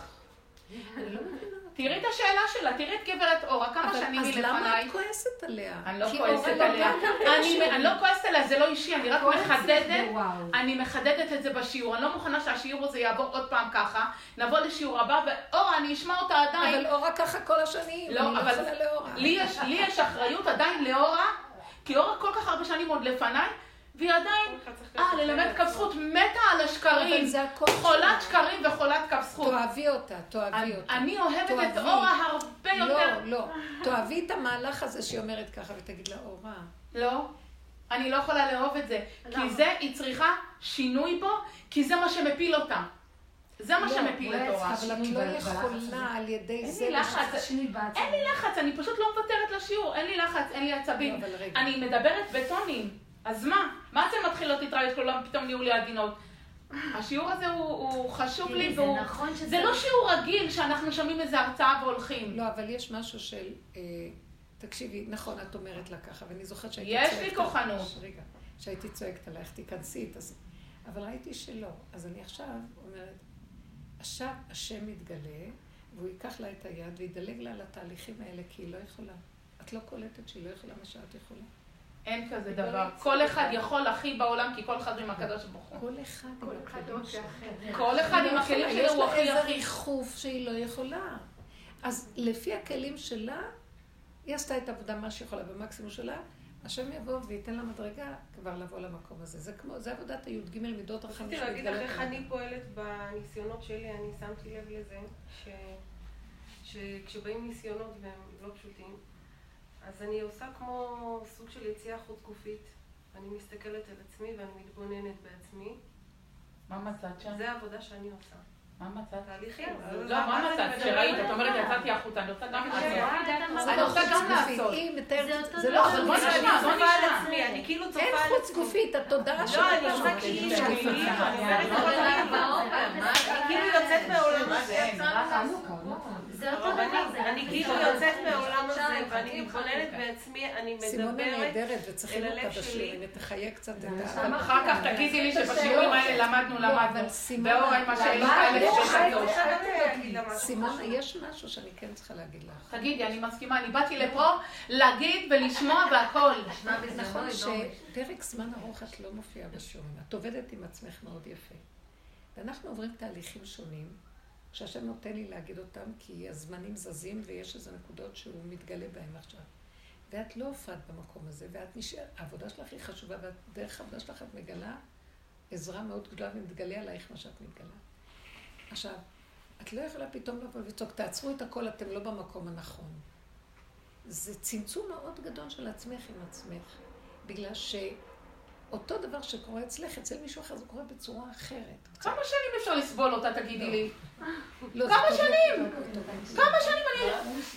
לא. 1.78 1.84
תראי 1.84 1.98
את 1.98 2.04
השאלה 2.10 2.40
שלה, 2.52 2.72
תראי 2.72 2.94
את 2.94 3.08
גברת 3.08 3.44
אורה, 3.44 3.74
כמה 3.74 3.92
שנים 3.92 4.22
היא 4.22 4.32
אז 4.32 4.38
למה 4.38 4.60
לפניי. 4.60 4.86
את 4.86 4.92
כועסת 4.92 5.42
עליה? 5.42 5.74
אני 5.86 5.98
לא 5.98 6.06
כועסת 6.18 6.48
לא 6.58 6.64
עליה. 6.64 6.92
גם 7.26 7.32
אני, 7.72 7.82
לא 7.82 7.90
כועסת 7.98 8.24
עליה, 8.24 8.46
זה 8.46 8.58
לא 8.58 8.66
אישי, 8.66 8.94
אני 8.94 9.10
רק 9.10 9.22
מחדדת. 9.22 10.06
אני 10.54 10.74
מחדדת 10.74 11.32
את 11.32 11.42
זה 11.42 11.52
בשיעור, 11.52 11.94
אני 11.94 12.02
לא 12.02 12.12
מוכנה 12.12 12.40
שהשיעור 12.40 12.84
הזה 12.84 12.98
יעבור 12.98 13.26
עוד 13.32 13.50
פעם 13.50 13.68
ככה. 13.72 14.04
נבוא 14.38 14.58
לשיעור 14.58 15.00
הבא, 15.00 15.20
ואורה, 15.26 15.76
אני 15.76 15.94
אשמע 15.94 16.20
אותה 16.20 16.42
עדיין. 16.42 16.74
אבל 16.74 16.94
אורה 16.94 17.12
ככה 17.12 17.40
כל 17.40 17.60
השנים. 17.60 18.10
לא, 18.10 18.20
לא 18.20 18.40
אבל 18.40 18.54
לי 19.16 19.40
יש 19.68 19.98
אחריות 19.98 20.46
עדיין 20.46 20.84
לאורה, 20.84 21.26
כי 21.84 21.96
אורה 21.96 22.16
כל 22.18 22.30
כך 22.34 22.48
הרבה 22.48 22.64
שנים 22.64 22.88
עוד 22.88 23.04
לפניי, 23.04 23.48
והיא 23.94 24.10
עדיין, 24.10 24.58
אה, 24.98 25.14
ללמד 25.16 25.46
קו 25.56 25.62
זכות, 25.68 25.94
מתה 25.94 26.18
על 26.52 26.60
השקרים. 26.60 27.12
אבל 27.14 27.26
זה 27.26 27.42
הכל 27.42 27.66
חולת. 27.70 28.22
שקרים 28.22 28.60
וחולת 28.64 29.00
קו 29.08 29.16
זכות. 29.22 29.50
תאהבי 29.50 29.88
אותה, 29.88 30.14
תאהבי 30.28 30.56
אני- 30.56 30.76
אותה. 30.76 30.92
אני 30.94 31.18
אוהבת 31.20 31.50
את. 31.72 31.78
אורה 31.78 32.26
הרבה 32.26 32.70
יותר. 32.72 33.18
לא, 33.24 33.24
לא. 33.24 33.48
תאהבי 33.84 34.26
את 34.26 34.30
המהלך 34.30 34.82
הזה 34.82 35.02
שהיא 35.02 35.20
אומרת 35.20 35.50
ככה, 35.50 35.74
ותגיד 35.78 36.08
לה, 36.08 36.16
אורה. 36.24 36.52
לא, 36.94 37.24
אני 37.90 38.10
לא 38.10 38.16
יכולה 38.16 38.52
לאהוב 38.52 38.76
את 38.76 38.88
זה. 38.88 39.00
כי? 39.34 39.50
זה, 39.50 39.72
היא 39.80 39.94
צריכה 39.96 40.28
שינוי 40.60 41.18
בו, 41.20 41.30
כי 41.70 41.84
זה 41.84 41.96
מה 41.96 42.08
שמפיל 42.08 42.54
אותה. 42.54 42.82
זה 43.58 43.78
מה 43.78 43.86
לא, 43.86 43.92
שמפיל 43.94 44.34
את 44.34 44.48
אורה. 44.48 44.74
אבל 44.74 44.92
את 44.92 44.98
לא. 45.12 45.38
יכולה 45.38 46.06
על 46.16 46.28
ידי 46.28 46.56
אין 46.62 46.70
זה... 46.70 46.84
לי 46.84 46.90
לחץ. 46.90 47.50
אין 47.96 48.10
לי 48.10 48.24
לחץ, 48.32 48.58
אני 48.58 48.76
פשוט 48.76 48.98
לא 48.98 49.04
מוותרת 49.14 49.50
לשיעור, 49.56 49.94
אין 49.94 50.06
לי 50.06 50.16
לחץ, 50.16 50.44
אין 50.52 50.64
לי 50.64 50.72
עצבים. 50.72 51.20
לא. 51.20 51.26
אני 51.56 51.76
מדברת 51.76 52.24
בטונים. 52.32 53.01
אז 53.24 53.44
מה? 53.46 53.74
מה 53.92 54.08
אתן 54.08 54.30
מתחילות 54.30 54.60
להתראיין 54.60 54.94
כולם 54.94 55.22
פתאום 55.28 55.44
נהיו 55.44 55.62
לי 55.62 55.72
עדינות? 55.72 56.18
השיעור 56.94 57.30
הזה 57.30 57.46
הוא, 57.48 57.64
הוא 57.64 58.10
חשוב 58.10 58.50
לי, 58.54 58.74
זה 58.74 58.80
והוא... 58.82 59.00
נכון 59.00 59.34
שזה- 59.36 59.48
זה 59.48 59.60
לא 59.64 59.74
שיעור 59.74 60.10
רגיל 60.12 60.50
שאנחנו 60.50 60.92
שומעים 60.92 61.20
איזה 61.20 61.40
הרצאה 61.40 61.80
והולכים. 61.82 62.36
לא, 62.36 62.48
אבל 62.48 62.70
יש 62.70 62.90
משהו 62.90 63.20
של... 63.20 63.46
אה, 63.76 63.80
תקשיבי, 64.58 65.06
נכון, 65.08 65.40
את 65.40 65.54
אומרת 65.54 65.90
לה 65.90 65.98
ככה, 66.00 66.24
ואני 66.28 66.44
זוכרת 66.44 66.72
שהייתי 66.72 66.92
יש 67.04 67.10
צועקת... 67.14 67.28
לי 67.30 67.36
כוחנות. 67.36 67.98
רגע, 68.00 68.22
שהייתי 68.58 68.88
צועקת 68.88 69.28
עלייך, 69.28 69.52
תיכנסי, 69.52 70.06
תעשי. 70.06 70.34
אבל 70.86 71.02
ראיתי 71.02 71.34
שלא. 71.34 71.68
אז 71.92 72.06
אני 72.06 72.20
עכשיו 72.22 72.46
אומרת, 72.86 73.14
עכשיו 73.98 74.34
השם 74.50 74.86
מתגלה, 74.86 75.44
והוא 75.96 76.08
ייקח 76.08 76.40
לה 76.40 76.50
את 76.50 76.64
היד 76.64 76.94
וידלג 76.96 77.40
לה 77.40 77.52
על 77.52 77.60
התהליכים 77.60 78.14
האלה, 78.20 78.42
כי 78.50 78.62
היא 78.62 78.72
לא 78.72 78.76
יכולה. 78.84 79.12
את 79.62 79.72
לא 79.72 79.80
קולטת 79.80 80.28
שהיא 80.28 80.44
לא 80.44 80.50
יכולה 80.50 80.72
מה 80.78 80.84
שאת 80.84 81.14
יכולה. 81.14 81.40
אין 82.06 82.28
כזה 82.30 82.52
דבר. 82.52 82.88
כל 82.98 83.26
אחד 83.26 83.50
יכול 83.52 83.86
הכי 83.86 84.14
בעולם, 84.14 84.52
כי 84.56 84.64
כל 84.64 84.78
אחד 84.78 84.98
עם 84.98 85.10
הקדוש 85.10 85.44
ברוך 85.44 85.68
הוא. 85.68 85.80
כל 85.80 86.02
אחד 86.02 86.28
עם 86.28 86.48
כל 86.48 86.56
אחד 86.64 86.78
הכלים 86.78 86.98
רוצה 86.98 87.10
שלו. 87.10 87.20
אחרת. 87.20 87.76
כל 87.76 88.00
אחד 88.00 88.22
עם 88.30 88.38
הכלים 88.38 88.68
יש 88.68 88.90
שלו 88.90 88.92
הוא 88.92 89.04
לה 89.04 89.10
הכי 89.10 89.20
איזה 89.20 89.40
הכי... 89.40 89.52
ריחוף 89.52 90.16
שהיא 90.16 90.46
לא 90.46 90.58
יכולה. 90.58 91.16
אז 91.82 92.12
לפי 92.16 92.54
הכלים 92.54 92.98
שלה, 92.98 93.42
היא 94.26 94.34
עשתה 94.34 94.58
את 94.58 94.68
העבודה 94.68 94.96
מה 94.96 95.10
שיכולה 95.10 95.42
במקסימום 95.42 95.90
שלה, 95.90 96.16
השם 96.64 96.92
יבוא 96.92 97.18
וייתן 97.26 97.54
לה 97.54 97.62
מדרגה 97.62 98.14
כבר 98.34 98.58
לבוא 98.58 98.78
למקום 98.78 99.18
הזה. 99.22 99.38
זה 99.38 99.52
כמו, 99.52 99.80
זה 99.80 99.92
עבודת 99.92 100.26
הי"ג 100.26 100.58
מידות 100.58 101.04
רחמים 101.04 101.30
רציתי 101.30 101.44
להגיד 101.44 101.64
לך 101.64 101.80
איך. 101.80 102.00
אני 102.00 102.24
פועלת 102.28 102.62
בניסיונות 102.74 103.62
שלי, 103.62 103.90
אני 103.90 104.08
שמתי 104.20 104.54
לב 104.56 104.68
לזה, 104.68 104.98
ש... 105.44 105.48
שכשבאים 106.64 107.48
ניסיונות 107.48 107.96
והם 108.00 108.20
לא 108.42 108.54
פשוטים, 108.54 108.96
אז 109.88 110.02
אני 110.02 110.20
עושה 110.20 110.46
כמו 110.58 111.20
סוג 111.36 111.50
של 111.50 111.66
יציאה 111.66 111.98
חוץ 112.06 112.22
גופית. 112.22 112.66
אני 113.16 113.28
מסתכלת 113.36 113.82
על 113.88 113.96
עצמי 114.08 114.28
ואני 114.38 114.50
מתבוננת 114.56 115.14
בעצמי. 115.22 115.74
מה 116.68 116.78
מצאת 116.78 117.20
שם? 117.20 117.30
זה 117.38 117.50
העבודה 117.50 117.80
שאני 117.80 118.10
עושה. 118.10 118.36
מה 118.78 118.88
מצאת? 118.88 119.26
תהליכים. 119.26 119.68
לא, 119.92 120.16
מה 120.26 120.50
מצאת? 120.52 120.80
שראית, 120.80 121.14
את 121.26 121.30
אומרת, 121.30 121.54
יצאתי 121.64 121.90
החוצה, 121.90 122.20
אני 122.22 122.32
רוצה 122.32 122.46
גם 122.46 122.68
לעשות. 122.68 122.82
זה 123.64 123.72
אני 123.72 123.80
לא 123.80 123.86
רוצה 123.86 124.00
חוץ 124.00 124.10
גם. 124.12 124.28
לעשות. 124.30 124.74
זה. 125.56 125.70
לא 125.70 125.82
חוץ 125.82 126.00
גופית. 126.00 126.06
בואי 126.06 126.60
צופה 126.60 126.84
על. 126.84 127.04
עצמי, 127.22 127.46
אני 127.46 127.64
כאילו 127.64 127.92
צופה 127.92 128.00
אין 128.00 128.14
על 128.14 128.28
חוץ 128.28 128.50
עצמי. 128.50 128.64
גופית, 128.64 128.94
התודעה 128.94 129.40
לא, 129.40 129.46
שלה 129.46 129.78
אני 129.78 129.90
עושה 129.90 130.20
כאילו. 130.20 130.66
אני 130.66 130.76
כאילו 133.48 133.66
יוצאת 133.66 134.08
מהעולם 134.08 134.52
הזה. 134.52 134.90
זה 136.42 136.52
אותו 136.56 136.72
דבר, 136.72 137.18
אני 137.28 137.46
כאילו 137.48 137.74
יוצאת 137.74 138.14
מהעולם 138.24 138.66
הזה 138.70 138.82
ואני 139.10 139.40
מתבוננת 139.40 139.88
בעצמי, 139.98 140.52
אני 140.56 140.76
סימונה 140.80 141.12
מדברת 141.12 141.38
נהדרת, 141.38 141.78
וצריכים 141.88 142.24
אל 142.24 142.28
אותה 142.28 142.40
הלב 142.40 142.50
בשיר, 142.50 142.62
שלי. 142.62 142.96
אם 142.96 143.06
תחיה 143.12 143.50
קצת 143.50 143.74
את 143.78 143.84
ה... 144.16 144.36
אחר 144.36 144.60
כך 144.66 144.86
תגידי 144.86 145.22
לי 145.22 145.32
שבשיעורים 145.32 145.90
האלה 145.92 146.26
למדנו, 146.26 146.58
לא, 146.58 146.68
למדנו. 146.68 147.10
סימונה- 147.10 147.78
למדנו, 147.78 148.00
האלה 148.26 148.60
למדנו. 148.60 148.84
ששאלות. 148.84 149.28
סימונה, 150.36 150.84
יש 150.84 151.16
משהו 151.30 151.48
שאני 151.48 151.70
כן 151.76 151.94
צריכה 151.94 152.14
להגיד 152.14 152.42
לך. 152.44 152.74
תגידי, 152.74 153.06
אני 153.06 153.18
מסכימה, 153.18 153.58
אני 153.64 153.72
באתי 153.72 153.98
לפה 153.98 154.24
להגיד 154.68 155.32
ולשמוע 155.32 155.84
והכל. 155.90 156.32
נכון 156.96 157.28
שפרק 157.30 158.22
זמן 158.22 158.50
ארוך 158.62 158.82
את 158.82 159.00
לא 159.00 159.12
מופיעה 159.12 159.48
בשיעורים. 159.48 159.92
את 160.08 160.14
עובדת 160.14 160.52
עם 160.52 160.64
עצמך 160.64 160.94
מאוד 161.04 161.26
יפה. 161.26 161.54
ואנחנו 162.36 162.68
עוברים 162.70 162.90
תהליכים 162.98 163.42
שונים, 163.44 163.88
שהשם 164.52 164.86
נותן 164.86 165.12
לי 165.12 165.28
להגיד 165.28 165.58
אותם, 165.58 165.92
כי 165.98 166.28
הזמנים 166.28 166.76
זזים 166.76 167.22
ויש 167.26 167.56
איזה 167.56 167.72
נקודות 167.72 168.16
שהוא 168.16 168.44
מתגלה 168.48 168.86
בהם 168.92 169.16
עכשיו. 169.16 169.40
ואת 170.10 170.36
לא 170.36 170.46
הופעת 170.46 170.78
במקום 170.88 171.28
הזה, 171.28 171.48
ואת 171.52 171.76
נשארת, 171.76 172.08
העבודה 172.16 172.48
שלך 172.48 172.72
היא 172.72 172.80
חשובה, 172.80 173.16
ודרך 173.52 173.80
העבודה 173.80 174.00
שלך 174.00 174.22
את 174.22 174.34
מגלה 174.34 174.76
עזרה 175.50 175.82
מאוד 175.82 176.08
גדולה, 176.08 176.30
ומתגלה 176.34 176.80
עלייך 176.80 177.10
מה 177.10 177.16
שאת 177.16 177.40
מתגלה. 177.40 177.76
עכשיו, 178.70 178.94
את 179.62 179.72
לא 179.72 179.80
יכולה 179.80 180.10
פתאום 180.10 180.38
לבוא 180.38 180.60
ולצעוק, 180.60 180.92
תעצרו 180.92 181.30
את 181.30 181.42
הכל, 181.42 181.68
אתם 181.68 181.88
לא 181.88 182.00
במקום 182.00 182.48
הנכון. 182.48 182.90
זה 184.06 184.40
צמצום 184.40 184.88
מאוד 184.88 185.20
גדול 185.20 185.50
של 185.50 185.66
עצמך 185.66 186.02
עם 186.10 186.22
עצמך, 186.28 186.76
בגלל 187.26 187.54
שאותו 188.72 188.98
דבר 188.98 189.22
שקורה 189.22 189.62
אצלך, 189.62 189.98
אצל 189.98 190.14
מישהו 190.22 190.42
אחר 190.42 190.56
זה 190.56 190.64
קורה 190.66 190.82
בצורה 190.82 191.22
אחרת. 191.30 191.88
כמה 192.00 192.16
שנים 192.24 192.60
אפשר 192.60 192.74
לסבול 192.74 193.14
אותה, 193.14 193.32
תגידי 193.32 193.70
לי? 193.70 193.90
לא, 194.74 194.88
כמה 194.88 195.16
שנים? 195.16 195.70
כמה 196.36 196.56
שנים 196.64 196.84
אני... 196.96 197.10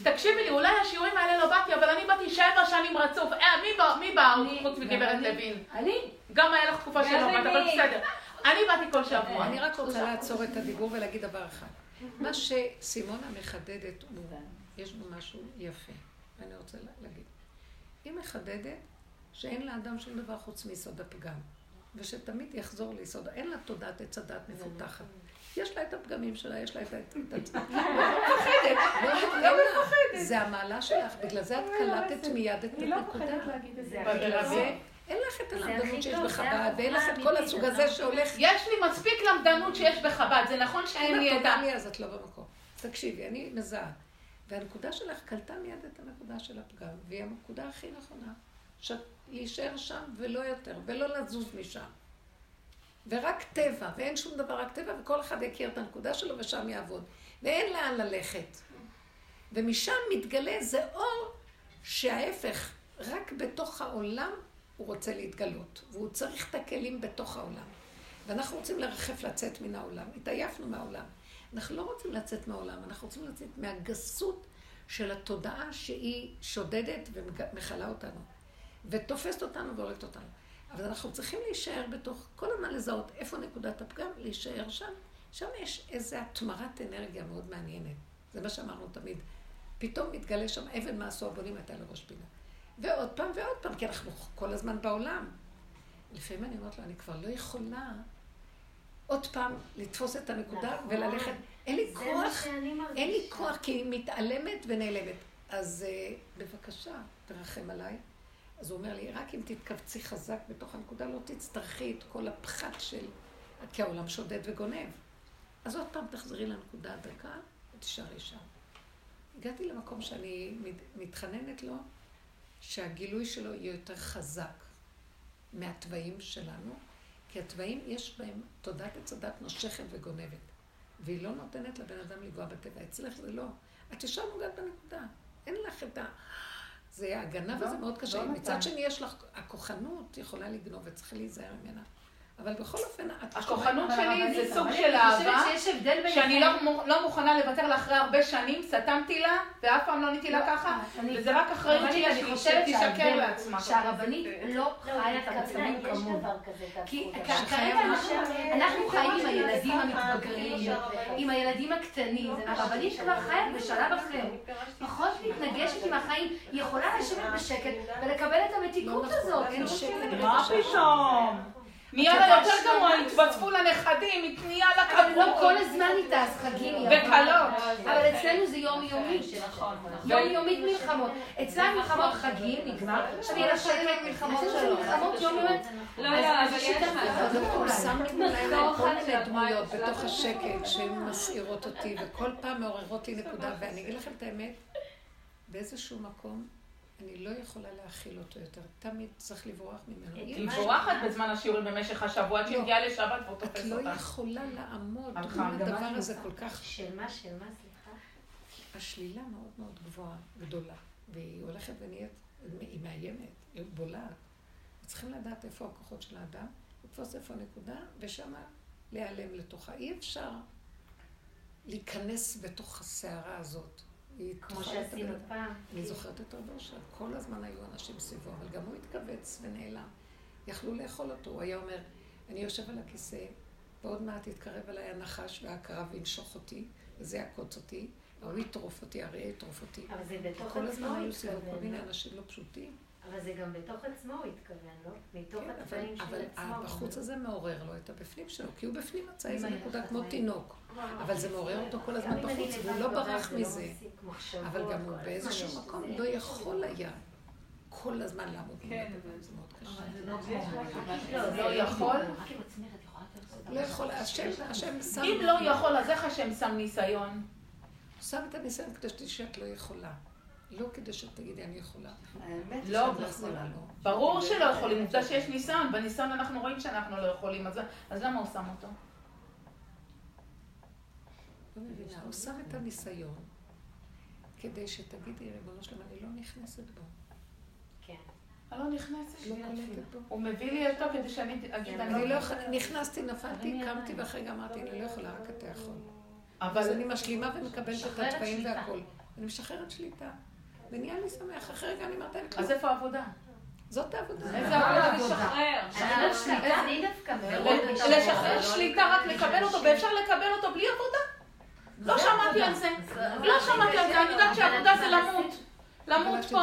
תקשיבי 0.03 0.43
לי, 0.43 0.49
אולי 0.49 0.71
השיעורים 0.81 1.17
האלה 1.17 1.37
לא 1.37 1.49
באתי, 1.49 1.73
אבל 1.75 1.89
אני 1.89 2.05
באתי 2.07 2.29
שבע 2.29 2.65
שנים 2.69 2.97
רצוף. 2.97 3.31
אה, 3.33 3.61
מי 3.61 3.67
בא- 3.77 3.95
מי 3.99 4.11
בא 4.15 4.35
חוץ 4.63 4.77
מגברת 4.79 5.17
לוין? 5.21 5.63
אני? 5.73 6.11
גם 6.33 6.53
היה 6.53 6.71
לך 6.71 6.81
תקופה 6.81 7.03
שלא 7.03 7.27
באת, 7.31 7.45
אבל 7.45 7.63
בסדר. 7.67 7.99
אני 8.45 8.59
באתי 8.67 8.91
כל 8.91 9.03
שבוע. 9.03 9.45
אני 9.45 9.59
רק 9.59 9.79
רוצה 9.79 10.03
לעצור 10.03 10.43
את 10.43 10.57
הדיבור 10.57 10.89
ולהגיד 10.91 11.21
דבר 11.21 11.45
אחד. 11.45 11.67
מה 12.19 12.29
שסימונה 12.33 13.27
מחדדת, 13.39 14.03
יש 14.77 14.91
בו 14.93 15.17
משהו 15.17 15.39
יפה, 15.57 15.91
ואני 16.39 16.55
רוצה 16.57 16.77
לה- 16.77 16.91
להגיד. 17.01 17.23
היא 18.05 18.13
מחדדת 18.13 18.77
שאין 19.35 19.65
לאדם 19.65 19.99
שום 19.99 20.17
דבר 20.17 20.39
חוץ 20.39 20.65
מיסוד 20.65 21.01
הפגם, 21.01 21.33
ושתמיד 21.95 22.55
יחזור 22.55 22.93
ליסוד, 22.93 23.27
אין 23.27 23.47
לה 23.49 23.57
תודעת 23.65 24.01
עץ 24.01 24.17
הדת 24.17 24.49
מפותחת. 24.49 25.05
יש 25.57 25.77
לה 25.77 25.83
את 25.83 25.93
הפגמים 25.93 26.35
שלה, 26.35 26.59
יש 26.59 26.75
לה 26.75 26.81
את 26.81 26.93
עצמה. 27.33 27.65
לא 27.69 28.19
מפחדת. 28.19 28.77
לא 29.41 29.57
מפחדת. 29.81 30.25
זה 30.25 30.41
המעלה 30.41 30.81
שלך, 30.81 31.13
בגלל 31.23 31.43
זה 31.43 31.59
את 31.59 31.65
קלטת 31.77 32.27
מיד 32.27 32.63
את 32.65 32.73
אני 32.77 32.87
לא 32.87 32.95
הנקודה. 32.95 33.25
מפחדת 33.25 33.47
להגיד 33.47 33.79
את 33.79 33.89
זה. 33.89 34.03
בגלל 34.15 34.47
זה 34.49 34.75
אין 35.07 35.17
לך 35.27 35.41
את 35.47 35.53
הלמדנות 35.53 36.03
שיש 36.03 36.19
בחב"ד, 36.19 36.73
ואין 36.77 36.93
לך 36.93 37.03
את 37.13 37.23
כל 37.23 37.37
הסוג 37.37 37.63
הזה 37.63 37.83
נכון? 37.83 37.95
שהולך 37.95 38.29
יש 38.37 38.67
לי 38.67 38.89
מספיק 38.89 39.13
למדנות 39.29 39.75
שיש 39.75 40.03
בחב"ד, 40.05 40.45
זה 40.49 40.57
נכון 40.57 40.87
שאין 40.87 41.03
אין 41.03 41.19
לי 41.19 41.47
ה... 41.47 41.61
לי 41.61 41.73
אז 41.73 41.87
את 41.87 41.99
לא 41.99 42.07
במקום. 42.07 42.45
תקשיבי, 42.81 43.27
אני 43.27 43.49
מזהה. 43.53 43.91
והנקודה 44.47 44.91
שלך 44.91 45.19
קלטה 45.25 45.53
מיד 45.53 45.85
את 45.93 45.99
הנקודה 45.99 46.39
של 46.39 46.59
הפגם, 46.59 46.87
והיא 47.07 47.23
הנקודה 47.23 47.69
הכי 47.69 47.87
נכונה. 47.97 48.33
ש... 48.79 48.91
להישאר 49.29 49.77
שם 49.77 50.03
ולא 50.17 50.39
יותר, 50.39 50.79
ולא 50.85 51.17
לזוז 51.17 51.55
משם. 51.59 51.89
ורק 53.07 53.43
טבע, 53.53 53.91
ואין 53.97 54.17
שום 54.17 54.37
דבר, 54.37 54.59
רק 54.59 54.71
טבע, 54.71 54.93
וכל 55.01 55.21
אחד 55.21 55.43
יכיר 55.43 55.69
את 55.69 55.77
הנקודה 55.77 56.13
שלו 56.13 56.37
ושם 56.37 56.69
יעבוד. 56.69 57.03
ואין 57.43 57.73
לאן 57.73 57.97
ללכת. 57.97 58.57
ומשם 59.51 59.93
מתגלה 60.13 60.51
איזה 60.51 60.85
אור 60.93 61.33
שההפך, 61.83 62.71
רק 62.99 63.31
בתוך 63.31 63.81
העולם 63.81 64.31
הוא 64.77 64.87
רוצה 64.87 65.15
להתגלות. 65.15 65.83
והוא 65.91 66.09
צריך 66.09 66.49
את 66.49 66.55
הכלים 66.55 67.01
בתוך 67.01 67.37
העולם. 67.37 67.65
ואנחנו 68.27 68.57
רוצים 68.57 68.79
לרחף 68.79 69.23
לצאת 69.23 69.61
מן 69.61 69.75
העולם. 69.75 70.07
התעייפנו 70.15 70.67
מהעולם. 70.67 71.05
אנחנו 71.53 71.75
לא 71.75 71.81
רוצים 71.81 72.11
לצאת 72.13 72.47
מהעולם, 72.47 72.83
אנחנו 72.83 73.07
רוצים 73.07 73.27
לצאת 73.27 73.47
מהגסות 73.57 74.47
של 74.87 75.11
התודעה 75.11 75.73
שהיא 75.73 76.35
שודדת 76.41 77.09
ומכלה 77.13 77.89
אותנו. 77.89 78.19
ותופסת 78.89 79.43
אותנו 79.43 79.77
והורגת 79.77 80.03
אותנו. 80.03 80.25
אבל 80.71 80.83
אנחנו 80.83 81.13
צריכים 81.13 81.39
להישאר 81.45 81.85
בתוך, 81.91 82.27
כל 82.35 82.47
הזמן 82.53 82.73
לזהות 82.73 83.11
איפה 83.15 83.37
נקודת 83.37 83.81
הפגם, 83.81 84.07
להישאר 84.17 84.69
שם. 84.69 84.91
שם 85.31 85.45
יש 85.59 85.87
איזו 85.89 86.17
התמרת 86.17 86.81
אנרגיה 86.81 87.23
מאוד 87.23 87.49
מעניינת. 87.49 87.95
זה 88.33 88.41
מה 88.41 88.49
שאמרנו 88.49 88.87
תמיד. 88.91 89.17
פתאום 89.77 90.11
מתגלה 90.11 90.47
שם 90.47 90.67
אבן 90.67 90.99
מעשו 90.99 91.27
הבונים 91.27 91.55
הייתה 91.55 91.73
לראש 91.73 92.03
פינה. 92.03 92.25
ועוד 92.77 93.09
פעם 93.09 93.31
ועוד 93.35 93.57
פעם, 93.61 93.75
כי 93.75 93.87
אנחנו 93.87 94.11
כל 94.35 94.53
הזמן 94.53 94.81
בעולם. 94.81 95.29
לפעמים 96.13 96.43
אני 96.43 96.57
אומרת 96.57 96.77
לו, 96.77 96.83
אני 96.83 96.95
כבר 96.95 97.13
לא 97.21 97.27
יכולה 97.27 97.91
עוד 99.07 99.25
פעם 99.25 99.53
לתפוס 99.77 100.15
את 100.15 100.29
הנקודה 100.29 100.75
נכון. 100.75 100.87
וללכת. 100.89 101.33
אין 101.67 101.75
לי 101.75 101.95
כוח. 101.95 102.47
אין 102.95 103.11
לי 103.11 103.27
כוח, 103.29 103.57
כי 103.57 103.71
היא 103.71 103.85
מתעלמת 103.89 104.65
ונעלמת. 104.67 105.15
אז 105.49 105.85
אה, 105.87 106.15
בבקשה, 106.37 107.01
תרחם 107.25 107.69
עליי. 107.69 107.97
אז 108.65 108.71
הוא 108.71 108.77
אומר 108.77 108.93
לי, 108.95 109.11
רק 109.11 109.33
אם 109.35 109.41
תתכווצי 109.45 110.03
חזק 110.03 110.39
בתוך 110.49 110.75
הנקודה, 110.75 111.05
לא 111.05 111.19
תצטרכי 111.25 111.95
את 111.97 112.03
כל 112.11 112.27
הפחת 112.27 112.81
של... 112.81 113.05
כי 113.73 113.81
העולם 113.81 114.07
שודד 114.09 114.39
וגונב. 114.43 114.89
אז 115.65 115.75
עוד 115.75 115.87
פעם 115.91 116.05
תחזרי 116.11 116.45
לנקודה 116.45 116.93
הדקה 116.93 117.33
ותישארי 117.75 118.19
שם. 118.19 118.37
הגעתי 119.37 119.69
למקום 119.69 120.01
שאני 120.01 120.57
מת- 120.63 120.97
מתחננת 120.97 121.63
לו, 121.63 121.75
שהגילוי 122.61 123.25
שלו 123.25 123.53
יהיה 123.53 123.73
יותר 123.73 123.95
חזק 123.95 124.63
מהתוואים 125.53 126.21
שלנו, 126.21 126.73
כי 127.29 127.39
התוואים 127.39 127.81
יש 127.87 128.19
בהם 128.19 128.41
תודעת 128.61 129.11
הדת 129.11 129.41
נושכת 129.41 129.83
וגונבת, 129.89 130.51
והיא 130.99 131.21
לא 131.21 131.31
נותנת 131.31 131.79
לבן 131.79 131.99
אדם 131.99 132.23
לגוע 132.23 132.45
בטבע. 132.45 132.83
אצלך 132.83 133.17
זה 133.17 133.31
לא. 133.31 133.45
את 133.93 134.03
ישר 134.03 134.33
נוגעת 134.33 134.55
בנקודה. 134.55 135.01
אין 135.47 135.55
לך 135.67 135.83
את 135.83 135.97
ה... 135.97 136.05
זה 136.95 137.21
הגנב 137.21 137.63
הזה 137.63 137.77
מאוד 137.77 137.97
קשה. 137.97 138.17
לא 138.17 138.31
מצד 138.31 138.51
נתן. 138.51 138.61
שני 138.61 138.81
יש 138.81 139.01
לך, 139.01 139.15
הכוחנות 139.35 140.17
יכולה 140.17 140.49
לגנוב 140.49 140.81
וצריך 140.85 141.13
להיזהר 141.13 141.53
ממנה. 141.63 141.81
אבל 142.43 142.53
בכל 142.53 142.77
אופן, 142.77 143.07
הכוחנות 143.35 143.89
שלי 143.95 144.33
זה 144.45 144.53
סוג 144.55 144.67
של 144.71 144.83
אני 144.95 145.11
חושבת 145.15 145.27
אהבה, 145.27 145.43
שיש 145.57 145.67
הבדל 145.75 145.95
ביניכם. 145.95 146.09
שאני 146.21 146.39
לא 146.39 146.47
לא 146.85 147.01
מוכנה 147.03 147.39
לוותר 147.39 147.67
לה 147.67 147.75
אחרי 147.75 147.95
הרבה 147.95 148.23
שנים, 148.23 148.61
סתמתי 148.61 149.19
לה, 149.19 149.33
ואף 149.63 149.81
פעם 149.85 150.01
לא 150.01 150.07
עניתי 150.07 150.31
לה 150.31 150.41
ככה, 150.47 150.77
אני- 150.99 151.19
וזה 151.19 151.37
רק 151.37 151.51
אחריות 151.51 151.91
שלי 151.91 152.05
אני 152.07 152.15
שהיא 152.15 152.33
חושבת 152.35 152.67
שתשקר 152.67 153.15
לעצמה. 153.15 153.61
שהרבנית 153.61 154.27
לא 154.47 154.73
חיה 154.83 154.93
את 155.23 155.27
המצבים 155.27 155.75
יש 155.79 155.85
כמוהו. 155.97 156.19
דבר 156.19 156.35
כזה, 156.45 156.65
כי. 156.85 157.11
כרגע 157.49 157.81
אנחנו- 157.83 158.89
חיים 158.89 159.11
עם 159.11 159.25
הילדים 159.25 159.71
המתבגרים, 159.79 160.71
עם 161.17 161.29
הילדים 161.29 161.71
הקטנים, 161.73 162.35
הרבנית 162.47 162.99
כבר 162.99 163.19
חיה 163.19 163.45
בשלב 163.55 163.91
אחר. 163.93 164.53
פחות 164.79 165.09
מתנגשת 165.29 165.85
עם 165.85 165.93
החיים, 165.93 166.33
היא 166.51 166.61
יכולה 166.61 166.99
לשבת 166.99 167.33
בשקט 167.35 167.73
ולקבל 168.03 168.39
את 168.49 168.63
המתיקות 168.63 169.05
הזאת. 169.09 169.45
אין 169.51 169.67
שום 169.67 169.89
מה 170.21 170.45
פתאום? 170.47 171.39
נהיה 171.95 172.19
לה 172.19 172.37
יותר 172.37 172.55
גרוע, 172.63 172.89
התווספו 172.93 173.49
לה 173.49 173.59
נכדים, 173.63 174.35
נהיה 174.47 174.67
לה 174.77 174.83
אבל 174.83 175.11
לא 175.15 175.23
כבוד. 175.23 175.39
כל 175.39 175.57
הזמן 175.57 175.89
איתה, 175.97 176.23
אז 176.23 176.29
חגים 176.29 176.75
היא 176.75 176.87
וקלות. 176.87 177.63
אבל 177.83 178.15
אצלנו 178.15 178.47
זה 178.47 178.57
יומיומי. 178.57 179.21
יומיומית 180.05 180.59
מלחמות. 180.59 181.11
אצלם 181.43 181.75
מלחמות 181.75 182.13
חגים, 182.13 182.59
נגמר, 182.65 183.05
עכשיו 183.19 183.37
יהיה 183.37 183.47
לה 183.47 183.57
שקט, 183.57 183.73
אצלנו 184.11 184.59
זה 184.59 184.73
מלחמות 184.75 185.21
יומיומיות. 185.21 185.61
לא, 185.97 186.09
לא, 186.09 186.43
אבל 186.43 186.57
יש 186.57 186.77
אז 187.19 187.35
הוא 187.35 187.67
שם 187.67 188.01
מחקר 188.03 188.47
להם 188.47 188.75
כל 188.77 188.95
מיני 188.95 189.25
דמויות 189.25 189.73
המים 189.73 189.83
בתוך 189.83 190.03
השקט 190.03 190.65
שהן 190.65 190.99
מסעירות 191.09 191.65
אותי, 191.65 191.95
וכל 192.01 192.31
פעם 192.41 192.61
מעוררות 192.61 193.07
לי 193.07 193.15
נקודה, 193.15 193.51
ואני 193.59 193.81
אגיד 193.81 193.93
לכם 193.95 194.11
את 194.17 194.23
האמת, 194.23 194.53
באיזשהו 195.47 195.99
מקום 195.99 196.47
אני 197.01 197.17
לא 197.17 197.29
יכולה 197.29 197.69
להכיל 197.83 198.19
אותו 198.19 198.39
יותר. 198.39 198.61
תמיד 198.79 199.09
צריך 199.17 199.47
לברוח 199.47 199.79
ממנו. 199.87 200.15
היא. 200.15 200.49
בורחת 200.49 200.95
בזמן 201.05 201.29
השיעורים 201.29 201.65
במשך 201.65 202.03
השבוע, 202.03 202.39
עד 202.39 202.45
שהיא 202.45 202.57
לא. 202.57 202.63
מגיעה 202.63 202.85
לשבת 202.85 203.21
והוא 203.25 203.37
את 203.37 203.43
תופס 203.43 203.65
לא 203.65 203.77
אותה. 203.77 203.89
יכולה 203.89 204.45
לעמוד 204.45 205.17
הלכה. 205.17 205.51
מול 205.51 205.61
הדבר 205.61 205.85
הזה 205.85 206.19
כל 206.23 206.31
כך... 206.31 206.63
של 206.63 206.95
מה, 206.95 207.09
של 207.09 207.37
מה, 207.39 207.45
סליחה? 207.61 207.91
השלילה 208.75 209.21
מאוד 209.21 209.51
מאוד 209.57 209.79
גבוהה, 209.85 210.17
גדולה, 210.39 210.75
והיא 211.09 211.41
הולכת 211.43 211.73
ונהיית, 211.79 212.11
היא 212.59 212.79
מאיימת, 212.83 213.29
היא 213.53 213.63
בולעת. 213.73 214.11
צריכים 214.85 215.11
לדעת 215.11 215.45
איפה 215.45 215.65
הכוחות 215.65 216.01
של 216.01 216.17
האדם, 216.17 216.47
לתפוס 216.83 217.15
איפה 217.15 217.33
הנקודה, 217.33 217.75
ושמה 217.99 218.43
להיעלם 218.91 219.33
לתוכה. 219.33 219.73
אי 219.73 219.97
אפשר 219.97 220.31
להיכנס 221.65 222.37
בתוך 222.41 222.81
הסערה 222.81 223.37
הזאת. 223.37 223.81
כמו 224.41 224.63
שעשינו. 224.63 225.13
פעם. 225.27 225.53
אני 225.73 225.85
זוכרת 225.85 226.21
את 226.21 226.33
רב 226.33 226.49
אושר, 226.53 226.77
כל 226.97 227.13
הזמן 227.13 227.43
היו 227.43 227.57
אנשים 227.73 227.99
סביבו, 227.99 228.29
אבל 228.29 228.47
גם 228.49 228.61
הוא 228.65 228.75
התכווץ 228.75 229.39
ונעלם. 229.41 229.87
יכלו 230.47 230.75
לאכול 230.75 231.11
אותו, 231.11 231.29
הוא 231.29 231.41
היה 231.41 231.57
אומר, 231.57 231.77
אני 232.29 232.39
יושב 232.39 232.69
על 232.69 232.79
הכיסא, 232.79 233.25
ועוד 233.83 234.01
מעט 234.01 234.27
יתקרב 234.27 234.69
אליי 234.69 234.89
הנחש 234.89 235.43
והקרב 235.43 235.87
וינשוך 235.91 236.35
אותי, 236.35 236.67
וזה 236.99 237.17
יעקוץ 237.17 237.57
אותי, 237.57 237.87
ההוא 238.21 238.39
יטרוף 238.39 238.81
אותי, 238.81 239.03
האריה 239.03 239.29
יטרוף 239.29 239.61
אותי. 239.61 239.87
אבל 239.89 240.05
זה 240.05 240.17
בתוך 240.23 240.53
כל 240.53 240.67
עצמו 240.67 240.69
הזמן 240.69 240.87
הוא 240.87 240.97
היו 240.97 241.13
סביבו 241.13 241.35
כל 241.35 241.47
התכוון. 241.47 241.63
מיני 241.63 241.77
לא? 241.77 241.83
אנשים 241.83 242.17
לא 242.17 242.21
פשוטים. 242.27 242.75
אבל 243.09 243.21
זה 243.21 243.33
גם 243.33 243.53
בתוך 243.53 243.85
עצמו 243.85 244.13
הוא 244.13 244.25
התכוון, 244.25 244.75
לא? 244.85 244.91
מתוך 245.13 245.43
כן, 245.43 245.49
אבל, 245.49 245.61
הצבעים 245.61 245.97
של 245.97 246.03
אבל 246.03 246.21
עצמו. 246.21 246.55
הבחוץ 246.55 246.97
הזה 246.97 247.15
מעורר 247.15 247.63
לו 247.63 247.77
את 247.77 247.89
הבפנים 247.89 248.29
שלו, 248.29 248.47
כי 248.57 248.65
הוא 248.65 248.75
בפנים 248.75 249.07
מצא 249.13 249.29
איזה 249.29 249.49
נקודה 249.49 249.87
כמו. 249.87 250.03
תינוק. 250.03 250.55
אבל 251.01 251.17
זה 251.17 251.29
מעורר 251.29 251.65
אותו 251.65 251.79
כל 251.85 251.95
הזמן 251.95 252.21
בחוץ, 252.21 252.55
והוא 252.63 252.79
לא 252.79 252.87
ברח 252.87 253.29
זה 253.29 253.35
לא 253.35 253.41
מזה. 253.41 253.67
אבל 254.47 254.73
גם 254.73 254.81
הוא 254.81 254.97
באיזשהו 254.97 255.61
מקום 255.61 255.83
לא 255.97 256.05
יכול 256.05 256.63
היה 256.63 256.91
כל 257.69 258.01
הזמן 258.01 258.33
לעמוד 258.33 258.57
מול 258.63 258.73
כן, 258.73 258.91
הדבר, 258.95 259.09
זה 259.21 259.31
מאוד 259.35 259.53
קשה. 259.59 259.81
לא, 261.11 261.31
זה 261.31 261.41
לא 261.41 261.53
יכול. 261.53 261.95
לא 263.49 263.59
יכול, 263.59 263.91
השם, 263.91 264.29
השם 264.49 264.81
שם, 264.81 265.01
אם 265.01 265.19
לא 265.21 265.49
יכול, 265.49 265.77
אז 265.77 265.89
איך 265.89 266.05
השם 266.05 266.33
שם 266.33 266.51
ניסיון? 266.57 267.25
שם 268.01 268.21
את 268.29 268.35
הניסיון 268.35 268.73
כדי 268.73 268.89
שתדעי 268.89 269.07
שאת 269.07 269.37
לא 269.37 269.45
יכולה. 269.45 269.93
לא 270.51 270.67
כדי 270.73 270.93
שתגידי 270.93 271.43
אני 271.43 271.57
יכולה. 271.57 271.93
האמת 272.21 272.63
לא, 272.69 272.93
לא 272.99 273.07
יכולה, 273.07 273.43
לא. 273.43 273.57
ברור 273.81 274.21
שלא 274.21 274.45
יכולים, 274.45 274.81
עובדה 274.81 275.03
שיש 275.03 275.29
ניסיון, 275.29 275.71
בניסיון 275.71 276.11
אנחנו 276.11 276.41
רואים 276.41 276.59
שאנחנו 276.59 276.97
לא 276.97 277.07
יכולים, 277.07 277.47
אז 277.47 277.59
אז 277.89 278.01
למה 278.01 278.19
הוא 278.19 278.27
שם 278.33 278.45
אותו? 278.55 278.67
לא 281.55 281.63
מבינה, 281.63 282.01
הוא 282.03 282.11
שם 282.11 282.35
את 282.47 282.53
הניסיון 282.53 283.15
כדי 284.39 284.67
שתגידי, 284.67 285.31
ריבונו 285.31 285.63
שלם, 285.63 285.77
אני 285.91 285.99
לא 286.01 286.09
נכנסת 286.09 286.63
בו. 286.71 286.81
כן. 287.81 287.93
אני 288.51 288.59
לא 288.59 288.69
נכנסת. 288.69 289.27
לא. 289.93 289.99
הוא 290.07 290.21
מביא 290.21 290.51
לי 290.51 290.71
אותו 290.71 290.85
כדי 290.93 291.09
שאני 291.09 291.33
אגיד, 291.33 291.51
אני 291.51 291.75
אני 291.75 292.01
לא 292.01 292.09
לא... 292.09 292.13
יכולה, 292.13 292.49
נכנסתי, 292.49 293.01
נפלתי, 293.01 293.61
קמתי 293.65 293.93
ואחרי 293.93 294.23
גם 294.23 294.39
אמרתי, 294.39 294.61
אני 294.61 294.81
לא 294.81 294.85
יכולה, 294.85 295.11
רק 295.11 295.29
אתה 295.29 295.47
יכול. 295.47 295.75
אז 296.39 296.51
אבל 296.51 296.73
אני 296.73 296.83
משלימה 296.83 297.31
ומקבלת 297.35 297.79
את 297.81 297.99
התוואים 297.99 298.37
שליטה. 298.37 298.53
והכל. 298.55 298.79
אני 299.17 299.25
משחררת 299.25 299.71
שליטה. 299.71 300.11
ונהיה 300.75 300.93
לי 300.99 301.09
שמח, 301.09 301.51
אחרי 301.51 301.69
רגע 301.69 301.85
אני 301.85 301.95
אומרת, 301.95 302.15
אין 302.15 302.29
כלום. 302.29 302.43
אז 302.43 302.51
איפה 302.51 302.67
העבודה? 302.69 303.03
זאת 303.69 303.93
העבודה. 303.93 304.25
איזה 304.37 304.55
עבודה? 304.57 304.93
לשחרר. 304.97 305.59
אני 305.61 306.07
דווקא- 306.09 306.59
אני 306.63 306.81
דווקא 306.87 307.15
מאוד... 307.21 307.59
לשחרר 307.89 308.41
שליטה, 308.41 308.87
רק 308.95 309.05
לקבל 309.05 309.43
אותו, 309.43 309.57
ואפשר 309.63 309.87
לקבל 310.03 310.31
אותו 310.37 310.53
בלי 310.53 310.65
עבודה? 310.67 310.97
לא 311.79 311.97
שמעתי 311.97 312.41
על 312.41 312.53
זה. 312.53 312.69
לא 313.19 313.33
שמעתי 313.39 313.77
על 313.77 313.87
זה, 313.87 314.01
אני 314.01 314.11
יודעת 314.11 314.35
שעבודה 314.35 314.73
זה 314.79 314.87
למות. 314.87 315.35
למות 315.87 316.25
פה. 316.25 316.41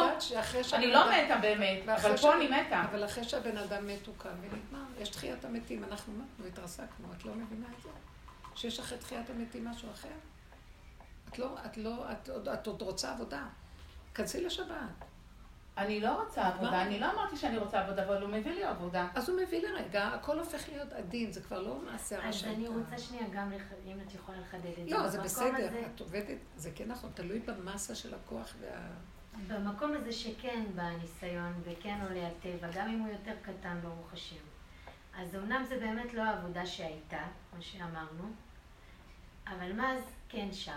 אני 0.73 0.87
לא 0.91 1.05
מתה 1.11 1.35
באמת, 1.41 1.89
אבל 1.89 2.17
ש- 2.17 2.21
פה 2.21 2.33
אני 2.33 2.47
מתה. 2.47 2.81
אבל 2.91 3.05
אחרי 3.05 3.23
שהבן 3.23 3.57
אדם 3.57 3.87
מת 3.87 4.07
הוא 4.07 4.15
קם 4.17 4.29
ונגמר, 4.41 4.85
יש 5.01 5.09
תחיית 5.09 5.45
המתים, 5.45 5.83
אנחנו 5.83 6.13
מתנו, 6.13 6.45
התרסקנו, 6.47 7.07
את 7.17 7.25
לא 7.25 7.31
מבינה 7.35 7.65
את 7.77 7.83
זה? 7.83 7.89
שיש 8.55 8.79
אחרי 8.79 8.97
תחיית 8.97 9.29
המתים 9.29 9.65
משהו 9.67 9.89
אחר? 9.91 10.07
את 11.29 11.37
לא, 11.37 11.55
את 11.65 11.77
לא, 11.77 12.05
את 12.53 12.67
עוד 12.67 12.81
רוצה 12.81 13.11
עבודה. 13.11 13.43
כנסי 14.15 14.45
לשבת. 14.45 14.75
אני 15.77 15.99
לא 15.99 16.23
רוצה 16.23 16.47
עבודה, 16.47 16.81
אני 16.81 16.99
לא 16.99 17.11
אמרתי 17.11 17.37
שאני 17.37 17.57
רוצה 17.57 17.85
עבודה, 17.85 18.05
אבל 18.05 18.21
הוא 18.21 18.29
מביא 18.29 18.51
לי 18.51 18.63
עבודה. 18.63 19.07
אז 19.15 19.29
הוא 19.29 19.39
מביא 19.41 19.67
לרגע, 19.67 20.07
הכל 20.07 20.39
הופך 20.39 20.69
להיות 20.69 20.93
עדין, 20.93 21.31
זה 21.31 21.41
כבר 21.41 21.59
לא 21.61 21.75
מעשה 21.91 22.17
הרע 22.17 22.27
אז 22.29 22.43
אני. 22.43 22.67
רוצה 22.67 22.97
שנייה 22.97 23.23
גם, 23.33 23.51
אם 23.85 23.97
את 24.07 24.13
יכולה 24.13 24.37
לחדד 24.39 24.65
את 24.81 24.89
זה. 24.89 24.95
לא, 24.95 25.07
זה 25.07 25.21
בסדר, 25.21 25.47
הזה- 25.57 25.87
את 25.95 25.99
עובדת, 25.99 26.37
זה 26.55 26.71
כן 26.75 26.87
נכון, 26.87 27.11
תלוי 27.13 27.39
במסה 27.39 27.95
של 27.95 28.13
הכוח 28.13 28.53
וה... 28.61 28.87
במקום 29.47 29.93
הזה 29.95 30.11
שכן 30.11 30.65
בא 30.75 30.81
הניסיון 30.81 31.53
וכן 31.63 31.99
עולה 32.09 32.27
הטבע, 32.27 32.67
גם 32.73 32.89
אם 32.89 32.99
הוא 32.99 33.07
יותר 33.09 33.33
קטן, 33.41 33.79
ברוך 33.83 34.13
השם. 34.13 34.35
אז 35.17 35.35
אמנם 35.35 35.63
זה 35.69 35.79
באמת 35.79 36.13
לא 36.13 36.21
העבודה 36.21 36.65
שהייתה, 36.65 37.23
כמו 37.51 37.61
שאמרנו, 37.61 38.23
אבל 39.47 39.73
מה 39.73 39.93
אז 39.93 40.03
כן 40.29 40.47
שמה? 40.51 40.73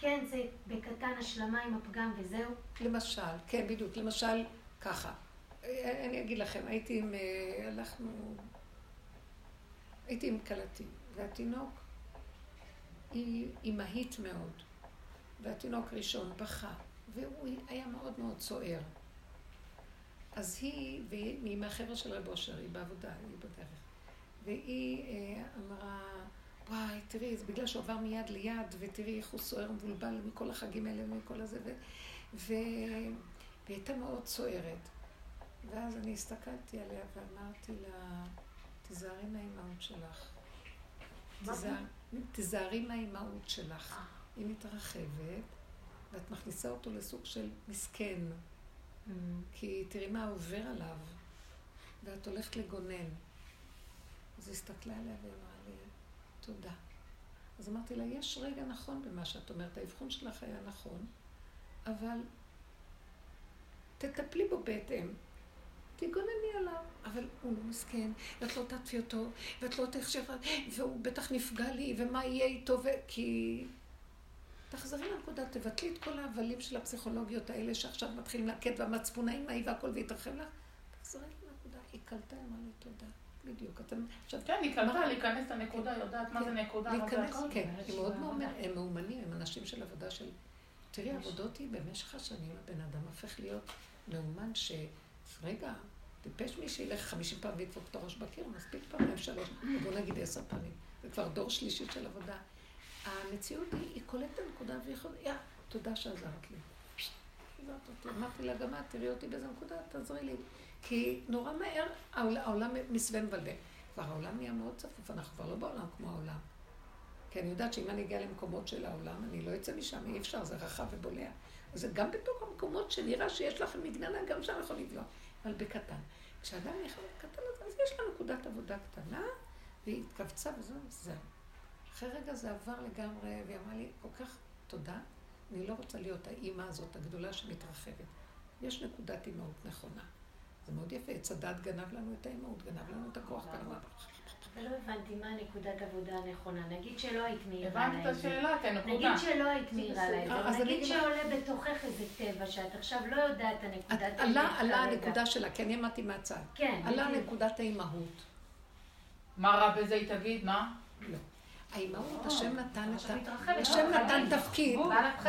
כן, 0.00 0.24
זה 0.30 0.42
בקטן 0.66 1.12
השלמה 1.18 1.62
עם 1.62 1.74
הפגם 1.74 2.12
וזהו. 2.18 2.50
למשל, 2.80 3.22
כן, 3.46 3.66
בדיוק, 3.68 3.96
למשל, 3.96 4.44
ככה. 4.80 5.12
אני 5.64 6.20
אגיד 6.20 6.38
לכם, 6.38 6.60
הייתי 6.66 6.98
עם, 6.98 7.14
אה, 7.14 7.68
הלכנו, 7.68 8.34
הייתי 10.06 10.28
עם 10.28 10.38
כלתי, 10.38 10.84
והתינוק, 11.14 11.70
היא 13.12 13.48
אימהית 13.64 14.18
מאוד, 14.18 14.62
והתינוק 15.42 15.92
ראשון 15.92 16.32
בכה, 16.36 16.74
והוא 17.14 17.48
היה 17.68 17.86
מאוד 17.86 18.12
מאוד 18.18 18.40
סוער. 18.40 18.80
אז 20.36 20.58
היא, 20.60 21.02
והיא 21.08 21.56
מהחבר'ה 21.56 21.96
של 21.96 22.12
רב 22.12 22.28
אושר, 22.28 22.58
היא 22.58 22.68
בעבודה, 22.68 23.12
היא 23.28 23.36
בדרך. 23.38 23.68
והיא 24.44 25.04
אה, 25.04 25.42
אמרה, 25.56 26.19
וואי, 26.70 27.00
תראי, 27.08 27.36
זה 27.36 27.44
בגלל 27.44 27.66
שהוא 27.66 27.82
עבר 27.82 27.96
מיד 27.96 28.30
ליד, 28.30 28.74
ותראי 28.78 29.18
איך 29.18 29.28
הוא 29.30 29.40
סוער 29.40 29.70
ומבולבל 29.70 30.20
מכל 30.26 30.50
החגים 30.50 30.86
האלה 30.86 31.02
ומכל 31.04 31.40
הזה, 31.40 31.58
ו... 31.64 31.70
ו... 32.34 32.46
והיא 32.46 33.12
הייתה 33.68 33.96
מאוד 33.96 34.26
סוערת. 34.26 34.88
ואז 35.70 35.96
אני 35.96 36.12
הסתכלתי 36.12 36.80
עליה 36.80 37.00
ואמרתי 37.16 37.72
לה, 37.82 38.24
תיזהרי 38.88 39.26
מהאימהות 39.26 39.82
שלך. 39.82 40.28
תיזהר- 41.54 41.84
תיזהרי 42.32 42.80
מהאימהות 42.80 43.48
שלך. 43.48 44.00
היא 44.36 44.46
מתרחבת, 44.46 45.44
ואת 46.12 46.30
מכניסה 46.30 46.70
אותו 46.70 46.90
לסוג 46.92 47.24
של 47.24 47.48
מסכן. 47.68 48.20
כי 49.52 49.84
תראי 49.88 50.06
מה 50.06 50.28
עובר 50.28 50.56
עליו, 50.66 50.96
ואת 52.04 52.26
הולכת 52.26 52.56
לגונן. 52.56 53.08
אז 54.38 54.48
היא 54.48 54.52
הסתכלה 54.54 54.96
עליה 54.98 55.14
ואמרה 55.22 55.49
תודה. 56.54 56.74
אז 57.58 57.68
אמרתי 57.68 57.96
לה, 57.96 58.04
יש 58.04 58.38
רגע 58.42 58.64
נכון 58.64 59.02
במה 59.02 59.24
שאת 59.24 59.50
אומרת, 59.50 59.78
האבחון 59.78 60.10
שלך 60.10 60.42
היה 60.42 60.60
נכון, 60.66 61.06
אבל 61.86 62.18
תטפלי 63.98 64.48
בו 64.48 64.62
בהתאם. 64.64 65.08
תגונני 65.96 66.52
עליו, 66.58 66.82
אבל 67.04 67.28
הוא 67.42 67.52
לא 67.52 67.64
מסכן, 67.64 68.12
ואת 68.40 68.56
לא 68.56 68.62
תעטפי 68.68 68.98
אותו, 68.98 69.26
ואת 69.62 69.78
לא 69.78 69.86
תחשב, 69.86 70.22
והוא 70.70 71.00
בטח 71.00 71.32
נפגע 71.32 71.72
לי, 71.74 71.94
ומה 71.98 72.24
יהיה 72.24 72.46
איתו. 72.46 72.82
כי... 73.08 73.64
תחזרי 74.68 75.10
לנקודה, 75.10 75.44
תבטלי 75.50 75.92
את 75.92 76.04
כל 76.04 76.18
ההבלים 76.18 76.60
של 76.60 76.76
הפסיכולוגיות 76.76 77.50
האלה 77.50 77.74
שעכשיו 77.74 78.08
מתחילים 78.16 78.46
להקט, 78.46 78.72
והמצפון 78.78 79.28
האמהי 79.28 79.62
והכל 79.62 79.90
והתרחב 79.94 80.34
לך. 80.34 80.48
תחזרי 80.90 81.22
לנקודה, 81.22 81.78
היא 81.92 82.00
קלטה, 82.04 82.36
אמרה 82.36 82.58
לי 82.64 82.70
תודה. 82.78 83.06
בדיוק. 83.44 83.80
אתם... 83.80 84.06
עכשיו, 84.24 84.40
כן, 84.46 84.58
היא 84.62 84.74
קלטה 84.74 85.06
להיכנס 85.06 85.50
לנקודה, 85.50 85.96
יודעת 85.98 86.32
מה 86.32 86.44
זה 86.44 86.50
נקודה, 86.50 86.92
מה 86.92 87.08
זה 87.10 87.24
הכל. 87.24 87.46
כן, 87.50 87.68
הם 87.88 87.96
מאוד. 87.96 88.16
מאומנים, 88.16 88.48
הם 88.58 88.74
מאומנים, 88.74 89.24
הם 89.24 89.32
אנשים 89.32 89.66
של 89.66 89.82
עבודה 89.82 90.10
של... 90.10 90.26
תראי, 90.90 91.10
עבודות 91.10 91.56
היא 91.56 91.68
במשך 91.70 92.14
השנים, 92.14 92.56
הבן 92.64 92.80
אדם 92.80 93.00
הופך 93.06 93.40
להיות 93.40 93.70
מאומן 94.08 94.54
ש... 94.54 94.72
רגע, 95.42 95.72
טיפש 96.22 96.58
מי 96.58 96.68
שילך 96.68 97.00
חמישים 97.00 97.38
פעם 97.40 97.52
וידפוק 97.56 97.84
את 97.90 97.96
הראש 97.96 98.16
בקיר, 98.16 98.44
מספיק 98.56 98.82
פעמיים 98.90 99.18
שלוש, 99.18 99.48
בוא 99.82 99.92
נגיד 99.92 100.18
עשר 100.18 100.40
פעמים. 100.48 100.72
זה 101.02 101.08
כבר 101.10 101.28
דור 101.28 101.50
שלישי 101.50 101.86
של 101.92 102.06
עבודה. 102.06 102.36
המציאות 103.04 103.72
היא, 103.72 103.94
היא 103.94 104.02
קולטת 104.06 104.40
נקודה 104.54 104.74
והיא 104.84 104.94
יכולה, 104.94 105.14
יא, 105.24 105.32
תודה 105.68 105.96
שעזרת 105.96 106.50
לי. 106.50 106.56
אמרתי 108.18 108.42
לה, 108.42 108.54
גם 108.54 108.74
את, 108.74 108.84
תראי 108.88 109.08
אותי 109.08 109.26
באיזה 109.26 109.46
נקודה, 109.56 109.74
תעזרי 109.88 110.24
לי. 110.24 110.36
כי 110.82 111.20
נורא 111.28 111.52
מהר 111.52 111.86
העול- 112.12 112.36
העולם 112.36 112.70
מסווה 112.90 113.22
מבלבל. 113.22 113.52
כבר 113.94 114.02
העולם 114.02 114.36
נהיה 114.36 114.52
מאוד 114.52 114.74
צפוף, 114.76 115.10
אנחנו 115.10 115.36
כבר 115.36 115.50
לא 115.50 115.56
בעולם 115.56 115.86
כמו 115.96 116.10
העולם. 116.10 116.38
כי 117.30 117.40
אני 117.40 117.48
יודעת 117.48 117.74
שאם 117.74 117.90
אני 117.90 118.02
אגיע 118.02 118.20
למקומות 118.20 118.68
של 118.68 118.86
העולם, 118.86 119.24
אני 119.24 119.42
לא 119.42 119.56
אצא 119.56 119.76
משם, 119.76 120.06
אי 120.06 120.18
אפשר, 120.18 120.44
זה 120.44 120.56
רחב 120.56 120.86
ובולע. 120.90 121.30
זה 121.74 121.88
גם 121.92 122.10
בתוך 122.10 122.42
המקומות 122.42 122.90
שנראה 122.90 123.28
שיש 123.30 123.60
לכם 123.60 123.82
מגננה, 123.82 124.18
גם 124.28 124.42
שם 124.42 124.52
יכול 124.64 124.76
לבלוע, 124.76 125.02
אבל 125.44 125.54
בקטן. 125.54 125.98
כשאדם 126.42 126.72
בקטן 127.18 127.42
הזה, 127.54 127.64
אז 127.64 127.72
יש 127.72 127.98
לה 127.98 128.04
נקודת 128.14 128.46
עבודה 128.46 128.76
קטנה, 128.92 129.22
והיא 129.86 130.02
התכווצה 130.04 130.50
וזהו, 130.58 130.76
זהו. 130.88 131.14
אחרי 131.92 132.08
רגע 132.08 132.34
זה 132.34 132.50
עבר 132.50 132.74
לגמרי, 132.80 133.42
והיא 133.46 133.56
אמרה 133.64 133.74
לי, 133.76 133.88
כל 134.02 134.08
כך 134.24 134.36
תודה, 134.66 134.98
אני 135.52 135.66
לא 135.66 135.74
רוצה 135.74 136.00
להיות 136.00 136.26
האימא 136.26 136.62
הזאת 136.62 136.96
הגדולה 136.96 137.32
שמתרחבת. 137.32 137.94
יש 138.62 138.82
נקודת 138.82 139.26
אימהות 139.26 139.54
נכונה. 139.64 140.02
זה 140.66 140.72
מאוד 140.72 140.92
יפה, 140.92 141.12
עץ 141.12 141.32
הדת 141.32 141.60
גנב 141.60 141.92
לנו 141.92 142.14
את 142.20 142.26
האימהות, 142.26 142.62
גנב 142.62 142.90
לנו 142.90 143.08
את 143.12 143.16
הכוח, 143.16 143.44
גנב 143.52 143.62
לנו... 143.62 143.74
אבל 144.54 144.64
לא 144.64 144.70
הבנתי 144.84 145.14
מה 145.14 145.26
נקודת 145.42 145.82
עבודה 145.82 146.12
הנכונה. 146.16 146.60
נגיד 146.68 146.98
שלא 146.98 147.24
היית 147.24 147.40
מעירה 147.48 147.86
הבנת 147.86 148.04
לה 148.04 148.10
את. 148.10 148.16
השאלה, 148.16 148.56
את 148.56 148.64
הנקודה. 148.64 148.94
נגיד 148.94 149.18
שלא 149.18 149.48
היית 149.48 149.68
אה, 149.68 149.94
זה, 149.94 150.24
אני 150.48 150.64
נגיד 150.64 150.84
שעולה 150.84 151.36
בתוכך 151.36 151.84
איזה 151.84 152.04
טבע 152.18 152.46
שאת 152.46 152.74
עכשיו 152.74 153.00
לא 153.10 153.22
יודעת 153.22 153.56
את 153.58 153.64
הנקודת 153.64 154.14
את- 154.14 154.20
עלה. 154.20 154.76
הנקודה 154.76 155.26
שלה, 155.26 155.50
כי 155.50 155.62
אני 155.62 155.74
עמדתי 155.74 156.02
מהצד. 156.02 156.40
כן, 156.54 156.80
עלה. 156.84 157.08
נקודת 157.08 157.60
האימהות. 157.60 158.22
מה 159.36 159.48
רע 159.50 159.82
בזה 159.82 159.94
היא 159.94 160.18
תגיד? 160.18 160.44
מה? 160.44 160.72
לא. 161.00 161.18
האימהות, 161.72 162.26
השם 162.26 162.56
נתן 162.56 162.94
את 162.96 163.28
ה... 163.28 163.52
השם 163.60 163.90
נתן 163.90 164.36
תפקיד. 164.36 164.80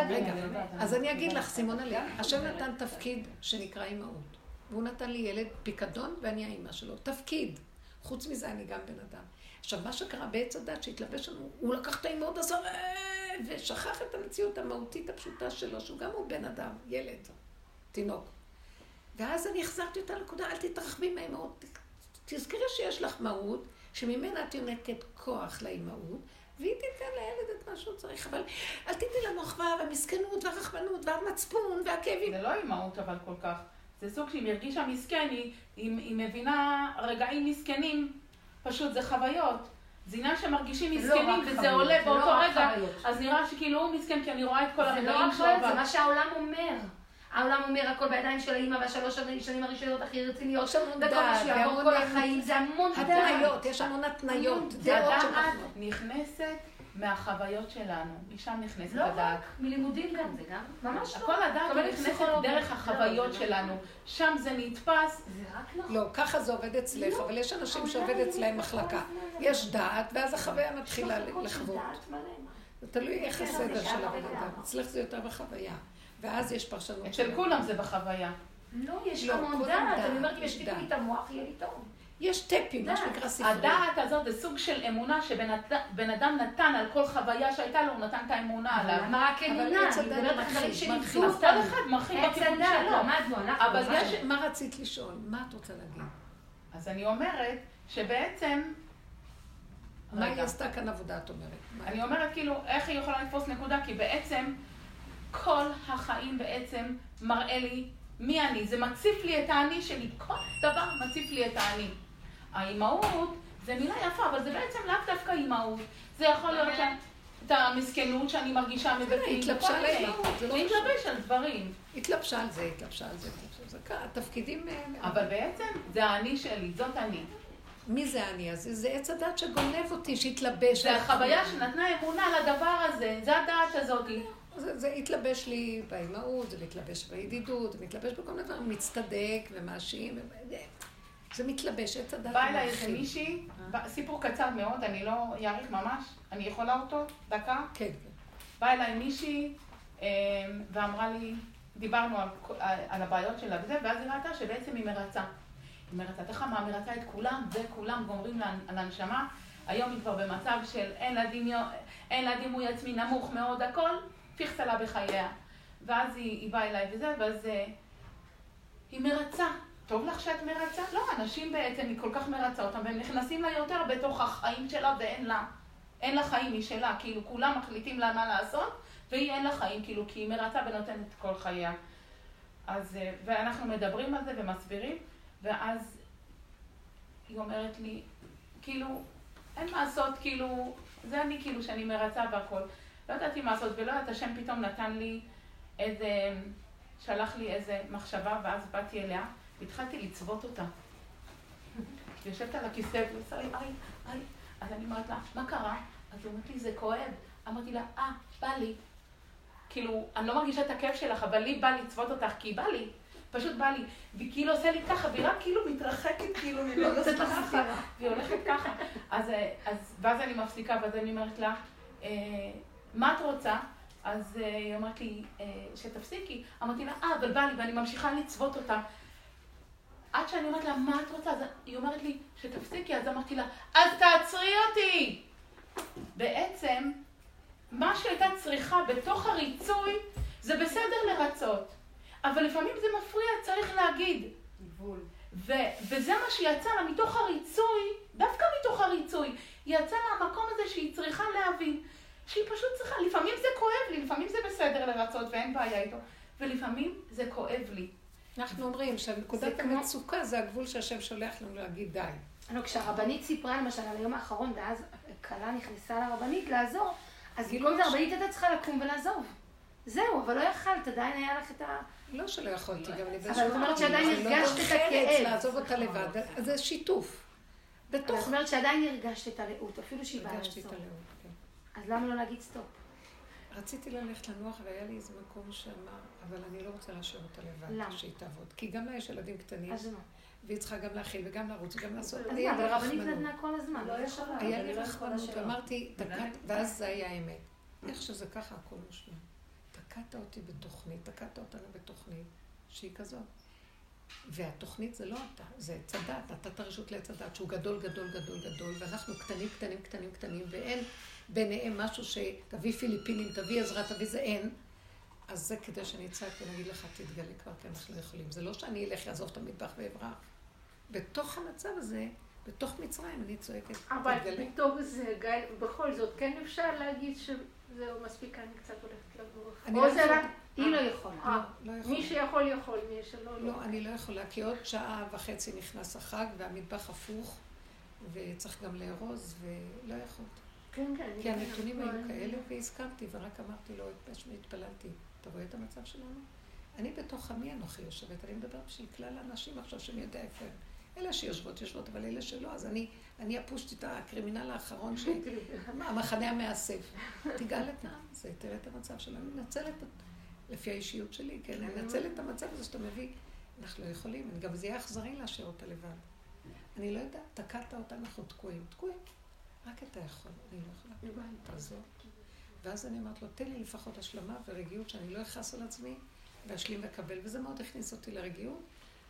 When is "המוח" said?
80.92-81.32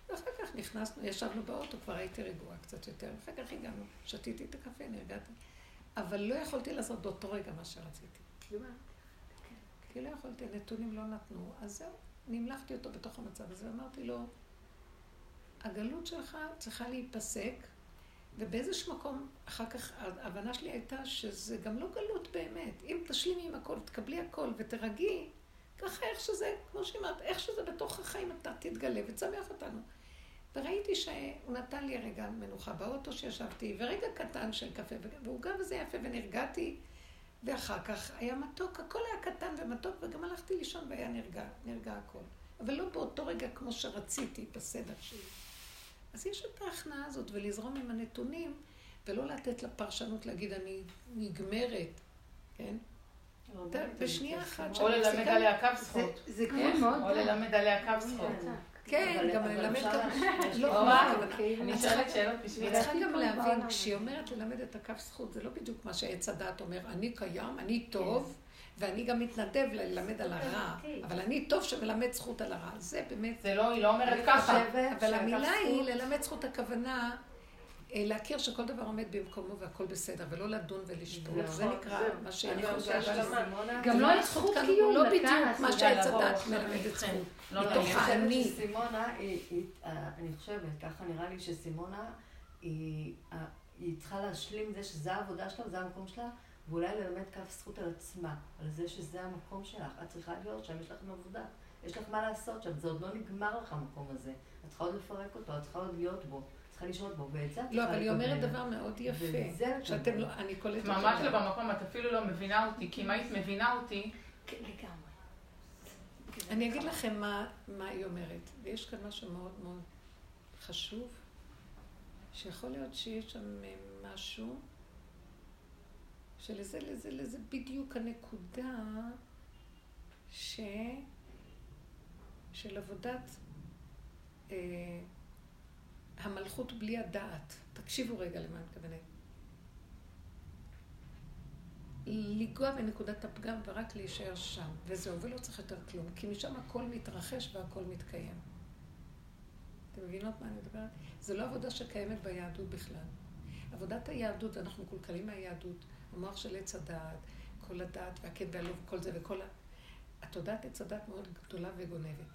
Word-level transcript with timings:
ואחר 0.10 0.32
כך 0.42 0.56
נכנסנו, 0.56 1.06
ישבנו 1.06 1.44
באוטו, 1.44 1.78
כבר 1.84 1.94
הייתי 1.94 2.24
רגועה 2.24 2.58
קצת 2.58 2.88
יותר, 2.88 3.12
אחר 3.24 3.32
כך 3.38 3.52
הגענו, 3.52 3.84
שתיתי 4.06 4.46
את 4.46 4.56
הקפה, 4.56 4.88
נרגעתי. 4.88 5.32
אבל 5.98 6.22
לא 6.22 6.36
יכולתי 6.36 6.74
לעשות 6.74 7.02
באותו 7.02 7.32
רגע 7.32 7.52
מה 7.54 7.66
שרציתי. 7.66 8.20
כי 9.90 10.02
לא 10.02 10.10
יכולתי, 10.10 10.46
הנתונים 10.54 10.94
לא 10.94 11.08
נתנו. 11.08 11.52
אז 11.62 11.78
זהו, 11.78 11.96
נמלכתי 12.28 12.74
אותו 12.74 12.92
בתוך 12.92 13.20
המצב 13.20 13.52
הזה, 13.52 13.68
ואמרתי 13.68 14.04
לו, 14.04 14.26
הגלות 15.62 16.08
שלך 16.08 16.38
צריכה 16.58 16.90
להיפסק, 16.90 17.56
ובאיזשהו 18.38 18.96
מקום, 18.96 19.28
אחר 19.46 19.66
כך 19.66 19.92
ההבנה 19.98 20.54
שלי 20.54 20.72
הייתה 20.72 21.06
שזה 21.06 21.58
גם 21.58 21.80
לא 21.80 21.88
גלות 21.96 22.28
באמת. 22.32 22.84
אם 22.84 22.98
תשלימי 23.08 23.48
עם 23.48 23.56
הכל, 23.56 23.78
תקבלי 23.86 24.20
הכל 24.20 24.52
ותרגי, 24.58 25.28
ככה 25.78 26.06
איך 26.06 26.20
שזה, 26.20 26.56
כמו 26.72 26.86
שאמרת, 26.86 27.22
איך 27.22 27.40
שזה 27.40 27.64
בתוך 27.64 28.00
החיים 28.00 28.32
אתה 28.42 28.54
תתגלה 28.60 29.02
ותשמח 29.08 29.50
אותנו. 29.50 29.80
וראיתי 30.56 30.96
שהוא 30.96 31.54
נתן 31.54 31.86
לי 31.86 31.98
רגע 31.98 32.30
מנוחה 32.30 32.74
באוטו 32.74 33.14
שישבתי, 33.14 33.76
ורגע 33.80 34.08
קטן 34.16 34.54
של 34.54 34.74
קפה 34.74 34.96
ועוגה 35.24 35.52
וזה 35.60 35.76
יפה, 35.76 35.98
ונרגעתי. 36.04 36.76
ואחר 37.44 37.84
כך 37.84 38.12
היה 38.18 38.36
מתוק, 38.36 38.80
הכל 38.80 39.00
היה 39.12 39.22
קטן 39.22 39.56
ומתוק, 39.58 39.96
וגם 40.02 40.24
הלכתי 40.24 40.56
לישון 40.56 40.86
והיה 40.90 41.08
נרגע, 41.08 41.44
נרגע 41.66 41.94
הכל. 41.94 42.24
אבל 42.60 42.74
לא 42.74 42.90
באותו 42.90 43.26
רגע 43.26 43.48
כמו 43.56 43.72
שרציתי, 43.72 44.46
בסדר 44.52 44.94
שלי. 45.02 45.20
אז 46.14 46.26
יש 46.26 46.46
את 46.46 46.62
ההכנעה 46.62 47.06
הזאת, 47.06 47.32
ולזרום 47.32 47.76
עם 47.76 47.92
הנתונים, 47.92 48.54
ולא 49.08 49.26
לתת 49.26 49.64
לפרשנות 49.64 50.26
להגיד 50.26 50.54
אני 50.54 50.82
נגמרת, 51.16 52.02
כן? 52.58 52.76
בשנייה 54.00 54.42
אחת 54.42 54.78
או 54.80 54.88
ללמד 54.88 55.28
עליה 55.28 55.60
קו 55.60 55.82
זכות. 55.82 56.22
זה? 56.28 56.46
מאוד... 56.80 57.02
או 57.02 57.10
ללמד 57.10 57.56
עליה 57.56 57.86
קו 57.86 58.08
זכות. 58.08 58.36
כן, 58.86 59.30
גם 59.34 59.48
ללמד 59.48 59.82
לא, 60.56 60.86
מה, 60.86 61.14
אבל 61.16 61.28
אני 61.62 61.78
שואלת 61.78 62.10
שאלות 62.10 62.40
בשביל... 62.46 62.74
היא 62.74 62.82
צריכה 62.82 63.00
גם 63.02 63.14
להבין. 63.14 63.68
כשהיא 63.68 63.96
אומרת 63.96 64.32
ללמד 64.32 64.62
את 64.62 64.76
הכף 64.76 65.00
זכות, 65.00 65.34
זה 65.34 65.44
לא 65.44 65.50
בדיוק 65.50 65.86
מה 65.86 65.94
שעץ 65.94 66.30
הדעת 66.30 66.62
אומר, 66.62 66.80
אני 66.86 67.12
קיים, 67.12 67.60
אני 67.60 67.88
טוב, 67.90 68.36
ואני 68.82 69.04
גם 69.04 69.20
מתנדב 69.20 69.68
ללמד 69.72 70.22
על 70.22 70.34
הרע, 70.34 70.76
אבל 71.04 71.20
אני 71.20 71.46
טוב 71.46 71.64
שמלמד 71.64 72.12
זכות 72.12 72.42
על 72.42 72.54
הרע. 72.54 72.72
זה 72.78 73.04
באמת... 73.10 73.42
זה 73.42 73.56
לא, 73.56 73.72
היא 73.72 73.84
לא 73.84 73.90
אומרת 73.90 74.26
ככה. 74.26 74.62
אבל 75.00 75.14
המילה 75.14 75.52
היא 75.52 75.84
ללמד 75.84 76.22
זכות 76.22 76.44
הכוונה, 76.44 77.16
אה, 77.94 78.04
להכיר 78.06 78.38
שכל 78.38 78.66
דבר 78.66 78.84
עומד 78.84 79.06
במקומו 79.12 79.60
והכל 79.60 79.86
בסדר, 79.86 80.26
ולא 80.30 80.50
לדון 80.50 80.82
ולשפוט. 80.88 81.48
זה 81.48 81.66
נקרא 81.66 82.00
מה 82.24 82.32
שאני 82.32 82.54
אני 82.54 82.74
חושבת. 82.74 83.00
חושבת 83.00 83.16
שסימונה... 83.16 83.82
גם 83.84 84.00
לא 84.00 84.08
יש 84.20 84.26
זכות 84.26 84.56
קיום 84.66 84.96
לא 84.96 85.08
לכעס. 85.08 85.20
בדיוק 85.20 85.60
מה 85.60 85.68
וזה 85.68 85.80
שהעץ 85.80 86.06
לבוא 86.06 86.24
הדת 86.24 86.48
מלמדת 86.48 86.86
איתכם. 86.86 87.08
זכות. 87.08 87.24
לא, 87.52 87.64
לא, 87.64 87.72
מתוך 87.72 87.86
אני 87.86 87.94
האני. 87.94 88.52
אה, 89.86 90.10
אני 90.18 90.28
חושבת, 90.38 90.62
ככה 90.82 91.04
נראה 91.10 91.30
לי 91.30 91.40
שסימונה, 91.40 92.10
היא 92.62 93.14
אה, 93.34 93.38
צריכה 94.00 94.22
להשלים 94.22 94.74
זה 94.74 94.84
שזה 94.84 95.14
העבודה 95.14 95.50
שלה, 95.50 95.70
זה 95.70 95.80
המקום 95.80 96.08
שלה, 96.08 96.30
ואולי 96.72 96.88
ללמד 96.96 97.30
כף 97.32 97.52
זכות 97.52 97.80
על 97.80 97.90
עצמה, 97.90 98.36
על 98.62 98.70
זה 98.70 98.88
שזה 98.88 99.22
המקום 99.22 99.64
שלך. 99.64 99.92
את 100.04 100.10
צריכה 100.10 100.34
להיות 100.44 100.66
שם, 100.66 100.82
יש 100.82 100.92
לך 100.92 100.98
עבודה. 101.10 101.44
יש 101.84 101.98
לך 101.98 102.10
מה 102.12 102.22
לעשות 102.22 102.64
שם, 102.64 102.80
זה 102.80 102.88
עוד 102.88 103.02
לא 103.02 103.14
נגמר 103.14 103.62
לך 103.62 103.74
המקום 103.74 104.08
הזה. 104.12 104.32
את 104.32 104.70
צריכה 104.70 104.84
עוד 104.84 104.96
לפרק 104.96 105.36
אותו, 105.36 105.58
את 105.58 105.62
צריכה 105.62 105.80
עוד 105.80 105.96
להיות 105.96 106.26
בו, 106.26 106.44
צריכה 106.70 106.86
לשהות 106.86 107.18
בו, 107.18 107.30
ואת 107.32 107.54
זה 107.54 107.62
את 107.62 107.68
לא, 107.72 107.84
אבל 107.84 108.00
היא 108.00 108.10
אומרת. 108.10 108.50
דבר 108.50 108.66
מאוד 108.66 108.94
יפה, 109.00 109.26
שאתם. 109.84 110.18
לא, 110.18 110.28
אני 110.34 110.56
קולטת 110.56 110.86
ממש. 110.86 111.22
לא 111.22 111.40
במקום, 111.40 111.72
את 111.72 111.82
אפילו 111.82 112.12
לא 112.12 112.26
מבינה 112.26 112.68
אותי, 112.68 112.92
כי 112.92 113.02
אם 113.02 113.10
היית 113.10 113.32
מבינה 113.32 113.74
אותי, 113.74 114.12
כן, 114.48 114.58
לגמרי. 114.58 115.02
אני 116.50 116.70
אגיד 116.70 116.84
לכם 116.84 117.20
מה, 117.20 117.48
מה 117.68 117.88
היא 117.88 118.06
אומרת, 118.06 118.50
ויש 118.64 118.90
כאן 118.90 119.00
משהו 119.08 119.32
מאוד 119.32 119.52
מאוד 119.64 119.82
חשוב, 120.62 121.08
שיכול 122.34 122.70
להיות 122.70 122.96
שיש 122.96 123.32
שם 123.32 123.62
משהו 124.04 124.60
שלזה, 126.42 126.80
לזה, 126.80 127.12
לזה 127.12 127.38
בדיוק 127.50 127.98
הנקודה 127.98 128.78
ש... 130.30 130.60
של 132.54 132.78
עבודת 132.78 133.32
אה, 134.52 135.00
המלכות 136.18 136.72
בלי 136.72 136.98
הדעת. 136.98 137.56
תקשיבו 137.74 138.18
רגע 138.18 138.40
למה 138.40 138.58
אני 138.58 138.66
מתכוונת. 138.66 139.00
לנגוע 142.06 142.72
בנקודת 142.72 143.26
הפגם 143.26 143.60
ורק 143.66 143.96
להישאר 143.96 144.36
שם, 144.36 144.70
וזהו, 144.86 145.22
ולא 145.22 145.38
צריך 145.38 145.60
יותר 145.60 145.78
כלום, 145.92 146.06
כי 146.16 146.28
משם 146.28 146.56
הכל 146.56 146.84
מתרחש 146.84 147.56
והכל 147.56 147.84
מתקיים. 147.84 148.40
אתם 149.92 150.02
מבינות 150.02 150.42
מה 150.42 150.48
אני 150.48 150.56
מדברת? 150.56 150.90
זה 151.22 151.34
לא 151.34 151.44
עבודה 151.44 151.72
שקיימת 151.72 152.22
ביהדות 152.24 152.70
בכלל. 152.70 153.06
עבודת 153.74 154.10
היהדות, 154.10 154.58
אנחנו 154.58 154.84
מקולקלים 154.84 155.26
מהיהדות, 155.26 155.86
המוח 156.14 156.38
של 156.38 156.56
עץ 156.56 156.76
הדעת, 156.76 157.18
כל 157.68 157.82
הדעת 157.82 158.20
והכן 158.22 158.46
והלב 158.52 158.76
וכל 158.86 159.02
זה 159.02 159.12
וכל 159.14 159.42
ה... 159.42 159.46
התודעת 160.22 160.66
עץ 160.66 160.82
הדעת 160.82 161.10
מאוד 161.10 161.28
גדולה 161.48 161.70
וגונבת. 161.78 162.26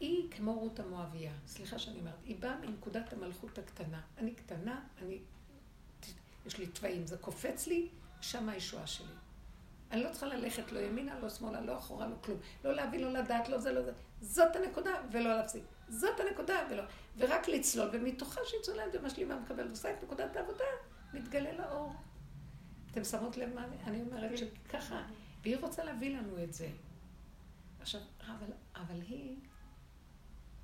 היא 0.00 0.30
כמו 0.30 0.54
רות 0.54 0.80
המואביה, 0.80 1.32
סליחה 1.46 1.78
שאני 1.78 2.00
אומרת, 2.00 2.14
היא 2.24 2.36
באה 2.40 2.56
מנקודת 2.60 3.12
המלכות 3.12 3.58
הקטנה. 3.58 4.00
אני 4.18 4.34
קטנה, 4.34 4.80
אני... 5.02 5.18
יש 6.46 6.58
לי 6.58 6.66
תוואים, 6.66 7.06
זה 7.06 7.16
קופץ 7.16 7.66
לי, 7.66 7.88
שם 8.20 8.48
הישועה 8.48 8.86
שלי. 8.86 9.12
אני 9.90 10.02
לא 10.02 10.10
צריכה 10.10 10.26
ללכת 10.26 10.72
לא 10.72 10.78
ימינה, 10.78 11.18
לא 11.18 11.30
שמאלה, 11.30 11.60
לא 11.60 11.78
אחורה, 11.78 12.06
לא 12.06 12.14
כלום. 12.24 12.38
לא 12.64 12.74
להבין, 12.74 13.00
לא 13.00 13.12
לדעת, 13.12 13.48
לא 13.48 13.58
זה, 13.58 13.72
לא 13.72 13.82
זה. 13.82 13.92
זאת 14.20 14.56
הנקודה, 14.56 14.90
ולא 15.12 15.36
להפסיק. 15.36 15.62
זאת 15.88 16.20
הנקודה, 16.20 16.66
ולא... 16.70 16.82
ורק 17.18 17.48
לצלול, 17.48 17.88
ומתוכה 17.92 18.40
שהיא 18.44 18.60
צוללת 18.60 18.94
ומשלימה 18.94 19.36
ומקבלת, 19.36 19.66
ועושה 19.66 19.90
את 19.90 20.02
נקודת 20.02 20.36
העבודה, 20.36 20.64
מתגלה 21.14 21.52
לאור. 21.52 21.92
אתם 22.90 23.04
שמות 23.04 23.36
לב 23.36 23.54
מה 23.54 23.66
אני 23.86 24.02
אומרת 24.02 24.38
שככה, 24.38 25.02
והיא 25.42 25.56
רוצה 25.56 25.84
להביא 25.84 26.18
לנו 26.18 26.42
את 26.42 26.52
זה. 26.52 26.68
עכשיו, 27.80 28.00
אבל, 28.20 28.52
אבל 28.76 29.00
היא 29.08 29.36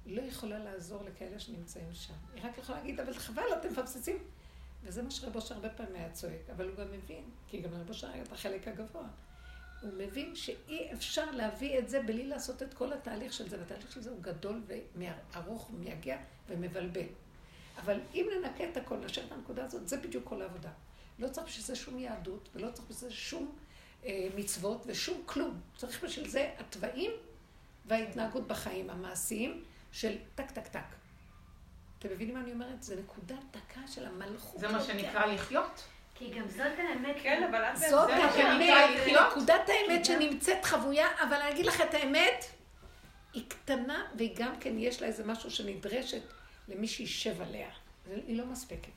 לא 0.07 0.23
יכולה 0.23 0.59
לעזור 0.59 1.03
לכאלה 1.05 1.40
שנמצאים 1.40 1.89
שם. 1.93 2.15
היא 2.35 2.43
רק 2.44 2.59
יכולה 2.59 2.78
להגיד, 2.78 3.01
אבל 3.01 3.15
חבל, 3.15 3.43
אתם 3.61 3.73
מפספסים. 3.73 4.16
וזה 4.82 5.03
מה 5.03 5.11
שרבו 5.11 5.40
שר 5.40 5.55
הרבה 5.55 5.70
פעמים 5.70 5.94
היה 5.94 6.11
צועק, 6.11 6.51
אבל 6.57 6.69
הוא 6.69 6.77
גם 6.77 6.86
מבין, 6.93 7.24
כי 7.48 7.61
גם 7.61 7.74
רבו 7.74 7.94
שר 7.94 8.11
היה 8.11 8.23
את 8.23 8.32
החלק 8.32 8.69
הגבוה. 8.69 9.09
הוא 9.82 9.93
מבין 9.98 10.36
שאי 10.36 10.93
אפשר 10.93 11.31
להביא 11.31 11.78
את 11.78 11.89
זה 11.89 12.03
בלי 12.03 12.27
לעשות 12.27 12.62
את 12.62 12.74
כל 12.74 12.93
התהליך 12.93 13.32
של 13.32 13.48
זה, 13.48 13.59
והתהליך 13.59 13.93
של 13.93 14.01
זה 14.01 14.11
הוא 14.11 14.23
גדול 14.23 14.62
וארוך 14.97 15.70
ומייגע 15.70 16.16
ומבלבל. 16.48 17.07
אבל 17.77 18.01
אם 18.15 18.27
ננקה 18.36 18.65
את 18.70 18.77
הכל, 18.77 18.97
נשאר 18.97 19.24
את 19.24 19.32
הנקודה 19.32 19.65
הזאת, 19.65 19.89
זה 19.89 19.97
בדיוק 19.97 20.24
כל 20.24 20.43
העבודה. 20.43 20.70
לא 21.18 21.28
צריך 21.28 21.47
בשביל 21.47 21.64
זה 21.64 21.76
שום 21.76 21.98
יהדות, 21.98 22.48
ולא 22.55 22.70
צריך 22.70 22.88
בשביל 22.88 23.10
זה 23.10 23.16
שום 23.16 23.56
אה, 24.05 24.28
מצוות 24.36 24.82
ושום 24.86 25.22
כלום. 25.26 25.60
צריך 25.76 26.05
בשביל 26.05 26.28
זה 26.28 26.51
התוואים 26.59 27.10
וההתנהגות 27.86 28.47
בחיים 28.47 28.90
המעשיים 28.90 29.64
של 29.93 30.16
טק 30.34 30.51
טק 30.51 30.66
טק. 30.68 30.80
אתם 31.98 32.09
מבינים 32.09 32.34
מה 32.34 32.40
אני 32.40 32.52
אומרת? 32.52 32.82
זה 32.82 32.97
נקודה 32.97 33.34
דקה 33.51 33.80
של 33.88 34.06
המלכות. 34.06 34.60
זה 34.60 34.68
מה 34.68 34.82
שנקרא 34.82 35.26
לחיות. 35.26 35.82
כי 36.14 36.30
גם 36.30 36.48
זאת 36.48 36.60
האמת. 36.60 37.16
כן, 37.22 37.47
אבל 37.51 37.62
את... 37.64 37.76
זאת 37.76 38.09
זה 38.09 38.16
מה 38.16 38.32
שנקרא 38.32 38.44
האמת. 38.47 39.30
נקודת 39.30 39.60
האמת 39.68 40.05
שנמצאת 40.05 40.64
חבויה, 40.64 41.06
אבל 41.22 41.34
אני 41.36 41.51
אגיד 41.51 41.66
לך 41.66 41.80
את 41.80 41.94
האמת, 41.94 42.44
היא 43.32 43.44
קטנה 43.48 44.06
והיא 44.16 44.36
גם 44.36 44.60
כן 44.60 44.78
יש 44.78 45.01
לה 45.02 45.06
איזה 45.09 45.24
משהו 45.24 45.51
שנדרשת 45.51 46.22
למי 46.68 46.88
שישב 46.88 47.43
עליה. 47.43 47.68
זה- 48.06 48.20
היא 48.26 48.38
לא 48.38 48.47
מספקת. 48.47 48.90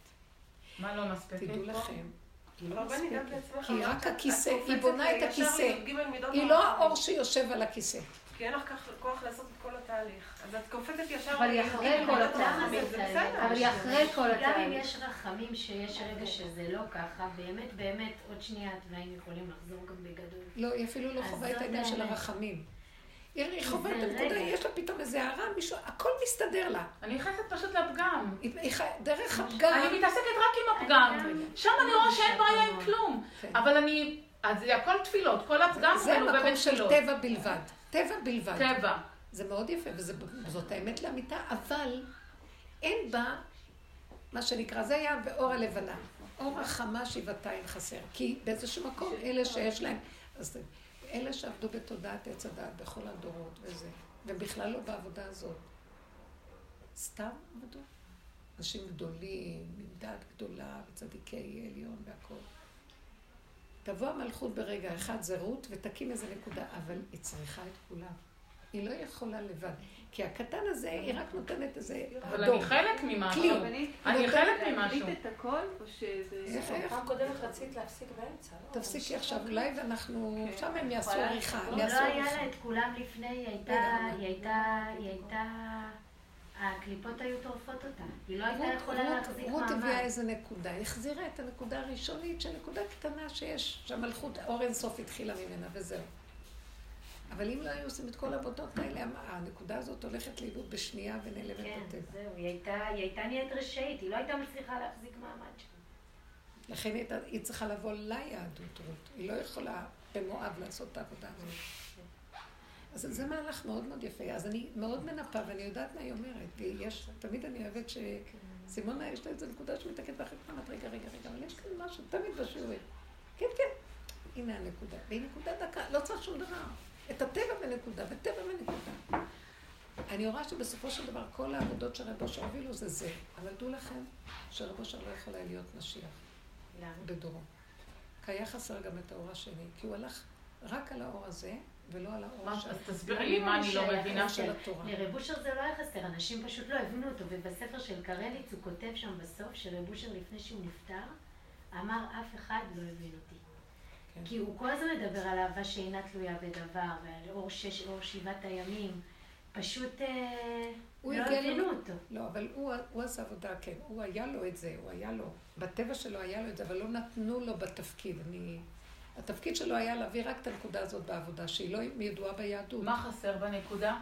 מה 0.80 0.96
לא 0.96 1.06
מספיק? 1.14 1.38
תדעו 1.38 1.64
לכם. 1.64 1.94
לא 2.70 2.82
כי 3.64 3.74
אמרת, 3.74 3.96
רק 3.96 4.08
הכיסא, 4.08 4.50
היא 4.68 4.82
בונה 4.82 5.18
את 5.18 5.24
הכיסא. 5.24 5.62
לי"ג 5.62 5.94
מידות 6.12 6.34
היא 6.34 6.44
לא. 6.44 6.64
האור 6.64 6.96
שיושב 6.96 7.52
על 7.52 7.62
הכיסא. 7.62 8.00
כי 8.38 8.46
אין 8.46 8.54
לך 8.54 8.74
כוח 9.00 9.24
לעשות 9.24 9.46
את 9.46 9.62
כל 9.62 9.76
התהליך. 9.76 10.44
אז 10.48 10.56
את 10.56 10.72
קופצת 10.72 11.04
ישר... 11.10 11.32
אבל 11.38 11.50
היא 11.50 11.62
לי"ג 11.62 11.70
אחרי 11.70 12.06
כל 12.06 12.22
התהליך. 12.22 12.84
אבל 13.46 13.56
היא 13.56 13.68
אחרי 13.68 14.08
כל 14.16 14.28
גם 14.28 14.34
אם 14.34 14.50
התהליך. 14.50 14.86
יש 14.86 14.98
רחמים 15.10 15.56
שיש 15.56 16.02
רגע 16.02 16.26
שזה 16.26 16.68
לא 16.70 16.82
ככה, 16.92 17.28
באמת 17.36 17.74
באמת 17.76 18.14
עוד 18.30 18.42
שנייה 18.42 18.72
התוואים 18.78 19.16
יכולים 19.18 19.50
לחזור 19.50 19.86
גם 19.88 20.04
בגדול. 20.04 20.44
לא, 20.56 20.74
היא 20.74 20.86
אפילו 20.86 21.14
לא 21.14 21.22
חווה 21.22 21.52
את 21.52 21.62
העניין 21.62 21.86
של. 21.86 22.02
הרחמים. 22.02 22.64
היא 23.46 23.52
היא 23.52 23.66
חווה 23.66 23.92
את 23.92 24.04
הנקודה. 24.04 24.40
יש 24.40 24.66
לה 24.66 24.72
פתאום 24.72 25.00
איזה 25.00 25.24
הערה, 25.24 25.44
מישהו, 25.56 25.78
הכל 25.86 26.10
מסתדר 26.24 26.70
לה. 26.70 26.84
אני 27.04 27.16
נכנסת 27.16 27.44
פשוט 27.50 27.70
לפגם. 27.70 28.36
דרך 29.04 29.40
הפגם. 29.40 29.74
אני 29.74 29.98
מתעסקת 29.98 30.20
רק 30.38 30.56
עם 30.58 30.76
הפגם. 30.76 31.20
שם 31.56 31.70
אני 31.82 31.94
רואה 31.94 32.12
שאין 32.12 32.38
בעיה 32.38 32.64
עם 32.64 32.82
כלום. 32.86 33.28
כן. 33.42 33.56
אבל 33.56 33.78
אני... 33.78 34.20
אז 34.44 34.60
זה 34.60 34.76
הכל 34.76 35.04
תפילות, 35.04 35.48
כל 35.48 35.62
הפגם 35.62 35.98
זה 35.98 36.18
באמת 36.32 36.58
של. 36.58 36.88
טבע 36.90 37.14
בלבד. 37.14 37.58
טבע 37.90 38.16
בלבד. 38.24 38.56
טבע. 38.58 38.98
זה 39.32 39.44
מאוד 39.44 39.70
יפה, 39.70 39.90
וזאת 39.96 40.72
האמת 40.72 41.04
לאמיתה, 41.04 41.38
אבל 41.50 42.04
אין 42.82 43.12
בה, 43.12 43.36
מה 44.32 44.42
שנקרא, 44.42 44.84
זה 44.84 44.96
היה 44.96 45.20
באור 45.26 45.52
הלבנה. 45.52 45.96
אור 46.40 46.60
החמה 46.60 47.06
שבעתיים 47.06 47.68
חסר. 47.68 47.98
כי 48.14 48.40
באיזשהו 48.44 48.88
מקום, 48.88 49.14
אלה 49.24 49.46
שיש 49.46 49.82
להם, 49.82 49.98
אז 50.40 50.58
אלה 51.14 51.34
שעבדו 51.34 51.70
בתודעת 51.70 52.28
עץ 52.28 52.46
הדעת 52.46 52.76
בכל 52.76 53.08
הדורות 53.08 53.60
וזה, 53.62 53.90
ובכלל 54.26 54.72
לא 54.72 54.80
בעבודה 54.80 55.26
הזאת. 55.26 55.58
סתם 56.96 57.30
עבדו. 57.56 57.80
אנשים 58.58 58.88
גדולים, 58.88 59.76
עם 59.78 59.86
דעת 59.98 60.26
גדולה, 60.36 60.82
וצדיקי 60.88 61.70
עליון 61.72 61.98
והכול. 62.06 62.38
תבוא 63.84 64.08
המלכות 64.08 64.56
ברגע 64.56 64.96
אחד, 64.96 65.22
זה 65.22 65.42
רות, 65.42 65.68
ותקים 65.70 66.12
איזה 66.12 66.36
נקודה, 66.36 66.66
אבל 66.78 67.02
היא 67.12 67.20
צריכה 67.22 67.62
את 67.62 67.78
כולם. 67.88 68.14
היא 68.74 68.90
לא 68.90 68.94
יכולה 68.94 69.42
לבד. 69.42 69.74
כי 70.12 70.24
הקטן 70.24 70.58
הזה, 70.70 70.92
היא 70.92 71.14
רק 71.20 71.34
נותנת 71.34 71.78
איזה 71.78 72.06
אבל. 72.24 72.44
אני 72.44 72.62
חלק 72.62 73.04
ממשהו. 73.04 73.42
כלי. 73.42 73.92
אני 74.06 74.28
חלק 74.28 74.68
ממשהו. 74.68 75.00
להקליט 75.00 75.20
את 75.22 75.26
הכל, 75.26 75.60
או 75.82 75.88
שזה... 75.88 76.62
פעם 76.90 77.08
קודמת 77.08 77.40
רצית 77.42 77.76
להפסיק 77.76 78.08
באמצע, 78.18 78.56
לא? 78.68 78.80
תפסיקי 78.80 79.16
עכשיו 79.16 79.40
אולי, 79.46 79.72
ואנחנו... 79.78 80.48
כן. 80.52 80.58
שם 80.58 80.76
הם 80.76 80.92
יעשו 80.92 81.12
עריכה. 81.12 81.70
לא 81.72 81.82
יעשו 81.82 82.04
היה. 82.04 82.24
לה 82.24 82.46
את 82.46 82.56
כולם 82.64 82.96
לפני, 82.98 83.28
היא 83.28 83.48
הייתה. 83.48 83.98
היא 84.18 84.28
הייתה, 84.28 84.84
היא 84.98 85.10
הייתה, 85.10 85.44
הקליפות 86.60 87.22
היו 87.22 87.38
טורפות 87.44 87.76
אותה. 87.76 88.04
היא 88.28 88.40
לא 88.40 88.46
הייתה 88.46 88.66
יכולה 88.66 89.10
להחזיק 89.10 89.46
רות 89.50 89.64
הביאה 89.64 89.78
מעמד. 89.78 90.00
איזה 90.00 90.24
נקודה, 90.24 90.72
היא 90.72 90.82
החזירה 90.82 91.28
את 91.34 91.40
הנקודה 91.40 91.80
הראשונית, 91.80 92.42
שנקודה 92.42 92.82
קטנה 93.00 93.30
שיש, 93.30 93.84
שהמלכות, 93.86 94.38
אור 94.48 94.62
אינסוף 94.62 95.00
התחילה 95.00 95.34
ממנה, 95.36 95.68
וזהו. 95.74 96.02
אבל 97.32 97.52
אם 97.52 97.62
לא 97.62 97.70
היו 97.70 97.84
עושים 97.84 98.08
את 98.08 98.16
כל 98.16 98.34
העבודות 98.34 98.80
האלה, 98.80 99.06
הנקודה 99.28 99.78
הזאת 99.78 100.04
הולכת 100.04 100.42
לאיבוד 100.42 100.70
בשנייה 100.70 101.20
ונעלמת 101.24 101.58
כן, 101.58 101.80
בטבע. 101.88 102.12
זהו, 102.12 102.36
היא 102.36 102.46
הייתה, 102.46 102.88
היא 102.88 103.04
הייתה 103.04 103.24
נהיית 103.28 103.52
רשאית, 103.52 104.02
היא 104.02 104.10
לא 104.10 104.16
הייתה 104.16 104.38
מצליחה 104.38 104.80
להחזיק 104.80 105.18
מעמד 105.22 105.54
שם. 105.58 105.80
לכן 106.70 106.96
היא, 106.96 107.06
היא 107.26 107.42
צריכה 107.42 107.68
לבוא 107.68 107.94
ליהדות, 107.94 108.80
רות. 108.88 109.10
היא 109.16 109.32
לא 109.32 109.34
יכולה 109.34 109.86
במואב 110.16 110.60
לעשות 110.60 110.88
את 110.92 110.98
העבודה 110.98 111.28
הזאת. 111.28 111.54
אז 112.94 113.02
זה 113.02 113.26
מהלך 113.26 113.66
מאוד 113.66 113.86
מאוד 113.86 114.04
יפה. 114.04 114.24
אז 114.24 114.46
אני 114.46 114.68
מאוד 114.76 115.06
מנפה, 115.06 115.40
ואני 115.48 115.62
יודעת 115.62 115.96
מה 115.96 116.02
היא 116.02 116.12
אומרת. 116.12 116.50
ויש, 116.58 117.10
תמיד 117.20 117.46
אני 117.46 117.64
אוהבת 117.64 117.86
שסימונה, 117.90 119.10
יש 119.12 119.26
לה 119.26 119.32
איזו 119.32 119.46
נקודה 119.46 119.80
שמתקנת 119.80 120.16
ואחרי 120.18 120.38
כך 120.46 120.52
אומרת, 120.52 120.70
רגע, 120.70 120.88
רגע, 120.88 121.08
רגע, 121.20 121.30
אבל 121.30 121.44
יש 121.44 121.54
כאן 121.54 121.72
משהו, 121.78 122.04
תמיד 122.10 122.36
בשיעורים. 122.38 122.80
כן, 123.38 123.46
כן. 123.58 123.64
הנה 124.36 124.58
הנקודה. 124.58 124.98
והיא 125.08 125.22
נקודה 125.22 125.52
דקה, 125.68 125.90
לא 125.90 126.00
צריך 126.00 126.24
שום 126.24 126.38
דבר. 126.38 126.64
את 127.12 127.22
הטבע 127.22 127.54
בנקודה, 127.62 128.06
וטבע 128.10 128.42
בנקודה. 128.44 129.24
אני 130.10 130.28
רואה 130.28 130.44
שבסופו 130.44 130.92
של 130.92 131.06
דבר 131.06 131.26
כל 131.32 131.56
העבודות 131.56 131.96
שרבו 131.96 132.28
שהובילו 132.28 132.74
זה 132.74 132.88
זה. 132.88 133.12
אבל 133.42 133.52
דעו 133.60 133.70
לכם 133.70 134.04
שרבו 134.52 134.86
שר 134.86 135.00
לא 135.00 135.14
יכול 135.14 135.36
היה 135.36 135.46
להיות 135.46 135.66
משיח. 135.78 136.10
בדורו. 137.06 137.40
כי 138.26 138.32
היה 138.32 138.46
חסר 138.46 138.82
גם 138.82 138.98
את 138.98 139.12
האור 139.12 139.30
השני, 139.32 139.66
כי 139.78 139.88
הוא 139.88 139.96
הלך 139.96 140.24
רק 140.64 140.92
על 140.92 141.02
האור 141.02 141.26
הזה, 141.26 141.54
ולא 141.92 142.14
על 142.14 142.24
האור 142.24 142.60
של... 142.60 142.70
אז 142.70 142.78
תסבירי 142.90 143.30
לי 143.30 143.40
מה 143.40 143.60
אני 143.60 143.74
לא 143.74 143.84
מבינה. 144.00 144.30
של 144.30 144.52
התורה. 144.52 144.86
לרב 144.86 145.16
אושר 145.16 145.44
זה 145.44 145.54
לא 145.54 145.62
היה 145.62 145.76
חסר, 145.76 146.06
אנשים 146.06 146.48
פשוט 146.48 146.68
לא 146.68 146.76
הבינו 146.76 147.08
אותו, 147.10 147.24
ובספר 147.30 147.80
של 147.80 148.04
קרליץ 148.04 148.54
הוא 148.54 148.60
כותב 148.64 148.92
שם 148.96 149.18
בסוף, 149.18 149.54
שרב 149.54 149.90
אושר 149.90 150.08
לפני 150.14 150.40
שהוא 150.40 150.66
נפטר, 150.66 151.02
אמר 151.74 152.06
אף 152.12 152.36
אחד 152.36 152.62
לא 152.76 152.82
הבין 152.82 153.12
אותי. 153.14 153.49
כי 154.26 154.38
הוא 154.38 154.58
כל 154.60 154.70
הזמן 154.70 154.88
מדבר 154.98 155.28
על 155.28 155.40
אהבה 155.40 155.64
שאינה 155.64 156.02
תלויה 156.12 156.36
בדבר, 156.42 156.90
ועל 157.04 157.30
אור 157.36 157.50
שש, 157.50 157.88
אור 157.88 158.02
שבעת 158.02 158.46
הימים. 158.46 159.02
פשוט 159.52 160.02
אה, 160.02 160.72
הוא 161.02 161.14
לא 161.14 161.22
הבינו 161.24 161.58
לו- 161.58 161.70
אותו. 161.70 161.94
לא, 162.12 162.28
אבל 162.28 162.48
הוא, 162.54 162.74
הוא 162.94 163.04
עשה 163.04 163.22
עבודה, 163.22 163.50
כן. 163.62 163.74
הוא 163.88 164.02
היה 164.02 164.26
לו 164.26 164.48
את 164.48 164.58
זה, 164.58 164.76
הוא 164.84 164.90
היה 164.90 165.12
לו. 165.12 165.26
בטבע 165.58 165.94
שלו 165.94 166.20
היה 166.20 166.42
לו 166.42 166.50
את 166.50 166.58
זה, 166.58 166.64
אבל 166.64 166.78
לא 166.78 166.88
נתנו 166.88 167.40
לו 167.40 167.58
בתפקיד. 167.58 168.18
אני... 168.30 168.60
התפקיד 169.18 169.56
שלו 169.56 169.76
היה 169.76 169.96
להביא 169.96 170.30
רק 170.30 170.36
את 170.42 170.48
הנקודה 170.48 170.80
הזאת 170.82 171.06
בעבודה, 171.06 171.48
שהיא 171.48 171.74
לא 171.78 171.80
ידועה 172.00 172.34
ביהדות. 172.34 172.84
מה 172.84 172.98
חסר 172.98 173.38
בנקודה? 173.38 173.98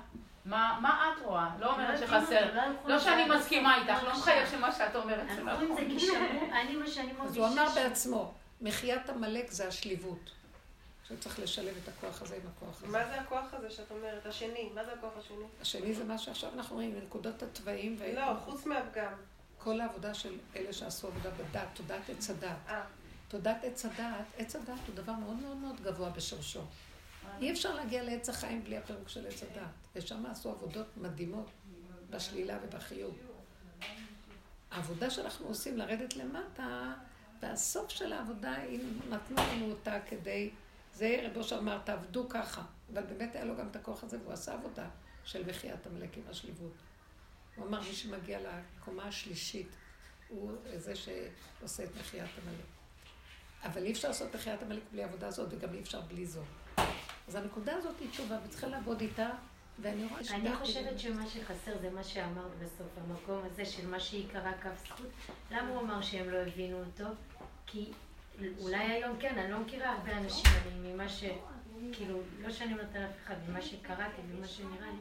מה 0.45 0.79
מה 0.81 1.13
את 1.17 1.25
רואה? 1.25 1.49
לא 1.59 1.73
אומרת 1.73 2.01
לא 2.01 2.07
שחסר. 2.07 2.55
לא 2.55 2.61
לא 2.85 2.99
שאני 2.99 3.25
לזה 3.25 3.35
מסכימה 3.37 3.77
איתך, 3.81 4.03
לא. 4.03 4.11
מחייב 4.11 4.47
שמה 4.49 4.71
שאת 4.71 4.95
אומרת 4.95 5.27
זה 5.27 5.33
אנחנו 5.33 5.51
רואים 5.51 5.67
זה 5.67 5.81
נכון. 5.81 5.99
כי 5.99 5.99
שמעו, 5.99 6.45
אני 6.61 6.75
מה 6.75 6.87
שאני 6.87 7.13
מרגישה... 7.13 7.23
אז 7.29 7.37
הוא 7.37 7.47
אמר 7.47 7.67
בעצמו, 7.75 8.33
מחיית 8.61 9.09
עמלק 9.09 9.51
זה 9.51 9.67
השליבות. 9.67 10.31
שצריך 11.07 11.39
לשלב 11.39 11.75
את 11.83 11.87
הכוח 11.87 12.21
הזה 12.21 12.35
עם 12.35 12.41
הכוח 12.55 12.83
הזה. 12.83 12.87
מה 12.87 13.05
זה 13.05 13.21
הכוח 13.21 13.53
הזה 13.53 13.71
שאת 13.71 13.91
אומרת? 13.91 14.25
השני, 14.25 14.69
מה 14.75 14.85
זה 14.85 14.93
הכוח 14.93 15.13
השני? 15.17 15.45
השני 15.61 15.93
זה 15.93 16.03
מה 16.03 16.17
שעכשיו 16.17 16.53
אנחנו 16.53 16.75
רואים, 16.75 16.99
נקודות 17.05 17.43
התוואים. 17.43 17.95
ו... 17.99 18.15
לא, 18.15 18.33
חוץ 18.45 18.65
מהפגם. 18.65 19.13
כל 19.57 19.81
העבודה 19.81 20.13
של 20.13 20.37
אלה 20.55 20.73
שעשו 20.73 21.07
עבודה 21.07 21.29
בדת, 21.29 21.67
תודעת 21.73 22.09
עץ 22.09 22.29
הדת. 22.29 22.57
אה. 22.67 22.83
תודעת 23.27 23.63
עץ 23.63 23.85
הדת, 23.85 24.25
עץ 24.37 24.55
הדת 24.55 24.79
הוא 24.87 24.95
דבר 24.95 25.11
מאוד 25.11 25.35
מאוד 25.35 25.57
מאוד 25.57 25.81
גבוה 25.81 26.09
בשורשו. 26.09 26.61
אי 27.41 27.51
אפשר 27.51 27.75
להגיע 27.75 28.03
לעץ 28.03 28.29
החיים 28.29 28.63
בלי 28.63 28.77
הפירוק 28.77 29.09
של 29.09 29.27
עץ 29.27 29.43
הדת. 29.43 29.69
ושם 29.95 30.25
עשו 30.25 30.49
עבודות 30.49 30.87
מדהימות 30.97 31.49
בשלילה 32.09 32.57
ובחיוב. 32.63 33.17
העבודה 34.71 35.09
שאנחנו 35.09 35.47
עושים 35.47 35.77
לרדת 35.77 36.15
למטה, 36.15 36.93
והסוף 37.41 37.89
של 37.89 38.13
העבודה, 38.13 38.63
אם 38.63 38.99
נתנו 39.09 39.37
לנו 39.37 39.69
אותה 39.71 39.99
כדי, 40.09 40.49
זה 40.93 41.19
רב 41.23 41.37
אושר 41.37 41.57
אמר, 41.57 41.77
תעבדו 41.77 42.29
ככה. 42.29 42.61
אבל 42.93 43.03
באמת 43.03 43.35
היה 43.35 43.45
לו 43.45 43.57
גם 43.57 43.67
את 43.67 43.75
הכוח 43.75 44.03
הזה, 44.03 44.17
והוא 44.21 44.33
עשה 44.33 44.53
עבודה 44.53 44.89
של 45.23 45.49
מחיית 45.49 45.87
עמלק 45.87 46.17
עם 46.17 46.23
השליבות. 46.29 46.73
הוא 47.55 47.67
אמר, 47.67 47.81
מי 47.81 47.93
שמגיע 47.93 48.39
לקומה 48.39 49.03
השלישית, 49.03 49.67
הוא 50.29 50.51
זה 50.75 50.93
שעושה 50.95 51.83
את 51.83 51.89
מחיית 51.99 52.29
עמלק. 52.43 52.65
אבל 53.63 53.83
אי 53.83 53.91
אפשר 53.91 54.07
לעשות 54.07 54.35
מחיית 54.35 54.63
עמלק 54.63 54.83
בלי 54.91 55.03
עבודה 55.03 55.27
הזאת, 55.27 55.47
וגם 55.51 55.73
אי 55.73 55.79
אפשר 55.79 56.01
בלי 56.01 56.25
זו. 56.25 56.41
אז 57.27 57.35
הנקודה 57.35 57.75
הזאת 57.75 57.99
היא 57.99 58.09
תשובה, 58.09 58.37
וצריכה 58.45 58.67
לעבוד 58.67 59.01
איתה, 59.01 59.29
ואני 59.81 60.05
רואה 60.09 60.23
ש... 60.23 60.31
אני 60.31 60.55
חושבת 60.55 60.99
שמה 60.99 61.27
שחסר 61.27 61.77
זה 61.81 61.89
מה 61.89 62.03
שאמרת 62.03 62.51
בסוף, 62.63 62.87
המקום 62.97 63.41
הזה 63.45 63.65
של 63.65 63.87
מה 63.87 63.99
שהיא 63.99 64.27
קראה 64.31 64.53
קו 64.61 64.69
זכות. 64.85 65.07
למה 65.51 65.69
הוא 65.69 65.81
אמר 65.81 66.01
שהם 66.01 66.29
לא 66.29 66.37
הבינו 66.37 66.79
אותו? 66.79 67.05
כי 67.65 67.91
אולי 68.59 68.77
היום 68.77 69.17
כן, 69.19 69.37
אני 69.37 69.51
לא 69.51 69.59
מכירה 69.59 69.91
הרבה 69.91 70.17
אנשים, 70.17 70.51
אני 70.67 70.93
ממה 70.93 71.09
ש... 71.09 71.23
כאילו, 71.93 72.19
לא 72.41 72.51
שאני 72.51 72.73
אומרת 72.73 72.95
על 72.95 73.05
אף 73.05 73.17
אחד, 73.23 73.35
ממה 73.49 73.61
שקראתי, 73.61 74.21
ממה 74.33 74.47
שנראה 74.47 74.87
לי. 74.91 74.99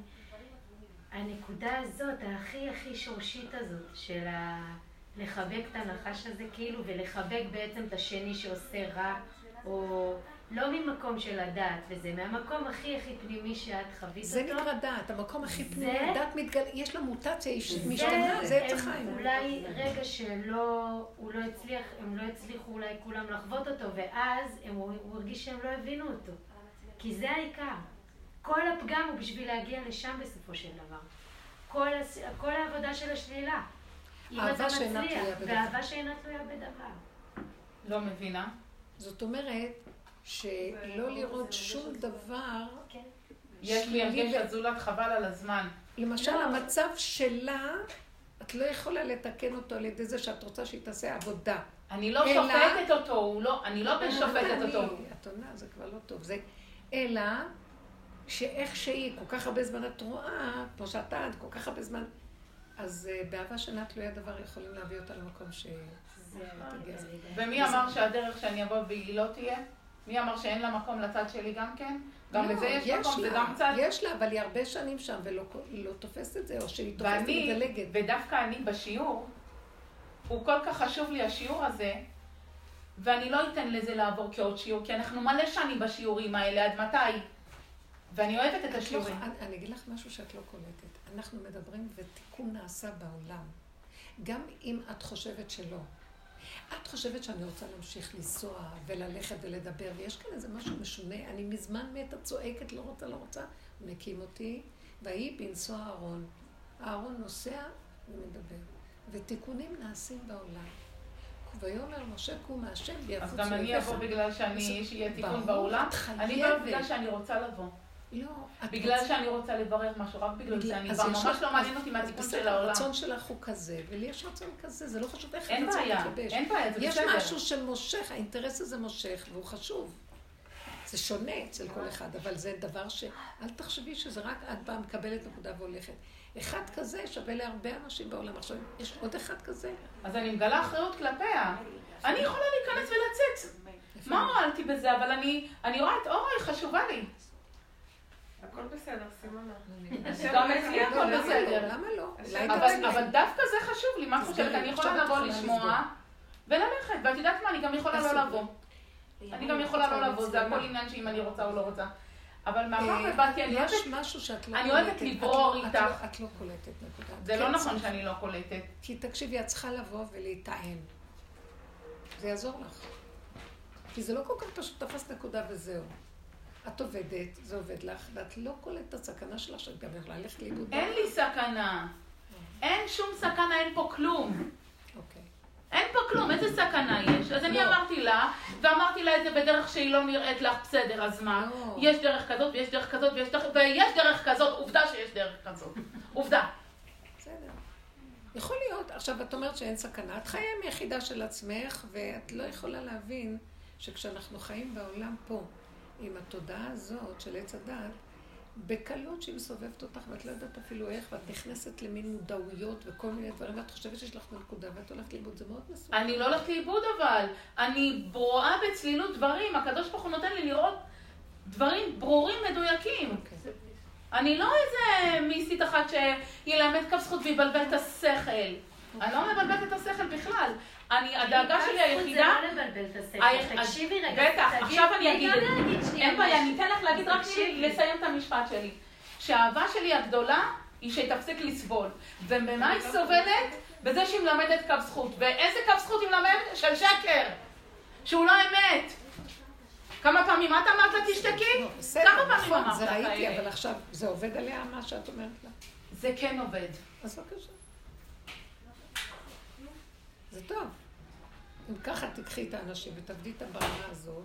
הנקודה 1.13 1.79
הזאת, 1.79 2.19
הכי 2.23 2.69
הכי 2.69 2.95
שורשית 2.95 3.51
הזאת, 3.55 3.87
של 3.95 4.27
ה... 4.27 4.77
לחבק 5.17 5.63
את 5.71 5.77
הנחש 5.77 6.27
הזה, 6.27 6.45
כאילו, 6.53 6.83
ולחבק 6.87 7.43
בעצם 7.53 7.85
את 7.89 7.93
השני 7.93 8.35
שעושה 8.35 8.95
רע, 8.95 9.21
או 9.65 10.15
לא 10.51 10.71
ממקום 10.73 11.19
של 11.21 11.39
הדעת 11.41 11.81
וזה, 11.89 12.13
מהמקום 12.15 12.67
הכי 12.67 12.97
הכי 12.97 13.15
פנימי 13.27 13.55
שאת 13.55 13.87
חווית 14.01 14.25
זה 14.25 14.41
אותו. 14.43 14.55
זה 14.55 14.61
נקרא 14.63 14.73
דעת, 14.73 15.11
המקום 15.11 15.45
הכי 15.45 15.65
זה- 15.65 15.75
פנימי, 15.75 15.99
הדעת 15.99 16.37
מתגלה, 16.37 16.65
יש 16.75 16.95
לה 16.95 17.01
מוטציה, 17.01 17.53
זה 17.61 17.89
משתנה, 17.91 18.39
זה 18.45 18.57
עץ 18.65 18.73
החיים. 18.73 19.09
אולי 19.19 19.65
רגע 19.75 20.05
שלא, 20.05 20.89
הוא 21.17 21.33
לא 21.33 21.41
הצליח, 21.45 21.83
הם 21.99 22.17
לא 22.17 22.23
הצליחו 22.23 22.73
אולי 22.73 22.95
כולם 23.05 23.27
לחוות 23.31 23.69
אותו, 23.69 23.85
ואז 23.95 24.59
הם, 24.65 24.75
הוא 24.75 24.93
הרגיש 25.15 25.45
שהם 25.45 25.59
לא 25.65 25.69
הבינו 25.69 26.05
אותו. 26.07 26.33
כי 26.99 27.15
זה 27.15 27.31
העיקר. 27.31 27.75
כל 28.43 28.61
הפגם 28.69 29.09
הוא 29.13 29.19
בשביל 29.19 29.47
להגיע 29.47 29.81
לשם 29.89 30.17
בסופו 30.23 30.55
של 30.55 30.69
דבר. 30.87 30.99
כל, 31.69 31.95
הס... 31.95 32.19
כל 32.39 32.51
העבודה 32.51 32.95
של 32.95 33.11
השלילה. 33.13 33.63
אם 34.33 34.41
אתה 34.55 34.65
מצליח. 34.67 35.23
ואהבה 35.47 35.83
שאינה 35.83 36.15
תלויה 36.23 36.39
בדבר. 36.45 36.91
לא 37.89 38.01
מבינה. 38.01 38.49
זאת 38.99 39.23
אומרת, 39.23 39.86
שלא 40.27 41.11
לראות 41.11 41.53
שום 41.53 41.93
דבר, 41.93 42.63
יש 43.63 43.89
לי 43.89 44.03
הרגשת 44.03 44.49
זולת 44.51 44.79
חבל 44.79 45.03
על 45.13 45.25
הזמן. 45.25 45.69
למשל 45.99 46.33
לא. 46.33 46.43
המצב 46.45 46.89
שלה, 46.97 47.73
את 48.43 48.55
לא 48.55 48.65
יכולה 48.65 49.05
לתקן 49.05 49.55
אותו 49.55 49.75
על 49.75 49.85
ידי 49.85 50.07
זה 50.07 50.19
שאת 50.19 50.45
רוצה 50.45 50.67
שהיא 50.67 50.81
תעשה 50.85 51.15
עבודה. 51.15 51.59
אני 51.91 52.13
לא 52.13 52.21
שופטת 52.35 52.91
אותו, 52.91 53.41
לא, 53.43 53.65
אני 53.65 53.85
לא 53.85 53.99
בשופטת 54.09 54.37
אני- 54.37 54.77
אותו. 54.77 54.95
את 55.21 55.27
עונה, 55.27 55.47
זה 55.55 55.67
כבר 55.75 55.87
לא 55.87 55.99
טוב. 56.07 56.23
זה, 56.23 56.37
אלא 56.93 57.21
שאיך 58.29 58.77
שהיא, 58.77 59.19
כל 59.19 59.37
כך 59.37 59.47
הרבה 59.47 59.65
זמן 59.65 59.85
את 59.87 60.01
רואה, 60.03 60.65
כמו 60.77 60.87
שאת 60.87 61.09
טענת, 61.09 61.35
כל 61.39 61.47
כך 61.51 61.69
הרבה 61.69 61.83
זמן, 61.83 62.05
אז 62.79 63.11
אה, 63.13 63.23
באהבה 63.31 63.59
שאינה 63.59 63.85
תלויה 63.85 64.11
דבר 64.11 64.41
יכולים 64.41 64.75
להביא 64.75 64.99
אותה 65.01 65.15
למקום 65.17 65.53
ש... 65.53 65.67
תגיע. 66.83 66.97
ומי 67.37 67.65
אמר 67.65 67.91
שהדרך 67.91 68.41
שאני 68.41 68.65
אבוא 68.65 68.77
והיא 68.89 69.17
לא 69.17 69.27
תהיה? 69.35 69.59
מי 70.07 70.21
אמר 70.21 70.37
שאין 70.37 70.63
לה 70.63 70.71
מקום 70.71 71.01
לצד 71.01 71.25
שלי 71.33 71.53
גם 71.53 71.77
כן? 71.77 71.99
גם 72.33 72.49
לא, 72.49 72.55
לזה 72.55 72.67
יש 72.67 73.07
מקום, 73.07 73.21
זה 73.21 73.31
לה, 73.31 73.39
גם 73.39 73.55
צד. 73.55 73.75
יש 73.79 74.05
לה, 74.05 74.15
אבל 74.15 74.31
היא 74.31 74.41
הרבה 74.41 74.65
שנים 74.65 74.99
שם 74.99 75.19
ולא 75.23 75.43
לא 75.71 75.93
תופסת 75.93 76.37
את 76.37 76.47
זה, 76.47 76.59
או 76.61 76.69
שהיא 76.69 76.99
תופסת 76.99 77.13
ואני, 77.13 77.53
ומדלגת. 77.53 77.87
ודווקא 77.93 78.45
אני 78.45 78.59
בשיעור, 78.59 79.27
הוא 80.29 80.45
כל 80.45 80.59
כך 80.67 80.83
חשוב 80.83 81.11
לי 81.11 81.23
השיעור 81.23 81.65
הזה, 81.65 81.95
ואני 82.99 83.31
לא 83.31 83.53
אתן 83.53 83.69
לזה 83.69 83.95
לעבור 83.95 84.29
כעוד 84.33 84.59
שיעור, 84.59 84.85
כי 84.85 84.95
אנחנו 84.95 85.21
מלא 85.21 85.47
שנים 85.47 85.79
בשיעורים 85.79 86.35
האלה, 86.35 86.65
עד 86.65 86.81
מתי? 86.81 87.19
ואני 88.15 88.39
אוהבת 88.39 88.65
את 88.65 88.73
לא, 88.73 88.79
השיעורים. 88.79 89.17
אני, 89.23 89.47
אני 89.47 89.57
אגיד 89.57 89.69
לך 89.69 89.89
משהו 89.89 90.11
שאת 90.11 90.35
לא 90.35 90.41
קולטת. 90.51 91.15
אנחנו 91.15 91.41
מדברים 91.41 91.89
ותיקון 91.95 92.53
נעשה 92.53 92.89
בעולם. 92.91 93.45
גם 94.23 94.41
אם 94.65 94.81
את 94.91 95.03
חושבת 95.03 95.51
שלא. 95.51 95.79
את 96.83 96.89
חושבת 96.89 97.25
שאני 97.25 97.45
רוצה 97.45 97.67
להמשיך 97.73 98.15
לנסוע 98.15 98.69
וללכת 98.87 99.37
ולדבר, 99.41 99.91
ויש 99.97 100.17
כאן 100.17 100.31
איזה 100.35 100.49
משהו 100.49 100.77
משונה. 100.81 101.31
אני 101.31 101.45
מזמן 101.45 101.87
מתה 101.95 102.17
צועקת, 102.23 102.73
לא 102.73 102.81
רוצה, 102.81 103.07
לא 103.07 103.17
רוצה. 103.17 103.45
מקים 103.81 104.21
אותי, 104.21 104.63
ויהי 105.03 105.37
בנסוע 105.39 105.77
אהרון. 105.77 106.27
אהרון 106.81 107.17
נוסע 107.19 107.63
ומדבר. 108.09 108.57
ותיקונים 109.11 109.77
נעשים 109.81 110.19
בעולם. 110.27 110.67
ויאמר 111.61 112.05
משה 112.15 112.39
קום 112.47 112.65
מהשם 112.65 112.97
אז 112.97 113.05
ויפוץ 113.07 113.31
גם 113.37 113.53
אני. 113.53 113.79
אבוא 113.79 113.97
בגלל 113.97 114.33
שאני, 114.33 114.85
שיהיה 114.85 115.13
תיקון 115.15 115.47
בעולם. 115.47 115.89
אני 116.09 116.43
באה. 116.43 116.59
בגלל 116.59 116.83
שאני 116.83 117.09
רוצה 117.09 117.41
לבוא. 117.41 117.69
לא, 118.23 118.29
בגלל 118.73 118.93
רוצה- 118.95 119.09
שאני 119.09 119.29
רוצה 119.29 119.59
לברר 119.59 119.93
משהו, 119.97 120.21
רק 120.21 120.31
בגלל 120.37 120.61
זה 120.61 120.77
אני. 120.77 120.89
יש 120.93 120.99
ממש 120.99 121.25
לך- 121.25 121.43
לא 121.43 121.53
מעניין 121.53 121.77
אותי 121.77 121.91
מהתיקון 121.91 122.31
של 122.31 122.49
העולם. 122.49 122.69
הרצון 122.69 122.95
שלך 122.95 123.23
הוא 123.25 123.37
כזה, 123.41 123.81
ולי 123.89 124.07
יש 124.07 124.25
רצון 124.25 124.49
כזה, 124.63 124.89
זה 124.89 125.01
לא 125.01 125.07
חשוב 125.07 125.35
איך 125.35 125.51
אין 125.51 125.65
הרצון 125.65 125.81
בעיה, 125.83 126.01
מתלבש. 126.01 126.33
אין 126.33 126.49
בעיה, 126.49 126.73
זה 126.73 126.79
יש 126.85 126.99
בסדר. 126.99 127.17
משהו 127.17 127.41
שמושך, 127.41 128.11
האינטרס 128.11 128.61
הזה 128.61 128.79
מושך, 128.79 129.27
והוא 129.33 129.45
חשוב. 129.45 129.95
זה 130.87 130.99
שונה 130.99 131.33
אצל 131.45 131.69
כל 131.69 131.89
אחד, 131.89 132.17
אבל 132.17 132.37
זה 132.37 132.53
דבר 132.61 132.89
ש... 132.89 133.05
אל 133.43 133.49
תחשבי 133.57 133.95
שזה 133.95 134.21
רק 134.21 134.37
את 134.53 134.63
באה, 134.65 134.79
מקבלת 134.79 135.21
נקודה 135.27 135.53
והולכת. 135.59 135.93
אחד 136.39 136.63
כזה 136.75 137.07
שווה 137.07 137.35
להרבה 137.35 137.71
אנשים 137.85 138.11
בעולם. 138.11 138.37
עכשיו, 138.37 138.57
יש 138.79 138.93
עוד 139.01 139.15
אחד 139.15 139.43
כזה? 139.43 139.73
אז 140.05 140.17
אני 140.17 140.31
מגלה 140.31 140.61
אחריות 140.61 140.97
כלפיה. 140.97 141.57
אני 142.05 142.19
יכולה 142.19 142.45
להיכנס 142.67 142.91
ולצאת. 142.91 143.53
מה 144.07 144.25
הועלתי 144.27 144.65
בזה? 144.65 144.97
אבל 144.97 145.11
אני 145.11 145.49
אני 145.65 145.81
רואה 145.81 145.93
את 146.03 146.07
אורה, 146.07 146.29
היא 146.39 146.47
חשובה 146.47 146.81
לי. 146.91 147.05
הכל 148.53 148.63
בסדר, 148.77 149.05
סימונה. 149.21 149.53
גם 150.33 150.51
אצלי 150.53 150.81
לא, 150.81 150.83
הכל 150.87 151.19
בסדר. 151.19 151.63
לא? 151.63 151.69
למה 151.75 151.87
לא? 151.97 152.15
אולי 152.29 152.47
אבל, 152.89 153.05
דווקא 153.13 153.43
זה 153.51 153.67
חשוב 153.67 153.91
לי, 153.99 154.07
מה 154.07 154.23
את 154.23 154.27
חושבת? 154.27 154.55
אני 154.55 154.69
יכולה 154.69 155.05
לבוא 155.05 155.19
לשמוע. 155.19 155.83
וללכת, 156.49 156.95
ואת 157.05 157.17
יודעת 157.17 157.43
מה, 157.43 157.51
אני 157.51 157.61
גם 157.61 157.75
יכולה 157.75 158.01
לא. 158.13 158.23
לבוא. 158.23 158.43
אני 159.33 159.49
גם 159.49 159.61
יכולה 159.61 159.91
לא 160.01 160.07
לבוא, 160.09 160.27
זה 160.31 160.47
הכל 160.47 160.61
עניין 160.61 160.89
שאם 160.89 161.09
אני 161.09 161.21
רוצה 161.21 161.45
או 161.47 161.53
לא 161.57 161.61
רוצה. 161.61 161.87
אבל 162.47 162.67
מאחר 162.67 163.05
אה, 163.07 163.13
ובאתי, 163.15 163.45
אני 163.45 163.53
יש 163.53 163.73
אוהבת... 163.73 164.01
משהו 164.01 164.21
שאת 164.21 164.49
לא 164.49 164.59
אני 164.61 164.71
אוהבת. 164.71 165.01
לברור 165.01 165.57
את 165.57 165.63
לא- 165.63 165.67
איתך. 165.67 165.81
לא- 165.81 166.05
את 166.05 166.21
לא 166.21 166.27
קולטת, 166.39 166.73
נקודה. 166.83 167.19
זה 167.25 167.37
לא 167.37 167.47
כן 167.47 167.53
נכון. 167.53 167.79
שאני 167.79 168.05
לא 168.05 168.13
קולטת. 168.21 168.63
כי 168.83 168.97
תקשיבי, 168.97 169.41
את 169.41 169.47
צריכה 169.47 169.71
לבוא 169.73 170.05
ולהיטען. 170.13 170.77
זה 172.21 172.29
יעזור 172.29 172.61
לך. 172.61 172.81
כי 173.95 174.03
זה 174.03 174.15
לא 174.15 174.21
כל 174.27 174.35
כך 174.39 174.47
פשוט 174.55 174.83
תפס 174.83 175.11
נקודה 175.11 175.43
וזהו. 175.49 175.83
את 176.69 176.81
עובדת, 176.81 177.37
זה 177.43 177.57
עובד 177.57 177.83
לך, 177.83 178.09
ואת 178.15 178.37
לא 178.37 178.53
קולטת 178.61 178.89
את 178.89 178.95
הסכנה 178.95 179.39
שלך, 179.39 179.61
שאת 179.61 179.79
גם 179.79 179.89
יכולה 179.99 180.19
ללכת 180.19 180.43
לאיבוד. 180.43 180.69
אין 180.73 180.93
לי 180.93 181.11
סכנה. 181.11 181.89
אין 182.63 182.89
שום 182.89 183.07
סכנה, 183.17 183.61
אין 183.61 183.75
פה 183.75 183.89
כלום. 183.97 184.51
אוקיי. 184.97 185.23
אין 185.73 185.87
פה 185.93 185.99
כלום, 186.11 186.31
איזה 186.31 186.53
סכנה 186.53 187.03
יש? 187.03 187.33
אז 187.33 187.45
אני 187.45 187.57
לא. 187.57 187.63
אמרתי 187.63 188.03
לה, 188.03 188.33
ואמרתי 188.61 189.03
לה 189.03 189.17
את 189.17 189.25
זה 189.25 189.41
בדרך 189.43 189.69
שהיא 189.69 189.93
לא 189.93 190.05
נראית 190.05 190.41
לך, 190.41 190.57
בסדר, 190.63 191.05
אז 191.05 191.23
מה? 191.23 191.51
לא. 191.51 191.77
יש 191.79 191.97
דרך 192.03 192.33
כזאת, 192.33 192.55
ויש 192.55 192.71
דרך 192.71 192.91
כזאת, 192.91 193.13
ויש 193.13 193.29
דרך, 193.29 193.45
ויש 193.55 193.95
דרך 193.97 194.29
כזאת, 194.29 194.59
עובדה 194.59 194.83
שיש 194.87 195.11
דרך 195.15 195.49
כזאת. 195.49 195.75
עובדה. 196.15 196.47
בסדר. 197.19 197.51
יכול 198.35 198.57
להיות. 198.69 198.91
עכשיו, 198.91 199.23
את 199.23 199.35
אומרת 199.35 199.57
שאין 199.57 199.77
סכנה. 199.77 200.19
את 200.19 200.27
חיה 200.27 200.41
עם 200.41 200.69
יחידה 200.69 201.01
של 201.01 201.23
עצמך, 201.23 201.87
ואת 201.93 202.33
לא 202.33 202.43
יכולה 202.43 202.81
להבין 202.81 203.39
שכשאנחנו 203.79 204.39
חיים 204.39 204.75
בעולם 204.75 205.17
פה, 205.29 205.43
עם 206.01 206.17
התודעה 206.17 206.71
הזאת 206.73 207.21
של 207.21 207.37
עץ 207.37 207.55
הדת, 207.55 207.91
בקלות 208.67 209.23
שהיא 209.23 209.35
מסובבת 209.35 209.83
אותך, 209.83 210.01
ואת 210.11 210.25
לא 210.25 210.31
יודעת 210.31 210.59
אפילו 210.59 210.91
איך, 210.91 211.05
ואת 211.13 211.31
נכנסת 211.31 211.83
למין 211.83 212.13
מודעויות 212.13 212.85
וכל 212.87 213.11
מיני 213.11 213.31
דברים, 213.31 213.59
ואת 213.59 213.71
חושבת 213.71 213.99
שיש 213.99 214.17
לך 214.17 214.23
נקודה, 214.33 214.69
ואת 214.75 214.91
הולכת 214.91 215.13
לאיבוד, 215.13 215.37
זה 215.37 215.45
מאוד 215.49 215.63
מסוכן. 215.71 215.97
אני 215.97 216.19
לא 216.19 216.27
הולכת 216.27 216.49
לאיבוד 216.49 216.83
אבל. 216.99 217.27
אני 217.59 218.09
רואה 218.13 218.57
בצלילות 218.71 219.17
דברים. 219.17 219.57
הקדוש 219.57 219.89
ברוך 219.89 220.03
הוא 220.03 220.11
נותן 220.11 220.33
לי 220.33 220.45
לראות 220.45 220.79
דברים 221.47 222.01
ברורים, 222.01 222.39
מדויקים. 222.51 223.11
אוקיי. 223.11 223.53
אני 224.13 224.39
לא 224.39 224.53
איזה 224.55 225.21
מיסטית 225.21 225.63
אחת 225.63 225.91
שילמד 226.45 226.81
כף 226.91 226.99
זכות 226.99 227.21
ויבלבל 227.25 227.63
את 227.69 227.73
השכל. 227.73 228.55
אני 229.01 229.13
לא 229.13 229.33
מבלבלת 229.33 229.63
את 229.63 229.73
השכל 229.73 230.07
בכלל. 230.07 230.53
אני, 230.91 231.17
הדאגה 231.17 231.59
שלי 231.67 231.81
היחידה... 231.81 232.35
זה 232.41 232.47
לא 232.57 232.63
לבלבל 232.63 232.85
את 232.91 232.97
הספר. 232.97 233.63
תקשיבי 233.63 234.01
רגע. 234.01 234.33
בטח, 234.33 234.53
עכשיו 234.61 234.95
אני 234.97 235.17
אגיד 235.17 235.31
גם 235.31 235.75
את 235.75 235.85
זה. 235.85 235.97
אין 235.97 236.19
בעיה. 236.19 236.43
אני 236.43 236.55
אתן 236.55 236.69
לך 236.69 236.83
להגיד, 236.83 237.09
רק. 237.09 237.21
לסיים 237.57 237.97
את 237.99 238.03
המשפט 238.03 238.49
שלי. 238.51 238.71
שהאהבה 239.19 239.63
שלי 239.73 239.95
הגדולה 239.95 240.53
היא 240.81 240.93
שתפסיק 240.93 241.41
לסבול. 241.41 241.89
ובמה 242.23 242.71
היא 242.71 242.81
סובלת? 242.81 243.57
בזה 243.83 244.07
שהיא 244.07 244.21
מלמדת 244.21 244.67
קו 244.67 244.75
זכות. 244.81 245.13
ואיזה 245.19 245.59
קו 245.67 245.73
זכות 245.79 246.01
היא 246.03 246.11
מלמדת? 246.11 246.57
של 246.57 246.77
שקר. 246.77 247.23
שהוא 248.05 248.27
לא 248.27 248.33
אמת. 248.33 248.93
כמה 250.03 250.27
פעמים 250.27 250.55
את 250.55 250.59
אמרת 250.75 250.95
לה 250.95 251.15
תשתקי? 251.15 251.61
לא, 251.61 251.69
כמה 252.05 252.17
פעמים 252.17 252.31
נכון, 252.31 252.65
אמרת 252.65 252.77
זה 252.77 252.85
לה 252.85 252.93
ראיתי, 252.93 253.27
כאלה? 253.27 253.37
אבל 253.39 253.47
עכשיו, 253.47 253.73
זה 253.93 254.09
עובד 254.09 254.37
עליה 254.37 254.65
מה 254.71 254.83
שאת 254.83 255.09
אומרת 255.09 255.29
לה? 255.45 255.51
זה 255.93 256.13
כן 256.17 256.41
עובד. 256.41 256.69
אז 257.05 257.19
בבקשה. 257.19 257.56
זה 260.37 260.43
טוב. 260.47 260.69
אם 261.71 261.75
ככה 261.85 262.11
תיקחי 262.11 262.49
את 262.49 262.55
האנשים 262.55 262.93
ותעבדי 262.97 263.31
את 263.31 263.43
ברמה 263.53 263.87
הזאת, 263.91 264.25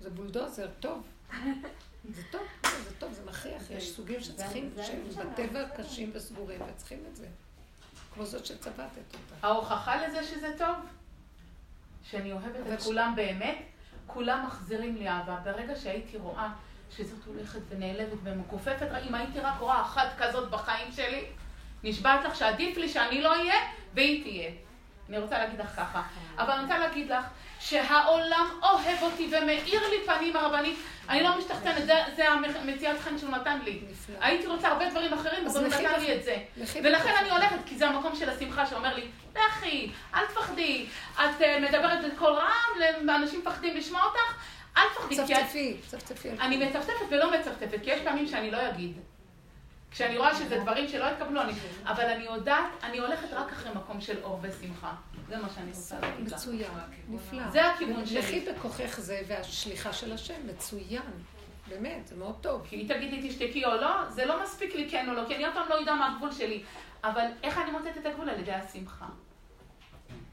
זה 0.00 0.10
בולדוזר, 0.10 0.68
טוב. 0.80 1.02
זה 2.10 2.22
טוב, 2.30 2.42
לא, 2.64 2.70
זה 2.70 2.94
טוב, 2.98 3.12
זה 3.12 3.22
מכריח. 3.24 3.70
יש 3.70 3.96
סוגים 3.96 4.20
שצריכים, 4.20 4.74
שהם 4.86 5.30
בטבע 5.32 5.68
קשים 5.68 6.10
וסגורים, 6.14 6.60
וצריכים 6.68 7.04
את 7.10 7.16
זה. 7.16 7.26
כמו 8.14 8.26
זאת 8.26 8.46
שצבטת 8.46 9.14
אותה. 9.14 9.46
ההוכחה 9.46 10.06
לזה 10.06 10.24
שזה 10.24 10.54
טוב, 10.58 10.76
שאני 12.02 12.32
אוהבת 12.32 12.72
את 12.72 12.82
כולם 12.82 13.12
באמת, 13.16 13.58
כולם 14.06 14.46
מחזירים 14.46 14.96
לי 14.96 15.08
אהבה. 15.08 15.40
ברגע 15.44 15.76
שהייתי 15.76 16.16
רואה 16.16 16.52
שזאת 16.90 17.24
הולכת 17.26 17.60
ונעלבת 17.68 18.18
ומכופפת, 18.22 18.88
אם 19.08 19.14
הייתי 19.14 19.40
רק 19.40 19.60
רואה 19.60 19.82
אחת 19.82 20.08
כזאת 20.18 20.50
בחיים 20.50 20.92
שלי, 20.92 21.26
נשבעת 21.84 22.24
לך 22.24 22.36
שעדיף 22.36 22.76
לי 22.76 22.88
שאני 22.88 23.22
לא 23.22 23.32
אהיה 23.32 23.54
והיא 23.94 24.22
תהיה. 24.22 24.67
אני 25.08 25.18
רוצה 25.18 25.38
להגיד 25.38 25.60
לך 25.60 25.76
ככה. 25.76 26.02
אבל 26.38 26.50
אני 26.50 26.62
רוצה 26.62 26.78
להגיד 26.78 27.12
לך 27.12 27.24
שהעולם 27.60 28.46
אוהב 28.62 29.02
אותי 29.02 29.26
ומאיר 29.26 29.88
לי 29.90 29.96
פנים 30.06 30.36
הרבנית. 30.36 30.78
אני 31.08 31.22
לא 31.22 31.38
משתחצנת, 31.38 31.86
זה, 31.86 31.94
זה 32.16 32.28
המציאת 32.30 33.00
חן 33.00 33.18
שהוא 33.18 33.30
נתן 33.30 33.58
לי. 33.64 33.80
הייתי 34.20 34.46
רוצה 34.46 34.68
הרבה 34.68 34.90
דברים 34.90 35.12
אחרים, 35.12 35.46
אבל 35.46 35.60
הוא 35.60 35.68
נתן 35.68 36.00
לי 36.00 36.14
את 36.14 36.24
זה. 36.24 36.36
ולכן 36.82 37.14
אני 37.20 37.30
הולכת, 37.30 37.56
כי 37.66 37.78
זה 37.78 37.88
המקום 37.88 38.16
של 38.16 38.30
השמחה 38.30 38.66
שאומר 38.66 38.94
לי, 38.94 39.08
לכי, 39.36 39.90
אל 40.14 40.26
תפחדי. 40.26 40.86
את 41.14 41.42
אה, 41.42 41.60
מדברת 41.60 41.98
בקול 42.04 42.32
רם, 42.32 43.10
אנשים 43.10 43.40
מפחדים 43.40 43.76
לשמוע 43.76 44.02
אותך, 44.04 44.34
אל 44.76 44.82
תפחדי. 44.94 45.16
צפצפי, 45.16 45.76
צפצפי. 45.86 46.28
אני 46.40 46.56
מצפצפת 46.56 47.06
ולא 47.10 47.32
מצפצפת, 47.32 47.78
כי 47.82 47.90
יש 47.90 48.00
פעמים 48.00 48.26
שאני 48.26 48.50
לא 48.50 48.68
אגיד. 48.68 48.92
כשאני 49.90 50.18
רואה 50.18 50.34
שזה 50.34 50.58
דברים 50.58 50.88
שלא 50.88 51.04
התקבלו, 51.04 51.42
אני... 51.42 51.52
אבל 51.84 52.04
אני 52.04 52.24
יודעת, 52.24 52.64
אני 52.82 52.98
הולכת 52.98 53.32
רק 53.32 53.52
אחרי 53.52 53.72
מקום 53.74 54.00
של 54.00 54.22
אור 54.22 54.38
ושמחה. 54.42 54.92
זה 55.28 55.36
מה 55.36 55.48
שאני 55.54 55.70
רוצה 55.70 56.00
להגיד 56.00 56.26
לך. 56.26 56.32
מצוין, 56.32 56.70
נפלא. 57.08 57.50
זה 57.50 57.66
הכיוון 57.70 58.02
לכי 58.02 58.22
שלי. 58.22 58.52
בכוחך 58.52 59.00
זה 59.00 59.22
והשליחה 59.26 59.92
של 59.92 60.12
השם, 60.12 60.46
מצוין. 60.46 61.02
באמת, 61.68 62.06
זה 62.06 62.16
מאוד 62.16 62.34
טוב. 62.40 62.66
כי 62.68 62.76
היא 62.76 62.88
תגיד 62.88 63.12
לי 63.12 63.28
תשתקי 63.28 63.64
או 63.64 63.74
לא, 63.74 64.10
זה 64.10 64.24
לא 64.24 64.42
מספיק 64.42 64.74
לי 64.74 64.90
כן 64.90 65.08
או 65.08 65.14
לא, 65.14 65.22
כי 65.28 65.36
אני 65.36 65.48
אף 65.48 65.54
פעם 65.54 65.68
לא 65.68 65.74
יודע 65.74 65.94
מה 65.94 66.14
הגבול 66.14 66.32
שלי. 66.32 66.62
אבל 67.04 67.26
איך 67.42 67.58
אני 67.58 67.70
מוצאת 67.70 67.96
את 67.98 68.06
הגבול? 68.06 68.30
על 68.30 68.40
ידי 68.40 68.52
השמחה. 68.52 69.06